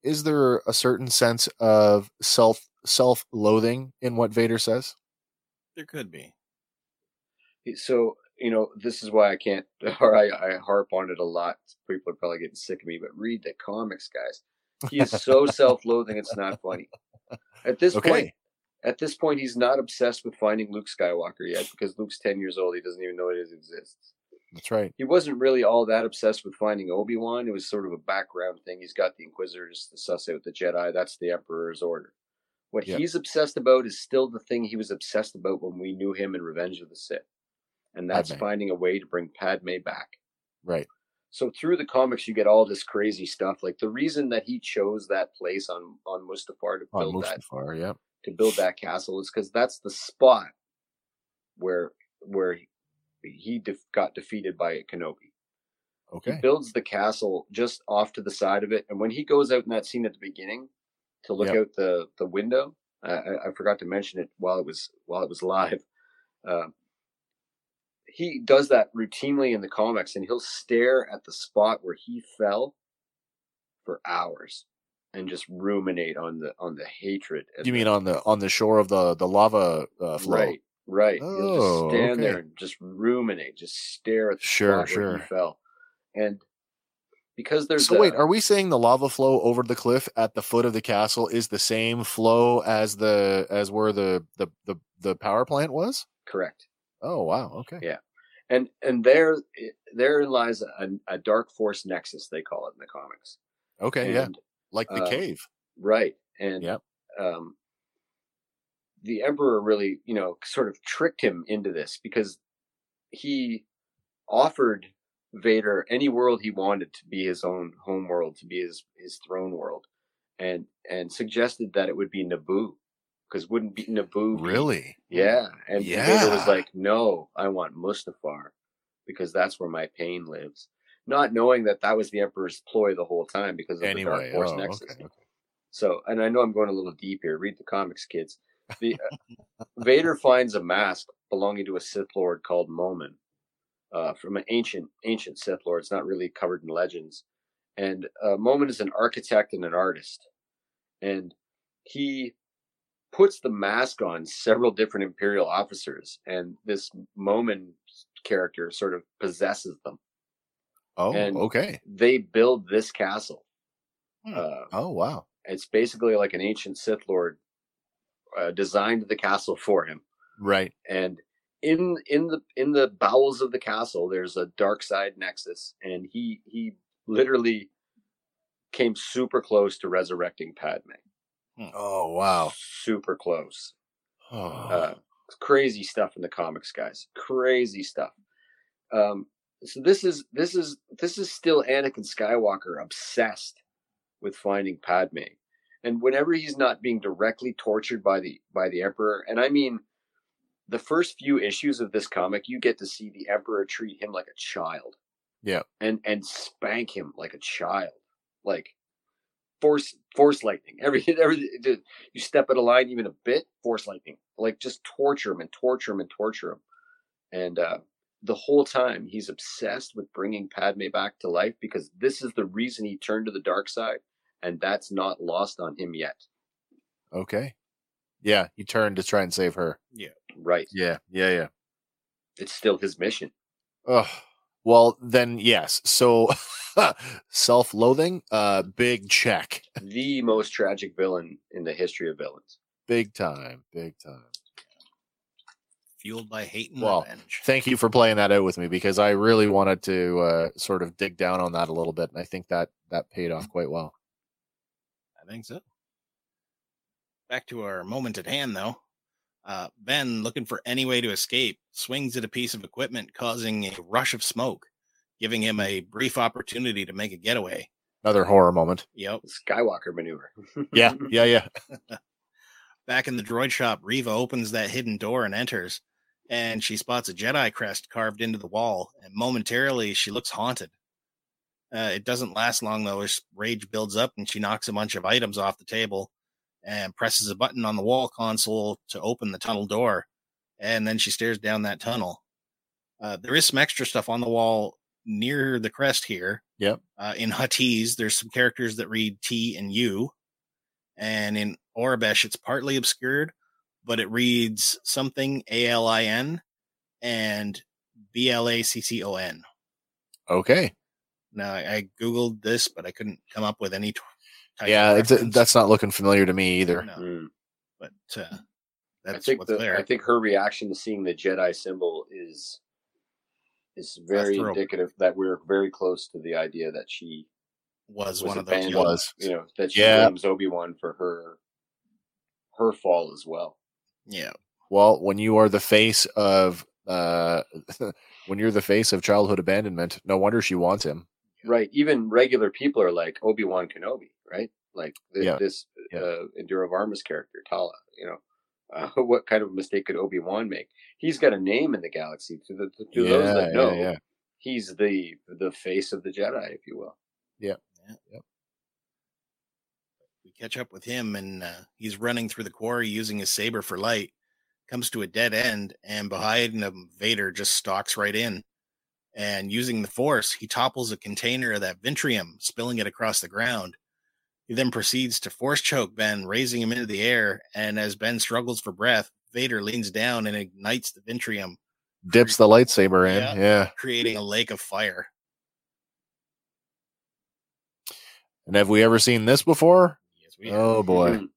is 0.03 0.23
there 0.23 0.61
a 0.67 0.73
certain 0.73 1.07
sense 1.07 1.47
of 1.59 2.09
self 2.21 2.67
self-loathing 2.85 3.91
in 4.01 4.15
what 4.15 4.31
vader 4.31 4.57
says 4.59 4.95
There 5.75 5.85
could 5.85 6.11
be. 6.11 6.33
So, 7.75 8.17
you 8.37 8.51
know, 8.51 8.69
this 8.75 9.03
is 9.03 9.11
why 9.11 9.31
I 9.31 9.35
can't, 9.35 9.65
or 9.99 10.15
I, 10.15 10.29
I 10.29 10.57
harp 10.57 10.89
on 10.93 11.09
it 11.09 11.19
a 11.19 11.23
lot. 11.23 11.57
People 11.89 12.13
are 12.13 12.15
probably 12.15 12.39
getting 12.39 12.55
sick 12.55 12.81
of 12.81 12.87
me, 12.87 12.97
but 13.01 13.17
read 13.17 13.43
the 13.43 13.53
comics, 13.63 14.09
guys. 14.09 14.41
He 14.89 14.99
is 14.99 15.11
so 15.11 15.45
self-loathing. 15.61 16.17
It's 16.17 16.35
not 16.35 16.61
funny. 16.61 16.89
At 17.65 17.79
this 17.79 17.93
point, 17.99 18.31
at 18.83 18.97
this 18.97 19.15
point, 19.15 19.39
he's 19.39 19.55
not 19.55 19.79
obsessed 19.79 20.25
with 20.25 20.35
finding 20.35 20.71
Luke 20.71 20.87
Skywalker 20.87 21.47
yet 21.47 21.69
because 21.71 21.97
Luke's 21.97 22.19
10 22.19 22.39
years 22.39 22.57
old. 22.57 22.75
He 22.75 22.81
doesn't 22.81 23.01
even 23.01 23.15
know 23.15 23.29
it 23.29 23.37
exists. 23.39 24.13
that's 24.51 24.69
right 24.71 24.93
he 24.97 25.05
wasn't 25.05 25.39
really 25.39 25.63
all 25.63 25.85
that 25.85 26.03
obsessed 26.05 26.43
with 26.43 26.53
finding 26.55 26.91
Obi 26.91 27.15
Wan. 27.15 27.47
It 27.47 27.51
was 27.53 27.69
sort 27.69 27.85
of 27.85 27.93
a 27.93 27.97
background 27.97 28.59
thing. 28.65 28.79
He's 28.81 28.91
got 28.93 29.15
the 29.15 29.23
Inquisitors 29.23 29.87
to 29.91 29.97
suss 29.97 30.27
out 30.27 30.43
the 30.43 30.51
Jedi. 30.51 30.93
That's 30.93 31.17
the 31.17 31.31
Emperor's 31.31 31.81
order. 31.81 32.13
What 32.71 32.87
Yep. 32.87 32.99
he's 32.99 33.15
obsessed 33.15 33.55
about 33.55 33.85
is 33.85 34.01
still 34.01 34.27
the 34.29 34.39
thing 34.39 34.63
he 34.65 34.75
was 34.75 34.91
obsessed 34.91 35.35
about 35.35 35.61
when 35.61 35.79
we 35.79 35.93
knew 35.93 36.11
him 36.11 36.35
in 36.35 36.41
Revenge 36.41 36.81
of 36.81 36.89
the 36.89 36.95
Sith, 36.95 37.21
and 37.95 38.09
that's 38.09 38.29
Padme. 38.31 38.39
finding 38.39 38.69
a 38.71 38.75
way 38.75 38.99
to 38.99 39.05
bring 39.05 39.29
Padme 39.33 39.77
back. 39.83 40.07
Right. 40.65 40.87
So 41.31 41.51
through 41.59 41.77
the 41.77 41.85
comics, 41.85 42.27
you 42.27 42.33
get 42.33 42.45
all 42.47 42.65
this 42.65 42.83
crazy 42.83 43.25
stuff. 43.25 43.63
Like 43.63 43.77
the 43.79 43.89
reason 43.89 44.29
that 44.29 44.43
he 44.45 44.59
chose 44.59 45.07
that 45.07 45.33
place 45.35 45.67
on 45.69 45.95
on 46.05 46.27
Mustafar 46.27 46.79
to 46.79 46.85
On 46.93 47.11
build 47.11 47.23
that 47.23 47.41
yeah. 47.75 47.93
to 48.25 48.31
build 48.31 48.55
that 48.57 48.77
castle 48.79 49.19
is 49.19 49.31
because 49.33 49.49
that's 49.51 49.79
the 49.79 49.89
spot 49.89 50.47
where 51.57 51.91
where 52.19 52.57
he, 53.23 53.59
def- 53.59 53.85
got 53.93 54.13
defeated 54.15 54.57
by 54.57 54.81
Kenobi. 54.91 55.31
Okay. 56.13 56.35
He 56.35 56.41
builds 56.41 56.71
the 56.73 56.81
castle 56.81 57.47
just 57.51 57.81
off 57.87 58.11
to 58.13 58.21
the 58.21 58.31
side 58.31 58.63
of 58.63 58.71
it, 58.71 58.85
and 58.89 58.99
when 58.99 59.09
he 59.09 59.23
goes 59.23 59.51
out 59.51 59.63
in 59.63 59.69
that 59.69 59.85
scene 59.85 60.05
at 60.05 60.13
the 60.13 60.19
beginning 60.21 60.67
to 61.25 61.33
look 61.33 61.47
Yep. 61.47 61.57
out 61.57 61.67
the 61.75 62.07
the 62.19 62.25
window, 62.27 62.75
I, 63.03 63.11
I, 63.13 63.47
I 63.47 63.51
forgot 63.55 63.79
to 63.79 63.85
mention 63.85 64.19
it 64.19 64.29
while 64.37 64.59
it 64.59 64.65
was 64.65 64.89
while 65.05 65.23
it 65.23 65.29
was 65.29 65.41
live. 65.55 65.81
Uh, 66.47 66.67
he 68.13 68.39
does 68.39 68.69
that 68.69 68.93
routinely 68.93 69.53
in 69.55 69.61
the 69.61 69.69
comics, 69.69 70.15
and 70.15 70.23
he'll 70.25 70.39
stare 70.39 71.09
at 71.11 71.23
the 71.23 71.31
spot 71.33 71.79
where 71.83 71.95
he 71.95 72.23
fell 72.37 72.75
for 73.85 73.99
hours 74.05 74.65
and 75.13 75.27
just 75.27 75.45
ruminate 75.49 76.17
on 76.17 76.39
the 76.39 76.53
on 76.59 76.75
the 76.75 76.85
hatred. 76.85 77.45
You 77.57 77.71
the- 77.71 77.77
mean 77.79 77.87
on 77.87 78.03
the 78.03 78.21
on 78.25 78.39
the 78.39 78.49
shore 78.49 78.79
of 78.79 78.87
the 78.87 79.15
the 79.15 79.27
lava 79.27 79.87
uh, 79.99 80.17
flow? 80.17 80.37
Right, 80.37 80.61
right. 80.87 81.21
He'll 81.21 81.27
Oh, 81.27 81.87
just 81.89 81.89
stand 81.89 82.19
there 82.23 82.37
and 82.39 82.51
just 82.57 82.79
ruminate, 82.79 83.57
just 83.57 83.75
stare 83.93 84.31
at 84.31 84.39
the 84.39 84.45
Sure, 84.47 84.85
spot 84.85 84.95
where 84.95 85.05
sure. 85.05 85.17
he 85.17 85.23
fell. 85.23 85.59
And 86.15 86.39
because 87.35 87.67
there's 87.67 87.87
So 87.87 87.99
wait, 87.99 88.13
are 88.13 88.27
we 88.27 88.39
saying 88.39 88.69
the 88.69 88.77
lava 88.77 89.09
flow 89.09 89.41
over 89.41 89.63
the 89.63 89.75
cliff 89.75 90.07
at 90.15 90.35
the 90.35 90.43
foot 90.43 90.65
of 90.65 90.73
the 90.73 90.81
castle 90.81 91.27
is 91.27 91.47
the 91.47 91.57
same 91.59 92.03
flow 92.03 92.59
as 92.59 92.95
the 92.97 93.47
as 93.49 93.71
where 93.71 93.91
the 93.91 94.23
the 94.37 94.47
the, 94.65 94.75
the 94.99 95.15
power 95.15 95.45
plant 95.45 95.73
was? 95.73 96.05
correct, 96.25 96.67
Oh 97.03 97.23
wow, 97.23 97.51
okay. 97.59 97.79
Yeah. 97.81 97.97
and 98.49 98.69
and 98.81 99.03
there 99.03 99.37
therein 99.93 100.29
lies 100.29 100.61
a, 100.61 100.87
a 101.07 101.17
dark 101.17 101.51
force 101.51 101.85
nexus 101.85 102.27
they 102.29 102.41
call 102.41 102.67
it 102.67 102.73
in 102.75 102.79
the 102.79 102.87
comics. 102.87 103.37
Okay, 103.81 104.13
yeah. 104.13 104.27
Like 104.71 104.87
the 104.89 105.03
uh, 105.03 105.09
cave. 105.09 105.39
right, 105.79 106.15
and 106.39 106.63
yeah. 106.63 106.77
um, 107.19 107.55
the 109.03 109.21
emperor 109.23 109.61
really, 109.61 109.99
you 110.05 110.15
know, 110.15 110.37
sort 110.43 110.69
of 110.69 110.81
tricked 110.81 111.21
him 111.21 111.43
into 111.47 111.71
this 111.71 111.99
because 112.01 112.37
he 113.11 113.65
offered 114.27 114.87
Vader 115.33 115.85
any 115.89 116.09
world 116.09 116.41
he 116.41 116.51
wanted 116.51 116.93
to 116.93 117.05
be 117.07 117.25
his 117.25 117.43
own 117.43 117.73
home 117.83 118.07
world, 118.07 118.37
to 118.37 118.45
be 118.45 118.61
his 118.61 118.85
his 118.97 119.19
throne 119.25 119.51
world, 119.51 119.85
and 120.39 120.65
and 120.89 121.11
suggested 121.11 121.73
that 121.73 121.89
it 121.89 121.97
would 121.97 122.11
be 122.11 122.25
Naboo, 122.25 122.75
because 123.29 123.49
wouldn't 123.49 123.75
be 123.75 123.85
Naboo 123.85 124.41
Really? 124.41 124.95
yeah, 125.09 125.47
and 125.67 125.83
Vader 125.83 126.29
was 126.29 126.47
like, 126.47 126.67
"No, 126.73 127.29
I 127.35 127.47
want 127.47 127.75
Mustafar, 127.75 128.49
because 129.07 129.31
that's 129.31 129.59
where 129.59 129.69
my 129.69 129.87
pain 129.97 130.25
lives." 130.25 130.67
Not 131.05 131.33
knowing 131.33 131.63
that 131.65 131.81
that 131.81 131.97
was 131.97 132.09
the 132.11 132.21
Emperor's 132.21 132.61
ploy 132.67 132.95
the 132.95 133.03
whole 133.03 133.25
time 133.25 133.55
because 133.57 133.81
of 133.81 133.93
the 133.93 134.03
Dark 134.03 134.31
Force 134.31 134.51
oh, 134.51 134.55
Nexus. 134.55 134.91
okay, 134.91 135.03
okay. 135.03 135.23
So, 135.71 136.01
and 136.07 136.23
I 136.23 136.29
know 136.29 136.41
I'm 136.41 136.53
going 136.53 136.69
a 136.69 136.73
little 136.73 136.93
deep 136.93 137.21
here. 137.23 137.37
Read 137.37 137.57
the 137.57 137.63
comics, 137.63 138.05
kids. 138.05 138.37
The 138.79 138.95
uh, 138.95 139.65
Vader 139.79 140.15
finds 140.15 140.55
a 140.55 140.63
mask 140.63 141.07
belonging 141.29 141.65
to 141.65 141.75
a 141.75 141.81
Sith 141.81 142.07
Lord 142.15 142.43
called 142.43 142.69
Momin, 142.69 143.15
uh, 143.93 144.13
from 144.13 144.37
an 144.37 144.43
ancient 144.49 144.87
ancient 145.05 145.39
Sith 145.39 145.59
Lord. 145.65 145.81
It's 145.81 145.91
not 145.91 146.05
really 146.05 146.29
covered 146.29 146.63
in 146.63 146.69
legends. 146.69 147.23
And 147.77 148.07
uh, 148.23 148.37
Momin 148.37 148.69
is 148.69 148.81
an 148.81 148.91
architect 148.97 149.53
and 149.53 149.65
an 149.65 149.73
artist, 149.73 150.27
and 151.01 151.33
he 151.83 152.33
puts 153.13 153.39
the 153.39 153.49
mask 153.49 154.01
on 154.01 154.25
several 154.25 154.71
different 154.71 155.05
Imperial 155.05 155.47
officers, 155.47 156.19
and 156.25 156.57
this 156.65 156.89
Momin 157.15 157.71
character 158.25 158.71
sort 158.71 158.93
of 158.93 159.03
possesses 159.19 159.77
them. 159.85 159.99
Oh, 160.97 161.13
And- 161.13 161.37
okay. 161.37 161.79
They 161.85 162.17
build 162.17 162.67
this 162.67 162.91
castle. 162.91 163.45
Hmm. 164.25 164.33
Uh, 164.35 164.65
Oh 164.73 164.89
wow. 164.89 165.27
it's 165.45 165.65
basically 165.67 166.15
like 166.15 166.33
an 166.33 166.41
ancient 166.41 166.77
Sith 166.77 167.07
Lord 167.07 167.37
uh, 168.37 168.51
designed 168.51 169.07
the 169.07 169.15
castle 169.15 169.55
for 169.55 169.85
him, 169.85 170.01
Right. 170.39 170.73
and 170.89 171.21
in 171.61 171.97
in 172.07 172.27
the 172.27 172.41
in 172.57 172.71
the 172.71 172.87
bowels 172.99 173.41
of 173.41 173.51
the 173.51 173.59
castle, 173.59 174.09
there's 174.09 174.35
a 174.37 174.47
dark 174.57 174.81
side 174.83 175.17
nexus, 175.17 175.75
and 175.83 176.07
he 176.11 176.41
he 176.45 176.73
literally 177.07 177.69
came 178.71 178.95
super 178.95 179.41
close 179.41 179.77
to 179.79 179.87
resurrecting 179.89 180.53
Padme. 180.55 180.91
Oh 181.59 182.13
wow. 182.13 182.51
Super 182.55 183.15
close. 183.15 183.73
Oh. 184.31 184.47
Uh, 184.47 184.93
crazy 185.39 185.83
stuff 185.83 186.15
in 186.15 186.21
the 186.21 186.29
comics, 186.29 186.71
guys. 186.71 187.07
Crazy 187.15 187.83
stuff. 187.83 188.11
Um, 188.91 189.27
so 189.63 189.81
this 189.81 190.03
is 190.03 190.25
this 190.33 190.55
is 190.55 190.77
this 190.99 191.17
is 191.17 191.31
still 191.31 191.63
Anakin 191.63 192.05
Skywalker 192.05 192.81
obsessed 192.81 193.61
with 194.21 194.35
finding 194.35 194.77
Padme, 194.77 195.19
and 195.83 196.01
whenever 196.01 196.33
he's 196.33 196.57
not 196.57 196.81
being 196.81 196.99
directly 196.99 197.53
tortured 197.53 198.03
by 198.03 198.19
the 198.19 198.41
by 198.53 198.69
the 198.69 198.81
Emperor, 198.81 199.25
and 199.27 199.39
I 199.39 199.49
mean, 199.49 199.79
the 200.69 200.79
first 200.79 201.17
few 201.17 201.39
issues 201.39 201.79
of 201.79 201.91
this 201.91 202.07
comic, 202.07 202.49
you 202.49 202.59
get 202.59 202.77
to 202.79 202.85
see 202.85 203.09
the 203.09 203.29
Emperor 203.29 203.65
treat 203.65 204.01
him 204.01 204.11
like 204.11 204.27
a 204.27 204.35
child. 204.35 204.95
Yeah. 205.45 205.63
and 205.81 205.99
and 206.05 206.25
spank 206.25 206.89
him 206.95 207.13
like 207.17 207.33
a 207.33 207.39
child, 207.39 207.91
like 208.45 208.69
force 209.63 209.95
force 210.13 210.43
lightning. 210.43 210.75
Every 210.81 211.03
every 211.07 211.49
you 212.13 212.21
step 212.21 212.47
out 212.51 212.57
of 212.57 212.63
line 212.65 212.89
even 212.89 213.07
a 213.07 213.13
bit, 213.23 213.45
force 213.63 213.87
lightning. 213.87 214.17
Like 214.37 214.59
just 214.59 214.83
torture 214.83 215.31
him 215.31 215.39
and 215.39 215.51
torture 215.51 215.93
him 215.93 216.01
and 216.01 216.09
torture 216.09 216.51
him. 216.51 216.59
And 217.31 217.57
uh, 217.57 217.77
the 218.23 218.35
whole 218.35 218.65
time 218.65 219.07
he's 219.07 219.29
obsessed 219.29 219.95
with 219.95 220.11
bringing 220.13 220.49
Padme 220.49 220.89
back 220.91 221.17
to 221.19 221.29
life 221.29 221.55
because 221.61 221.89
this 221.97 222.21
is 222.21 222.33
the 222.35 222.45
reason 222.45 222.85
he 222.85 222.97
turned 222.97 223.25
to 223.27 223.31
the 223.31 223.39
dark 223.39 223.69
side, 223.69 223.99
and 224.43 224.59
that's 224.59 224.91
not 224.91 225.23
lost 225.23 225.61
on 225.61 225.75
him 225.79 225.95
yet. 225.95 226.15
okay. 227.13 227.53
Yeah, 228.25 228.47
he 228.55 228.63
turned 228.63 228.95
to 228.95 229.03
try 229.03 229.21
and 229.21 229.33
save 229.33 229.55
her. 229.55 229.79
Yeah. 229.91 230.15
Right? 230.37 230.65
Yeah, 230.71 230.99
yeah, 231.11 231.29
yeah. 231.29 231.47
It's 232.37 232.53
still 232.53 232.77
his 232.77 232.97
mission. 232.97 233.31
Oh, 233.85 234.09
well 234.63 234.97
then, 235.01 235.39
yes. 235.39 235.81
So, 235.83 236.29
self-loathing, 237.29 238.21
uh, 238.31 238.63
big 238.63 239.09
check, 239.09 239.61
The 239.81 240.21
most 240.21 240.51
tragic 240.51 240.95
villain 240.97 241.37
in 241.51 241.63
the 241.63 241.73
history 241.73 242.09
of 242.09 242.17
villains. 242.17 242.57
big 242.87 243.13
time, 243.13 243.63
big 243.71 243.97
time. 243.99 244.23
Fueled 245.99 246.29
by 246.29 246.43
hate 246.43 246.71
and 246.73 246.81
Well, 246.81 247.03
revenge. 247.03 247.41
Thank 247.45 247.65
you 247.65 247.77
for 247.77 247.89
playing 247.89 248.17
that 248.17 248.31
out 248.31 248.43
with 248.43 248.57
me 248.57 248.67
because 248.67 248.99
I 248.99 249.11
really 249.11 249.47
wanted 249.47 249.81
to 249.83 250.19
uh, 250.19 250.49
sort 250.57 250.81
of 250.81 250.97
dig 250.97 251.15
down 251.15 251.39
on 251.39 251.53
that 251.53 251.69
a 251.69 251.73
little 251.73 251.93
bit, 251.93 252.09
and 252.09 252.19
I 252.19 252.25
think 252.25 252.49
that 252.49 252.69
that 252.91 253.09
paid 253.09 253.31
off 253.31 253.47
quite 253.49 253.69
well. 253.69 253.93
I 255.21 255.25
think 255.29 255.45
so. 255.45 255.61
Back 257.29 257.47
to 257.47 257.61
our 257.61 257.85
moment 257.85 258.17
at 258.17 258.27
hand, 258.27 258.55
though. 258.55 258.75
Uh, 259.45 259.67
ben, 259.77 260.23
looking 260.23 260.45
for 260.45 260.61
any 260.65 260.85
way 260.85 260.99
to 261.01 261.09
escape, 261.11 261.57
swings 261.71 262.15
at 262.17 262.25
a 262.25 262.29
piece 262.29 262.53
of 262.53 262.63
equipment, 262.65 263.13
causing 263.13 263.65
a 263.65 263.71
rush 263.87 264.13
of 264.13 264.23
smoke, 264.23 264.65
giving 265.23 265.41
him 265.41 265.61
a 265.61 265.79
brief 265.79 266.17
opportunity 266.17 266.83
to 266.85 266.91
make 266.91 267.13
a 267.13 267.17
getaway. 267.17 267.69
Another 268.03 268.25
horror 268.25 268.51
moment. 268.51 268.87
Yep. 268.93 269.21
Skywalker 269.47 269.93
maneuver. 269.93 270.29
Yeah, 270.73 270.95
yeah, 271.09 271.23
yeah. 271.23 271.47
Back 272.87 273.07
in 273.07 273.15
the 273.15 273.23
droid 273.23 273.51
shop, 273.51 273.79
Reva 273.81 274.09
opens 274.09 274.51
that 274.51 274.69
hidden 274.69 274.97
door 274.97 275.23
and 275.23 275.33
enters, 275.33 275.79
and 276.29 276.61
she 276.61 276.75
spots 276.75 277.07
a 277.07 277.13
Jedi 277.13 277.53
crest 277.53 277.89
carved 277.89 278.19
into 278.19 278.37
the 278.37 278.47
wall, 278.47 278.89
and 279.01 279.13
momentarily 279.15 279.93
she 279.93 280.11
looks 280.11 280.29
haunted. 280.29 280.71
Uh, 281.73 281.91
it 281.93 282.03
doesn't 282.03 282.35
last 282.35 282.61
long 282.61 282.83
though, 282.83 282.99
as 282.99 283.21
rage 283.33 283.71
builds 283.71 283.95
up 283.95 284.11
and 284.17 284.29
she 284.29 284.41
knocks 284.41 284.67
a 284.67 284.73
bunch 284.73 284.95
of 284.95 285.05
items 285.05 285.37
off 285.37 285.57
the 285.57 285.63
table 285.63 286.11
and 286.65 286.93
presses 286.97 287.29
a 287.29 287.35
button 287.35 287.63
on 287.63 287.77
the 287.77 287.81
wall 287.81 288.09
console 288.09 288.77
to 288.89 288.99
open 288.99 289.31
the 289.31 289.39
tunnel 289.39 289.67
door. 289.67 290.05
And 290.59 290.85
then 290.85 290.97
she 290.97 291.11
stares 291.11 291.39
down 291.39 291.61
that 291.61 291.79
tunnel. 291.79 292.21
Uh, 293.01 293.15
there 293.15 293.35
is 293.35 293.45
some 293.45 293.57
extra 293.57 293.85
stuff 293.85 294.09
on 294.09 294.19
the 294.19 294.29
wall 294.29 294.75
near 295.05 295.59
the 295.59 295.69
crest 295.69 296.05
here. 296.05 296.41
Yep. 296.59 296.79
Uh, 296.97 297.13
in 297.17 297.31
Huttese, 297.31 297.95
there's 297.95 298.17
some 298.17 298.29
characters 298.29 298.77
that 298.77 298.89
read 298.89 299.21
T 299.21 299.55
and 299.57 299.71
U. 299.73 300.09
And 300.97 301.37
in 301.37 301.57
Aurebesh, 301.77 302.23
it's 302.25 302.35
partly 302.35 302.75
obscured, 302.75 303.31
but 303.83 303.99
it 303.99 304.09
reads 304.11 304.79
something 304.83 305.43
A 305.49 305.67
L 305.67 305.87
I 305.87 306.03
N 306.03 306.41
and 307.01 307.61
B 308.13 308.29
L 308.29 308.47
A 308.47 308.61
C 308.63 308.79
C 308.81 309.03
O 309.03 309.15
N. 309.15 309.41
Okay. 310.29 310.73
Now, 311.33 311.53
I, 311.53 311.73
I 311.75 311.87
Googled 312.01 312.41
this, 312.43 312.67
but 312.67 312.85
I 312.85 312.91
couldn't 312.91 313.19
come 313.33 313.43
up 313.43 313.57
with 313.59 313.73
any 313.73 313.91
t- 313.91 313.99
type 314.59 314.69
Yeah, 314.69 314.91
of 314.91 314.99
it's 314.99 315.11
reference. 315.11 315.33
that's 315.35 315.55
not 315.55 315.67
looking 315.67 315.89
familiar 315.91 316.25
to 316.27 316.33
me 316.33 316.61
either. 316.61 316.83
No, 316.83 316.93
Mm. 316.93 317.27
but 317.79 317.91
uh, 318.15 318.37
I 319.07 319.17
think 319.17 319.39
what's 319.39 319.49
the, 319.51 319.57
there. 319.57 319.75
I 319.77 319.81
think 319.81 320.03
her 320.03 320.19
reaction 320.19 320.69
to 320.69 320.75
seeing 320.75 321.03
the 321.03 321.13
Jedi 321.15 321.55
symbol 321.55 322.05
is 322.11 322.59
is 323.75 323.99
very 324.05 324.37
indicative 324.37 324.91
that 324.99 325.15
we're 325.15 325.39
very 325.47 325.69
close 325.71 326.07
to 326.09 326.19
the 326.19 326.35
idea 326.35 326.71
that 326.71 326.85
she 326.89 327.27
was, 327.87 328.21
was 328.21 328.29
one 328.29 328.37
of 328.37 328.45
those. 328.45 328.73
Was. 328.73 329.13
you 329.19 329.29
know 329.29 329.45
that 329.57 329.71
she 329.71 329.81
Yeah. 329.81 330.05
blames 330.07 330.25
Obi 330.25 330.47
Wan 330.47 330.73
for 330.79 330.93
her 330.93 331.37
her 332.57 332.71
fall 332.71 333.11
as 333.13 333.25
well. 333.25 333.57
Yeah. 334.05 334.31
Well, 334.69 335.01
when 335.01 335.17
you 335.17 335.37
are 335.37 335.49
the 335.49 335.59
face 335.59 336.05
of 336.15 336.65
uh 336.87 337.43
when 338.27 338.39
you're 338.39 338.51
the 338.51 338.61
face 338.61 338.93
of 338.93 339.01
childhood 339.01 339.39
abandonment, 339.39 339.99
no 340.05 340.17
wonder 340.17 340.41
she 340.41 340.55
wants 340.55 340.83
him. 340.85 341.07
Right. 341.45 341.69
Even 341.73 342.09
regular 342.09 342.49
people 342.49 342.81
are 342.81 342.91
like 342.91 343.17
Obi 343.21 343.43
Wan 343.43 343.67
Kenobi, 343.67 344.11
right? 344.31 344.49
Like 344.73 344.95
th- 345.13 345.25
Yeah. 345.25 345.37
this 345.37 345.65
Yeah. 345.91 345.99
uh, 345.99 346.23
Indira 346.39 346.69
Varma's 346.69 347.03
character, 347.03 347.43
Tala. 347.49 347.71
You 347.97 348.05
know, 348.07 348.17
uh, 348.75 348.89
what 349.03 349.25
kind 349.27 349.43
of 349.43 349.53
mistake 349.53 349.85
could 349.85 349.95
Obi 349.97 350.19
Wan 350.19 350.49
make? 350.49 350.69
He's 350.97 351.17
got 351.19 351.33
a 351.33 351.39
name 351.39 351.75
in 351.75 351.81
the 351.81 351.89
galaxy. 351.89 352.39
To 352.47 352.53
the 352.55 352.69
to, 352.77 352.85
to 352.93 353.07
those 353.07 353.29
Yeah, 353.29 353.33
that 353.33 353.51
yeah, 353.53 353.53
know, 353.53 353.71
yeah. 353.71 353.95
he's 354.39 354.75
the 354.75 355.15
the 355.27 355.51
face 355.51 355.93
of 355.93 356.03
the 356.03 356.11
Jedi, 356.11 356.53
if 356.53 356.67
you 356.67 356.77
will. 356.77 356.97
Yeah, 357.39 357.55
yeah, 358.11 358.19
We 360.23 360.31
catch 360.31 360.57
up 360.57 360.71
with 360.71 360.83
him 360.83 361.15
and 361.15 361.43
uh, 361.43 361.61
he's 361.77 361.97
running 361.99 362.29
through 362.29 362.45
the 362.45 362.49
quarry 362.49 362.87
using 362.87 363.19
his 363.19 363.31
saber 363.31 363.61
for 363.61 363.77
light. 363.77 364.13
Comes 364.69 364.89
to 364.91 365.01
a 365.03 365.07
dead 365.07 365.33
end, 365.33 365.75
and 365.83 366.09
behind 366.09 366.55
him, 366.63 366.89
Vader 366.97 367.31
just 367.31 367.53
stalks 367.53 367.97
right 367.97 368.15
in. 368.15 368.43
And 369.15 369.51
using 369.51 369.81
the 369.81 369.87
force, 369.87 370.31
he 370.33 370.47
topples 370.47 370.91
a 370.91 370.97
container 370.97 371.51
of 371.51 371.61
that 371.61 371.81
Ventrium, 371.81 372.37
spilling 372.39 372.79
it 372.79 372.87
across 372.87 373.21
the 373.21 373.27
ground. 373.27 373.75
He 374.47 374.53
then 374.53 374.71
proceeds 374.71 375.19
to 375.21 375.29
force 375.29 375.61
choke 375.61 375.95
Ben, 375.95 376.25
raising 376.25 376.61
him 376.61 376.71
into 376.71 376.85
the 376.85 377.01
air. 377.01 377.41
And 377.55 377.79
as 377.79 377.95
Ben 377.95 378.19
struggles 378.19 378.59
for 378.59 378.71
breath, 378.71 379.09
Vader 379.33 379.61
leans 379.63 379.89
down 379.89 380.27
and 380.27 380.35
ignites 380.35 380.91
the 380.91 381.01
Ventrium, 381.01 381.57
Dips 382.11 382.35
the 382.35 382.47
lightsaber 382.47 383.09
in. 383.09 383.23
Yeah. 383.23 383.35
Yeah. 383.35 383.69
creating 383.77 384.17
a 384.17 384.21
lake 384.21 384.51
of 384.51 384.59
fire. 384.59 385.07
And 388.45 388.55
have 388.57 388.67
we 388.69 388.83
ever 388.83 388.99
seen 388.99 389.25
this 389.25 389.41
before? 389.41 389.99
Yes, 390.21 390.35
we 390.37 390.49
have. 390.49 390.59
Oh 390.59 390.83
boy. 390.83 391.11
Mhm. 391.11 391.29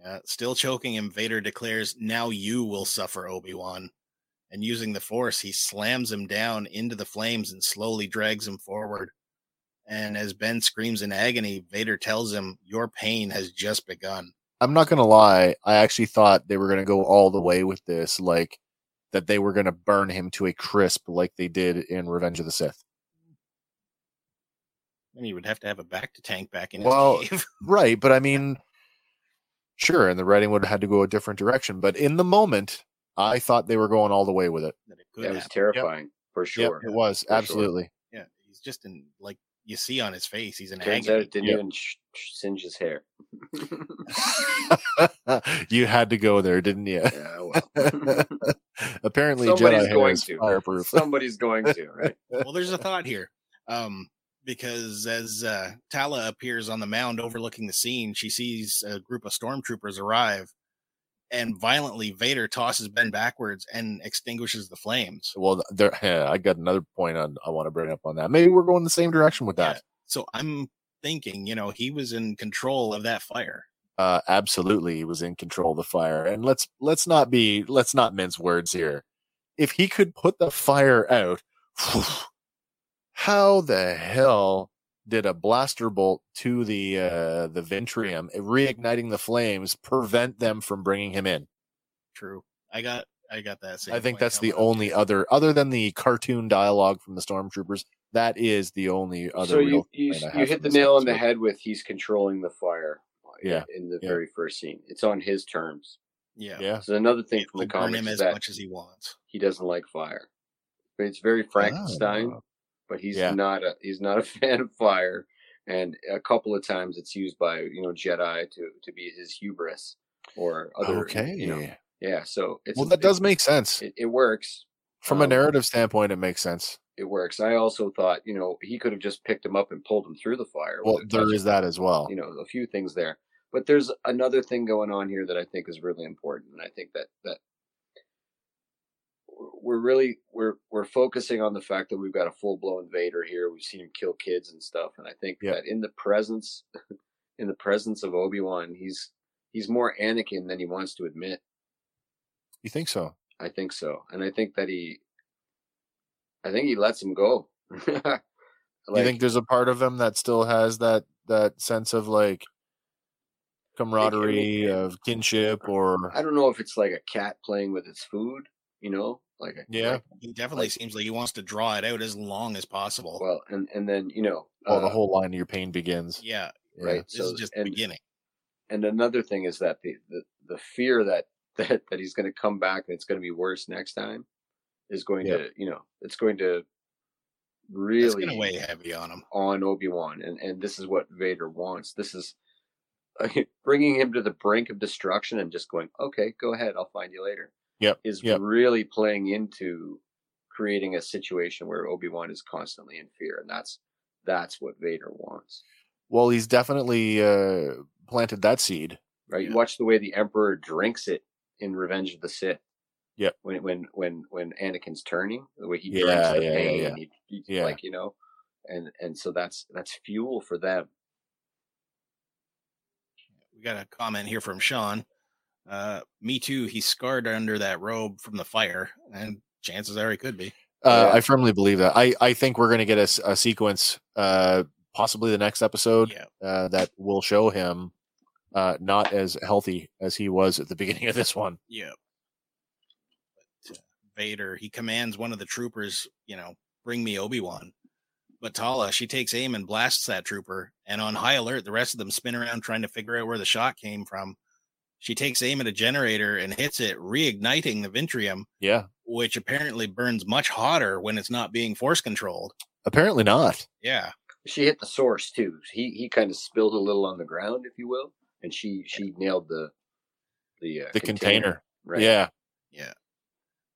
Yeah, 0.00 0.18
still 0.26 0.54
choking 0.54 0.94
him, 0.94 1.10
Vader 1.10 1.40
declares, 1.40 1.96
Now 1.98 2.30
you 2.30 2.64
will 2.64 2.84
suffer, 2.84 3.26
Obi 3.28 3.54
Wan. 3.54 3.90
And 4.50 4.62
using 4.64 4.92
the 4.92 5.00
Force, 5.00 5.40
he 5.40 5.52
slams 5.52 6.12
him 6.12 6.26
down 6.26 6.66
into 6.66 6.94
the 6.94 7.04
flames 7.04 7.52
and 7.52 7.62
slowly 7.62 8.06
drags 8.06 8.46
him 8.46 8.58
forward. 8.58 9.10
And 9.90 10.16
as 10.18 10.34
Ben 10.34 10.60
screams 10.60 11.00
in 11.02 11.12
agony, 11.12 11.64
Vader 11.70 11.96
tells 11.96 12.32
him, 12.32 12.58
Your 12.64 12.88
pain 12.88 13.30
has 13.30 13.50
just 13.52 13.86
begun. 13.86 14.32
I'm 14.60 14.74
not 14.74 14.88
gonna 14.88 15.06
lie, 15.06 15.54
I 15.64 15.74
actually 15.76 16.06
thought 16.06 16.46
they 16.46 16.56
were 16.58 16.68
gonna 16.68 16.84
go 16.84 17.04
all 17.04 17.30
the 17.30 17.40
way 17.40 17.64
with 17.64 17.82
this, 17.86 18.20
like 18.20 18.58
that 19.12 19.26
they 19.26 19.38
were 19.38 19.52
gonna 19.52 19.72
burn 19.72 20.10
him 20.10 20.30
to 20.32 20.46
a 20.46 20.52
crisp 20.52 21.08
like 21.08 21.32
they 21.36 21.48
did 21.48 21.78
in 21.78 22.08
Revenge 22.08 22.38
of 22.40 22.44
the 22.44 22.52
Sith. 22.52 22.84
And 25.16 25.24
he 25.24 25.32
would 25.34 25.46
have 25.46 25.58
to 25.60 25.66
have 25.66 25.78
a 25.78 25.84
bacta 25.84 26.22
tank 26.22 26.50
back 26.50 26.74
in 26.74 26.82
his 26.82 26.86
Well, 26.88 27.20
cave. 27.22 27.44
Right, 27.62 27.98
but 27.98 28.12
I 28.12 28.20
mean 28.20 28.58
sure, 29.76 30.08
and 30.08 30.18
the 30.18 30.24
writing 30.24 30.50
would 30.50 30.64
have 30.64 30.70
had 30.70 30.80
to 30.82 30.86
go 30.86 31.02
a 31.02 31.08
different 31.08 31.38
direction. 31.38 31.80
But 31.80 31.96
in 31.96 32.16
the 32.16 32.24
moment, 32.24 32.84
I 33.16 33.38
thought 33.38 33.66
they 33.68 33.76
were 33.76 33.88
going 33.88 34.12
all 34.12 34.24
the 34.24 34.32
way 34.32 34.48
with 34.48 34.64
it. 34.64 34.74
that 34.88 34.98
it 34.98 35.06
could 35.14 35.24
That 35.24 35.30
was 35.30 35.38
happen. 35.44 35.50
terrifying 35.50 36.10
for 36.34 36.42
Yep, 36.42 36.46
sure. 36.48 36.80
it 36.84 36.92
was. 36.92 37.20
For 37.20 37.26
sure. 37.28 37.36
absolutely. 37.36 37.90
Yeah, 38.12 38.24
he's 38.44 38.58
just 38.60 38.84
in, 38.84 39.06
like, 39.20 39.38
you 39.68 39.76
see 39.76 40.00
on 40.00 40.14
his 40.14 40.24
face, 40.26 40.56
he's 40.56 40.72
in 40.72 40.78
Turns 40.80 41.08
out 41.10 41.20
it 41.20 41.30
didn't 41.30 41.48
Yep. 41.48 41.58
even 41.58 41.70
sh- 41.70 41.96
sh- 42.14 42.30
singe 42.32 42.62
his 42.62 42.76
hair. 42.78 43.02
you 45.68 45.86
had 45.86 46.10
to 46.10 46.16
go 46.16 46.40
there, 46.40 46.60
didn't 46.60 46.86
you? 46.86 47.00
yeah, 47.02 47.40
well. 47.40 47.70
Apparently, 49.02 49.46
Somebody's 49.48 49.82
Jedi 49.82 49.86
hair 49.86 49.94
going 49.94 50.12
is 50.12 50.22
to. 50.24 50.38
fireproof. 50.38 50.86
Somebody's 50.88 51.36
going 51.36 51.64
to, 51.64 51.88
right? 51.94 52.16
well, 52.30 52.52
there's 52.52 52.72
a 52.72 52.78
thought 52.78 53.06
here. 53.06 53.30
Um, 53.68 54.08
because 54.44 55.06
as 55.06 55.44
uh, 55.44 55.72
Tala 55.90 56.28
appears 56.28 56.68
on 56.70 56.80
the 56.80 56.86
mound 56.86 57.20
overlooking 57.20 57.66
the 57.66 57.72
scene, 57.72 58.14
she 58.14 58.30
sees 58.30 58.82
a 58.86 58.98
group 59.00 59.24
of 59.26 59.32
stormtroopers 59.32 60.00
arrive, 60.00 60.50
and 61.30 61.58
violently 61.58 62.12
Vader 62.12 62.48
tosses 62.48 62.88
Ben 62.88 63.10
backwards 63.10 63.66
and 63.72 64.00
extinguishes 64.04 64.68
the 64.68 64.76
flames. 64.76 65.32
Well, 65.36 65.62
there. 65.70 65.96
Yeah, 66.02 66.30
I 66.30 66.38
got 66.38 66.56
another 66.56 66.82
point 66.96 67.16
on. 67.16 67.36
I 67.44 67.50
want 67.50 67.66
to 67.66 67.70
bring 67.70 67.90
up 67.90 68.00
on 68.04 68.16
that. 68.16 68.30
Maybe 68.30 68.48
we're 68.50 68.62
going 68.62 68.84
the 68.84 68.90
same 68.90 69.10
direction 69.10 69.46
with 69.46 69.56
that. 69.56 69.76
Yeah. 69.76 69.80
So 70.06 70.26
I'm 70.32 70.68
thinking, 71.02 71.46
you 71.46 71.54
know, 71.54 71.70
he 71.70 71.90
was 71.90 72.12
in 72.12 72.36
control 72.36 72.94
of 72.94 73.02
that 73.02 73.22
fire. 73.22 73.64
Uh, 73.98 74.20
absolutely, 74.28 74.96
he 74.96 75.04
was 75.04 75.22
in 75.22 75.34
control 75.34 75.72
of 75.72 75.76
the 75.76 75.82
fire. 75.82 76.24
And 76.24 76.44
let's 76.44 76.68
let's 76.80 77.06
not 77.06 77.30
be 77.30 77.64
let's 77.66 77.94
not 77.94 78.14
mince 78.14 78.38
words 78.38 78.72
here. 78.72 79.04
If 79.56 79.72
he 79.72 79.88
could 79.88 80.14
put 80.14 80.38
the 80.38 80.50
fire 80.50 81.10
out, 81.12 81.42
how 83.12 83.60
the 83.60 83.94
hell 83.94 84.70
did 85.08 85.26
a 85.26 85.34
blaster 85.34 85.90
bolt 85.90 86.22
to 86.36 86.64
the 86.64 86.98
uh, 86.98 87.46
the 87.48 87.62
Ventrium, 87.62 88.30
reigniting 88.36 89.10
the 89.10 89.18
flames, 89.18 89.74
prevent 89.74 90.38
them 90.38 90.60
from 90.60 90.82
bringing 90.82 91.12
him 91.12 91.26
in? 91.26 91.46
True. 92.14 92.44
I 92.72 92.82
got 92.82 93.06
I 93.30 93.40
got 93.40 93.60
that. 93.62 93.80
Same 93.80 93.94
I 93.94 94.00
think 94.00 94.18
that's 94.18 94.38
the 94.38 94.50
coming 94.52 94.62
up. 94.64 94.68
only 94.68 94.92
other, 94.92 95.26
other 95.30 95.52
than 95.52 95.70
the 95.70 95.92
cartoon 95.92 96.48
dialogue 96.48 97.00
from 97.02 97.14
the 97.14 97.20
stormtroopers. 97.20 97.84
That 98.12 98.38
is 98.38 98.70
the 98.70 98.88
only 98.88 99.30
other. 99.32 99.46
so 99.46 99.58
you 99.58 99.68
real 99.68 99.88
you, 99.92 100.14
you 100.34 100.46
hit 100.46 100.62
the 100.62 100.70
nail 100.70 100.96
on 100.96 101.04
the 101.04 101.14
head 101.14 101.38
with 101.38 101.58
he's 101.60 101.82
controlling 101.82 102.40
the 102.40 102.50
fire. 102.50 103.00
Yeah, 103.42 103.64
in 103.76 103.88
the 103.88 104.00
yeah. 104.02 104.08
very 104.08 104.26
first 104.34 104.58
scene, 104.58 104.80
it's 104.88 105.04
on 105.04 105.20
his 105.20 105.44
terms. 105.44 105.98
Yeah. 106.36 106.58
Yeah, 106.60 106.80
So 106.80 106.94
another 106.94 107.22
thing 107.22 107.44
from 107.50 107.60
He'll 107.60 107.66
the 107.68 107.72
burn 107.72 107.82
comics 107.82 107.98
him 108.00 108.08
as 108.08 108.18
that 108.20 108.32
much 108.32 108.48
as 108.48 108.56
he 108.56 108.66
wants. 108.68 109.16
he 109.26 109.38
doesn't 109.38 109.64
like 109.64 109.86
fire. 109.86 110.28
But 110.96 111.06
it's 111.06 111.18
very 111.20 111.42
Frankenstein, 111.44 112.32
Ah. 112.34 112.40
But 112.88 113.00
he's 113.00 113.16
Yeah. 113.16 113.30
not 113.32 113.62
a 113.62 113.76
he's 113.80 114.00
not 114.00 114.18
a 114.18 114.22
fan 114.40 114.60
of 114.60 114.72
fire. 114.72 115.26
And 115.66 115.96
a 116.10 116.18
couple 116.20 116.54
of 116.54 116.66
times 116.66 116.96
it's 116.98 117.14
used 117.14 117.38
by 117.38 117.60
you 117.60 117.82
know 117.82 117.90
Jedi 117.92 118.50
to 118.50 118.70
to 118.82 118.92
be 118.92 119.10
his 119.16 119.32
hubris 119.32 119.96
or 120.36 120.70
other. 120.76 121.00
okay. 121.00 121.34
You 121.34 121.46
know, 121.48 121.68
yeah. 122.00 122.22
So 122.24 122.60
it's 122.64 122.78
well, 122.78 122.88
that 122.88 123.00
does 123.00 123.20
make 123.20 123.40
sense 123.40 123.82
it, 123.82 123.94
it 123.96 124.06
works. 124.06 124.64
from 125.00 125.20
a 125.20 125.24
um, 125.24 125.30
narrative 125.30 125.64
standpoint. 125.64 126.12
It 126.12 126.16
makes 126.16 126.40
sense. 126.42 126.78
It 126.96 127.04
works. 127.04 127.38
I 127.38 127.54
also 127.54 127.90
thought 127.90 128.20
you 128.24 128.34
know 128.34 128.56
he 128.62 128.78
could 128.78 128.92
have 128.92 129.00
just 129.00 129.24
picked 129.24 129.44
him 129.46 129.56
up 129.56 129.70
and 129.72 129.84
pulled 129.84 130.06
him 130.06 130.14
through 130.16 130.36
the 130.36 130.44
fire. 130.46 130.80
Well, 130.84 131.00
there 131.08 131.32
is 131.32 131.44
that 131.44 131.64
as 131.64 131.78
well. 131.78 132.06
you 132.10 132.16
know 132.16 132.28
a 132.40 132.44
few 132.44 132.66
things 132.66 132.94
there 132.94 133.18
but 133.50 133.64
there's 133.64 133.90
another 134.04 134.42
thing 134.42 134.66
going 134.66 134.90
on 134.92 135.08
here 135.08 135.24
that 135.24 135.38
i 135.38 135.44
think 135.44 135.70
is 135.70 135.82
really 135.82 136.04
important 136.04 136.52
and 136.52 136.60
i 136.60 136.68
think 136.76 136.92
that 136.92 137.06
that 137.24 137.38
we're 139.38 139.78
really 139.78 140.18
we're 140.32 140.54
we're 140.70 140.84
focusing 140.84 141.40
on 141.40 141.52
the 141.54 141.60
fact 141.60 141.90
that 141.90 141.96
we've 141.98 142.12
got 142.12 142.26
a 142.26 142.32
full-blown 142.32 142.88
vader 142.92 143.22
here. 143.22 143.50
We've 143.52 143.62
seen 143.62 143.80
him 143.80 143.90
kill 143.94 144.14
kids 144.14 144.52
and 144.52 144.62
stuff 144.62 144.92
and 144.98 145.06
i 145.06 145.12
think 145.20 145.38
Yeah. 145.42 145.52
that 145.54 145.66
in 145.66 145.80
the 145.80 145.90
presence 145.90 146.64
in 147.38 147.46
the 147.46 147.54
presence 147.54 148.02
of 148.02 148.14
obi-wan 148.14 148.74
he's 148.74 149.10
he's 149.52 149.68
more 149.68 149.94
anakin 150.00 150.46
than 150.48 150.58
he 150.58 150.66
wants 150.66 150.94
to 150.96 151.04
admit. 151.04 151.40
You 152.62 152.70
think 152.70 152.88
so? 152.88 153.14
i 153.40 153.48
think 153.48 153.72
so 153.72 154.02
and 154.10 154.22
i 154.24 154.30
think 154.30 154.54
that 154.56 154.68
he 154.68 154.98
i 156.44 156.50
think 156.50 156.66
he 156.66 156.74
lets 156.76 157.02
him 157.02 157.14
go. 157.14 157.48
You 158.90 159.04
think 159.04 159.20
there's 159.20 159.36
a 159.36 159.42
part 159.42 159.68
of 159.68 159.82
him 159.82 159.98
that 159.98 160.16
still 160.16 160.44
has 160.44 160.78
that 160.78 161.04
that 161.26 161.60
sense 161.60 161.92
of 161.92 162.08
like 162.08 162.42
camaraderie 163.76 164.68
of 164.70 164.96
kinship 165.04 165.68
or 165.68 166.10
i 166.16 166.22
don't 166.22 166.34
know 166.34 166.48
if 166.48 166.58
it's 166.58 166.76
like 166.76 166.92
a 166.92 167.00
cat 167.12 167.36
playing 167.44 167.72
with 167.72 167.86
its 167.86 168.02
food 168.02 168.48
you 168.80 168.88
know 168.90 169.20
like 169.40 169.56
Yeah. 169.68 169.92
like 169.92 170.02
He 170.20 170.32
definitely 170.32 170.66
Like- 170.66 170.72
seems 170.72 170.94
like 170.94 171.04
he 171.04 171.10
wants 171.10 171.32
to 171.32 171.42
draw 171.42 171.76
it 171.76 171.84
out 171.84 172.02
as 172.02 172.16
long 172.16 172.56
as 172.56 172.64
possible. 172.64 173.18
Well, 173.20 173.42
and 173.48 173.68
and 173.74 173.88
then 173.88 174.10
you 174.10 174.22
know, 174.22 174.48
oh 174.66 174.80
the 174.80 174.86
uh, 174.86 174.90
whole 174.90 175.10
line 175.10 175.26
of 175.26 175.34
your 175.34 175.46
pain 175.46 175.70
begins 175.70 176.22
yeah, 176.22 176.50
Yeah. 176.76 176.84
right. 176.84 177.04
this 177.04 177.14
So 177.14 177.24
is 177.32 177.32
just 177.40 177.52
the 177.52 177.60
and 177.60 177.70
beginning. 177.70 177.98
and 178.70 178.84
another 178.84 179.22
thing 179.22 179.44
is 179.44 179.58
that 179.60 179.80
the 179.82 179.96
the, 180.08 180.22
the 180.46 180.58
fear 180.58 181.04
that 181.04 181.26
that 181.56 181.82
that 181.90 181.98
he's 181.98 182.14
going 182.14 182.26
to 182.26 182.32
come 182.32 182.58
back 182.58 182.84
and 182.88 182.94
it's 182.94 183.04
going 183.04 183.18
to 183.20 183.22
be 183.22 183.30
worse 183.30 183.68
next 183.68 183.94
time 183.94 184.26
is 184.90 185.04
going 185.04 185.26
Yeah. 185.26 185.36
to 185.38 185.50
you 185.56 185.68
know 185.70 185.82
it's 186.00 186.16
going 186.16 186.38
to 186.38 186.58
It's 186.58 186.66
really 187.70 188.26
gonna 188.26 188.38
weigh 188.38 188.54
heavy 188.56 188.94
on 188.94 189.10
him. 189.10 189.24
on 189.32 189.62
Obi 189.62 189.88
Wan, 189.88 190.22
and 190.22 190.38
and 190.40 190.60
this 190.60 190.78
is 190.78 190.86
what 190.86 191.08
Vader 191.10 191.48
wants. 191.48 191.92
This 191.92 192.14
is 192.14 192.34
bringing 193.64 193.96
him 194.00 194.12
to 194.12 194.22
the 194.22 194.30
brink 194.30 194.70
of 194.70 194.78
destruction 194.78 195.40
and 195.40 195.50
just 195.52 195.68
going, 195.68 195.88
okay, 195.98 196.32
go 196.40 196.54
ahead, 196.54 196.74
I'll 196.76 196.88
find 196.92 197.12
you 197.12 197.24
later. 197.24 197.50
Yep, 197.80 198.00
is 198.04 198.22
yep. 198.22 198.38
really 198.40 198.84
playing 198.84 199.28
into 199.28 200.00
creating 200.50 200.96
a 200.96 201.02
situation 201.02 201.66
where 201.68 201.86
Obi 201.86 202.08
Wan 202.08 202.30
is 202.30 202.42
constantly 202.42 202.98
in 202.98 203.06
fear, 203.18 203.38
and 203.40 203.48
that's 203.48 203.78
that's 204.24 204.60
what 204.60 204.74
Vader 204.80 205.10
wants. 205.10 205.62
well 206.08 206.28
he's 206.28 206.46
definitely 206.46 207.22
uh 207.22 207.74
planted 208.08 208.42
that 208.42 208.60
seed 208.60 208.98
right? 209.30 209.42
Yeah. 209.44 209.50
You 209.50 209.54
watch 209.54 209.76
the 209.76 209.84
way 209.84 209.98
the 209.98 210.14
Emperor 210.14 210.56
drinks 210.56 211.06
it 211.08 211.22
in 211.60 211.76
Revenge 211.76 212.14
of 212.14 212.20
the 212.22 212.28
Sith. 212.28 212.60
Yep. 213.18 213.36
When 213.42 213.62
when 213.62 213.86
when 213.92 214.22
when 214.30 214.52
Anakin's 214.62 215.02
turning, 215.02 215.46
the 215.58 215.68
way 215.68 215.78
he 215.78 215.90
Yeah, 215.90 216.04
drinks 216.04 216.28
the 216.30 216.42
yeah, 216.44 216.50
yeah, 216.50 216.56
pain, 216.56 216.82
yeah. 216.82 216.94
He, 216.96 217.10
he's 217.26 217.44
Yeah. 217.48 217.64
like 217.64 217.82
you 217.82 217.90
know, 217.90 218.14
and 218.66 218.90
and 219.00 219.16
so 219.18 219.32
that's 219.32 219.66
that's 219.74 219.98
fuel 220.04 220.40
for 220.40 220.56
them. 220.58 220.88
We 223.54 223.60
got 223.62 223.76
a 223.76 223.86
comment 223.86 224.28
here 224.28 224.40
from 224.40 224.58
Sean. 224.60 225.04
Uh, 225.68 226.00
me 226.22 226.38
too. 226.38 226.64
He's 226.66 226.86
scarred 226.86 227.26
under 227.28 227.58
that 227.58 227.80
robe 227.80 228.20
from 228.20 228.36
the 228.36 228.44
fire, 228.44 228.90
and 229.12 229.38
chances 229.62 229.96
are 229.96 230.10
he 230.10 230.16
could 230.16 230.36
be. 230.36 230.52
uh 230.84 231.08
Yeah. 231.10 231.16
i 231.16 231.20
firmly 231.20 231.52
believe 231.52 231.78
that 231.78 231.92
i 231.96 232.14
i 232.20 232.32
think 232.32 232.56
we're 232.56 232.70
gonna 232.70 232.84
get 232.84 232.98
a 232.98 233.34
sequence 233.36 233.98
uh 234.14 234.62
possibly 234.94 235.30
the 235.32 235.36
next 235.38 235.60
episode 235.60 236.12
Yeah, 236.12 236.24
uh 236.48 236.68
that 236.68 236.90
will 236.96 237.20
show 237.20 237.50
him 237.50 237.90
uh, 238.54 238.76
not 238.80 239.12
as 239.12 239.36
healthy 239.42 239.90
as 240.00 240.16
he 240.16 240.28
was 240.30 240.58
at 240.58 240.68
the 240.68 240.76
beginning 240.76 241.06
of 241.08 241.14
this 241.14 241.36
one. 241.36 241.58
Yeah. 241.68 241.90
But, 243.68 243.76
uh, 243.76 243.80
Vader, 244.16 244.56
he 244.56 244.70
commands 244.70 245.18
one 245.18 245.32
of 245.32 245.38
the 245.38 245.44
troopers, 245.44 246.06
you 246.26 246.36
know, 246.36 246.54
bring 246.84 247.04
me 247.04 247.18
Obi 247.18 247.40
Wan. 247.40 247.72
But 248.40 248.54
Tala, 248.54 248.90
she 248.90 249.06
takes 249.06 249.34
aim 249.34 249.54
and 249.54 249.66
blasts 249.66 250.06
that 250.06 250.24
trooper. 250.24 250.72
And 250.86 251.00
on 251.00 251.14
high 251.14 251.34
alert, 251.34 251.64
the 251.66 251.72
rest 251.72 251.92
of 251.92 251.98
them 251.98 252.10
spin 252.10 252.34
around 252.34 252.62
trying 252.62 252.82
to 252.82 252.88
figure 252.88 253.18
out 253.18 253.26
where 253.26 253.36
the 253.38 253.44
shot 253.44 253.76
came 253.76 254.04
from. 254.06 254.34
She 255.00 255.14
takes 255.14 255.42
aim 255.42 255.60
at 255.60 255.66
a 255.66 255.72
generator 255.72 256.38
and 256.38 256.52
hits 256.52 256.80
it, 256.80 256.96
reigniting 256.98 257.82
the 257.82 257.88
Ventrium. 257.88 258.46
Yeah, 258.60 258.84
which 259.04 259.36
apparently 259.36 259.86
burns 259.86 260.26
much 260.26 260.48
hotter 260.48 261.00
when 261.00 261.18
it's 261.18 261.30
not 261.30 261.52
being 261.52 261.74
force 261.74 262.00
controlled. 262.00 262.52
apparently 262.84 263.24
not. 263.24 263.66
Yeah. 263.82 264.10
She 264.46 264.64
hit 264.64 264.80
the 264.80 264.86
source 264.86 265.30
too. 265.30 265.58
He 265.72 265.90
he 265.90 266.08
kind 266.08 266.30
of 266.30 266.36
spilled 266.36 266.74
a 266.74 266.78
little 266.78 267.04
on 267.04 267.18
the 267.18 267.24
ground, 267.24 267.66
if 267.66 267.72
you 267.76 267.86
will, 267.88 268.12
and 268.42 268.52
she 268.52 268.84
she 268.86 269.12
nailed 269.18 269.48
the 269.48 269.70
the 270.60 270.82
uh, 270.82 270.86
The 270.92 271.00
container. 271.00 271.62
Right. 271.84 272.00
Yeah, 272.02 272.28
Yeah. 272.72 272.92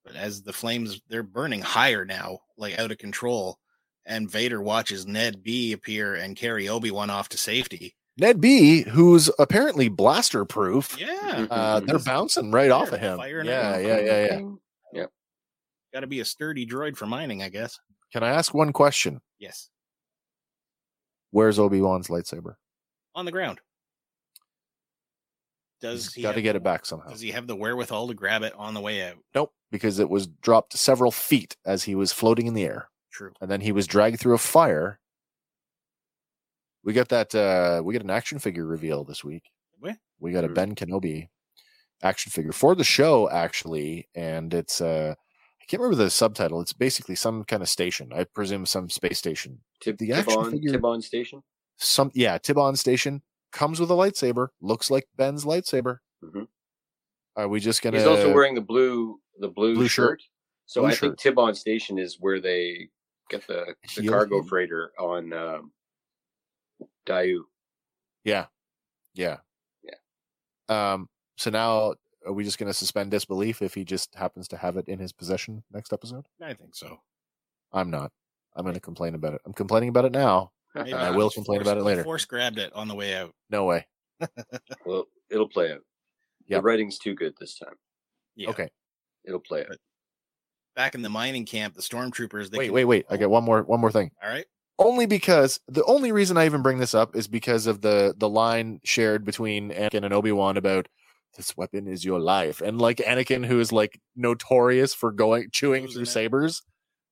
But 0.05 0.17
as 0.17 0.43
the 0.43 0.53
flames, 0.53 1.01
they're 1.09 1.23
burning 1.23 1.61
higher 1.63 2.05
now, 2.05 2.41
like 2.59 2.79
out 2.79 2.91
of 2.91 2.99
control. 2.99 3.59
And 4.05 4.29
Vader 4.31 4.61
watches 4.61 5.07
NED-B 5.07 5.73
appear 5.73 6.15
and 6.17 6.37
carry 6.37 6.69
Obi 6.69 6.91
Wan 6.91 7.09
off 7.09 7.29
to 7.31 7.39
safety. 7.39 7.95
NED-B, 8.19 8.83
who's 8.83 9.31
apparently 9.39 9.89
blaster 9.89 10.45
proof. 10.45 10.97
Yeah. 11.01 11.47
Uh, 11.51 11.81
they're 11.81 11.99
bouncing 11.99 12.51
right 12.53 12.71
off 12.71 12.93
of 12.93 13.01
They're 13.01 13.13
him. 13.13 13.19
firing 13.19 13.47
Yeah, 13.47 13.79
yeah, 13.79 14.01
yeah, 14.01 14.41
yeah. 14.93 15.07
Got 15.95 16.01
to 16.01 16.07
be 16.07 16.21
a 16.21 16.25
sturdy 16.25 16.67
droid 16.67 16.97
for 16.97 17.05
mining, 17.07 17.43
I 17.43 17.49
guess. 17.51 17.79
Can 18.15 18.23
I 18.23 18.31
ask 18.31 18.55
one 18.55 18.73
question? 18.73 19.21
Yes. 19.39 19.69
Where's 21.33 21.59
Obi 21.59 21.81
Wan's 21.83 22.09
lightsaber? 22.09 22.55
On 23.15 23.25
the 23.27 23.33
ground. 23.33 23.61
Does 25.81 26.05
He's 26.07 26.15
he 26.15 26.23
got 26.23 26.31
to 26.31 26.35
have 26.37 26.43
get 26.45 26.53
the- 26.53 26.57
it 26.59 26.63
back 26.63 26.87
somehow. 26.87 27.11
Does 27.11 27.21
he 27.21 27.33
have 27.33 27.47
the 27.47 27.57
wherewithal 27.57 28.09
to 28.09 28.15
grab 28.15 28.43
it 28.43 28.55
on 28.57 28.73
the 28.75 28.81
way 28.81 29.03
out? 29.03 29.17
Nope, 29.35 29.53
because 29.71 29.99
it 29.99 30.09
was 30.09 30.27
dropped 30.29 30.75
several 30.79 31.11
feet 31.11 31.57
as 31.67 31.83
he 31.85 31.95
was 31.95 32.13
floating 32.13 32.47
in 32.47 32.55
the 32.55 32.65
air, 32.65 32.89
True. 33.13 33.33
and 33.41 33.51
then 33.51 33.61
he 33.61 33.73
was 33.73 33.87
dragged 33.87 34.21
through 34.21 34.35
a 34.35 34.39
fire. 34.39 34.99
We 36.85 36.93
got 36.93 37.09
that. 37.11 37.35
uh 37.35 37.83
We 37.85 37.93
got 37.95 38.03
an 38.03 38.11
action 38.11 38.39
figure 38.39 38.67
reveal 38.67 39.05
this 39.05 39.23
week. 39.25 39.45
We? 39.81 39.95
We 40.19 40.33
got 40.33 40.45
a. 40.45 40.49
Ben 40.49 40.75
Kenobi 40.75 41.29
action 42.03 42.31
figure 42.31 42.53
for 42.53 42.75
the 42.75 42.85
show, 42.85 43.31
actually, 43.31 44.09
and 44.15 44.53
it's 44.53 44.81
uh 44.81 45.15
I 45.61 45.65
can't 45.69 45.81
remember 45.81 46.03
the 46.03 46.11
subtitle. 46.11 46.61
It's 46.61 46.73
basically 46.73 47.15
some 47.15 47.45
kind 47.45 47.63
of 47.63 47.69
station. 47.69 48.11
I 48.13 48.25
presume 48.25 48.67
some 48.67 48.91
space 48.91 49.19
station. 49.19 49.61
Tib- 49.81 49.99
The 49.99 50.13
action 50.13 50.35
Tibon, 50.35 50.51
figure- 50.51 50.73
Tibon 50.73 51.03
Station. 51.03 51.43
Some 51.79 52.11
yeah, 52.15 52.39
Tibon 52.39 52.77
station 52.77 53.23
comes 53.53 53.79
with 53.81 53.91
a 53.91 53.95
lightsaber. 53.95 54.49
Looks 54.61 54.91
like 54.91 55.07
Ben's 55.17 55.45
lightsaber. 55.45 55.99
Mhm. 56.25 56.49
Are 57.37 57.49
we 57.49 57.61
just 57.61 57.81
gonna? 57.83 57.99
He's 57.99 58.07
also 58.07 58.33
wearing 58.35 58.55
the 58.55 58.61
blue 58.61 59.21
the 59.39 59.49
blue, 59.49 59.75
Blue 59.75 59.89
shirt. 59.89 60.21
shirt. 60.21 60.29
So 60.67 60.81
Blue 60.83 60.91
I 60.91 60.95
think 60.95 61.17
Tibon 61.19 61.57
Station 61.57 61.99
is 61.99 62.19
where 62.21 62.41
they 62.41 62.89
get 63.31 63.47
the, 63.47 63.75
the 63.97 64.07
cargo 64.09 64.43
freighter 64.43 64.93
on 64.99 65.33
um, 65.33 65.73
Daiyu. 67.07 67.41
Yeah. 68.25 68.47
Yeah. 69.15 69.39
Yeah. 69.83 69.95
Um, 70.93 71.09
so 71.37 71.51
now 71.51 71.95
are 72.27 72.33
we 72.33 72.45
just 72.45 72.59
going 72.59 72.69
to 72.69 72.75
suspend 72.75 73.11
disbelief 73.11 73.63
if 73.63 73.75
he 73.75 73.85
just 73.85 74.15
happens 74.15 74.49
to 74.49 74.57
have 74.57 74.77
it 74.77 74.89
in 74.89 74.99
his 74.99 75.13
possession 75.13 75.65
next 75.73 75.93
episode? 75.93 76.27
I 76.41 76.55
think 76.55 76.75
so. 76.75 77.01
I'm 77.73 77.91
not. 77.91 78.13
I'm 78.55 78.65
going 78.65 78.75
to 78.75 78.81
complain 78.81 79.15
about 79.15 79.35
it. 79.35 79.41
I'm 79.45 79.53
complaining 79.53 79.89
about 79.89 80.05
it 80.05 80.13
now. 80.13 80.53
Maybe 80.75 80.93
I 80.93 81.11
will 81.11 81.31
complain 81.31 81.59
forced- 81.59 81.71
about 81.71 81.81
it 81.81 81.85
later. 81.85 82.05
Force 82.05 82.25
grabbed 82.25 82.59
it 82.59 82.73
on 82.75 82.89
the 82.89 82.95
way 82.95 83.15
out. 83.15 83.35
No 83.51 83.65
way. 83.65 83.87
well, 84.87 85.07
it'll 85.31 85.49
play 85.49 85.73
out. 85.73 85.81
Yep. 86.47 86.59
The 86.59 86.63
writing's 86.63 86.99
too 86.99 87.15
good 87.15 87.35
this 87.41 87.59
time. 87.59 87.75
Yeah. 88.37 88.51
Okay. 88.51 88.71
It'll 89.25 89.41
play 89.41 89.61
out. 89.61 89.77
Back 90.75 90.95
in 90.95 91.03
the 91.03 91.09
mining 91.09 91.45
camp, 91.45 91.75
the 91.75 91.83
stormtroopers. 91.83 92.51
They 92.51 92.59
Wait, 92.59 92.65
can- 92.67 92.75
wait, 92.75 92.85
wait. 92.85 93.07
I 93.11 93.17
got 93.17 93.31
one 93.31 93.45
more 93.45 93.63
one 93.63 93.81
more 93.81 93.93
thing. 93.93 94.11
All 94.23 94.31
right. 94.31 94.47
Only 94.85 95.07
because 95.07 95.61
the 95.69 95.85
only 95.85 96.13
reason 96.13 96.37
I 96.37 96.47
even 96.47 96.63
bring 96.63 96.79
this 96.79 96.95
up 96.95 97.15
is 97.17 97.29
because 97.29 97.67
of 97.67 97.81
the 97.81 98.15
the 98.17 98.29
line 98.29 98.81
shared 98.85 99.25
between 99.25 99.71
Anakin 99.71 100.05
and 100.05 100.13
Obi-Wan 100.13 100.57
about 100.57 100.89
this 101.37 101.57
weapon 101.57 101.87
is 101.87 102.05
your 102.05 102.21
life. 102.21 102.61
And 102.61 102.79
like 102.81 102.99
Anakin 102.99 103.47
who 103.47 103.61
is 103.61 103.73
like 103.73 104.01
notorious 104.17 104.93
for 104.95 105.13
going 105.13 105.49
chewing 105.53 105.89
through 105.89 106.05
sabers, 106.07 106.63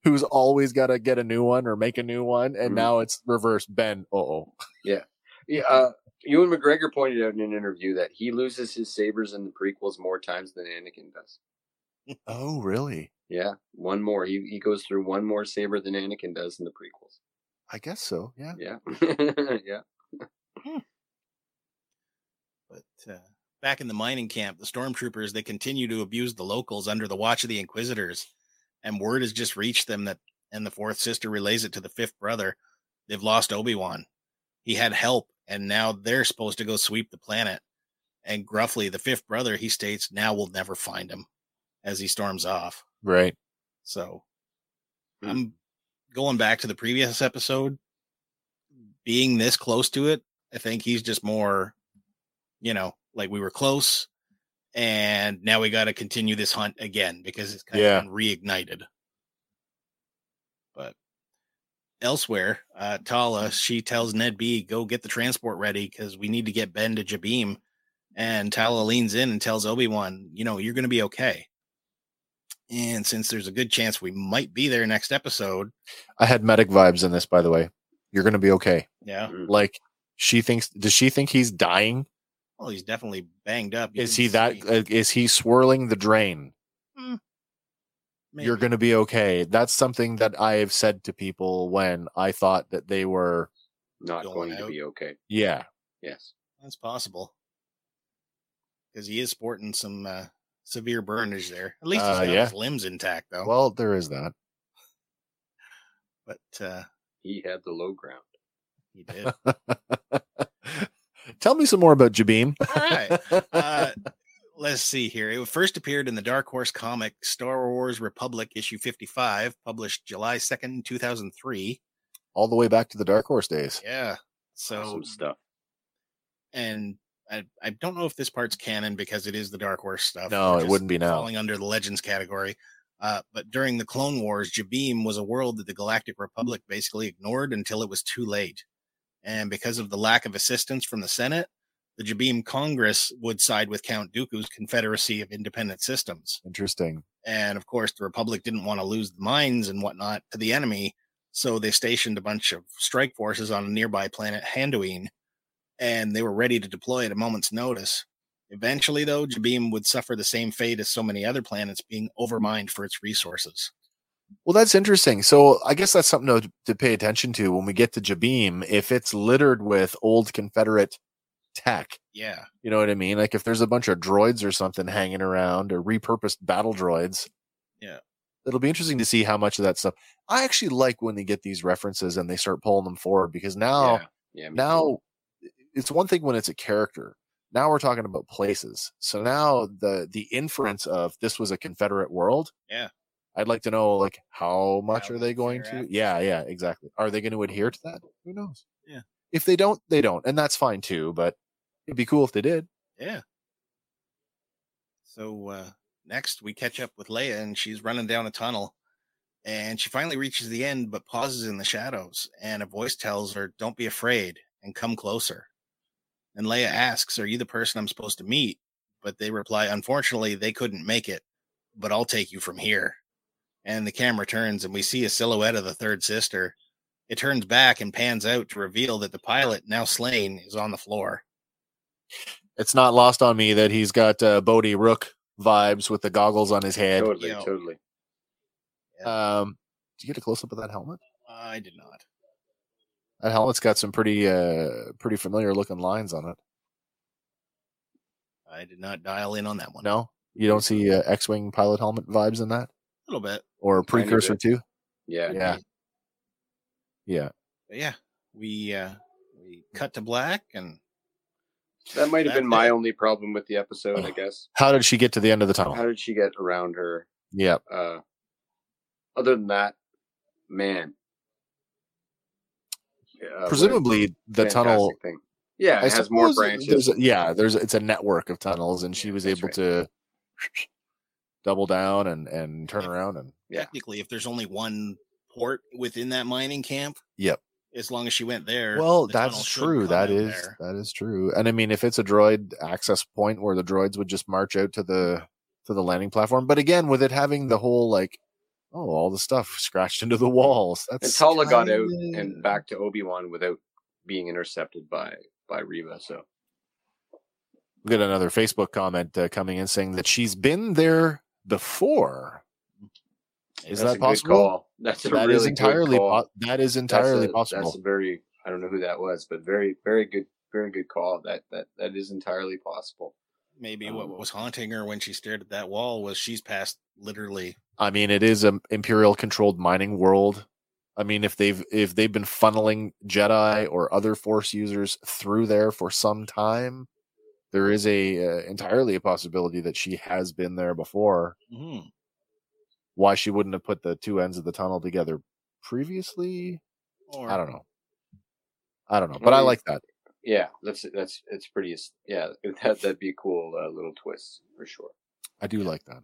who's 0.05 0.23
always 0.23 0.73
got 0.73 0.89
to 0.89 0.99
get 0.99 1.19
a 1.19 1.25
new 1.25 1.43
one 1.43 1.67
or 1.67 1.77
make 1.77 1.97
a 1.99 2.03
new 2.03 2.25
one 2.25 2.57
and 2.57 2.73
Mhm. 2.73 2.77
now 2.77 2.99
it's 2.99 3.23
reversed 3.27 3.75
Ben. 3.75 4.07
Uh-oh. 4.13 4.53
Yeah. 4.85 5.05
Uh, 5.69 5.91
Ewan 6.25 6.51
McGregor 6.51 6.93
pointed 6.93 7.25
out 7.25 7.33
in 7.35 7.41
an 7.41 7.53
interview 7.53 7.95
that 7.95 8.11
he 8.13 8.31
loses 8.31 8.75
his 8.75 8.95
sabers 8.95 9.33
in 9.33 9.45
the 9.47 9.51
prequels 9.53 9.99
more 9.99 10.19
times 10.21 10.53
than 10.53 10.67
Anakin 10.67 11.13
does. 11.15 11.39
Oh, 12.27 12.61
really? 12.61 13.11
Yeah, 13.29 13.53
one 13.73 14.03
more. 14.03 14.27
He 14.27 14.47
he 14.51 14.59
goes 14.59 14.85
through 14.85 15.05
one 15.05 15.25
more 15.25 15.45
saber 15.45 15.81
than 15.81 15.95
Anakin 15.95 16.35
does 16.35 16.59
in 16.59 16.65
the 16.67 16.73
prequels. 16.73 17.21
I 17.73 17.79
guess 17.79 18.01
so. 18.01 18.33
Yeah. 18.37 18.55
Yeah, 18.59 18.77
yeah. 19.65 19.81
But 22.69 23.13
uh, 23.13 23.19
back 23.63 23.81
in 23.81 23.89
the 23.89 23.95
mining 23.95 24.29
camp, 24.29 24.59
the 24.59 24.67
stormtroopers 24.67 25.33
they 25.33 25.43
continue 25.43 25.89
to 25.89 26.03
abuse 26.03 26.35
the 26.35 26.45
locals 26.45 26.89
under 26.89 27.09
the 27.09 27.17
watch 27.17 27.45
of 27.45 27.49
the 27.49 27.61
Inquisitors, 27.61 28.27
and 28.83 29.01
word 29.01 29.23
has 29.23 29.33
just 29.33 29.57
reached 29.57 29.87
them 29.87 30.05
that, 30.05 30.19
and 30.53 30.65
the 30.67 30.71
fourth 30.71 30.99
sister 30.99 31.29
relays 31.31 31.65
it 31.65 31.73
to 31.73 31.81
the 31.81 31.89
fifth 31.89 32.19
brother. 32.19 32.57
They've 33.09 33.23
lost 33.23 33.53
Obi 33.53 33.75
Wan. 33.75 34.07
He 34.63 34.75
had 34.75 34.93
help, 34.93 35.29
and 35.49 35.67
now 35.67 35.93
they're 35.93 36.25
supposed 36.25 36.59
to 36.59 36.65
go 36.65 36.77
sweep 36.77 37.11
the 37.11 37.19
planet. 37.19 37.61
And 38.25 38.47
gruffly, 38.47 38.89
the 38.89 38.99
fifth 38.99 39.27
brother 39.27 39.57
he 39.57 39.69
states, 39.69 40.13
"Now 40.13 40.35
we'll 40.35 40.49
never 40.49 40.75
find 40.75 41.11
him," 41.11 41.27
as 41.85 41.99
he 41.99 42.07
storms 42.09 42.45
off. 42.45 42.85
Right. 43.03 43.37
So 43.83 44.25
Hmm. 45.23 45.29
I'm 45.31 45.55
going 46.15 46.37
back 46.37 46.61
to 46.61 46.67
the 46.67 46.75
previous 46.75 47.23
episode. 47.23 47.79
Being 49.05 49.39
this 49.39 49.57
close 49.57 49.91
to 49.91 50.09
it, 50.09 50.23
I 50.53 50.59
think 50.59 50.83
he's 50.83 51.03
just 51.03 51.25
more, 51.25 51.75
you 52.61 52.75
know, 52.75 52.95
like 53.15 53.31
we 53.31 53.41
were 53.41 53.51
close, 53.51 54.09
and 54.75 55.43
now 55.43 55.61
we 55.61 55.71
got 55.71 55.85
to 55.85 55.93
continue 55.93 56.37
this 56.37 56.53
hunt 56.53 56.77
again 56.81 57.23
because 57.25 57.55
it's 57.55 57.63
kind 57.63 57.83
Yeah. 57.83 57.99
of 58.01 58.07
reignited. 58.07 58.83
But 60.75 60.95
elsewhere, 62.01 62.61
uh, 62.77 62.99
Tala 63.05 63.51
she 63.51 63.83
tells 63.83 64.15
NED-B, 64.15 64.63
"Go 64.63 64.85
get 64.85 65.03
the 65.03 65.09
transport 65.09 65.59
ready 65.59 65.87
because 65.89 66.17
we 66.17 66.29
need 66.29 66.47
to 66.47 66.53
get 66.53 66.73
Ben 66.73 66.95
to 66.97 67.05
Jabiim." 67.05 67.57
And 68.15 68.53
Tala 68.53 68.83
leans 68.85 69.15
in 69.15 69.31
and 69.31 69.41
tells 69.41 69.67
Obi 69.67 69.87
Wan, 69.89 70.31
"You 70.35 70.45
know, 70.45 70.59
you're 70.59 70.75
going 70.75 70.85
to 70.85 70.89
be 70.89 71.03
okay." 71.03 71.49
And 72.71 73.05
since 73.07 73.29
there's 73.29 73.49
a 73.49 73.53
good 73.53 73.71
chance 73.71 74.01
we 74.01 74.13
might 74.13 74.55
be 74.55 74.69
there 74.69 74.87
next 74.87 75.11
episode, 75.13 75.71
I 76.19 76.27
had 76.27 76.45
medic 76.45 76.69
vibes 76.69 77.05
in 77.05 77.11
this 77.13 77.27
by 77.27 77.41
the 77.43 77.51
way. 77.51 77.71
You're 78.13 78.23
going 78.25 78.33
to 78.35 78.39
be 78.39 78.53
okay. 78.53 78.89
yeah, 79.05 79.29
Mm. 79.29 79.49
Like 79.49 79.81
she 80.17 80.41
thinks 80.41 80.69
does 80.69 80.93
she 80.93 81.11
think 81.11 81.31
he's 81.31 81.51
dying? 81.51 82.07
well, 82.59 82.69
he's 82.69 82.83
definitely 82.83 83.27
banged 83.47 83.75
up. 83.75 83.91
You 83.95 84.03
Is 84.03 84.17
he 84.17 84.29
that 84.29 84.57
uh, 84.69 84.83
is 84.89 85.11
he 85.11 85.27
swirling 85.27 85.89
the 85.89 85.97
drain? 85.97 86.53
You're 88.33 88.57
going 88.57 88.71
to 88.71 88.79
be 88.79 88.95
okay. 88.95 89.43
That's 89.45 89.73
something 89.73 90.17
that 90.17 90.41
I've 90.41 90.73
said 90.73 91.03
to 91.05 91.13
people 91.13 91.69
when 91.69 92.07
I 92.15 92.31
thought 92.31 92.71
that 92.71 92.87
they 92.87 93.05
were 93.05 93.51
Not 94.01 94.23
Going 94.25 94.51
going 94.51 94.57
to 94.59 94.67
be 94.69 94.83
okay. 94.85 95.17
yeah. 95.29 95.65
Yes. 96.01 96.35
That's 96.63 96.77
possible 96.77 97.35
because 98.93 99.09
he 99.09 99.19
is 99.19 99.31
sporting 99.31 99.75
some 99.75 100.07
uh, 100.07 100.27
severe 100.71 101.03
burnage 101.03 101.51
there. 101.51 101.75
At 101.83 101.89
least 101.89 102.05
he's 102.05 102.17
Uh, 102.17 102.25
got 102.25 102.29
yeah. 102.33 102.45
his 102.45 102.53
limbs 102.55 102.85
intact, 102.85 103.27
though. 103.31 103.45
Well, 103.47 103.71
there 103.71 103.95
is 103.95 104.09
that. 104.11 104.33
but 106.27 106.39
uh, 106.61 106.83
He 107.23 107.43
had 107.45 107.61
the 107.65 107.73
low 107.73 107.93
ground. 107.93 108.23
he 108.95 109.03
did. 109.05 109.33
Tell 111.41 111.55
me 111.55 111.65
some 111.67 111.81
more 111.81 111.93
about 111.93 112.13
Jabiim. 112.13 112.55
All 112.61 112.83
right. 112.91 113.21
Uh, 113.53 113.91
let's 114.57 114.83
see 114.83 115.09
here. 115.09 115.31
It 115.31 115.47
first 115.49 115.77
appeared 115.77 116.09
in 116.09 116.15
the 116.15 116.23
Dark 116.23 116.47
Horse 116.49 116.71
comic 116.71 117.15
Star 117.23 117.69
Wars 117.71 118.01
Republic 118.01 118.51
issue 118.57 118.79
55, 118.79 119.55
published 119.65 120.07
July 120.07 120.37
2nd, 120.37 120.85
2003. 120.85 121.81
All 122.35 122.49
the 122.49 122.57
way 122.57 122.69
back 122.69 122.89
to 122.91 122.99
the 122.99 123.05
Dark 123.05 123.27
Horse 123.27 123.49
days. 123.49 123.81
Yeah. 123.85 124.17
So, 124.55 124.83
Awesome 124.83 125.05
stuff. 125.05 125.37
and 126.53 126.97
I, 127.31 127.45
I 127.63 127.71
don't 127.71 127.97
know 127.97 128.07
if 128.07 128.17
this 128.17 128.31
part's 128.31 128.57
canon 128.57 128.97
because 128.97 129.27
it 129.27 129.35
is 129.35 129.51
the 129.51 129.59
Dark 129.59 129.81
Horse 129.81 130.05
stuff. 130.05 130.31
No, 130.31 130.59
it 130.59 130.67
wouldn't 130.67 130.89
be 130.89 130.99
now. 130.99 131.13
Falling 131.13 131.37
under 131.37 131.57
the 131.57 131.65
Legends 131.65 132.01
category. 132.01 132.57
Uh, 133.01 133.23
but 133.33 133.51
during 133.51 133.79
the 133.79 133.87
Clone 133.87 134.21
Wars, 134.21 134.53
Jabiim 134.53 135.05
was 135.05 135.17
a 135.17 135.25
world 135.25 135.57
that 135.57 135.67
the 135.67 135.75
Galactic 135.75 136.17
Republic 136.19 136.63
basically 136.69 137.07
ignored 137.07 137.53
until 137.53 137.83
it 137.83 137.89
was 137.89 138.03
too 138.03 138.27
late. 138.27 138.65
And 139.23 139.49
because 139.49 139.79
of 139.79 139.91
the 139.91 139.97
lack 139.97 140.27
of 140.27 140.35
assistance 140.35 140.85
from 140.85 141.01
the 141.01 141.09
Senate, 141.09 141.47
the 141.97 142.05
Jabiim 142.05 142.45
Congress 142.45 143.13
would 143.21 143.41
side 143.41 143.69
with 143.69 143.83
Count 143.83 144.13
Dooku's 144.13 144.49
Confederacy 144.49 145.21
of 145.21 145.31
Independent 145.31 145.83
Systems. 145.83 146.41
Interesting. 146.47 147.03
And 147.27 147.59
of 147.59 147.67
course, 147.67 147.93
the 147.93 148.05
Republic 148.05 148.43
didn't 148.43 148.65
want 148.65 148.81
to 148.81 148.87
lose 148.87 149.13
the 149.13 149.23
mines 149.23 149.69
and 149.69 149.83
whatnot 149.83 150.23
to 150.33 150.39
the 150.39 150.53
enemy. 150.53 150.95
So 151.33 151.59
they 151.59 151.71
stationed 151.71 152.19
a 152.19 152.23
bunch 152.23 152.53
of 152.53 152.65
strike 152.79 153.15
forces 153.15 153.51
on 153.51 153.65
a 153.65 153.69
nearby 153.69 154.09
planet, 154.09 154.43
Handuin. 154.45 155.09
And 155.81 156.15
they 156.15 156.23
were 156.23 156.33
ready 156.33 156.61
to 156.61 156.69
deploy 156.69 157.07
at 157.07 157.13
a 157.13 157.17
moment's 157.17 157.53
notice. 157.53 158.05
Eventually, 158.51 159.05
though, 159.05 159.27
Jabiim 159.27 159.73
would 159.73 159.87
suffer 159.87 160.15
the 160.15 160.25
same 160.25 160.51
fate 160.51 160.79
as 160.81 160.89
so 160.89 161.03
many 161.03 161.25
other 161.25 161.41
planets, 161.41 161.81
being 161.81 162.11
overmined 162.19 162.71
for 162.71 162.85
its 162.85 163.03
resources. 163.03 163.73
Well, 164.45 164.55
that's 164.55 164.75
interesting. 164.75 165.23
So 165.23 165.59
I 165.67 165.75
guess 165.75 165.93
that's 165.93 166.09
something 166.09 166.43
to, 166.43 166.51
to 166.67 166.75
pay 166.75 166.93
attention 166.93 167.33
to 167.35 167.53
when 167.53 167.65
we 167.65 167.73
get 167.73 167.93
to 167.95 168.01
Jabiim. 168.01 168.65
If 168.69 168.93
it's 168.93 169.15
littered 169.15 169.63
with 169.63 169.97
old 170.03 170.33
Confederate 170.33 170.97
tech, 171.55 171.99
Yeah, 172.13 172.45
you 172.63 172.71
know 172.71 172.79
what 172.79 172.91
I 172.91 172.95
mean? 172.95 173.19
Like 173.19 173.35
if 173.35 173.43
there's 173.43 173.61
a 173.61 173.67
bunch 173.67 173.89
of 173.89 173.99
droids 173.99 174.45
or 174.45 174.53
something 174.53 174.87
hanging 174.87 175.23
around 175.23 175.73
or 175.73 175.83
repurposed 175.83 176.39
battle 176.43 176.75
droids. 176.75 177.29
Yeah. 177.81 177.99
It'll 178.47 178.61
be 178.61 178.69
interesting 178.69 178.99
to 178.99 179.05
see 179.05 179.25
how 179.25 179.37
much 179.37 179.59
of 179.59 179.65
that 179.65 179.79
stuff. 179.79 179.95
I 180.29 180.45
actually 180.45 180.71
like 180.71 181.03
when 181.03 181.15
they 181.15 181.25
get 181.25 181.43
these 181.43 181.63
references 181.65 182.17
and 182.17 182.29
they 182.29 182.37
start 182.37 182.63
pulling 182.63 182.85
them 182.85 182.97
forward 182.97 183.33
because 183.33 183.57
now 183.57 183.95
yeah, 184.35 184.45
yeah, 184.45 184.49
me 184.51 184.57
too. 184.57 184.63
now 184.63 184.99
it's 185.75 185.91
one 185.91 186.07
thing 186.07 186.23
when 186.23 186.37
it's 186.37 186.49
a 186.49 186.55
character 186.55 187.17
now 187.53 187.69
we're 187.69 187.79
talking 187.79 188.05
about 188.05 188.27
places 188.29 188.93
so 188.99 189.23
now 189.23 189.67
the 189.81 190.09
the 190.11 190.29
inference 190.33 190.87
of 190.87 191.15
this 191.21 191.39
was 191.39 191.51
a 191.51 191.57
confederate 191.59 192.11
world 192.11 192.51
Yeah. 192.69 192.89
i'd 193.37 193.49
like 193.49 193.63
to 193.63 193.71
know 193.71 193.97
like 193.97 194.19
how 194.31 194.81
much 194.85 195.09
How 195.09 195.15
are 195.15 195.19
they 195.19 195.35
going 195.35 195.63
to 195.65 195.77
at. 195.81 195.91
yeah 195.91 196.19
yeah 196.21 196.41
exactly 196.43 196.91
are 196.99 197.11
they 197.11 197.21
going 197.21 197.33
to 197.33 197.43
adhere 197.43 197.71
to 197.71 197.81
that 197.85 198.01
who 198.25 198.33
knows 198.33 198.65
Yeah. 198.87 199.03
if 199.33 199.45
they 199.45 199.57
don't 199.57 199.81
they 199.89 200.01
don't 200.01 200.25
and 200.27 200.37
that's 200.39 200.57
fine 200.57 200.81
too 200.81 201.13
but 201.15 201.35
it'd 201.87 201.97
be 201.97 202.07
cool 202.07 202.25
if 202.25 202.33
they 202.33 202.43
did 202.43 202.69
yeah. 202.99 203.21
So 205.05 205.49
uh, 205.49 205.71
next, 206.07 206.43
we 206.43 206.53
catch 206.55 206.81
up 206.81 206.91
with 206.97 207.09
Leia, 207.09 207.41
and 207.41 207.57
she's 207.59 207.83
running 207.83 208.07
down 208.07 208.27
a 208.27 208.31
tunnel, 208.31 208.75
and 209.45 209.81
she 209.81 209.91
finally 209.91 210.17
reaches 210.17 210.49
the 210.49 210.65
end, 210.65 210.91
but 210.91 211.07
pauses 211.07 211.49
in 211.49 211.57
the 211.59 211.65
shadows, 211.65 212.29
and 212.43 212.63
a 212.63 212.67
voice 212.67 212.95
tells 212.97 213.33
her, 213.35 213.53
"Don't 213.59 213.77
be 213.77 213.87
afraid, 213.87 214.39
and 214.63 214.75
come 214.75 214.97
closer." 214.97 215.47
And 216.37 216.47
Leia 216.47 216.67
asks, 216.67 217.19
"Are 217.19 217.27
you 217.27 217.39
the 217.39 217.47
person 217.47 217.79
I'm 217.79 217.89
supposed 217.89 218.19
to 218.19 218.25
meet?" 218.25 218.59
But 219.03 219.19
they 219.19 219.31
reply, 219.31 219.67
"Unfortunately, 219.67 220.35
they 220.35 220.53
couldn't 220.53 220.87
make 220.87 221.09
it, 221.09 221.23
but 221.77 221.93
I'll 221.93 222.05
take 222.05 222.33
you 222.33 222.41
from 222.41 222.59
here." 222.59 222.97
And 223.65 223.87
the 223.87 223.93
camera 223.93 224.27
turns, 224.27 224.65
and 224.65 224.73
we 224.73 224.83
see 224.83 225.05
a 225.05 225.11
silhouette 225.11 225.55
of 225.57 225.65
the 225.65 225.75
third 225.75 226.03
sister. 226.03 226.55
It 227.09 227.19
turns 227.19 227.45
back 227.45 227.81
and 227.81 227.93
pans 227.93 228.25
out 228.25 228.49
to 228.51 228.61
reveal 228.61 228.99
that 228.99 229.13
the 229.13 229.19
pilot, 229.19 229.65
now 229.67 229.85
slain, 229.85 230.39
is 230.47 230.55
on 230.55 230.71
the 230.71 230.79
floor. 230.79 231.25
it's 232.57 232.75
not 232.75 232.95
lost 232.95 233.23
on 233.23 233.37
me 233.37 233.55
that 233.55 233.71
he's 233.71 233.93
got 233.93 234.23
uh, 234.23 234.41
Bodhi 234.41 234.75
Rook 234.75 235.15
vibes 235.41 235.89
with 235.91 236.03
the 236.03 236.11
goggles 236.11 236.53
on 236.53 236.63
his 236.63 236.77
head 236.77 237.03
totally, 237.05 237.31
Yo. 237.31 237.45
totally. 237.45 237.77
um 239.05 239.57
did 239.99 240.07
you 240.09 240.15
get 240.15 240.19
a 240.19 240.21
close-up 240.21 240.53
of 240.53 240.59
that 240.59 240.71
helmet 240.71 241.01
I 241.29 241.61
did 241.61 241.75
not. 241.77 242.05
That 243.23 243.33
helmet's 243.33 243.61
got 243.61 243.79
some 243.79 243.93
pretty 243.93 244.27
uh 244.29 244.69
pretty 244.99 245.17
familiar 245.17 245.55
looking 245.55 245.79
lines 245.79 246.13
on 246.13 246.29
it 246.29 246.37
I 248.51 248.65
did 248.65 248.81
not 248.81 249.03
dial 249.03 249.35
in 249.37 249.47
on 249.47 249.57
that 249.59 249.73
one. 249.73 249.85
no 249.85 250.11
you 250.35 250.47
don't 250.49 250.63
see 250.63 250.93
uh, 250.93 251.03
x-wing 251.07 251.51
pilot 251.53 251.81
helmet 251.81 252.07
vibes 252.07 252.41
in 252.41 252.49
that 252.51 252.69
a 252.69 253.13
little 253.13 253.21
bit. 253.21 253.43
or 253.59 253.83
Tiny 253.83 254.05
precursor 254.05 254.37
too. 254.37 254.59
Yeah, 255.07 255.33
yeah 255.33 255.57
yeah 257.07 257.29
But 257.69 257.79
yeah, 257.79 257.93
we 258.35 258.75
uh 258.75 258.91
we 259.45 259.65
cut 259.75 259.95
to 259.95 260.01
black 260.01 260.45
and 260.55 260.79
that 261.97 262.09
might 262.11 262.27
have 262.27 262.35
been 262.37 262.47
my 262.47 262.67
it. 262.67 262.71
only 262.71 262.93
problem 262.93 263.33
with 263.33 263.47
the 263.47 263.57
episode. 263.57 264.05
I 264.05 264.11
guess. 264.13 264.49
how 264.55 264.71
did 264.71 264.85
she 264.85 264.97
get 264.97 265.13
to 265.13 265.21
the 265.21 265.33
end 265.33 265.43
of 265.43 265.49
the 265.49 265.55
tunnel 265.55 265.75
How 265.75 265.87
did 265.87 265.99
she 265.99 266.15
get 266.15 266.33
around 266.39 266.77
her? 266.77 267.07
yeah 267.33 267.59
Uh, 267.73 267.99
other 269.17 269.35
than 269.37 269.49
that, 269.49 269.75
man. 270.49 270.95
Uh, 273.23 273.49
presumably 273.49 274.15
the 274.29 274.45
tunnel 274.47 274.93
Thing. 275.03 275.19
Yeah, 275.59 275.81
I 275.83 275.87
it 275.87 275.93
has 275.93 276.11
more 276.11 276.33
branches. 276.33 276.67
there's 276.69 276.89
a- 276.89 276.99
yeah 277.01 277.33
there's 277.35 277.55
it's 277.55 277.75
a 277.75 277.81
network 277.81 278.31
of 278.31 278.39
tunnels 278.39 278.83
and 278.83 278.97
she 278.97 279.09
Yeah, 279.09 279.15
was 279.15 279.25
that's 279.25 279.39
able 279.39 279.49
right. 279.49 279.55
to 279.57 279.89
double 281.45 281.67
down 281.67 282.07
and 282.07 282.29
and 282.29 282.69
turn 282.69 282.83
Yeah. 282.85 282.89
around 282.91 283.17
and 283.17 283.33
Yeah. 283.49 283.61
technically 283.61 284.01
if 284.01 284.09
there's 284.09 284.27
only 284.27 284.47
one 284.47 284.97
port 285.33 285.63
within 285.77 286.09
that 286.11 286.27
mining 286.27 286.63
camp, 286.63 286.99
Yep. 287.19 287.41
as 287.75 287.91
long 287.91 288.07
as 288.07 288.13
she 288.13 288.25
went 288.25 288.47
there. 288.47 288.79
well 288.79 289.07
the 289.07 289.13
that's 289.13 289.45
true 289.45 289.81
come 289.81 289.89
that 289.89 290.03
out 290.05 290.11
is 290.11 290.33
there. 290.33 290.57
that 290.61 290.75
is 290.77 290.93
true 290.93 291.33
and 291.35 291.47
i 291.49 291.53
mean 291.53 291.71
if 291.71 291.85
it's 291.85 291.99
a 291.99 292.05
droid 292.05 292.53
access 292.63 293.05
point 293.05 293.41
where 293.41 293.55
the 293.55 293.63
droids 293.65 293.97
would 293.97 294.09
just 294.09 294.29
march 294.29 294.57
out 294.57 294.73
to 294.73 294.83
the 294.83 295.23
to 295.67 295.75
the 295.75 295.83
landing 295.83 296.11
platform 296.11 296.47
but 296.47 296.59
again 296.59 296.89
with 296.89 297.03
it 297.03 297.13
having 297.13 297.49
the 297.49 297.59
whole 297.59 297.89
like 297.91 298.19
oh 298.73 298.89
all 298.91 299.11
the 299.11 299.19
stuff 299.19 299.57
scratched 299.59 300.03
into 300.03 300.17
the 300.17 300.29
walls 300.29 300.87
that's 300.91 301.07
and 301.07 301.15
Tala 301.15 301.47
got 301.47 301.69
out 301.69 301.89
and 301.89 302.43
back 302.43 302.67
to 302.69 302.79
Obi 302.79 303.03
Wan 303.03 303.31
without 303.31 303.59
being 304.07 304.29
intercepted 304.29 304.89
by 304.89 305.15
by 305.49 305.61
Reva. 305.61 305.99
So 306.01 306.23
we 307.85 307.91
got 307.91 308.01
another 308.01 308.31
facebook 308.31 308.73
comment 308.73 309.17
uh, 309.19 309.29
coming 309.29 309.59
in 309.59 309.67
saying 309.67 309.93
that 309.93 310.07
she's 310.07 310.35
been 310.35 310.75
there 310.75 311.23
before 311.47 312.45
Is 313.67 313.81
that's 313.81 313.93
that 313.93 313.97
a 313.97 314.01
possible? 314.01 314.29
good 314.29 314.35
call. 314.35 314.69
That's 314.79 315.05
a 315.05 315.09
That 315.09 315.27
really 315.27 315.35
is 315.35 315.43
good 315.43 315.49
entirely 315.51 315.97
call. 315.99 316.23
po- 316.23 316.31
that 316.47 316.61
is 316.61 316.75
That's 316.75 316.83
entirely 316.83 317.27
a- 317.27 317.33
possible 317.33 317.63
That's 317.65 317.77
a 317.77 317.81
very 317.83 318.23
I 318.45 318.51
don't 318.51 318.61
know 318.61 318.69
who 318.69 318.81
that 318.81 318.99
was, 318.99 319.27
but 319.29 319.41
very 319.45 319.77
very 319.85 320.05
good 320.05 320.27
very 320.53 320.71
good 320.71 320.89
call. 320.89 321.21
That 321.25 321.43
that 321.51 321.67
that 321.79 321.95
is 321.97 322.11
entirely 322.11 322.57
possible. 322.59 323.15
Maybe 323.61 323.91
what 323.91 324.07
Um, 324.07 324.19
was 324.19 324.31
haunting 324.31 324.71
her 324.71 324.85
when 324.85 325.01
she 325.01 325.13
stared 325.13 325.43
at 325.43 325.51
that 325.51 325.69
wall 325.69 326.03
was 326.03 326.17
she's 326.19 326.41
passed 326.41 326.79
literally 326.97 327.57
I 327.79 327.91
mean, 327.91 328.11
it 328.11 328.23
is 328.23 328.45
an 328.45 328.61
imperial 328.71 329.15
controlled 329.15 329.59
mining 329.59 329.99
world. 329.99 330.47
I 330.97 331.03
mean, 331.03 331.25
if 331.25 331.37
they've 331.37 331.65
if 331.73 331.95
they've 331.95 332.13
been 332.13 332.25
funneling 332.25 332.93
Jedi 333.07 333.67
or 333.71 333.93
other 333.95 334.15
Force 334.15 334.53
users 334.53 334.99
through 335.07 335.47
there 335.47 335.71
for 335.73 335.91
some 335.91 336.27
time, 336.27 336.89
there 337.53 337.71
is 337.71 337.87
a 337.87 338.27
uh, 338.27 338.43
entirely 338.51 338.95
a 338.97 339.01
possibility 339.01 339.61
that 339.63 339.77
she 339.77 339.97
has 339.97 340.33
been 340.33 340.57
there 340.57 340.75
before. 340.75 341.37
Mhm. 341.53 341.91
Why 342.95 343.15
she 343.15 343.31
wouldn't 343.31 343.55
have 343.55 343.65
put 343.65 343.83
the 343.83 343.97
two 343.97 344.21
ends 344.21 344.37
of 344.37 344.45
the 344.45 344.53
tunnel 344.53 344.81
together 344.81 345.23
previously? 345.63 346.61
or 347.09 347.29
I 347.31 347.37
don't 347.37 347.51
know. 347.51 347.65
I 348.89 349.01
don't 349.01 349.11
know, 349.11 349.19
but 349.21 349.33
I 349.33 349.41
like 349.41 349.63
that. 349.65 349.83
Yeah, 350.25 350.49
that's 350.63 350.85
that's 350.95 351.23
it's 351.29 351.49
pretty. 351.49 351.77
Yeah, 352.07 352.29
that 352.63 352.81
that'd 352.81 352.99
be 352.99 353.11
a 353.11 353.15
cool 353.15 353.55
uh, 353.61 353.69
little 353.69 353.93
twist 353.95 354.41
for 354.57 354.67
sure. 354.67 354.91
I 355.41 355.47
do 355.47 355.63
like 355.63 355.85
that. 355.87 356.03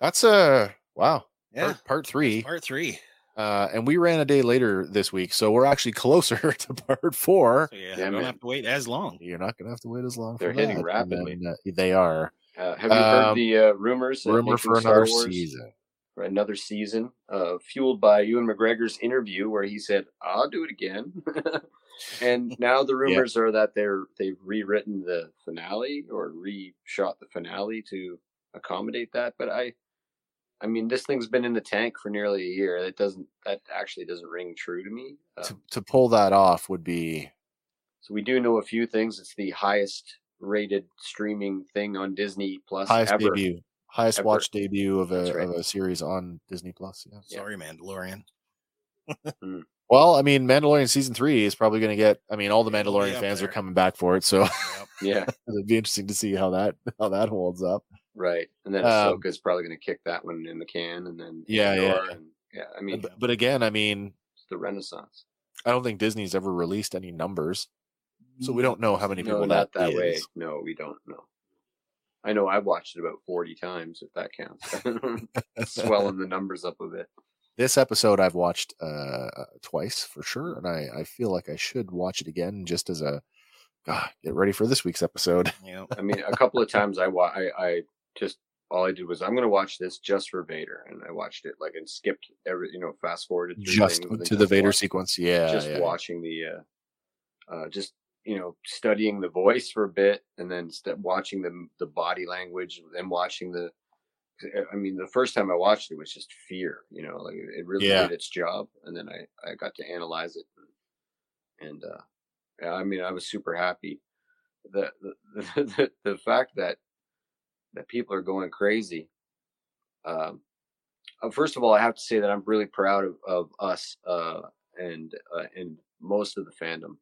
That's 0.00 0.24
uh 0.24 0.70
wow. 0.94 1.24
Yeah. 1.54 1.66
Part, 1.66 1.84
part 1.84 2.06
three. 2.06 2.42
Part 2.42 2.62
three. 2.64 2.98
Uh, 3.36 3.68
and 3.74 3.84
we 3.86 3.96
ran 3.96 4.20
a 4.20 4.24
day 4.24 4.42
later 4.42 4.86
this 4.86 5.12
week, 5.12 5.32
so 5.32 5.50
we're 5.50 5.64
actually 5.64 5.92
closer 6.04 6.52
to 6.52 6.74
part 6.74 7.14
four. 7.14 7.68
So 7.72 7.76
yeah, 7.76 7.88
Yeah, 7.90 8.04
don't 8.04 8.12
man. 8.14 8.24
have 8.24 8.40
to 8.40 8.46
wait 8.46 8.64
as 8.64 8.86
long. 8.86 9.18
You're 9.20 9.38
not 9.38 9.56
going 9.58 9.66
to 9.66 9.70
have 9.70 9.80
to 9.80 9.88
wait 9.88 10.04
as 10.04 10.16
long. 10.16 10.36
They're 10.36 10.52
for 10.54 10.60
hitting 10.60 10.76
that. 10.78 10.84
Rapidly. 10.84 11.36
then, 11.42 11.52
uh, 11.52 11.70
they 11.74 11.92
are. 11.92 12.32
Uh, 12.56 12.76
have 12.76 12.90
you 12.92 12.96
heard 12.96 13.24
Um, 13.30 13.34
the 13.36 13.58
uh, 13.58 13.72
rumors? 13.72 14.24
Rumor 14.24 14.56
for 14.56 14.78
another 14.78 15.06
Wars 15.08 15.24
season. 15.24 15.72
For 16.14 16.22
another 16.22 16.54
season, 16.54 17.10
uh, 17.28 17.54
fueled 17.58 18.00
by 18.00 18.20
Ewan 18.20 18.46
McGregor's 18.46 18.98
interview 18.98 19.50
where 19.50 19.64
he 19.64 19.80
said, 19.80 20.06
"I'll 20.22 20.48
do 20.48 20.62
it 20.62 20.70
again." 20.70 21.12
and 22.20 22.54
now 22.58 22.82
the 22.82 22.96
rumors 22.96 23.36
are 23.36 23.50
that 23.52 23.74
they're 23.74 24.04
they've 24.18 24.38
rewritten 24.44 25.02
the 25.02 25.30
finale 25.44 26.04
or 26.10 26.30
reshot 26.32 27.18
the 27.20 27.26
finale 27.32 27.82
to 27.90 28.18
accommodate 28.54 29.12
that. 29.12 29.34
But 29.38 29.48
I, 29.48 29.72
I 30.60 30.66
mean, 30.66 30.88
this 30.88 31.02
thing's 31.04 31.26
been 31.28 31.44
in 31.44 31.52
the 31.52 31.60
tank 31.60 31.96
for 32.02 32.08
nearly 32.10 32.42
a 32.42 32.54
year. 32.54 32.82
That 32.82 32.96
doesn't 32.96 33.26
that 33.44 33.60
actually 33.74 34.06
doesn't 34.06 34.26
ring 34.28 34.54
true 34.56 34.82
to 34.84 34.90
me. 34.90 35.16
Uh, 35.36 35.42
To, 35.44 35.56
to 35.72 35.82
pull 35.82 36.08
that 36.10 36.32
off 36.32 36.68
would 36.68 36.84
be 36.84 37.30
So 38.00 38.14
we 38.14 38.22
do 38.22 38.40
know 38.40 38.58
a 38.58 38.62
few 38.62 38.86
things. 38.86 39.18
It's 39.18 39.34
the 39.34 39.50
highest 39.50 40.18
rated 40.40 40.84
streaming 40.98 41.64
thing 41.74 41.96
on 41.96 42.14
Disney 42.14 42.60
Plus 42.68 42.88
highest 42.88 43.12
ever. 43.12 43.30
debut, 43.30 43.60
highest 43.86 44.18
Ever. 44.20 44.26
watched 44.28 44.52
debut 44.52 45.00
of 45.00 45.10
a 45.12 45.32
right. 45.32 45.44
of 45.48 45.50
a 45.50 45.62
series 45.62 46.02
on 46.02 46.40
Disney 46.48 46.72
Plus. 46.72 47.06
Yeah. 47.10 47.18
Yeah. 47.28 47.38
Sorry, 47.38 47.56
Mandalorian. 47.56 48.22
Well, 49.90 50.14
I 50.16 50.22
mean, 50.22 50.46
Mandalorian 50.48 50.88
season 50.88 51.14
three 51.14 51.44
is 51.44 51.54
probably 51.54 51.80
going 51.80 51.90
to 51.90 51.96
get. 51.96 52.20
I 52.30 52.36
mean, 52.36 52.50
all 52.50 52.64
the 52.64 52.70
Yeah, 52.70 52.80
it'll 52.80 52.92
be 52.92 52.98
Mandalorian 53.10 53.20
fans 53.20 53.42
are 53.42 53.48
coming 53.48 53.74
back 53.74 53.96
for 53.96 54.16
it, 54.16 54.24
so 54.24 54.40
Yep. 54.40 54.50
Yeah, 55.02 55.24
it'd 55.48 55.66
be 55.66 55.76
interesting 55.76 56.06
to 56.06 56.14
see 56.14 56.34
how 56.34 56.50
that 56.50 56.76
how 56.98 57.08
that 57.10 57.28
holds 57.28 57.62
up. 57.62 57.84
right. 58.14 58.48
And 58.64 58.74
then 58.74 58.84
Um, 58.84 58.90
Ahsoka's 58.90 59.38
probably 59.38 59.64
going 59.64 59.76
to 59.78 59.84
kick 59.84 60.00
that 60.04 60.24
one 60.24 60.46
in 60.46 60.58
the 60.58 60.64
can, 60.64 61.06
and 61.08 61.18
then 61.18 61.44
Yeah, 61.46 61.74
yeah, 61.74 61.80
Andor, 61.82 62.04
yeah. 62.06 62.12
and, 62.14 62.26
yeah. 62.54 62.64
I 62.78 62.80
mean, 62.80 63.00
But, 63.00 63.18
but 63.18 63.30
again, 63.30 63.62
I 63.62 63.70
mean, 63.70 64.14
it's 64.36 64.46
the 64.48 64.56
Renaissance. 64.56 65.26
I 65.66 65.70
don't 65.70 65.82
think 65.82 65.98
Disney's 65.98 66.34
ever 66.34 66.52
released 66.52 66.94
any 66.94 67.10
numbers, 67.10 67.68
so 68.40 68.52
we 68.52 68.62
don't 68.62 68.80
know 68.80 68.96
how 68.96 69.08
many 69.08 69.22
people 69.22 69.40
No, 69.40 69.46
not 69.46 69.72
that 69.72 69.90
is. 69.90 69.96
way. 69.96 70.18
No, 70.36 70.60
we 70.62 70.74
don't 70.74 70.98
know. 71.06 71.24
I 72.22 72.32
know 72.32 72.48
I've 72.48 72.64
watched 72.64 72.96
it 72.96 73.00
about 73.00 73.18
forty 73.26 73.54
times, 73.54 74.02
if 74.02 74.12
that 74.14 74.30
counts. 74.32 74.70
Swelling 75.72 76.18
the 76.18 76.26
numbers 76.26 76.64
up 76.64 76.80
a 76.80 76.86
bit. 76.86 77.08
This 77.56 77.78
episode 77.78 78.20
I've 78.20 78.34
watched 78.34 78.74
uh 78.80 79.28
twice 79.62 80.02
for 80.04 80.22
sure, 80.22 80.56
and 80.56 80.66
I 80.66 81.00
I 81.00 81.04
feel 81.04 81.30
like 81.30 81.48
I 81.48 81.56
should 81.56 81.90
watch 81.90 82.20
it 82.20 82.26
again 82.28 82.64
just 82.66 82.90
as 82.90 83.00
a 83.02 83.22
God, 83.86 84.08
get 84.22 84.34
ready 84.34 84.52
for 84.52 84.66
this 84.66 84.84
week's 84.84 85.02
episode. 85.02 85.52
Yep. 85.64 85.86
I 85.98 86.02
mean, 86.02 86.22
a 86.26 86.36
couple 86.36 86.62
of 86.62 86.70
times 86.70 86.98
I 86.98 87.06
wa- 87.06 87.32
I, 87.34 87.48
I 87.58 87.80
just 88.18 88.38
all 88.70 88.86
I 88.86 88.92
did 88.92 89.06
was 89.06 89.20
I'm 89.22 89.30
going 89.32 89.42
to 89.42 89.48
watch 89.48 89.78
this 89.78 89.98
just 89.98 90.30
for 90.30 90.42
Vader, 90.42 90.84
and 90.90 91.02
I 91.06 91.12
watched 91.12 91.44
it 91.44 91.54
like 91.60 91.74
and 91.76 91.88
skipped 91.88 92.26
every 92.46 92.70
you 92.72 92.80
know 92.80 92.92
fast 93.00 93.28
forwarded 93.28 93.58
Just 93.60 94.02
to 94.02 94.36
the 94.36 94.46
Vader 94.46 94.68
watched- 94.68 94.78
sequence, 94.78 95.18
yeah, 95.18 95.52
just 95.52 95.68
yeah. 95.68 95.80
watching 95.80 96.22
the 96.22 96.42
uh, 96.44 97.54
uh 97.54 97.68
just 97.68 97.92
you 98.24 98.38
know, 98.38 98.56
studying 98.64 99.20
the 99.20 99.28
voice 99.28 99.70
for 99.70 99.84
a 99.84 99.88
bit, 99.90 100.24
and 100.38 100.50
then 100.50 100.70
st- 100.70 100.98
watching 100.98 101.42
the 101.42 101.68
the 101.78 101.84
body 101.86 102.24
language, 102.26 102.80
and 102.98 103.10
watching 103.10 103.52
the. 103.52 103.70
I 104.72 104.76
mean, 104.76 104.96
the 104.96 105.06
first 105.06 105.34
time 105.34 105.50
I 105.50 105.54
watched 105.54 105.90
it 105.90 105.98
was 105.98 106.12
just 106.12 106.32
fear. 106.32 106.80
You 106.90 107.02
know, 107.02 107.16
like 107.18 107.36
it 107.36 107.66
really 107.66 107.86
Yeah. 107.86 108.08
did 108.08 108.10
its 108.12 108.28
job, 108.28 108.68
and 108.84 108.96
then 108.96 109.08
I 109.08 109.26
I 109.48 109.54
got 109.54 109.74
to 109.76 109.90
analyze 109.90 110.36
it, 110.36 110.46
and, 111.60 111.70
and 111.70 111.84
uh, 111.84 112.00
yeah, 112.62 112.72
I 112.74 112.84
mean, 112.84 113.02
I 113.02 113.12
was 113.12 113.28
super 113.28 113.54
happy. 113.54 114.00
The 114.72 114.92
the 115.02 115.14
the, 115.56 115.92
the 116.04 116.18
fact 116.18 116.52
that 116.56 116.78
that 117.74 117.88
people 117.88 118.14
are 118.14 118.22
going 118.22 118.50
crazy. 118.50 119.10
Um, 120.04 120.42
uh, 121.22 121.30
first 121.30 121.56
of 121.56 121.62
all, 121.62 121.74
I 121.74 121.80
have 121.80 121.94
to 121.94 122.00
say 122.00 122.20
that 122.20 122.30
I'm 122.30 122.42
really 122.46 122.66
proud 122.66 123.04
of, 123.04 123.16
of 123.26 123.50
us 123.60 123.96
uh, 124.06 124.42
and 124.78 125.14
uh, 125.36 125.44
and 125.56 125.78
most 126.00 126.38
of 126.38 126.46
the 126.46 126.52
fandom 126.52 126.98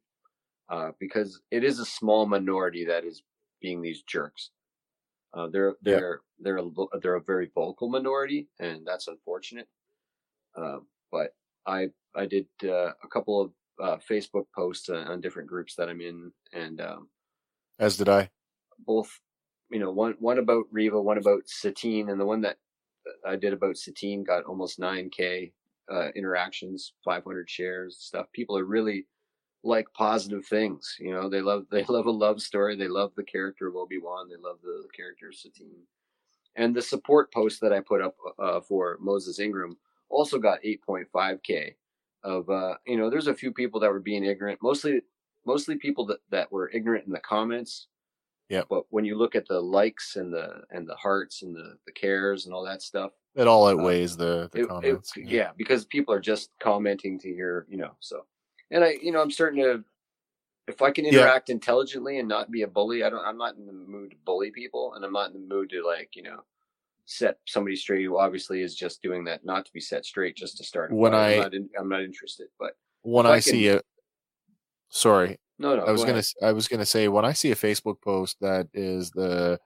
uh, 0.69 0.91
because 0.99 1.41
it 1.51 1.63
is 1.63 1.79
a 1.79 1.85
small 1.85 2.25
minority 2.25 2.85
that 2.85 3.05
is 3.05 3.23
being 3.61 3.81
these 3.81 4.03
jerks. 4.03 4.51
Uh, 5.33 5.47
they're 5.47 5.75
Yeah. 5.81 5.99
They're 6.43 6.57
a, 6.57 6.69
they're 7.01 7.15
a 7.15 7.23
very 7.23 7.51
vocal 7.53 7.89
minority, 7.89 8.47
and 8.59 8.85
that's 8.85 9.07
unfortunate. 9.07 9.67
Uh, 10.55 10.79
but 11.11 11.33
I 11.65 11.89
I 12.15 12.25
did 12.25 12.47
uh, 12.63 12.91
a 13.03 13.07
couple 13.11 13.41
of 13.41 13.51
uh, 13.81 13.97
Facebook 14.09 14.45
posts 14.55 14.89
on, 14.89 15.07
on 15.07 15.21
different 15.21 15.49
groups 15.49 15.75
that 15.75 15.89
I'm 15.89 16.01
in, 16.01 16.31
and 16.53 16.81
um, 16.81 17.09
As 17.79 17.97
did 17.97 18.09
I. 18.09 18.29
both 18.85 19.09
you 19.71 19.79
know 19.79 19.91
one 19.91 20.15
one 20.19 20.37
about 20.37 20.65
Reva, 20.71 21.01
one 21.01 21.17
about 21.17 21.43
Satine, 21.47 22.09
and 22.09 22.19
the 22.19 22.25
one 22.25 22.41
that 22.41 22.57
I 23.25 23.35
did 23.35 23.53
about 23.53 23.77
Satine 23.77 24.23
got 24.23 24.45
almost 24.45 24.79
9k 24.79 25.51
uh, 25.91 26.09
interactions, 26.15 26.93
500 27.03 27.49
shares, 27.49 27.97
stuff. 27.99 28.27
People 28.33 28.57
are 28.57 28.65
really 28.65 29.07
like 29.63 29.87
positive 29.93 30.45
things. 30.45 30.95
You 30.99 31.13
know, 31.13 31.29
they 31.29 31.41
love 31.41 31.65
they 31.71 31.83
love 31.83 32.05
a 32.05 32.11
love 32.11 32.41
story. 32.41 32.75
They 32.75 32.87
love 32.87 33.11
the 33.15 33.23
character 33.23 33.67
of 33.67 33.75
Obi 33.75 33.97
Wan. 33.97 34.29
They 34.29 34.41
love 34.41 34.57
the, 34.61 34.83
character 34.95 35.29
of 35.29 35.35
Satine. 35.35 35.87
And 36.55 36.75
the 36.75 36.81
support 36.81 37.31
post 37.33 37.61
that 37.61 37.73
I 37.73 37.79
put 37.79 38.01
up 38.01 38.15
uh, 38.39 38.61
for 38.61 38.97
Moses 39.01 39.39
Ingram 39.39 39.77
also 40.09 40.37
got 40.39 40.59
8.5k. 40.63 41.73
Of 42.23 42.49
uh, 42.49 42.75
you 42.87 42.95
know, 42.97 43.09
there's 43.09 43.27
a 43.27 43.33
few 43.33 43.51
people 43.51 43.79
that 43.81 43.91
were 43.91 43.99
being 43.99 44.23
ignorant. 44.23 44.59
Mostly, 44.61 45.01
mostly 45.45 45.75
people 45.75 46.05
that, 46.05 46.19
that 46.29 46.51
were 46.51 46.69
ignorant 46.69 47.05
in 47.05 47.11
the 47.11 47.19
comments. 47.19 47.87
Yep. 48.49 48.67
But 48.69 48.83
when 48.91 49.03
you 49.03 49.17
look 49.17 49.35
at 49.35 49.47
the 49.47 49.59
likes 49.59 50.15
and 50.15 50.31
the 50.31 50.61
and 50.69 50.87
the 50.87 50.95
hearts 50.95 51.41
and 51.41 51.55
the 51.55 51.75
the 51.85 51.91
cares 51.91 52.45
and 52.45 52.53
all 52.53 52.63
that 52.65 52.81
stuff, 52.81 53.11
It 53.35 53.47
all 53.47 53.67
outweighs 53.67 54.15
the, 54.15 54.49
the 54.53 54.59
it- 54.59 54.61
it- 54.63 54.67
comments. 54.69 55.11
yeah, 55.17 55.51
because 55.57 55.85
people 55.85 56.13
are 56.13 56.19
just 56.19 56.51
commenting 56.61 57.17
to 57.19 57.29
hear, 57.33 57.65
you 57.69 57.77
know. 57.77 57.91
So, 57.99 58.25
and 58.71 58.83
I, 58.83 58.97
you 59.01 59.11
know, 59.11 59.21
I'm 59.21 59.31
starting 59.31 59.61
to, 59.63 59.83
if 60.67 60.81
I 60.81 60.91
can 60.91 61.05
Yeah. 61.05 61.11
interact 61.11 61.49
intelligently 61.49 62.19
and 62.19 62.27
not 62.27 62.49
be 62.51 62.61
a 62.61 62.67
bully, 62.67 63.03
I 63.03 63.09
don't. 63.09 63.25
I'm 63.25 63.37
not 63.37 63.55
in 63.55 63.65
the 63.65 63.73
mood 63.73 64.11
to 64.11 64.17
bully 64.25 64.51
people, 64.51 64.93
and 64.93 65.03
I'm 65.03 65.11
not 65.13 65.27
in 65.27 65.33
the 65.33 65.53
mood 65.55 65.69
to 65.71 65.85
like, 65.85 66.15
you 66.15 66.23
know, 66.23 66.43
set 67.05 67.37
somebody 67.45 67.75
straight 67.75 68.03
who 68.05 68.17
obviously 68.17 68.61
is 68.61 68.75
just 68.75 69.01
doing 69.01 69.25
that 69.25 69.43
not 69.43 69.65
to 69.65 69.73
be 69.73 69.81
set 69.81 70.05
straight, 70.05 70.35
just 70.37 70.57
to 70.57 70.63
start. 70.63 70.91
When 70.91 71.11
fight. 71.11 71.33
I'm 71.33 71.39
I- 71.39 71.43
not, 71.43 71.53
in, 71.53 71.69
I'm 71.77 71.89
not 71.89 72.01
interested. 72.03 72.47
But 72.59 72.77
When 73.01 73.25
I 73.25 73.31
I 73.33 73.39
see 73.39 73.63
can- 73.65 73.77
it, 73.79 73.85
sorry, 74.89 75.37
no, 75.59 75.75
no, 75.75 75.83
I 75.83 75.91
was 75.91 76.01
go 76.01 76.07
gonna 76.07 76.19
ahead. 76.19 76.49
I 76.49 76.51
was 76.53 76.67
gonna 76.67 76.85
say 76.85 77.07
when 77.07 77.25
I 77.25 77.33
see 77.33 77.51
a 77.51 77.55
Facebook 77.55 78.01
post 78.01 78.37
that 78.41 78.67
is 78.73 79.11
the 79.11 79.59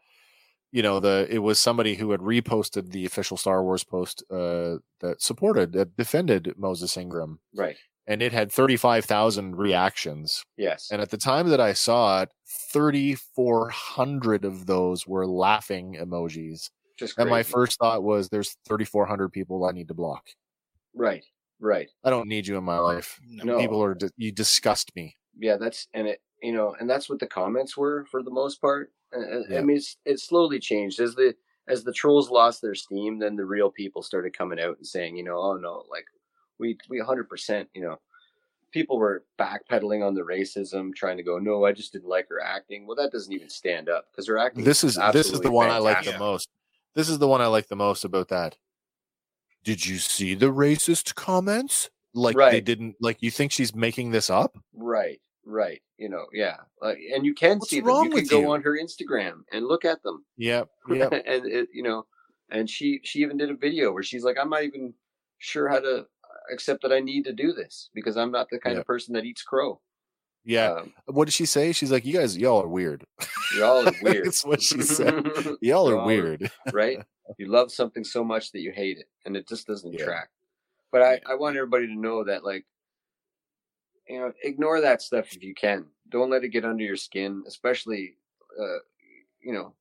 you 0.72 0.82
know 0.82 1.00
the 1.00 1.28
it 1.30 1.40
was 1.40 1.60
somebody 1.60 1.96
who 1.96 2.12
had 2.12 2.20
reposted 2.22 2.92
the 2.92 3.06
official 3.06 3.38
Star 3.38 3.64
Wars 3.64 3.84
post 3.84 4.24
uh 4.32 4.78
that 5.00 5.22
supported 5.22 5.72
that 5.74 5.96
defended 5.96 6.54
Moses 6.58 6.98
Ingram 6.98 7.40
right. 7.56 7.78
And 8.08 8.22
it 8.22 8.32
had 8.32 8.52
35,000 8.52 9.56
reactions 9.58 10.44
Yes. 10.58 10.90
and 10.92 11.02
at 11.02 11.10
the 11.10 11.18
time 11.18 11.50
that 11.50 11.60
I 11.62 11.74
saw 11.74 12.22
it 12.24 12.30
3400 12.48 14.46
of 14.46 14.66
those 14.66 15.06
were 15.08 15.28
laughing 15.28 15.98
emojis 16.00 16.70
just 16.98 17.18
and 17.18 17.30
my 17.30 17.44
first 17.44 17.78
thought 17.80 18.04
was 18.04 18.30
there's 18.30 18.56
3400 18.68 19.30
people 19.32 19.66
I 19.66 19.72
need 19.72 19.88
to 19.90 19.94
block 19.94 20.24
right. 20.96 21.24
Right. 21.60 21.90
I 22.04 22.10
don't 22.12 22.28
need 22.28 22.46
you 22.48 22.58
in 22.58 22.64
my 22.64 22.78
life 22.80 23.20
No. 23.28 23.60
people 23.60 23.84
are 23.84 23.98
you 24.18 24.32
disgust 24.32 24.96
me 24.96 25.16
yeah 25.40 25.58
that's 25.58 25.88
and 25.94 26.08
it 26.08 26.20
you 26.42 26.52
know 26.54 26.76
and 26.80 26.90
that's 26.90 27.10
what 27.10 27.20
the 27.20 27.28
comments 27.28 27.76
were 27.78 28.06
for 28.12 28.24
the 28.24 28.32
most 28.32 28.60
part 28.62 28.92
Uh, 29.16 29.20
uh, 29.20 29.58
i 29.58 29.62
mean 29.62 29.78
it's 29.78 29.98
it 30.06 30.20
slowly 30.20 30.60
changed 30.60 31.00
as 31.00 31.16
the 31.16 31.34
as 31.68 31.84
the 31.84 31.94
trolls 31.94 32.30
lost 32.30 32.62
their 32.62 32.76
steam 32.76 33.20
then 33.20 33.36
the 33.36 33.46
real 33.46 33.70
people 33.72 34.02
started 34.02 34.38
coming 34.38 34.60
out 34.60 34.78
and 34.78 34.86
saying 34.88 35.16
you 35.18 35.24
know 35.24 35.38
oh 35.38 35.56
no 35.58 35.84
like 35.92 36.06
we 36.60 36.78
we 36.90 37.00
100% 37.00 37.68
you 37.74 37.82
know 37.82 38.00
people 38.72 38.98
were 38.98 39.24
backpedaling 39.40 40.06
on 40.06 40.14
the 40.14 40.22
racism 40.22 40.94
trying 40.94 41.18
to 41.18 41.24
go 41.24 41.38
no 41.40 41.66
i 41.66 41.72
just 41.72 41.94
didn't 41.94 42.10
like 42.10 42.28
her 42.30 42.42
acting 42.42 42.86
well 42.86 42.96
that 42.96 43.12
doesn't 43.12 43.34
even 43.34 43.50
stand 43.50 43.88
up 43.90 44.06
because 44.12 44.28
her 44.28 44.38
acting 44.38 44.64
this 44.64 44.84
is 44.84 45.00
this 45.14 45.32
is 45.32 45.40
the 45.42 45.52
one 45.52 45.70
I 45.70 45.78
like 45.78 46.04
the 46.04 46.18
most. 46.18 46.50
This 46.96 47.10
is 47.10 47.20
the 47.20 47.28
one 47.28 47.42
I 47.42 47.48
like 47.48 47.68
the 47.68 47.76
most 47.76 48.04
about 48.06 48.30
that. 48.30 48.58
Did 49.64 49.86
you 49.86 49.98
see 50.00 50.34
the 50.34 50.48
racist 50.52 51.14
comments? 51.16 51.90
Like 52.14 52.36
they 52.36 52.62
didn't 52.62 52.96
like 53.00 53.18
you 53.22 53.30
think 53.30 53.52
she's 53.52 53.76
making 53.76 54.12
this 54.12 54.30
up? 54.30 54.58
right 54.74 55.20
right 55.46 55.82
you 55.98 56.10
know 56.10 56.26
yeah 56.34 56.58
like 56.82 56.98
and 57.16 57.26
you 57.26 57.34
can 57.34 57.58
What's 57.60 57.70
see 57.70 57.80
them 57.80 58.04
you 58.04 58.10
can 58.12 58.26
go 58.26 58.42
you? 58.42 58.52
on 58.52 58.62
her 58.62 58.78
instagram 58.78 59.44
and 59.54 59.66
look 59.66 59.86
at 59.86 60.04
them 60.04 60.26
Yep. 60.36 60.68
Yep. 60.90 61.14
and 61.26 61.46
it, 61.46 61.70
you 61.74 61.84
know, 61.84 62.06
and 62.50 62.70
she 62.70 63.00
she 63.04 63.20
even 63.20 63.38
did 63.38 63.50
a 63.50 63.56
video 63.56 63.92
where 63.94 64.04
she's 64.04 64.24
like, 64.26 64.38
I'm 64.40 64.50
not 64.50 64.64
even 64.64 64.94
sure 65.38 65.70
how 65.70 65.80
to 65.80 66.06
accept 66.54 66.82
that 66.84 66.92
I 66.94 67.00
need 67.00 67.24
to 67.26 67.34
do 67.34 67.54
this 67.54 67.90
because 67.94 68.18
I'm 68.18 68.32
not 68.32 68.48
the 68.50 68.60
kind 68.60 68.76
Yeah. 68.76 68.82
of 68.82 68.88
person 68.88 69.14
that 69.14 69.26
eats 69.26 69.44
crow. 69.44 69.80
yeah. 70.46 70.72
um, 70.74 70.94
what 71.06 71.26
did 71.26 71.34
she 71.34 71.46
say? 71.46 71.72
She's 71.74 71.92
like, 71.92 72.06
You 72.06 72.14
guys, 72.14 72.38
y'all 72.38 72.62
are 72.62 72.68
weird. 72.68 73.06
Y'all 73.58 73.88
are 73.88 73.94
weird. 74.02 74.26
That's 74.28 74.46
what 74.46 74.62
she 74.62 74.82
said. 74.82 75.26
Y'all 75.62 75.90
are 75.90 76.06
weird. 76.06 76.50
right? 76.74 77.00
You 77.38 77.48
love 77.48 77.74
something 77.74 78.06
so 78.06 78.24
much 78.24 78.54
that 78.54 78.62
you 78.62 78.72
hate 78.72 79.00
it, 79.00 79.10
and 79.26 79.36
it 79.36 79.50
just 79.50 79.68
doesn't 79.68 79.92
Yeah. 79.92 80.06
track. 80.06 80.30
But 80.94 81.02
I. 81.02 81.20
I 81.30 81.36
want 81.36 81.58
everybody 81.58 81.88
to 81.88 81.94
know 82.00 82.24
that 82.24 82.46
like. 82.46 82.66
You 84.08 84.20
know, 84.20 84.34
ignore 84.44 84.80
that 84.80 85.02
stuff 85.02 85.34
if 85.34 85.44
you 85.44 85.54
can. 85.54 85.88
Don't 86.10 86.30
let 86.30 86.46
it 86.46 86.50
get 86.50 86.64
under 86.64 86.86
your 86.86 86.96
skin, 86.96 87.44
especially, 87.46 88.16
uh, 88.58 88.78
you 89.42 89.52
know, 89.52 89.74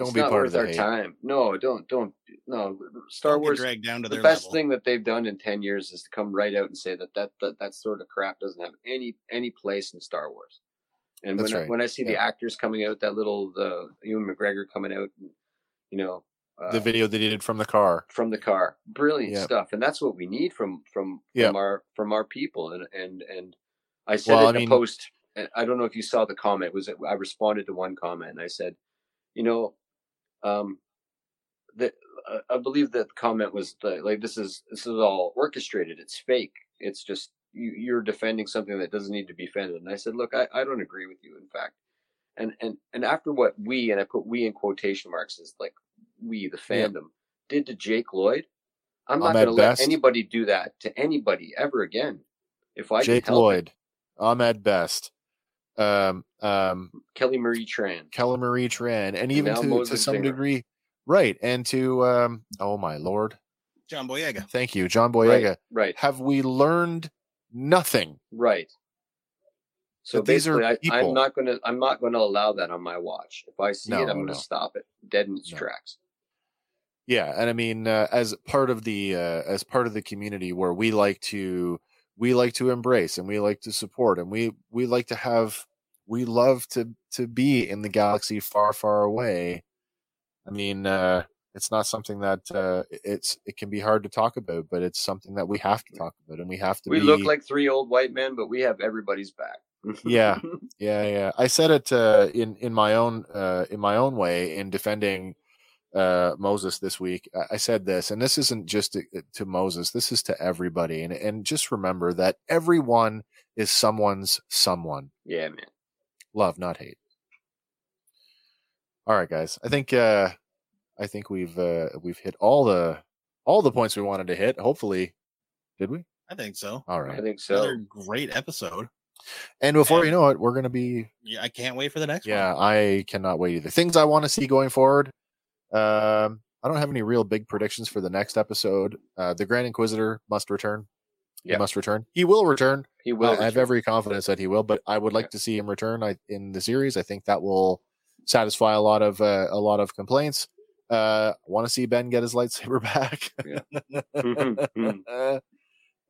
Don't 0.00 0.08
it's 0.08 0.14
be 0.14 0.20
not 0.20 0.30
part 0.30 0.42
worth 0.44 0.46
of 0.48 0.52
the 0.54 0.58
our 0.60 0.66
hate. 0.66 0.76
time. 0.76 1.16
No, 1.22 1.56
don't, 1.58 1.86
don't, 1.88 2.14
no. 2.46 2.78
Star 3.10 3.32
Don't 3.34 3.42
Wars, 3.42 3.58
dragged 3.58 3.84
down 3.84 4.02
to 4.02 4.08
the 4.08 4.16
their 4.16 4.22
best 4.22 4.44
level. 4.44 4.52
thing 4.54 4.68
that 4.70 4.82
they've 4.84 5.04
done 5.04 5.26
in 5.26 5.36
10 5.36 5.62
years 5.62 5.92
is 5.92 6.02
to 6.04 6.10
come 6.10 6.32
right 6.34 6.54
out 6.56 6.66
and 6.68 6.76
say 6.76 6.96
that 6.96 7.12
that, 7.14 7.30
that, 7.42 7.58
that 7.60 7.74
sort 7.74 8.00
of 8.00 8.08
crap 8.08 8.40
doesn't 8.40 8.62
have 8.64 8.72
any 8.86 9.14
any 9.30 9.50
place 9.50 9.92
in 9.92 10.00
Star 10.00 10.32
Wars. 10.32 10.60
And 11.22 11.38
That's 11.38 11.52
when 11.52 11.62
I, 11.62 11.66
when 11.66 11.80
I 11.82 11.86
see 11.86 12.02
the 12.02 12.16
actors 12.16 12.56
coming 12.56 12.84
out, 12.86 12.98
that 13.00 13.14
little 13.14 13.52
the 13.54 13.90
Ewan 14.02 14.26
McGregor 14.26 14.64
coming 14.72 14.90
out, 14.92 15.10
and, 15.20 15.28
you 15.90 15.98
know, 15.98 16.24
uh, 16.58 16.72
The 16.72 16.80
video 16.80 17.06
they 17.06 17.18
did 17.18 17.42
from 17.42 17.58
the 17.58 17.66
car. 17.66 18.06
from 18.08 18.30
the 18.30 18.38
car, 18.38 18.78
brilliant 18.86 19.34
Yeah. 19.34 19.42
stuff, 19.44 19.74
and 19.74 19.82
that's 19.82 20.00
what 20.00 20.16
we 20.16 20.26
need 20.26 20.54
from 20.54 20.82
from 20.90 21.20
Yeah. 21.34 21.48
from 21.48 21.56
our 21.56 21.82
from 21.94 22.12
our 22.14 22.24
people. 22.24 22.72
And 22.72 22.86
and 22.94 23.20
and 23.20 23.54
I 24.06 24.16
said 24.16 24.36
Well, 24.36 24.48
in 24.48 24.56
I 24.56 24.58
a 24.58 24.60
mean- 24.60 24.68
post. 24.70 25.10
I 25.54 25.64
don't 25.66 25.78
know 25.78 25.84
if 25.84 25.94
you 25.94 26.02
saw 26.02 26.24
the 26.24 26.34
comment. 26.34 26.74
Was 26.74 26.88
it, 26.88 26.96
I 27.06 27.12
responded 27.12 27.66
to 27.66 27.72
one 27.72 27.94
comment 27.94 28.32
and 28.32 28.40
I 28.40 28.48
said, 28.48 28.74
you 29.34 29.44
know, 29.44 29.74
um, 30.42 30.78
that 31.76 31.94
I 32.48 32.58
believe 32.58 32.90
that 32.92 33.08
the 33.08 33.14
comment 33.14 33.54
was 33.54 33.76
the, 33.82 34.00
like 34.02 34.20
this 34.20 34.36
is 34.36 34.62
this 34.70 34.80
is 34.80 34.94
all 34.98 35.32
orchestrated. 35.36 35.98
It's 35.98 36.18
fake. 36.18 36.54
It's 36.78 37.02
just 37.02 37.30
you, 37.52 37.72
you're 37.76 38.02
defending 38.02 38.46
something 38.46 38.78
that 38.78 38.92
doesn't 38.92 39.12
need 39.12 39.28
to 39.28 39.34
be 39.34 39.46
defended. 39.46 39.80
And 39.82 39.90
I 39.90 39.96
said, 39.96 40.14
look, 40.14 40.34
I, 40.34 40.46
I 40.54 40.64
don't 40.64 40.80
agree 40.80 41.06
with 41.06 41.18
you. 41.22 41.36
In 41.36 41.48
fact, 41.48 41.74
and 42.36 42.52
and 42.60 42.76
and 42.92 43.04
after 43.04 43.32
what 43.32 43.54
we 43.62 43.90
and 43.90 44.00
I 44.00 44.04
put 44.04 44.26
we 44.26 44.46
in 44.46 44.52
quotation 44.52 45.10
marks 45.10 45.38
is 45.38 45.54
like 45.60 45.74
we 46.22 46.48
the 46.48 46.58
Yeah. 46.68 46.86
fandom 46.88 47.06
did 47.48 47.66
to 47.66 47.74
Jake 47.74 48.12
Lloyd. 48.12 48.46
I'm 49.08 49.18
not 49.20 49.32
going 49.34 49.46
to 49.46 49.52
let 49.52 49.80
anybody 49.80 50.22
do 50.22 50.44
that 50.46 50.78
to 50.80 50.96
anybody 50.96 51.52
ever 51.56 51.82
again. 51.82 52.20
If 52.76 52.92
I 52.92 53.02
Jake 53.04 53.24
can 53.24 53.34
help 53.34 53.42
it. 53.42 53.42
Lloyd, 53.42 53.72
Ahmed 54.18 54.62
Best, 54.62 55.10
um, 55.80 56.24
um, 56.42 56.90
Kelly 57.14 57.38
Marie 57.38 57.66
Tran. 57.66 58.10
Kelly 58.12 58.38
Marie 58.38 58.68
Tran, 58.68 59.14
and 59.14 59.32
even 59.32 59.54
now 59.54 59.62
to, 59.62 59.84
to 59.84 59.96
some 59.96 60.16
Ingram. 60.16 60.32
degree, 60.34 60.64
right? 61.06 61.36
And 61.42 61.64
to 61.66 62.04
um, 62.04 62.42
oh 62.58 62.76
my 62.76 62.96
lord, 62.96 63.36
John 63.88 64.06
Boyega. 64.08 64.48
thank 64.50 64.74
you, 64.74 64.88
John 64.88 65.12
Boyega. 65.12 65.48
Right, 65.48 65.58
right, 65.72 65.98
Have 65.98 66.20
we 66.20 66.42
learned 66.42 67.10
nothing? 67.52 68.18
right. 68.32 68.68
So 70.02 70.18
But 70.18 70.26
these 70.26 70.48
are 70.48 70.58
basically, 70.58 70.90
I, 70.90 70.96
people. 70.98 71.08
I'm 71.10 71.14
not 71.14 71.34
going 71.34 71.46
to. 71.46 71.60
I'm 71.62 71.78
not 71.78 72.00
going 72.00 72.14
to 72.14 72.18
allow 72.18 72.52
that 72.54 72.70
on 72.70 72.82
my 72.82 72.96
watch. 72.96 73.44
If 73.46 73.60
I 73.60 73.72
see 73.72 73.90
No, 73.90 73.98
it, 73.98 74.08
I'm 74.08 74.16
going 74.16 74.26
to 74.28 74.32
no. 74.32 74.38
stop 74.38 74.72
it 74.74 74.84
dead 75.08 75.28
in 75.28 75.36
its 75.36 75.52
No. 75.52 75.58
tracks. 75.58 75.98
Yeah, 77.06 77.32
and 77.36 77.50
I 77.50 77.52
mean, 77.52 77.86
uh, 77.86 78.06
as 78.10 78.34
part 78.46 78.70
of 78.70 78.82
the 78.82 79.14
uh, 79.14 79.42
as 79.46 79.62
part 79.62 79.86
of 79.86 79.92
the 79.94 80.02
community 80.02 80.52
where 80.52 80.72
we 80.72 80.90
like 80.90 81.20
to 81.22 81.80
we 82.16 82.34
like 82.34 82.54
to 82.54 82.70
embrace 82.70 83.18
and 83.18 83.28
we 83.28 83.38
like 83.40 83.60
to 83.62 83.72
support 83.72 84.18
and 84.18 84.30
we 84.30 84.52
we 84.70 84.86
like 84.86 85.06
to 85.08 85.14
have 85.14 85.64
we 86.10 86.24
love 86.24 86.66
to 86.68 86.90
to 87.12 87.26
be 87.28 87.70
in 87.70 87.82
the 87.82 87.88
galaxy 87.88 88.40
far 88.40 88.72
far 88.72 89.04
away. 89.04 89.62
I 90.46 90.50
mean, 90.50 90.84
uh, 90.84 91.22
it's 91.54 91.70
not 91.70 91.86
something 91.86 92.20
that 92.20 92.40
uh, 92.52 92.82
it's 92.90 93.38
it 93.46 93.56
can 93.56 93.70
be 93.70 93.78
hard 93.80 94.02
to 94.02 94.08
talk 94.08 94.36
about, 94.36 94.66
but 94.70 94.82
it's 94.82 95.00
something 95.00 95.34
that 95.36 95.46
we 95.48 95.58
have 95.58 95.84
to 95.84 95.96
talk 95.96 96.14
about 96.26 96.40
and 96.40 96.48
we 96.48 96.56
have 96.58 96.80
to 96.82 96.90
We 96.90 96.98
be 96.98 97.06
look 97.06 97.24
like 97.24 97.44
three 97.44 97.68
old 97.68 97.88
white 97.90 98.12
men, 98.12 98.34
but 98.34 98.48
we 98.48 98.60
have 98.62 98.80
everybody's 98.80 99.30
back. 99.30 99.60
Yeah. 100.04 100.38
Yeah, 100.78 101.02
yeah. 101.06 101.32
I 101.36 101.46
said 101.48 101.70
it 101.70 101.92
uh, 101.92 102.28
in 102.32 102.56
in 102.56 102.72
my 102.72 102.94
own 102.94 103.26
uh, 103.34 103.66
in 103.70 103.78
my 103.78 103.96
own 103.96 104.16
way 104.16 104.56
in 104.56 104.70
defending 104.70 105.34
uh, 105.94 106.32
Moses 106.38 106.78
this 106.78 106.98
week. 106.98 107.28
I- 107.34 107.54
I 107.54 107.56
said 107.58 107.84
this, 107.84 108.10
and 108.10 108.20
this 108.22 108.38
isn't 108.38 108.64
just 108.66 108.94
to, 108.94 109.02
to 109.34 109.44
Moses. 109.44 109.90
This 109.90 110.10
is 110.10 110.22
to 110.24 110.40
everybody, 110.40 111.02
and 111.02 111.12
and 111.12 111.44
just 111.44 111.70
remember 111.70 112.14
that 112.14 112.36
everyone 112.48 113.24
is 113.56 113.70
someone's 113.70 114.40
someone. 114.48 115.10
yeah, 115.26 115.48
man. 115.50 115.69
Love, 116.34 116.58
not 116.58 116.76
hate. 116.76 116.98
All 119.06 119.16
right, 119.16 119.28
guys. 119.28 119.58
I 119.64 119.68
think 119.68 119.92
uh, 119.92 120.30
I 120.98 121.06
think 121.06 121.30
we've 121.30 121.58
uh, 121.58 121.88
we've 122.02 122.18
hit 122.18 122.36
all 122.40 122.64
the 122.64 122.98
all 123.44 123.62
the 123.62 123.72
points 123.72 123.96
we 123.96 124.02
wanted 124.02 124.26
to 124.28 124.36
hit. 124.36 124.58
Hopefully, 124.58 125.14
did 125.78 125.90
we? 125.90 126.04
I 126.30 126.34
think 126.34 126.56
so. 126.56 126.84
All 126.86 127.02
right, 127.02 127.18
I 127.18 127.22
think 127.22 127.40
so. 127.40 127.54
Another 127.54 127.76
great 127.88 128.34
episode. 128.36 128.88
And 129.60 129.74
before 129.74 129.98
And- 129.98 130.06
you 130.06 130.12
know 130.12 130.28
it, 130.28 130.38
we're 130.38 130.54
gonna 130.54 130.68
be 130.70 131.10
Yeah, 131.22 131.42
I 131.42 131.48
can't 131.48 131.76
wait 131.76 131.92
for 131.92 131.98
the 131.98 132.06
next 132.06 132.26
one. 132.26 132.30
Yeah, 132.36 132.54
one. 132.54 132.62
I 132.62 133.04
cannot 133.08 133.38
wait 133.38 133.56
either. 133.56 133.70
Things 133.70 133.96
I 133.96 134.04
want 134.04 134.24
to 134.24 134.28
see 134.28 134.46
going 134.46 134.68
forward. 134.68 135.08
Um, 135.72 136.40
I 136.62 136.68
don't 136.68 136.76
have 136.76 136.90
any 136.90 137.02
real 137.02 137.24
big 137.24 137.48
predictions 137.48 137.88
for 137.88 138.00
the 138.00 138.10
next 138.10 138.36
episode. 138.38 138.96
Uh, 139.16 139.34
the 139.34 139.46
Grand 139.46 139.66
Inquisitor 139.66 140.20
must 140.30 140.50
return. 140.50 140.86
He 141.44 141.50
Yeah. 141.50 141.58
must 141.58 141.74
return. 141.76 142.06
He 142.12 142.24
will 142.24 142.44
return. 142.46 142.86
He 143.02 143.12
will. 143.12 143.30
I 143.30 143.36
I 143.38 143.44
have 143.44 143.56
every 143.56 143.82
confidence 143.82 144.26
that 144.26 144.38
he 144.38 144.46
will, 144.46 144.62
but 144.62 144.80
I 144.86 144.98
would 144.98 145.12
like 145.14 145.30
to 145.30 145.38
see 145.38 145.56
him 145.56 145.68
return. 145.70 146.02
I, 146.02 146.16
in 146.28 146.52
the 146.52 146.60
series, 146.60 146.96
I 146.96 147.02
think 147.02 147.24
that 147.24 147.40
will 147.42 147.80
satisfy 148.26 148.74
a 148.74 148.80
lot 148.80 149.00
of 149.02 149.20
uh, 149.20 149.46
a 149.50 149.58
lot 149.58 149.80
of 149.80 149.94
complaints. 149.94 150.48
Uh, 150.90 151.32
want 151.46 151.66
to 151.66 151.72
see 151.72 151.86
Ben 151.86 152.10
get 152.10 152.22
his 152.22 152.34
lightsaber 152.34 152.82
back. 152.82 153.30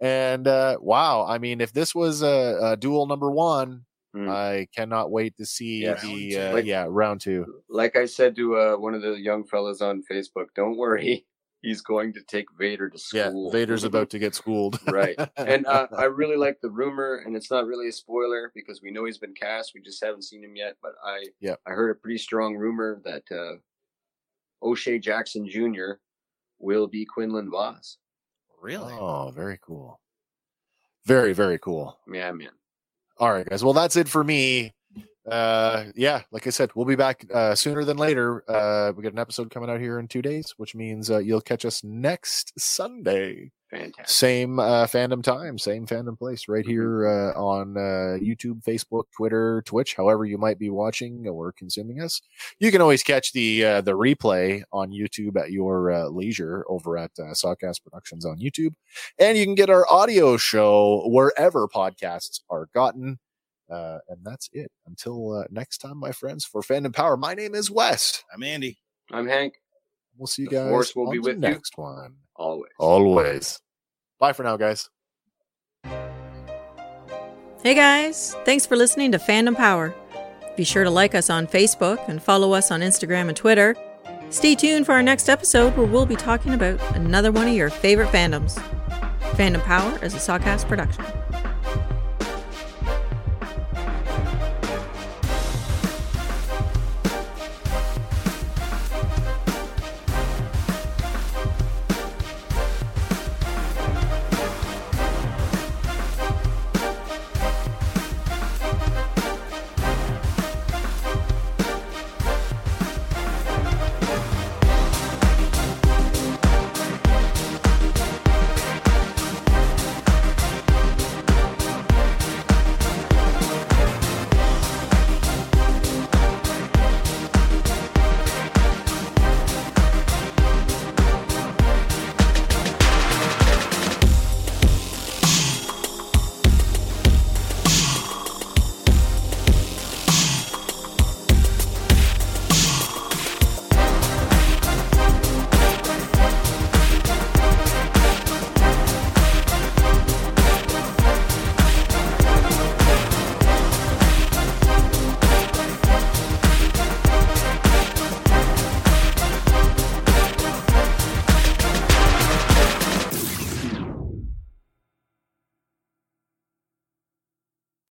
And 0.03 0.49
uh, 0.49 0.79
wow, 0.81 1.27
I 1.27 1.37
mean, 1.37 1.61
if 1.61 1.75
this 1.75 1.95
was 1.95 2.23
a, 2.23 2.59
a 2.73 2.77
duel 2.77 3.07
number 3.07 3.31
one, 3.31 3.85
Mm. 4.13 4.29
I 4.29 4.67
cannot 4.75 5.13
wait 5.13 5.37
to 5.37 5.47
see 5.47 5.83
Yeah. 5.85 5.95
the 6.03 6.37
uh. 6.37 6.53
Like- 6.55 6.65
yeah 6.65 6.85
round 6.89 7.21
two. 7.21 7.47
like 7.69 7.95
I 7.95 8.07
said 8.07 8.35
to 8.35 8.57
uh, 8.57 8.77
one 8.77 8.93
of 8.93 9.03
the 9.03 9.13
young 9.13 9.45
fellas 9.47 9.81
on 9.81 10.03
Facebook, 10.11 10.47
don't 10.57 10.77
worry, 10.77 11.25
he's 11.63 11.81
going 11.83 12.13
to 12.15 12.23
take 12.23 12.47
Vader 12.59 12.89
to 12.89 12.99
school. 12.99 13.47
Yeah. 13.47 13.59
Vader's 13.59 13.85
about 13.85 14.11
to 14.11 14.19
get 14.19 14.35
schooled. 14.35 14.79
right. 14.91 15.17
And 15.37 15.67
uh, 15.67 15.89
I 15.97 16.05
really 16.05 16.37
like 16.37 16.61
the 16.61 16.71
rumor, 16.71 17.23
and 17.25 17.37
it's 17.37 17.51
not 17.51 17.67
really 17.67 17.89
a 17.89 17.93
spoiler 17.93 18.51
because 18.55 18.81
we 18.83 18.91
know 18.91 19.05
he's 19.05 19.19
been 19.19 19.35
cast. 19.35 19.73
We 19.75 19.81
just 19.83 20.03
haven't 20.03 20.23
seen 20.25 20.43
him 20.45 20.57
yet. 20.57 20.77
But 20.83 20.93
I, 21.05 21.25
Yep. 21.41 21.61
I 21.67 21.71
heard 21.71 21.91
a 21.91 21.95
pretty 21.95 22.19
strong 22.19 22.57
rumor 22.57 23.01
that 23.05 23.25
uh, 23.31 23.59
O'Shea 24.67 24.99
Jackson 24.99 25.49
Jr. 25.49 25.93
will 26.59 26.87
be 26.87 27.05
Quinlan 27.05 27.51
Vos. 27.51 27.99
Really? 28.61 28.93
Oh, 28.93 29.31
very 29.35 29.59
cool. 29.63 30.01
Very, 31.07 31.33
very 31.33 31.59
cool. 31.59 31.99
Yeah, 32.13 32.31
man. 32.33 32.51
All 33.19 33.33
right, 33.33 33.49
guys. 33.49 33.65
Well, 33.65 33.73
that's 33.73 33.97
it 33.97 34.09
for 34.09 34.23
me. 34.23 34.73
Uh, 35.29 35.85
yeah, 35.95 36.23
like 36.31 36.47
I 36.47 36.51
said, 36.51 36.71
we'll 36.75 36.87
be 36.87 36.97
back 36.97 37.27
uh, 37.33 37.55
sooner 37.55 37.85
than 37.85 37.97
later. 37.97 38.43
Uh, 38.49 38.93
we 38.97 39.03
got 39.03 39.13
an 39.13 39.19
episode 39.19 39.51
coming 39.51 39.71
out 39.71 39.81
here 39.81 39.99
in 39.99 40.09
two 40.09 40.23
days, 40.23 40.55
which 40.57 40.75
means 40.75 41.11
uh, 41.11 41.19
you'll 41.19 41.41
catch 41.41 41.65
us 41.65 41.85
next 41.85 42.59
Sunday. 42.59 43.51
Fantastic. 43.71 44.09
Same 44.09 44.59
uh, 44.59 44.87
fandom 44.87 45.23
time, 45.23 45.57
same 45.57 45.87
fandom 45.87 46.19
place, 46.19 46.49
right 46.49 46.67
here 46.67 47.07
uh, 47.07 47.41
on 47.41 47.77
uh, 47.77 48.19
YouTube, 48.19 48.65
Facebook, 48.65 49.05
Twitter, 49.17 49.63
Twitch, 49.65 49.95
however 49.95 50.25
you 50.25 50.39
might 50.39 50.59
be 50.59 50.71
watching 50.71 51.29
or 51.29 51.53
consuming 51.53 52.01
us. 52.01 52.21
You 52.59 52.73
can 52.73 52.81
always 52.81 53.05
catch 53.05 53.33
the 53.33 53.65
uh, 53.65 53.81
the 53.83 53.93
replay 53.93 54.65
on 54.73 54.91
YouTube 54.91 55.41
at 55.41 55.53
your 55.53 55.93
uh, 55.93 56.09
leisure 56.09 56.65
over 56.69 56.99
at 56.99 57.13
uh, 57.21 57.33
Sawcast 57.33 57.85
Productions 57.85 58.27
on 58.27 58.39
YouTube, 58.39 58.75
and 59.21 59.39
you 59.39 59.45
can 59.45 59.55
get 59.55 59.71
our 59.71 59.89
audio 59.89 60.37
show 60.37 61.05
wherever 61.07 61.69
podcasts 61.69 62.41
are 62.51 62.69
gotten. 62.75 63.21
Uh, 63.71 63.99
and 64.09 64.19
that's 64.25 64.49
it. 64.53 64.71
Until 64.87 65.33
uh, 65.33 65.45
next 65.51 65.79
time, 65.79 65.97
my 65.99 66.13
friends. 66.13 66.45
For 66.45 66.61
Fandom 66.63 66.93
Power, 66.95 67.17
my 67.17 67.35
name 67.35 67.55
is 67.55 67.71
Wes. 67.71 68.25
I'm 68.35 68.43
Andy. 68.43 68.79
I'm 69.13 69.27
Hank. 69.29 69.55
We'll 70.19 70.27
see 70.27 70.43
you 70.43 70.49
The 70.49 70.57
guys 70.57 70.69
Force 70.71 70.97
will 70.97 71.07
on 71.07 71.13
be 71.13 71.19
the 71.19 71.23
with 71.23 71.35
you. 71.37 71.41
next 71.41 71.79
one. 71.79 72.15
Always. 72.37 72.73
Always. 72.79 73.61
Bye 74.19 74.33
for 74.33 74.43
now, 74.43 74.57
guys. 74.57 74.89
Hey 77.63 77.75
guys, 77.75 78.35
thanks 78.47 78.65
for 78.65 78.75
listening 78.77 79.13
to 79.13 79.19
Fandom 79.19 79.55
Power. 79.55 79.95
Be 80.57 80.65
sure 80.65 80.83
to 80.85 80.91
like 80.91 81.15
us 81.15 81.29
on 81.31 81.47
Facebook 81.47 82.07
and 82.09 82.23
follow 82.23 82.53
us 82.55 82.71
on 82.71 82.81
Instagram 82.81 83.29
and 83.29 83.37
Twitter. 83.37 83.77
Stay 84.31 84.55
tuned 84.55 84.87
for 84.87 84.93
our 84.93 85.03
next 85.03 85.29
episode 85.29 85.77
where 85.77 85.87
we'll 85.87 86.07
be 86.07 86.17
talking 86.17 86.55
about 86.55 86.81
another 86.97 87.31
one 87.31 87.47
of 87.49 87.55
your 87.55 87.69
favorite 87.69 88.09
fandoms. 88.09 88.55
Fandom 89.37 89.63
Power 89.63 89.99
is 90.05 90.15
a 90.15 90.19
Sawcast 90.19 90.69
production. 90.69 91.05